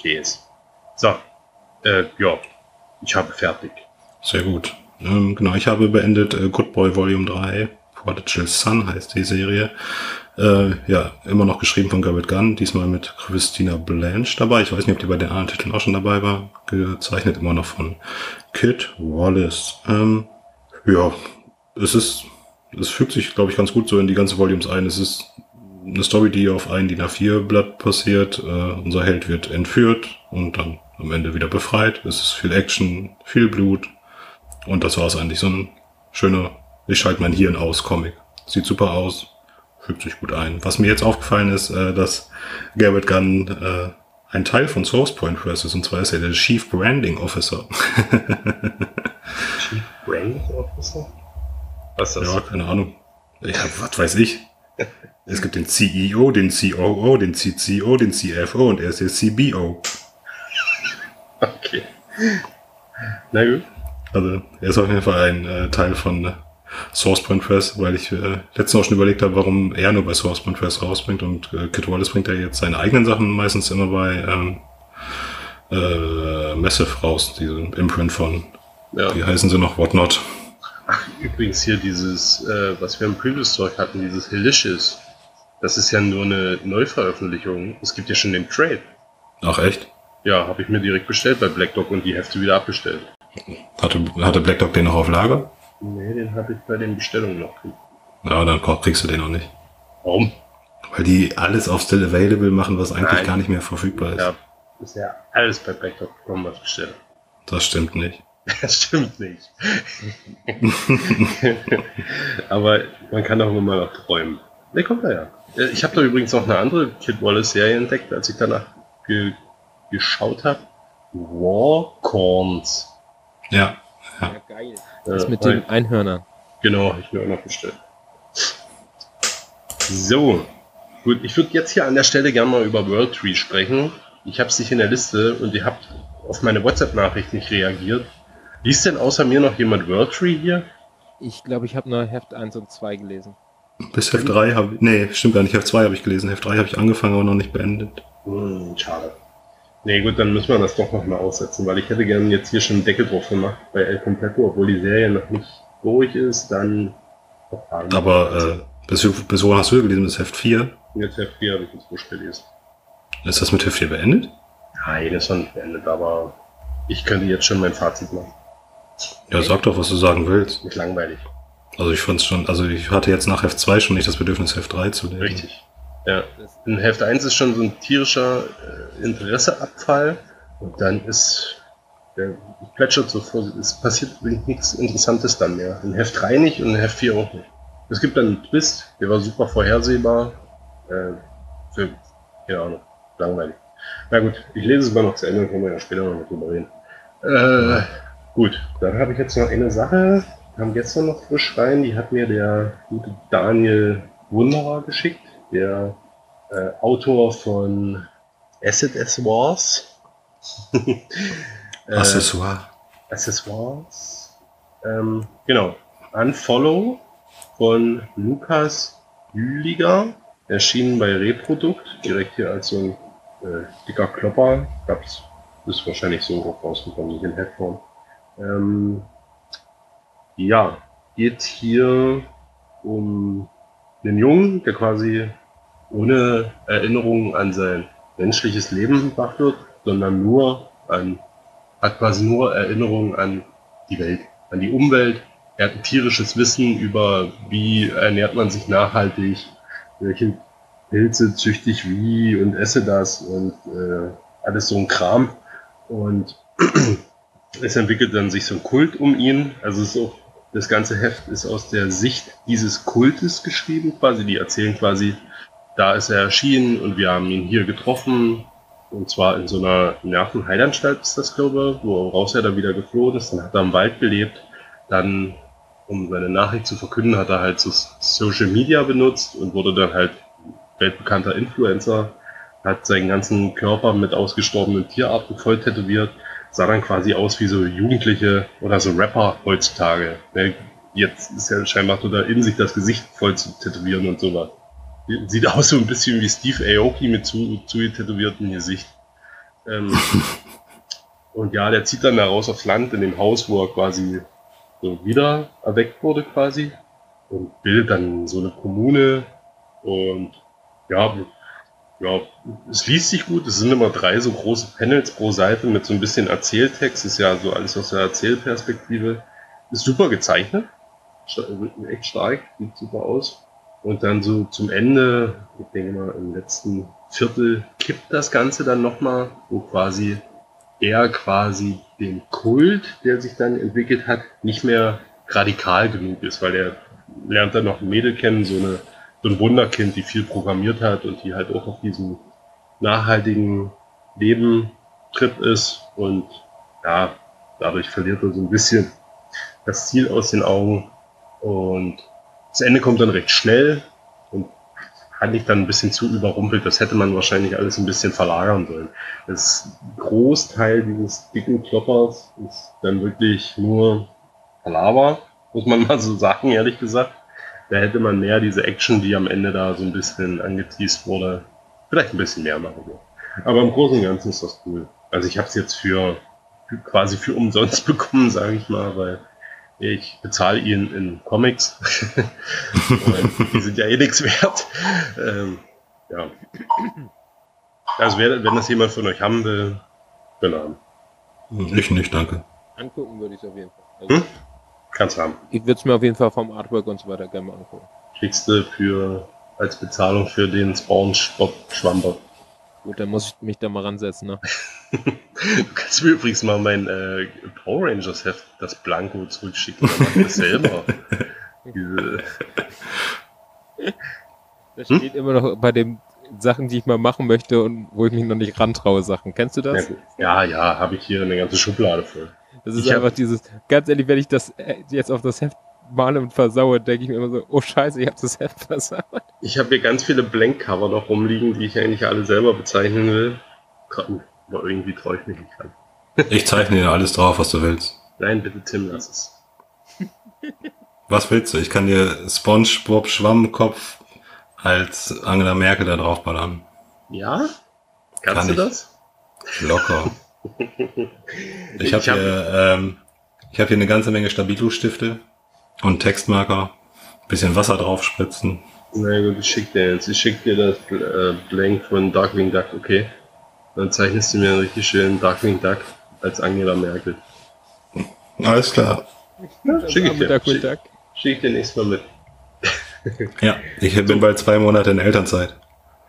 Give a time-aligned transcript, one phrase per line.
[0.00, 0.38] Käse.
[0.96, 1.14] So,
[1.84, 2.38] äh, ja,
[3.02, 3.70] ich habe fertig.
[4.22, 4.74] Sehr gut.
[5.00, 7.68] Ähm, genau, ich habe beendet äh, Good Boy Volume 3.
[7.94, 9.70] Prodigal Son heißt die Serie.
[10.38, 14.62] Äh, ja, immer noch geschrieben von Garrett Gunn, diesmal mit Christina Blanche dabei.
[14.62, 16.50] Ich weiß nicht, ob die bei den anderen Titeln auch schon dabei war.
[16.66, 17.96] Gezeichnet immer noch von
[18.54, 19.80] Kit Wallace.
[19.86, 20.26] Ähm,
[20.86, 21.12] ja,
[21.76, 22.24] es ist,
[22.78, 24.86] es fügt sich, glaube ich, ganz gut so in die ganze Volumes ein.
[24.86, 25.26] Es ist
[25.84, 28.38] eine Story, die auf ein DIN A4-Blatt passiert.
[28.38, 32.04] Äh, unser Held wird entführt und dann am Ende wieder befreit.
[32.06, 33.86] Es ist viel Action, viel Blut.
[34.66, 35.40] Und das war es eigentlich.
[35.40, 35.68] So ein
[36.10, 36.52] schöner,
[36.86, 38.14] ich schalte mein Hirn aus Comic.
[38.46, 39.31] Sieht super aus,
[39.82, 40.64] fügt sich gut ein.
[40.64, 42.30] Was mir jetzt aufgefallen ist, äh, dass
[42.76, 43.90] Garrett Gunn äh,
[44.34, 45.74] ein Teil von Source Point Press ist.
[45.74, 47.68] Und zwar ist er der Chief Branding Officer.
[49.58, 51.12] Chief Branding Officer?
[51.98, 52.34] Was ist das?
[52.34, 52.94] ja, keine Ahnung.
[53.40, 54.38] Ja, was weiß ich.
[55.26, 59.82] Es gibt den CEO, den COO, den CCO, den CFO und er ist der CBO.
[61.40, 61.82] Okay.
[63.32, 63.62] Na gut.
[64.12, 66.32] Also er ist auf jeden Fall ein äh, Teil von äh,
[66.92, 70.58] SourcePoint Press, weil ich äh, letztens auch schon überlegt habe, warum er nur bei SourcePoint
[70.58, 74.12] Press rausbringt und äh, Kit Wallace bringt ja jetzt seine eigenen Sachen meistens immer bei
[74.28, 74.58] ähm,
[75.70, 78.44] äh, Massive raus, diese Imprint von,
[78.92, 79.14] Ja.
[79.14, 80.20] wie heißen sie noch, Whatnot.
[80.86, 84.98] Ach, übrigens hier dieses, äh, was wir im Previous Talk hatten, dieses Delicious.
[85.60, 87.76] Das ist ja nur eine Neuveröffentlichung.
[87.82, 88.80] Es gibt ja schon den Trade.
[89.42, 89.86] Ach echt?
[90.24, 93.00] Ja, habe ich mir direkt bestellt bei Black Dog und die Hefte wieder abbestellt.
[93.80, 95.50] Hatte, hatte Black Dog den noch auf Lager?
[95.82, 97.54] Nee, den habe ich bei den Bestellungen noch.
[98.24, 99.50] Ja, dann kriegst du den noch nicht.
[100.04, 100.32] Warum?
[100.94, 103.26] Weil die alles auf Still Available machen, was eigentlich Nein.
[103.26, 104.20] gar nicht mehr verfügbar ist.
[104.20, 104.34] Ja,
[104.80, 106.94] ist ja alles bei bekommen, was ich bestelle.
[107.46, 108.22] Das stimmt nicht.
[108.60, 109.52] Das stimmt nicht.
[112.48, 112.80] Aber
[113.12, 114.40] man kann doch immer mal noch träumen.
[114.72, 115.26] Ne, kommt da ja.
[115.56, 118.66] Äh, Ich habe da übrigens noch eine andere Kid Wallace-Serie entdeckt, als ich danach
[119.06, 119.32] ge
[119.92, 120.58] geschaut habe.
[121.12, 122.88] War Corns.
[123.50, 123.76] Ja.
[124.20, 124.74] Ja, geil.
[124.74, 126.24] Äh, Das mit den Einhörnern.
[126.62, 127.74] Genau, habe ich mir auch noch bestellt.
[129.78, 130.46] So,
[131.04, 133.92] gut, ich würde jetzt hier an der Stelle gerne mal über World Tree sprechen.
[134.24, 135.88] Ich habe es nicht in der Liste und ihr habt
[136.28, 138.06] auf meine WhatsApp-Nachricht nicht reagiert.
[138.62, 140.62] Liest denn außer mir noch jemand World Tree hier?
[141.20, 143.34] Ich glaube, ich habe nur Heft 1 und 2 gelesen.
[143.92, 146.30] Bis Heft 3 habe ich, nee, stimmt gar nicht, Heft 2 habe ich gelesen.
[146.30, 148.02] Heft 3 habe ich angefangen, aber noch nicht beendet.
[148.24, 149.12] Hm, schade.
[149.84, 152.50] Nee, gut, dann müssen wir das doch noch mal aussetzen, weil ich hätte gerne jetzt
[152.50, 155.48] hier schon einen Deckel drauf gemacht bei El Completo, obwohl die Serie noch nicht
[155.82, 156.94] durch ist, dann...
[157.70, 160.04] Aber äh, bis, bis wohin hast du gelesen?
[160.04, 160.70] Bis Heft 4?
[160.94, 162.44] Jetzt Heft 4 habe ich jetzt frisch gelesen.
[163.24, 164.28] Ist das mit Heft 4 beendet?
[164.86, 166.34] Nein, das ist noch nicht beendet, aber
[166.88, 168.32] ich könnte jetzt schon mein Fazit machen.
[169.30, 170.64] Ja, sag doch, was du sagen willst.
[170.64, 171.18] Nicht langweilig.
[171.78, 174.54] Also ich fand's schon, also ich hatte jetzt nach Heft 2 schon nicht das Bedürfnis,
[174.56, 175.22] Heft 3 zu lesen.
[175.22, 175.64] Richtig.
[176.06, 176.24] Ja.
[176.66, 180.16] In Heft 1 ist schon so ein tierischer äh, Interesseabfall
[180.60, 181.62] und dann ist
[182.16, 182.36] der
[182.76, 185.80] plätschert so vor, es passiert nichts Interessantes dann mehr.
[185.82, 187.46] In Heft 3 nicht und in Heft 4 auch nicht.
[187.88, 190.32] Es gibt dann einen Twist, der war super vorhersehbar.
[190.88, 191.12] Äh,
[191.74, 191.88] für,
[192.46, 192.80] keine Ahnung,
[193.18, 193.54] langweilig.
[194.10, 196.50] Na gut, ich lese es mal noch zu Ende, können wir ja später noch drüber
[196.50, 196.68] reden.
[197.22, 197.82] Äh,
[198.34, 200.24] gut, dann habe ich jetzt noch eine Sache,
[200.56, 205.20] kam gestern noch frisch rein, die hat mir der gute Daniel Wunderer geschickt,
[205.52, 205.94] der
[206.50, 208.06] äh, Autor von
[208.64, 210.00] Acid as Wars.
[210.72, 212.68] äh, Accessoire.
[213.10, 214.36] Accessoires.
[214.84, 215.74] Ähm, genau.
[216.12, 216.98] Unfollow
[217.56, 219.00] von Lukas
[219.32, 220.14] Lüliger.
[220.48, 221.86] Erschienen bei Reprodukt.
[222.04, 222.90] Direkt hier als so ein
[223.42, 224.66] äh, dicker Klopper.
[224.86, 225.22] Gab's,
[225.66, 227.80] ist wahrscheinlich so rausgekommen, nicht in Headform.
[228.38, 229.02] Ähm,
[230.36, 230.78] ja,
[231.16, 232.22] geht hier
[232.82, 233.48] um
[234.02, 235.30] einen Jungen, der quasi
[235.92, 241.18] ohne Erinnerungen an sein menschliches Leben wach wird, sondern nur an,
[241.80, 243.44] hat quasi nur Erinnerungen an
[243.90, 244.20] die Welt,
[244.50, 245.22] an die Umwelt.
[245.56, 249.46] Er hat ein tierisches Wissen über, wie ernährt man sich nachhaltig,
[250.00, 250.36] welche
[250.90, 254.10] Pilze züchte ich wie und esse das und äh,
[254.42, 255.30] alles so ein Kram.
[255.88, 256.38] Und
[257.62, 259.54] es entwickelt dann sich so ein Kult um ihn.
[259.62, 260.14] Also es ist auch,
[260.52, 264.24] das ganze Heft ist aus der Sicht dieses Kultes geschrieben, quasi.
[264.24, 265.16] Die erzählen quasi,
[265.76, 268.44] da ist er erschienen und wir haben ihn hier getroffen.
[268.90, 273.16] Und zwar in so einer Nervenheilanstalt ist das, glaube ich, woraus er dann wieder geflohen
[273.16, 273.32] ist.
[273.32, 274.42] Dann hat er im Wald gelebt.
[274.90, 275.34] Dann,
[275.86, 277.70] um seine Nachricht zu verkünden, hat er halt so
[278.00, 280.12] Social Media benutzt und wurde dann halt
[280.78, 282.12] weltbekannter Influencer.
[282.64, 286.10] Hat seinen ganzen Körper mit ausgestorbenen Tierarten voll tätowiert.
[286.50, 290.16] Sah dann quasi aus wie so Jugendliche oder so Rapper heutzutage.
[290.34, 290.54] Ne,
[290.94, 294.50] Jetzt ist ja scheinbar total in sich das Gesicht voll zu tätowieren und sowas.
[295.26, 298.86] Sieht aus so ein bisschen wie Steve Aoki mit zu, zu tätowiertem Gesicht.
[299.66, 299.96] Ähm,
[301.32, 304.20] und ja, der zieht dann da raus aufs Land in dem Haus, wo er quasi
[304.80, 306.72] so wieder erweckt wurde quasi
[307.30, 309.24] und bildet dann so eine Kommune
[309.82, 310.32] und
[310.88, 311.16] ja,
[312.00, 312.20] ja,
[312.68, 313.46] es liest sich gut.
[313.46, 317.04] Es sind immer drei so große Panels pro Seite mit so ein bisschen Erzähltext.
[317.04, 319.22] Ist ja so alles aus der Erzählperspektive.
[319.70, 320.66] Ist super gezeichnet.
[321.88, 323.46] Echt stark, sieht super aus.
[323.82, 328.80] Und dann so zum Ende, ich denke mal im letzten Viertel, kippt das Ganze dann
[328.80, 330.18] nochmal, wo quasi
[330.80, 336.54] er quasi den Kult, der sich dann entwickelt hat, nicht mehr radikal genug ist, weil
[336.54, 336.76] er
[337.28, 338.80] lernt dann noch ein Mädel kennen, so, eine,
[339.22, 342.18] so ein Wunderkind, die viel programmiert hat und die halt auch auf diesem
[342.80, 343.72] nachhaltigen
[344.18, 345.82] Leben-Trip ist.
[345.96, 346.24] Und
[346.84, 347.14] ja,
[347.60, 348.90] dadurch verliert er so ein bisschen
[349.64, 350.90] das Ziel aus den Augen.
[351.40, 351.98] Und
[352.52, 353.82] das Ende kommt dann recht schnell
[354.30, 354.46] und
[355.18, 356.66] fand ich dann ein bisschen zu überrumpelt.
[356.66, 358.88] Das hätte man wahrscheinlich alles ein bisschen verlagern sollen.
[359.26, 364.08] Das Großteil dieses dicken Kloppers ist dann wirklich nur
[364.64, 365.18] Palaver,
[365.54, 367.12] muss man mal so sagen, ehrlich gesagt.
[367.70, 371.44] Da hätte man mehr diese Action, die am Ende da so ein bisschen angeteased wurde,
[371.88, 372.84] vielleicht ein bisschen mehr machen.
[373.46, 374.88] Aber im Großen und Ganzen ist das cool.
[375.10, 376.16] Also ich habe es jetzt für
[376.84, 379.20] quasi für umsonst bekommen, sage ich mal, weil
[379.82, 381.76] ich bezahle ihn in Comics.
[383.52, 384.66] die sind ja eh nichts wert.
[385.18, 385.58] Ähm,
[386.08, 386.30] ja.
[387.98, 389.80] Also wer, wenn das jemand von euch haben will,
[390.40, 390.76] genau.
[391.50, 392.44] Ich nicht, danke.
[392.76, 393.84] Angucken würde ich es auf jeden Fall.
[394.00, 394.22] Also, Hm?
[394.92, 395.34] Kannst haben.
[395.50, 397.86] Ich würde es mir auf jeden Fall vom Artwork und so weiter gerne mal angucken.
[398.18, 399.26] Kriegst du für
[399.58, 402.16] als Bezahlung für den Spawn-Spot Schwamper.
[402.84, 404.40] Gut, dann muss ich mich da mal ransetzen, ne?
[404.92, 407.26] Du kannst mir übrigens mal mein äh,
[407.64, 409.88] Power Rangers Heft, das Blanko, zurückschicken.
[409.88, 410.84] Dann mach ich das selber.
[414.76, 414.96] Das Hm?
[414.98, 415.98] steht immer noch bei den
[416.38, 419.34] Sachen, die ich mal machen möchte und wo ich mich noch nicht rantraue, Sachen.
[419.34, 419.90] Kennst du das?
[420.18, 422.30] ja, ja, habe ich hier eine ganze Schublade voll.
[422.64, 425.56] Das ist Ich einfach dieses, ganz ehrlich, wenn ich das äh, jetzt auf das Heft
[425.90, 429.04] male und versaue, denke ich mir immer so, oh scheiße, ich habe das Heft versaut.
[429.40, 433.40] Ich habe hier ganz viele Blank-Cover noch rumliegen, die ich eigentlich alle selber bezeichnen will.
[433.96, 435.72] Aber irgendwie traue ich mich nicht ran.
[436.30, 437.98] Ich zeichne dir alles drauf, was du willst.
[438.18, 440.08] Nein, bitte Tim, lass es.
[441.08, 441.58] Was willst du?
[441.58, 443.98] Ich kann dir SpongeBob Schwammkopf
[444.62, 446.62] als Angela Merkel da draufballern.
[447.10, 447.46] Ja?
[448.22, 448.58] Kannst Kann du ich.
[448.58, 448.98] das?
[449.60, 450.10] Locker.
[451.78, 452.98] Ich habe Ich hab- hier, ähm,
[453.52, 455.20] ich hab hier eine ganze Menge Stabilo-Stifte
[455.82, 456.70] und Textmarker.
[457.28, 458.60] Bisschen Wasser draufspritzen.
[458.94, 460.08] Na gut, ich schick dir jetzt.
[460.08, 463.06] Ich schick dir das äh, Blank von Darkwing Duck, okay?
[463.74, 465.78] Dann zeichnest du mir einen richtig schönen Darkwing Duck
[466.20, 467.16] als Angela Merkel.
[468.42, 469.06] Alles klar.
[469.64, 470.28] Ja, schick ich dir.
[470.28, 470.80] Schick, Mittag.
[471.14, 472.02] schick ich dir nächstes Mal mit.
[473.40, 475.56] Ja, ich bin bald zwei Monate in Elternzeit.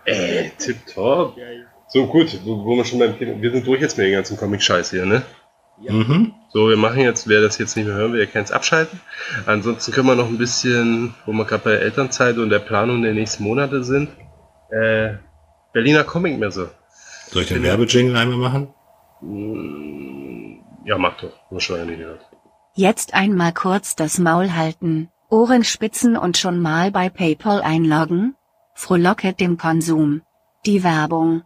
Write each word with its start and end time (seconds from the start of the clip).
Ey, 0.06 0.52
tipptopp. 0.58 1.36
So 1.88 2.06
gut, 2.06 2.40
wo, 2.44 2.64
wo 2.66 2.76
wir 2.76 2.86
schon 2.86 3.00
beim 3.00 3.18
Thema. 3.18 3.42
Wir 3.42 3.52
sind 3.52 3.66
durch 3.66 3.82
jetzt 3.82 3.98
mit 3.98 4.08
den 4.08 4.14
ganzen 4.14 4.38
Comic-Scheiß 4.38 4.92
hier, 4.92 5.06
ne? 5.06 5.24
Mhm. 5.80 6.34
So, 6.54 6.70
wir 6.70 6.78
machen 6.78 7.00
jetzt, 7.00 7.28
wer 7.28 7.42
das 7.42 7.58
jetzt 7.58 7.76
nicht 7.76 7.88
mehr 7.88 7.96
hören 7.96 8.14
will, 8.14 8.20
der 8.20 8.28
kann 8.28 8.44
es 8.44 8.52
abschalten. 8.52 9.02
Ansonsten 9.46 9.92
können 9.92 10.08
wir 10.08 10.16
noch 10.16 10.28
ein 10.28 10.38
bisschen, 10.38 11.16
wo 11.26 11.32
wir 11.34 11.46
gerade 11.46 11.64
bei 11.64 11.72
der 11.72 11.82
Elternzeit 11.82 12.38
und 12.38 12.50
der 12.50 12.60
Planung 12.60 13.02
der 13.02 13.14
nächsten 13.14 13.44
Monate 13.44 13.84
sind, 13.84 14.10
äh, 14.70 15.16
Berliner 15.74 16.04
Comic-Messe. 16.04 16.72
Soll 17.32 17.42
ich 17.42 17.48
den 17.48 17.64
Werbejingle 17.64 18.18
einmal 18.18 18.38
machen? 18.38 18.74
Mm, 19.22 20.60
Ja, 20.86 20.98
mach 20.98 21.18
doch. 21.18 21.32
Wir 21.50 21.60
schon 21.60 21.78
lange 21.78 21.92
nicht 21.92 22.00
gehört. 22.00 22.22
Jetzt 22.76 23.14
einmal 23.14 23.54
kurz 23.54 23.96
das 23.96 24.20
Maul 24.20 24.54
halten, 24.54 25.10
Ohren 25.30 25.64
spitzen 25.64 26.18
und 26.18 26.38
schon 26.38 26.60
mal 26.62 26.92
bei 26.92 27.10
PayPal 27.10 27.62
einloggen? 27.62 28.36
Frohlocket 28.76 29.40
dem 29.40 29.58
Konsum. 29.58 30.22
Die 30.66 30.84
Werbung. 30.84 31.44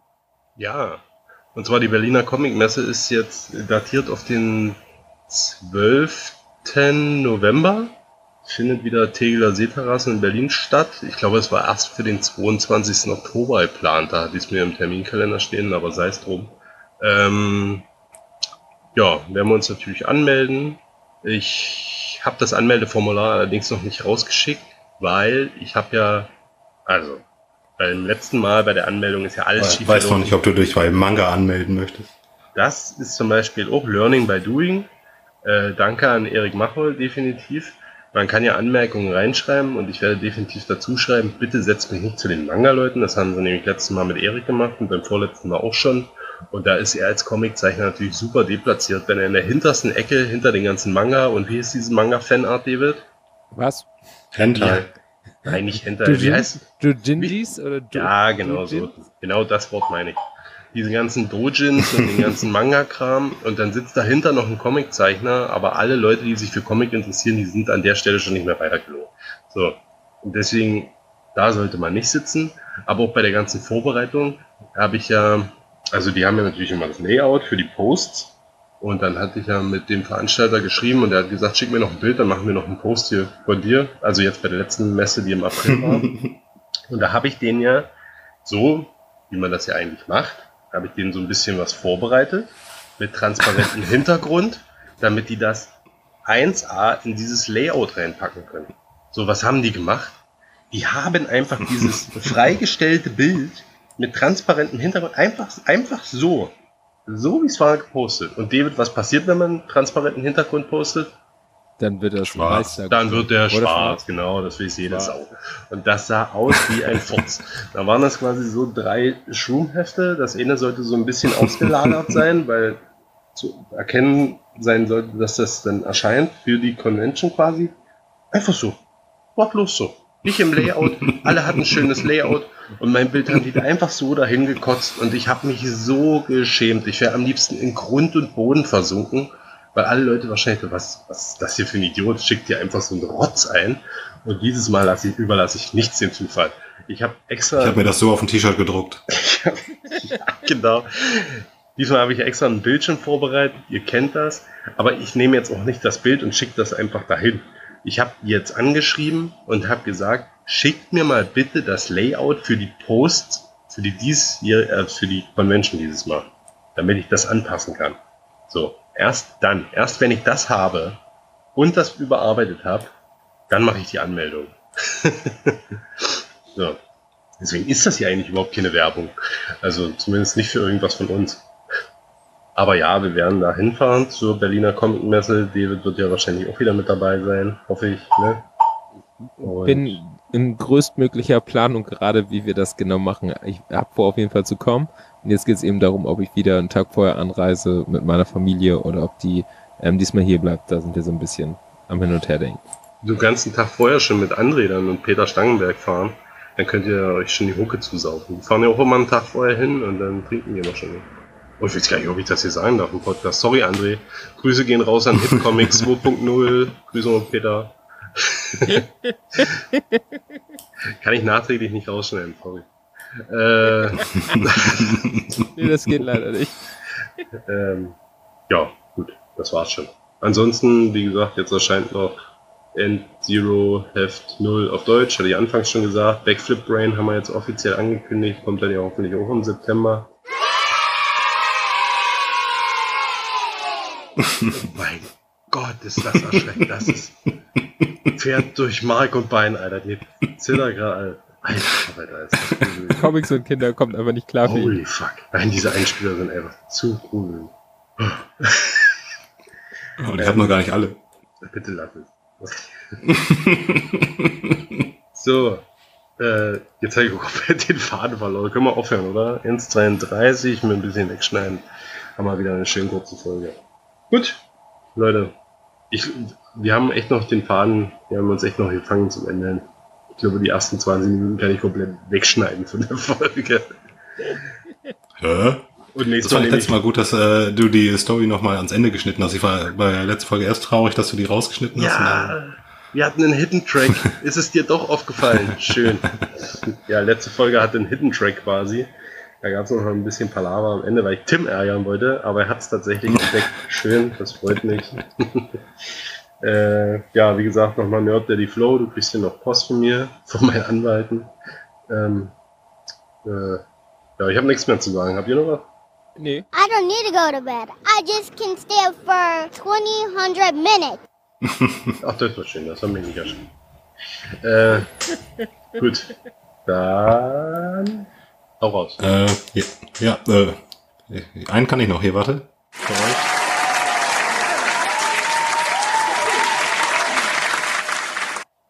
Ja. 0.58 0.98
Und 1.58 1.66
zwar 1.66 1.80
die 1.80 1.88
Berliner 1.88 2.22
Comic-Messe 2.22 2.84
ist 2.84 3.10
jetzt 3.10 3.50
datiert 3.68 4.12
auf 4.12 4.24
den 4.24 4.76
12. 5.28 6.36
November. 6.94 7.88
Findet 8.46 8.84
wieder 8.84 9.12
Tegeler 9.12 9.54
Seeterrassen 9.54 10.14
in 10.14 10.22
Berlin 10.22 10.52
statt. 10.52 11.02
Ich 11.02 11.18
glaube, 11.18 11.40
es 11.40 11.52
war 11.52 11.68
erst 11.68 11.88
für 11.88 12.04
den 12.04 12.22
22. 12.22 13.12
Oktober 13.12 13.64
geplant. 13.64 14.14
Da 14.14 14.26
hatte 14.26 14.38
ich 14.38 14.44
es 14.44 14.52
mir 14.52 14.62
im 14.62 14.78
Terminkalender 14.78 15.40
stehen, 15.40 15.74
aber 15.74 15.92
sei 15.92 16.10
es 16.10 16.22
drum. 16.22 16.48
Ähm, 17.02 17.82
ja, 18.96 19.22
werden 19.28 19.48
wir 19.48 19.56
uns 19.56 19.68
natürlich 19.68 20.08
anmelden. 20.08 20.78
Ich 21.24 22.22
habe 22.24 22.36
das 22.38 22.54
Anmeldeformular 22.54 23.34
allerdings 23.34 23.72
noch 23.72 23.82
nicht 23.82 24.06
rausgeschickt, 24.06 24.62
weil 25.00 25.50
ich 25.60 25.76
habe 25.76 25.98
ja, 25.98 26.30
also 26.86 27.20
beim 27.78 28.06
letzten 28.06 28.40
Mal 28.40 28.64
bei 28.64 28.74
der 28.74 28.88
Anmeldung 28.88 29.26
ist 29.26 29.36
ja 29.36 29.44
alles 29.44 29.72
Ich 29.74 29.80
schief 29.80 29.88
weiß 29.88 30.10
noch 30.10 30.18
nicht, 30.18 30.34
ob 30.34 30.44
du 30.44 30.54
dich 30.54 30.76
bei 30.76 30.90
Manga 30.90 31.30
anmelden 31.32 31.76
möchtest. 31.76 32.10
das 32.56 32.92
ist 32.92 33.16
zum 33.16 33.30
Beispiel 33.30 33.72
auch 33.72 33.88
Learning 33.88 34.28
by 34.28 34.40
Doing. 34.40 34.86
Äh, 35.44 35.74
danke 35.76 36.10
an 36.10 36.26
Erik 36.26 36.56
Machol, 36.56 36.96
definitiv. 36.96 37.74
Man 38.14 38.28
kann 38.28 38.44
ja 38.44 38.56
Anmerkungen 38.56 39.14
reinschreiben 39.14 39.78
und 39.78 39.90
ich 39.90 40.02
werde 40.02 40.18
definitiv 40.18 40.66
dazu 40.66 40.98
schreiben, 40.98 41.36
bitte 41.40 41.62
setzt 41.62 41.92
mich 41.92 42.02
nicht 42.02 42.18
zu 42.18 42.28
den 42.28 42.48
Manga-Leuten. 42.48 43.02
Das 43.02 43.16
haben 43.16 43.36
sie 43.36 43.42
nämlich 43.42 43.66
letztes 43.66 43.92
Mal 43.92 44.06
mit 44.06 44.18
Erik 44.18 44.48
gemacht 44.48 44.74
und 44.80 44.90
beim 44.90 45.04
vorletzten 45.04 45.50
Mal 45.50 45.58
auch 45.58 45.74
schon. 45.74 46.08
Und 46.52 46.66
da 46.66 46.76
ist 46.76 46.96
er 46.96 47.08
als 47.08 47.26
Comiczeichner 47.26 47.86
natürlich 47.86 48.16
super 48.16 48.44
deplatziert, 48.44 49.08
wenn 49.08 49.20
er 49.20 49.26
in 49.26 49.34
der 49.34 49.44
hintersten 49.44 49.96
Ecke 49.96 50.24
hinter 50.24 50.52
den 50.52 50.64
ganzen 50.64 50.94
Manga 50.94 51.28
und 51.28 51.50
wie 51.50 51.60
ist 51.60 51.74
diese 51.74 51.94
Manga-Fanart, 51.94 52.66
David? 52.66 52.96
Was? 53.52 53.86
Hentai. 54.32 54.86
Nein, 55.52 55.66
nicht 55.66 55.86
Hentai. 55.86 56.20
Wie 56.20 56.32
heißt 56.34 56.60
Dojinjis 56.82 57.60
oder 57.60 57.78
Jo- 57.78 57.84
Ja, 57.94 58.32
genau 58.32 58.66
so. 58.66 58.92
Genau 59.22 59.44
das 59.44 59.72
Wort 59.72 59.90
meine 59.90 60.12
ich. 60.12 60.16
Diese 60.74 60.92
ganzen 60.92 61.30
Dojins 61.30 61.94
und 61.94 62.08
den 62.08 62.22
ganzen 62.22 62.52
Manga-Kram 62.52 63.34
und 63.44 63.58
dann 63.58 63.74
sitzt 63.74 63.96
dahinter 63.98 64.32
noch 64.34 64.48
ein 64.48 64.58
Comiczeichner, 64.58 65.50
aber 65.50 65.78
alle 65.78 65.96
Leute, 65.96 66.24
die 66.24 66.36
sich 66.36 66.52
für 66.52 66.62
Comic 66.62 66.94
interessieren, 66.94 67.38
die 67.38 67.46
sind 67.46 67.70
an 67.70 67.82
der 67.82 67.96
Stelle 67.96 68.20
schon 68.20 68.34
nicht 68.34 68.46
mehr 68.46 68.60
weitergelogen. 68.60 69.08
So. 69.50 69.74
Und 70.22 70.36
deswegen, 70.36 70.90
da 71.36 71.52
sollte 71.54 71.78
man 71.78 71.94
nicht 71.94 72.10
sitzen. 72.10 72.52
Aber 72.86 73.04
auch 73.06 73.14
bei 73.14 73.24
der 73.24 73.32
ganzen 73.32 73.60
Vorbereitung 73.62 74.38
habe 74.76 74.98
ich 74.98 75.10
ja, 75.10 75.50
also 75.92 76.12
die 76.12 76.26
haben 76.26 76.38
ja 76.38 76.44
natürlich 76.44 76.72
immer 76.72 76.88
das 76.88 77.00
Layout 77.00 77.44
für 77.46 77.58
die 77.58 77.64
Posts. 77.76 78.37
Und 78.88 79.02
dann 79.02 79.20
hatte 79.20 79.42
ich 79.42 79.48
ja 79.48 79.62
mit 79.62 79.90
dem 79.90 80.06
Veranstalter 80.06 80.62
geschrieben 80.62 81.04
und 81.04 81.12
er 81.12 81.24
hat 81.24 81.30
gesagt, 81.30 81.58
schick 81.58 81.72
mir 81.72 81.80
noch 81.82 81.92
ein 81.92 82.00
Bild, 82.00 82.20
dann 82.20 82.30
machen 82.30 82.48
wir 82.48 82.54
noch 82.54 82.64
einen 82.64 82.80
Post 82.80 83.10
hier 83.10 83.28
von 83.44 83.62
dir. 83.62 83.90
Also 84.00 84.22
jetzt 84.22 84.42
bei 84.42 84.48
der 84.48 84.60
letzten 84.60 84.96
Messe, 84.96 85.24
die 85.24 85.34
im 85.34 85.44
April 85.44 85.82
war. 85.82 86.02
Und 86.90 87.02
da 87.02 87.12
habe 87.12 87.28
ich 87.28 87.38
den 87.38 87.60
ja 87.60 87.84
so, 88.46 88.88
wie 89.30 89.36
man 89.36 89.52
das 89.52 89.66
ja 89.66 89.76
eigentlich 89.76 90.08
macht, 90.08 90.38
habe 90.72 90.88
ich 90.88 90.94
denen 90.94 91.12
so 91.12 91.20
ein 91.20 91.28
bisschen 91.28 91.58
was 91.58 91.74
vorbereitet 91.74 92.48
mit 92.98 93.12
transparentem 93.12 93.84
Hintergrund, 93.90 94.62
damit 95.02 95.28
die 95.28 95.38
das 95.38 95.68
1A 96.26 97.04
in 97.04 97.18
dieses 97.18 97.50
Layout 97.50 97.98
reinpacken 97.98 98.46
können. 98.46 98.74
So, 99.12 99.28
was 99.28 99.44
haben 99.44 99.64
die 99.64 99.74
gemacht? 99.74 100.14
Die 100.72 100.88
haben 100.88 101.28
einfach 101.28 101.60
dieses 101.60 102.06
freigestellte 102.22 103.10
Bild 103.10 103.52
mit 103.98 104.16
transparentem 104.16 104.80
Hintergrund 104.80 105.18
einfach, 105.18 105.50
einfach 105.66 106.06
so, 106.06 106.54
so 107.08 107.42
wie 107.42 107.48
es 107.48 107.60
war 107.60 107.78
gepostet. 107.78 108.38
Und 108.38 108.52
David, 108.54 108.78
was 108.78 108.94
passiert, 108.94 109.28
wenn 109.28 109.38
man 109.38 109.68
transparenten 109.68 110.24
Hintergrund 110.24 110.70
postet? 110.70 111.08
Dann 111.80 112.02
wird 112.02 112.14
das 112.14 112.28
Schwarz. 112.30 112.82
Dann 112.90 113.12
wird 113.12 113.30
der 113.30 113.46
Oder 113.46 113.50
schwarz, 113.50 114.06
genau, 114.06 114.42
das 114.42 114.60
weiß 114.60 114.78
jede 114.78 114.96
Schwarz. 114.96 115.06
Sau. 115.06 115.28
Und 115.70 115.86
das 115.86 116.08
sah 116.08 116.32
aus 116.34 116.56
wie 116.70 116.84
ein 116.84 117.00
Furz. 117.00 117.40
da 117.74 117.86
waren 117.86 118.02
das 118.02 118.20
quasi 118.20 118.44
so 118.50 118.72
drei 118.72 119.16
Schwunghefte. 119.30 120.16
Das 120.16 120.36
eine 120.36 120.58
sollte 120.58 120.84
so 120.84 120.96
ein 120.96 121.06
bisschen 121.06 121.34
ausgelagert 121.36 122.12
sein, 122.12 122.48
weil 122.48 122.78
zu 123.36 123.68
erkennen 123.78 124.40
sein 124.60 124.88
sollte, 124.88 125.18
dass 125.18 125.36
das 125.36 125.62
dann 125.62 125.84
erscheint 125.84 126.32
für 126.44 126.58
die 126.58 126.76
Convention 126.76 127.32
quasi. 127.34 127.72
Einfach 128.32 128.54
so. 128.54 128.74
Wortlos 129.36 129.78
so. 129.78 129.94
Nicht 130.24 130.40
im 130.40 130.52
Layout. 130.54 130.98
Alle 131.24 131.46
hatten 131.46 131.60
ein 131.60 131.66
schönes 131.66 132.04
Layout 132.04 132.48
und 132.80 132.92
mein 132.92 133.12
Bild 133.12 133.30
haben 133.30 133.44
die 133.44 133.52
da 133.52 133.62
einfach 133.62 133.90
so 133.90 134.16
dahin 134.16 134.46
gekotzt 134.46 134.98
und 135.00 135.14
ich 135.14 135.28
habe 135.28 135.48
mich 135.48 135.62
so 135.64 136.22
geschämt. 136.22 136.88
Ich 136.88 137.02
wäre 137.02 137.14
am 137.14 137.26
liebsten 137.26 137.58
in 137.58 137.74
Grund 137.74 138.16
und 138.16 138.36
Boden 138.36 138.66
versunken, 138.66 139.30
weil 139.74 139.86
alle 139.86 140.02
Leute 140.02 140.30
wahrscheinlich, 140.30 140.62
so, 140.62 140.72
was, 140.72 141.06
was 141.08 141.30
ist 141.30 141.42
das 141.42 141.56
hier 141.56 141.66
für 141.66 141.78
ein 141.78 141.84
Idiot, 141.84 142.22
schickt 142.22 142.50
dir 142.50 142.60
einfach 142.60 142.82
so 142.82 142.96
einen 142.96 143.06
Rotz 143.06 143.46
ein 143.46 143.80
und 144.26 144.42
dieses 144.42 144.70
Mal 144.70 144.84
lasse 144.84 145.10
ich, 145.10 145.18
überlasse 145.18 145.58
ich 145.58 145.74
nichts 145.74 146.00
dem 146.00 146.12
Zufall. 146.12 146.52
Ich 146.88 147.02
habe 147.02 147.16
extra. 147.28 147.62
Ich 147.62 147.68
habe 147.68 147.78
mir 147.78 147.84
das 147.84 148.00
so 148.00 148.12
auf 148.12 148.22
ein 148.22 148.28
T-Shirt 148.28 148.58
gedruckt. 148.58 149.04
ja, 150.04 150.20
genau. 150.48 150.86
Diesmal 151.78 152.00
habe 152.00 152.14
ich 152.14 152.20
extra 152.20 152.48
einen 152.48 152.62
Bildschirm 152.62 152.98
vorbereitet, 152.98 153.58
ihr 153.70 153.82
kennt 153.82 154.16
das, 154.16 154.46
aber 154.78 154.94
ich 154.94 155.16
nehme 155.16 155.38
jetzt 155.38 155.52
auch 155.52 155.64
nicht 155.64 155.86
das 155.86 156.00
Bild 156.00 156.24
und 156.24 156.34
schicke 156.34 156.54
das 156.56 156.74
einfach 156.74 157.04
dahin. 157.04 157.42
Ich 157.88 158.02
habe 158.02 158.12
jetzt 158.22 158.58
angeschrieben 158.58 159.34
und 159.46 159.70
habe 159.70 159.84
gesagt, 159.84 160.30
schickt 160.44 160.92
mir 160.92 161.06
mal 161.06 161.24
bitte 161.24 161.64
das 161.64 161.88
Layout 161.88 162.46
für 162.46 162.58
die 162.58 162.70
Post, 162.86 163.46
für 163.70 163.82
die 163.82 163.96
dies 163.96 164.40
hier, 164.42 164.70
äh, 164.70 164.86
für 164.88 165.08
die 165.08 165.24
Convention 165.36 165.80
dieses 165.80 166.06
Mal, 166.06 166.26
damit 166.76 166.98
ich 166.98 167.08
das 167.08 167.26
anpassen 167.26 167.76
kann. 167.76 167.96
So, 168.50 168.76
erst 168.94 169.38
dann, 169.40 169.68
erst 169.72 170.02
wenn 170.02 170.12
ich 170.12 170.22
das 170.24 170.50
habe 170.50 170.98
und 171.56 171.78
das 171.78 171.96
überarbeitet 171.96 172.66
habe, 172.66 172.84
dann 173.50 173.64
mache 173.64 173.78
ich 173.78 173.90
die 173.92 174.00
Anmeldung. 174.00 174.48
so. 176.58 176.76
Deswegen 177.40 177.70
ist 177.70 177.86
das 177.86 178.00
ja 178.00 178.10
eigentlich 178.10 178.28
überhaupt 178.28 178.54
keine 178.54 178.74
Werbung. 178.74 179.10
Also 179.62 179.94
zumindest 179.94 180.36
nicht 180.36 180.50
für 180.50 180.60
irgendwas 180.60 180.96
von 180.96 181.08
uns. 181.08 181.42
Aber 182.58 182.74
ja, 182.74 183.04
wir 183.04 183.14
werden 183.14 183.40
da 183.40 183.54
hinfahren 183.54 184.10
zur 184.10 184.40
Berliner 184.40 184.74
Comic 184.74 185.04
Messe. 185.04 185.48
David 185.54 185.86
wird 185.86 186.00
ja 186.00 186.10
wahrscheinlich 186.10 186.50
auch 186.50 186.60
wieder 186.60 186.74
mit 186.74 186.90
dabei 186.90 187.20
sein, 187.20 187.60
hoffe 187.70 187.90
ich. 187.90 188.00
Ne? 188.20 188.44
Und 189.38 189.66
bin 189.66 190.00
in 190.32 190.58
größtmöglicher 190.58 191.40
Planung 191.40 191.84
gerade, 191.84 192.32
wie 192.32 192.48
wir 192.48 192.56
das 192.56 192.76
genau 192.76 192.98
machen. 192.98 193.32
Ich 193.46 193.62
habe 193.72 193.90
vor, 193.94 194.08
auf 194.08 194.18
jeden 194.18 194.32
Fall 194.32 194.44
zu 194.44 194.56
kommen. 194.56 194.88
Und 195.24 195.30
jetzt 195.30 195.46
geht 195.46 195.58
es 195.58 195.64
eben 195.64 195.80
darum, 195.80 196.08
ob 196.08 196.20
ich 196.20 196.30
wieder 196.34 196.58
einen 196.58 196.70
Tag 196.70 196.88
vorher 196.96 197.20
anreise 197.20 197.86
mit 197.88 198.04
meiner 198.04 198.26
Familie 198.26 198.80
oder 198.80 199.04
ob 199.04 199.20
die 199.20 199.46
ähm, 199.80 200.00
diesmal 200.00 200.24
hier 200.24 200.40
bleibt. 200.40 200.72
Da 200.72 200.82
sind 200.82 200.96
wir 200.96 201.04
so 201.04 201.12
ein 201.12 201.20
bisschen 201.20 201.56
am 201.88 202.02
Hin 202.02 202.12
und 202.12 202.28
Her 202.28 202.40
denken. 202.40 202.60
du 203.04 203.16
kannst 203.18 203.46
einen 203.46 203.56
Tag 203.56 203.68
vorher 203.68 204.00
schon 204.00 204.20
mit 204.20 204.36
Andredern 204.36 204.90
und 204.90 205.04
Peter 205.04 205.28
Stangenberg 205.28 205.76
fahren. 205.76 206.10
Dann 206.58 206.66
könnt 206.66 206.88
ihr 206.88 207.04
euch 207.14 207.30
schon 207.30 207.46
die 207.46 207.56
Hucke 207.56 207.80
zusaufen. 207.80 208.38
Die 208.40 208.44
fahren 208.44 208.64
ja 208.64 208.70
auch 208.70 208.80
immer 208.80 208.96
einen 208.96 209.08
Tag 209.08 209.26
vorher 209.26 209.56
hin 209.56 209.84
und 209.84 210.00
dann 210.00 210.26
trinken 210.26 210.56
wir 210.56 210.66
noch 210.66 210.76
schon. 210.76 210.90
Oh, 211.60 211.66
ich 211.66 211.76
weiß 211.76 211.90
gar 211.90 211.98
nicht, 211.98 212.08
ob 212.08 212.18
ich 212.20 212.26
das 212.26 212.44
hier 212.44 212.52
sagen 212.52 212.78
darf 212.78 212.94
im 212.94 213.00
Podcast. 213.00 213.40
Sorry, 213.42 213.64
André. 213.64 213.98
Grüße 214.42 214.64
gehen 214.66 214.82
raus 214.82 215.08
an 215.08 215.20
Hit 215.20 215.42
Comics 215.42 215.84
2.0. 215.84 216.68
Grüße 216.92 217.10
an 217.10 217.26
Peter. 217.32 217.74
Kann 221.04 221.14
ich 221.14 221.24
nachträglich 221.24 221.72
nicht 221.72 221.88
rausschneiden, 221.88 222.36
sorry. 222.42 222.62
Äh, 223.32 223.90
Nee, 225.56 225.70
das 225.70 225.86
geht 225.86 226.02
leider 226.04 226.32
nicht. 226.32 226.52
ähm, 227.50 227.94
ja, 228.50 228.70
gut, 228.96 229.12
das 229.38 229.52
war's 229.54 229.72
schon. 229.72 229.88
Ansonsten, 230.22 230.94
wie 230.94 231.06
gesagt, 231.06 231.38
jetzt 231.38 231.52
erscheint 231.52 231.92
noch 231.92 232.16
End 232.76 233.06
Zero 233.22 233.86
Heft 233.94 234.40
0 234.40 234.70
auf 234.70 234.84
Deutsch, 234.84 235.18
hatte 235.18 235.30
ich 235.30 235.36
anfangs 235.36 235.72
schon 235.72 235.82
gesagt. 235.82 236.26
Backflip 236.26 236.66
Brain 236.68 236.96
haben 236.96 237.08
wir 237.08 237.16
jetzt 237.16 237.32
offiziell 237.32 237.76
angekündigt, 237.76 238.42
kommt 238.46 238.62
dann 238.62 238.72
ja 238.72 238.80
hoffentlich 238.80 239.16
auch 239.16 239.30
im 239.32 239.44
September. 239.44 240.10
mein 244.76 245.00
Gott, 245.52 245.84
ist 245.84 246.04
das 246.04 246.22
erschreckend. 246.22 246.70
Das 246.70 246.88
ist 246.88 247.14
Pferd 248.18 248.58
durch 248.58 248.84
Mark 248.84 249.16
und 249.16 249.30
Bein, 249.30 249.56
Alter. 249.56 249.80
Die 249.80 250.00
zittert 250.38 250.76
gerade. 250.76 251.20
Alter, 251.42 251.62
Alter, 251.98 252.24
ist 252.24 252.36
das. 252.90 252.98
Comics 253.02 253.32
und 253.32 253.46
Kinder 253.46 253.74
kommt 253.74 253.96
einfach 253.96 254.12
nicht 254.12 254.28
klar 254.28 254.50
für 254.50 254.58
ihn. 254.58 254.64
Holy 254.64 254.86
fuck. 254.86 255.14
Nein, 255.32 255.52
diese 255.52 255.72
Einspieler 255.72 256.16
sind 256.16 256.32
einfach 256.32 256.68
zu 256.70 256.98
gruselig. 256.98 257.48
Und 260.00 260.22
ich 260.22 260.28
habe 260.28 260.38
noch 260.38 260.48
gar 260.48 260.58
nicht 260.58 260.72
alle. 260.72 260.96
Bitte 261.54 261.72
lass 261.72 261.90
es. 261.96 262.70
so, 265.14 265.60
äh, 266.20 266.54
jetzt 266.82 266.98
habe 266.98 267.06
ich 267.06 267.12
komplett 267.12 267.70
den 267.70 267.78
Faden 267.78 268.18
verloren. 268.18 268.52
Können 268.52 268.66
wir 268.66 268.78
aufhören, 268.78 269.08
oder? 269.08 269.42
1,32, 269.44 270.66
mit 270.66 270.78
ein 270.78 270.82
bisschen 270.82 271.10
wegschneiden. 271.10 271.60
Haben 272.18 272.26
wir 272.26 272.40
wieder 272.40 272.54
eine 272.54 272.66
schön 272.66 272.90
kurze 272.90 273.16
Folge. 273.16 273.54
Gut, 274.10 274.36
Leute. 274.96 275.32
Ich, 275.90 276.08
wir 276.56 276.74
haben 276.74 276.92
echt 276.92 277.10
noch 277.12 277.28
den 277.28 277.44
Faden, 277.44 277.92
wir 278.10 278.18
haben 278.18 278.30
uns 278.30 278.44
echt 278.44 278.60
noch 278.60 278.70
gefangen 278.70 279.10
zum 279.10 279.30
Ende. 279.30 279.62
Ich 280.12 280.18
glaube, 280.18 280.40
die 280.40 280.50
ersten 280.50 280.80
20 280.80 281.12
Minuten 281.12 281.38
kann 281.38 281.52
ich 281.52 281.62
komplett 281.62 281.90
wegschneiden 282.10 282.66
von 282.66 282.82
der 282.82 282.98
Folge. 282.98 283.62
Hä? 285.16 285.56
Und 285.94 286.04
Das 286.04 286.08
nächstes 286.08 286.34
fand 286.34 286.44
Mal 286.44 286.48
ich 286.48 286.54
letztes 286.54 286.72
Mal 286.72 286.82
gut, 286.82 286.98
dass 286.98 287.14
äh, 287.14 287.52
du 287.52 287.70
die 287.70 287.98
Story 287.98 288.28
nochmal 288.28 288.58
ans 288.58 288.72
Ende 288.72 288.92
geschnitten 288.92 289.24
hast. 289.24 289.34
Ich 289.34 289.42
war 289.44 289.72
bei 289.72 289.92
der 289.92 290.06
letzten 290.06 290.28
Folge 290.28 290.46
erst 290.46 290.64
traurig, 290.64 290.94
dass 290.96 291.10
du 291.10 291.18
die 291.18 291.26
rausgeschnitten 291.26 291.84
hast. 291.84 292.00
Ja, 292.00 292.44
wir 292.94 293.06
hatten 293.06 293.24
einen 293.24 293.34
Hidden 293.34 293.66
Track. 293.66 293.92
Ist 294.24 294.38
es 294.38 294.52
dir 294.52 294.64
doch 294.64 294.90
aufgefallen? 294.90 295.54
Schön. 295.60 296.00
Ja, 296.88 297.02
letzte 297.02 297.30
Folge 297.30 297.62
hatte 297.62 297.78
einen 297.78 297.88
Hidden 297.88 298.12
Track 298.12 298.44
quasi. 298.44 298.86
Da 299.42 299.52
gab 299.52 299.66
es 299.66 299.72
noch 299.72 299.86
ein 299.86 300.04
bisschen 300.04 300.30
Palaver 300.30 300.74
am 300.74 300.84
Ende, 300.84 301.04
weil 301.04 301.14
ich 301.14 301.26
Tim 301.26 301.48
ärgern 301.48 301.86
wollte, 301.86 302.24
aber 302.24 302.44
er 302.44 302.50
hat 302.50 302.60
es 302.60 302.70
tatsächlich 302.70 303.12
entdeckt. 303.12 303.50
Schön, 303.68 304.12
das 304.18 304.32
freut 304.32 304.64
mich. 304.64 304.82
äh, 306.44 306.96
ja, 307.14 307.38
wie 307.38 307.44
gesagt, 307.44 307.78
nochmal 307.78 308.02
Nerd 308.02 308.30
Daddy 308.30 308.48
Flow. 308.48 308.80
Du 308.80 308.90
kriegst 308.90 309.12
hier 309.12 309.22
noch 309.22 309.40
Post 309.42 309.68
von 309.68 309.80
mir, 309.80 310.08
von 310.26 310.48
meinen 310.48 310.64
Anwalten. 310.64 311.26
Ähm, 311.90 312.32
äh, 313.26 313.58
ja, 314.20 314.28
ich 314.28 314.38
habe 314.38 314.48
nichts 314.48 314.66
mehr 314.66 314.80
zu 314.80 314.90
sagen. 314.90 315.16
Habt 315.18 315.28
ihr 315.28 315.36
noch 315.36 315.48
was? 315.48 315.60
Nee. 316.18 316.40
I 316.40 316.68
don't 316.72 316.88
need 316.88 317.06
to 317.06 317.12
go 317.12 317.32
to 317.32 317.44
bed. 317.44 317.70
I 317.86 318.02
just 318.06 318.36
can 318.36 318.58
stay 318.58 318.88
up 318.88 318.96
for 319.06 319.52
20, 319.52 320.16
100 320.16 320.56
minutes. 320.56 321.00
Ach, 322.04 322.18
das 322.18 322.36
war 322.36 322.44
schön, 322.44 322.66
das 322.66 322.82
haben 322.82 322.96
wir 322.96 323.04
nicht 323.04 323.16
erschreckt. 323.16 323.52
Äh, 324.44 325.80
gut. 325.80 326.16
Dann. 326.66 328.08
Hau 328.60 328.70
raus. 328.70 328.98
Äh, 329.00 329.28
ja, 329.54 329.64
ja 330.00 330.20
äh, 330.28 330.54
einen 331.48 331.68
kann 331.68 331.80
ich 331.80 331.88
noch 331.88 332.02
hier, 332.02 332.16
warte. 332.16 332.50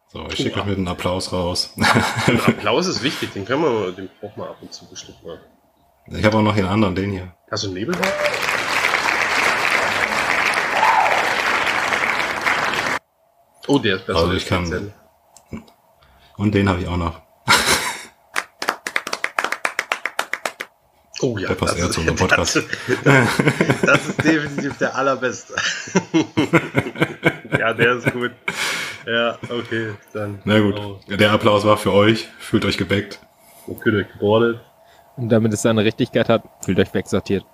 So, 0.09 0.27
ich 0.27 0.35
schicke 0.35 0.59
euch 0.59 0.65
mit 0.65 0.77
einem 0.77 0.87
Applaus 0.89 1.31
raus. 1.31 1.73
Applaus 2.47 2.87
ist 2.87 3.01
wichtig, 3.01 3.31
den 3.31 3.45
können 3.45 3.61
wir, 3.61 3.91
den 3.93 4.09
brauchen 4.19 4.41
wir 4.41 4.49
ab 4.49 4.57
und 4.61 4.73
zu 4.73 4.89
bestimmt 4.89 5.23
mal. 5.25 5.39
ich 6.07 6.25
habe 6.25 6.37
auch 6.37 6.41
noch 6.41 6.55
den 6.55 6.65
anderen, 6.65 6.93
den 6.93 7.11
hier. 7.11 7.33
Hast 7.49 7.63
du 7.63 7.67
einen 7.67 7.75
Nebel? 7.75 7.95
Oh, 13.67 13.79
der 13.79 13.95
ist 13.97 14.05
besser. 14.05 14.19
Also 14.19 14.31
als 14.31 14.43
ich 14.43 14.49
kann-. 14.49 14.93
Und 16.37 16.55
den 16.55 16.67
habe 16.67 16.81
ich 16.81 16.87
auch 16.87 16.97
noch. 16.97 17.26
Oh 21.21 21.37
ja, 21.37 21.47
Der 21.47 21.55
passt 21.55 21.73
das 21.73 21.79
eher 21.79 21.85
ist- 21.87 21.93
zu 21.93 21.99
unserem 22.01 22.17
Podcast. 22.27 22.55
Das, 23.03 23.37
das 23.81 24.07
ist 24.09 24.23
definitiv 24.23 24.77
der 24.77 24.95
allerbeste. 24.95 25.53
ja, 27.59 27.73
der 27.73 27.95
ist 27.97 28.11
gut. 28.13 28.31
Ja, 29.05 29.37
okay, 29.49 29.91
dann. 30.13 30.39
Na 30.43 30.59
gut, 30.59 30.75
Oh, 30.79 30.99
der 31.07 31.31
Applaus 31.31 31.65
war 31.65 31.77
für 31.77 31.93
euch. 31.93 32.27
Fühlt 32.39 32.65
euch 32.65 32.77
gebackt. 32.77 33.19
okay, 33.67 33.91
der 33.91 34.03
gebordet. 34.03 34.59
Und 35.15 35.29
damit 35.29 35.53
es 35.53 35.61
seine 35.63 35.83
Richtigkeit 35.83 36.29
hat, 36.29 36.43
fühlt 36.63 36.79
euch 36.79 36.93
wegsortiert. 36.93 37.45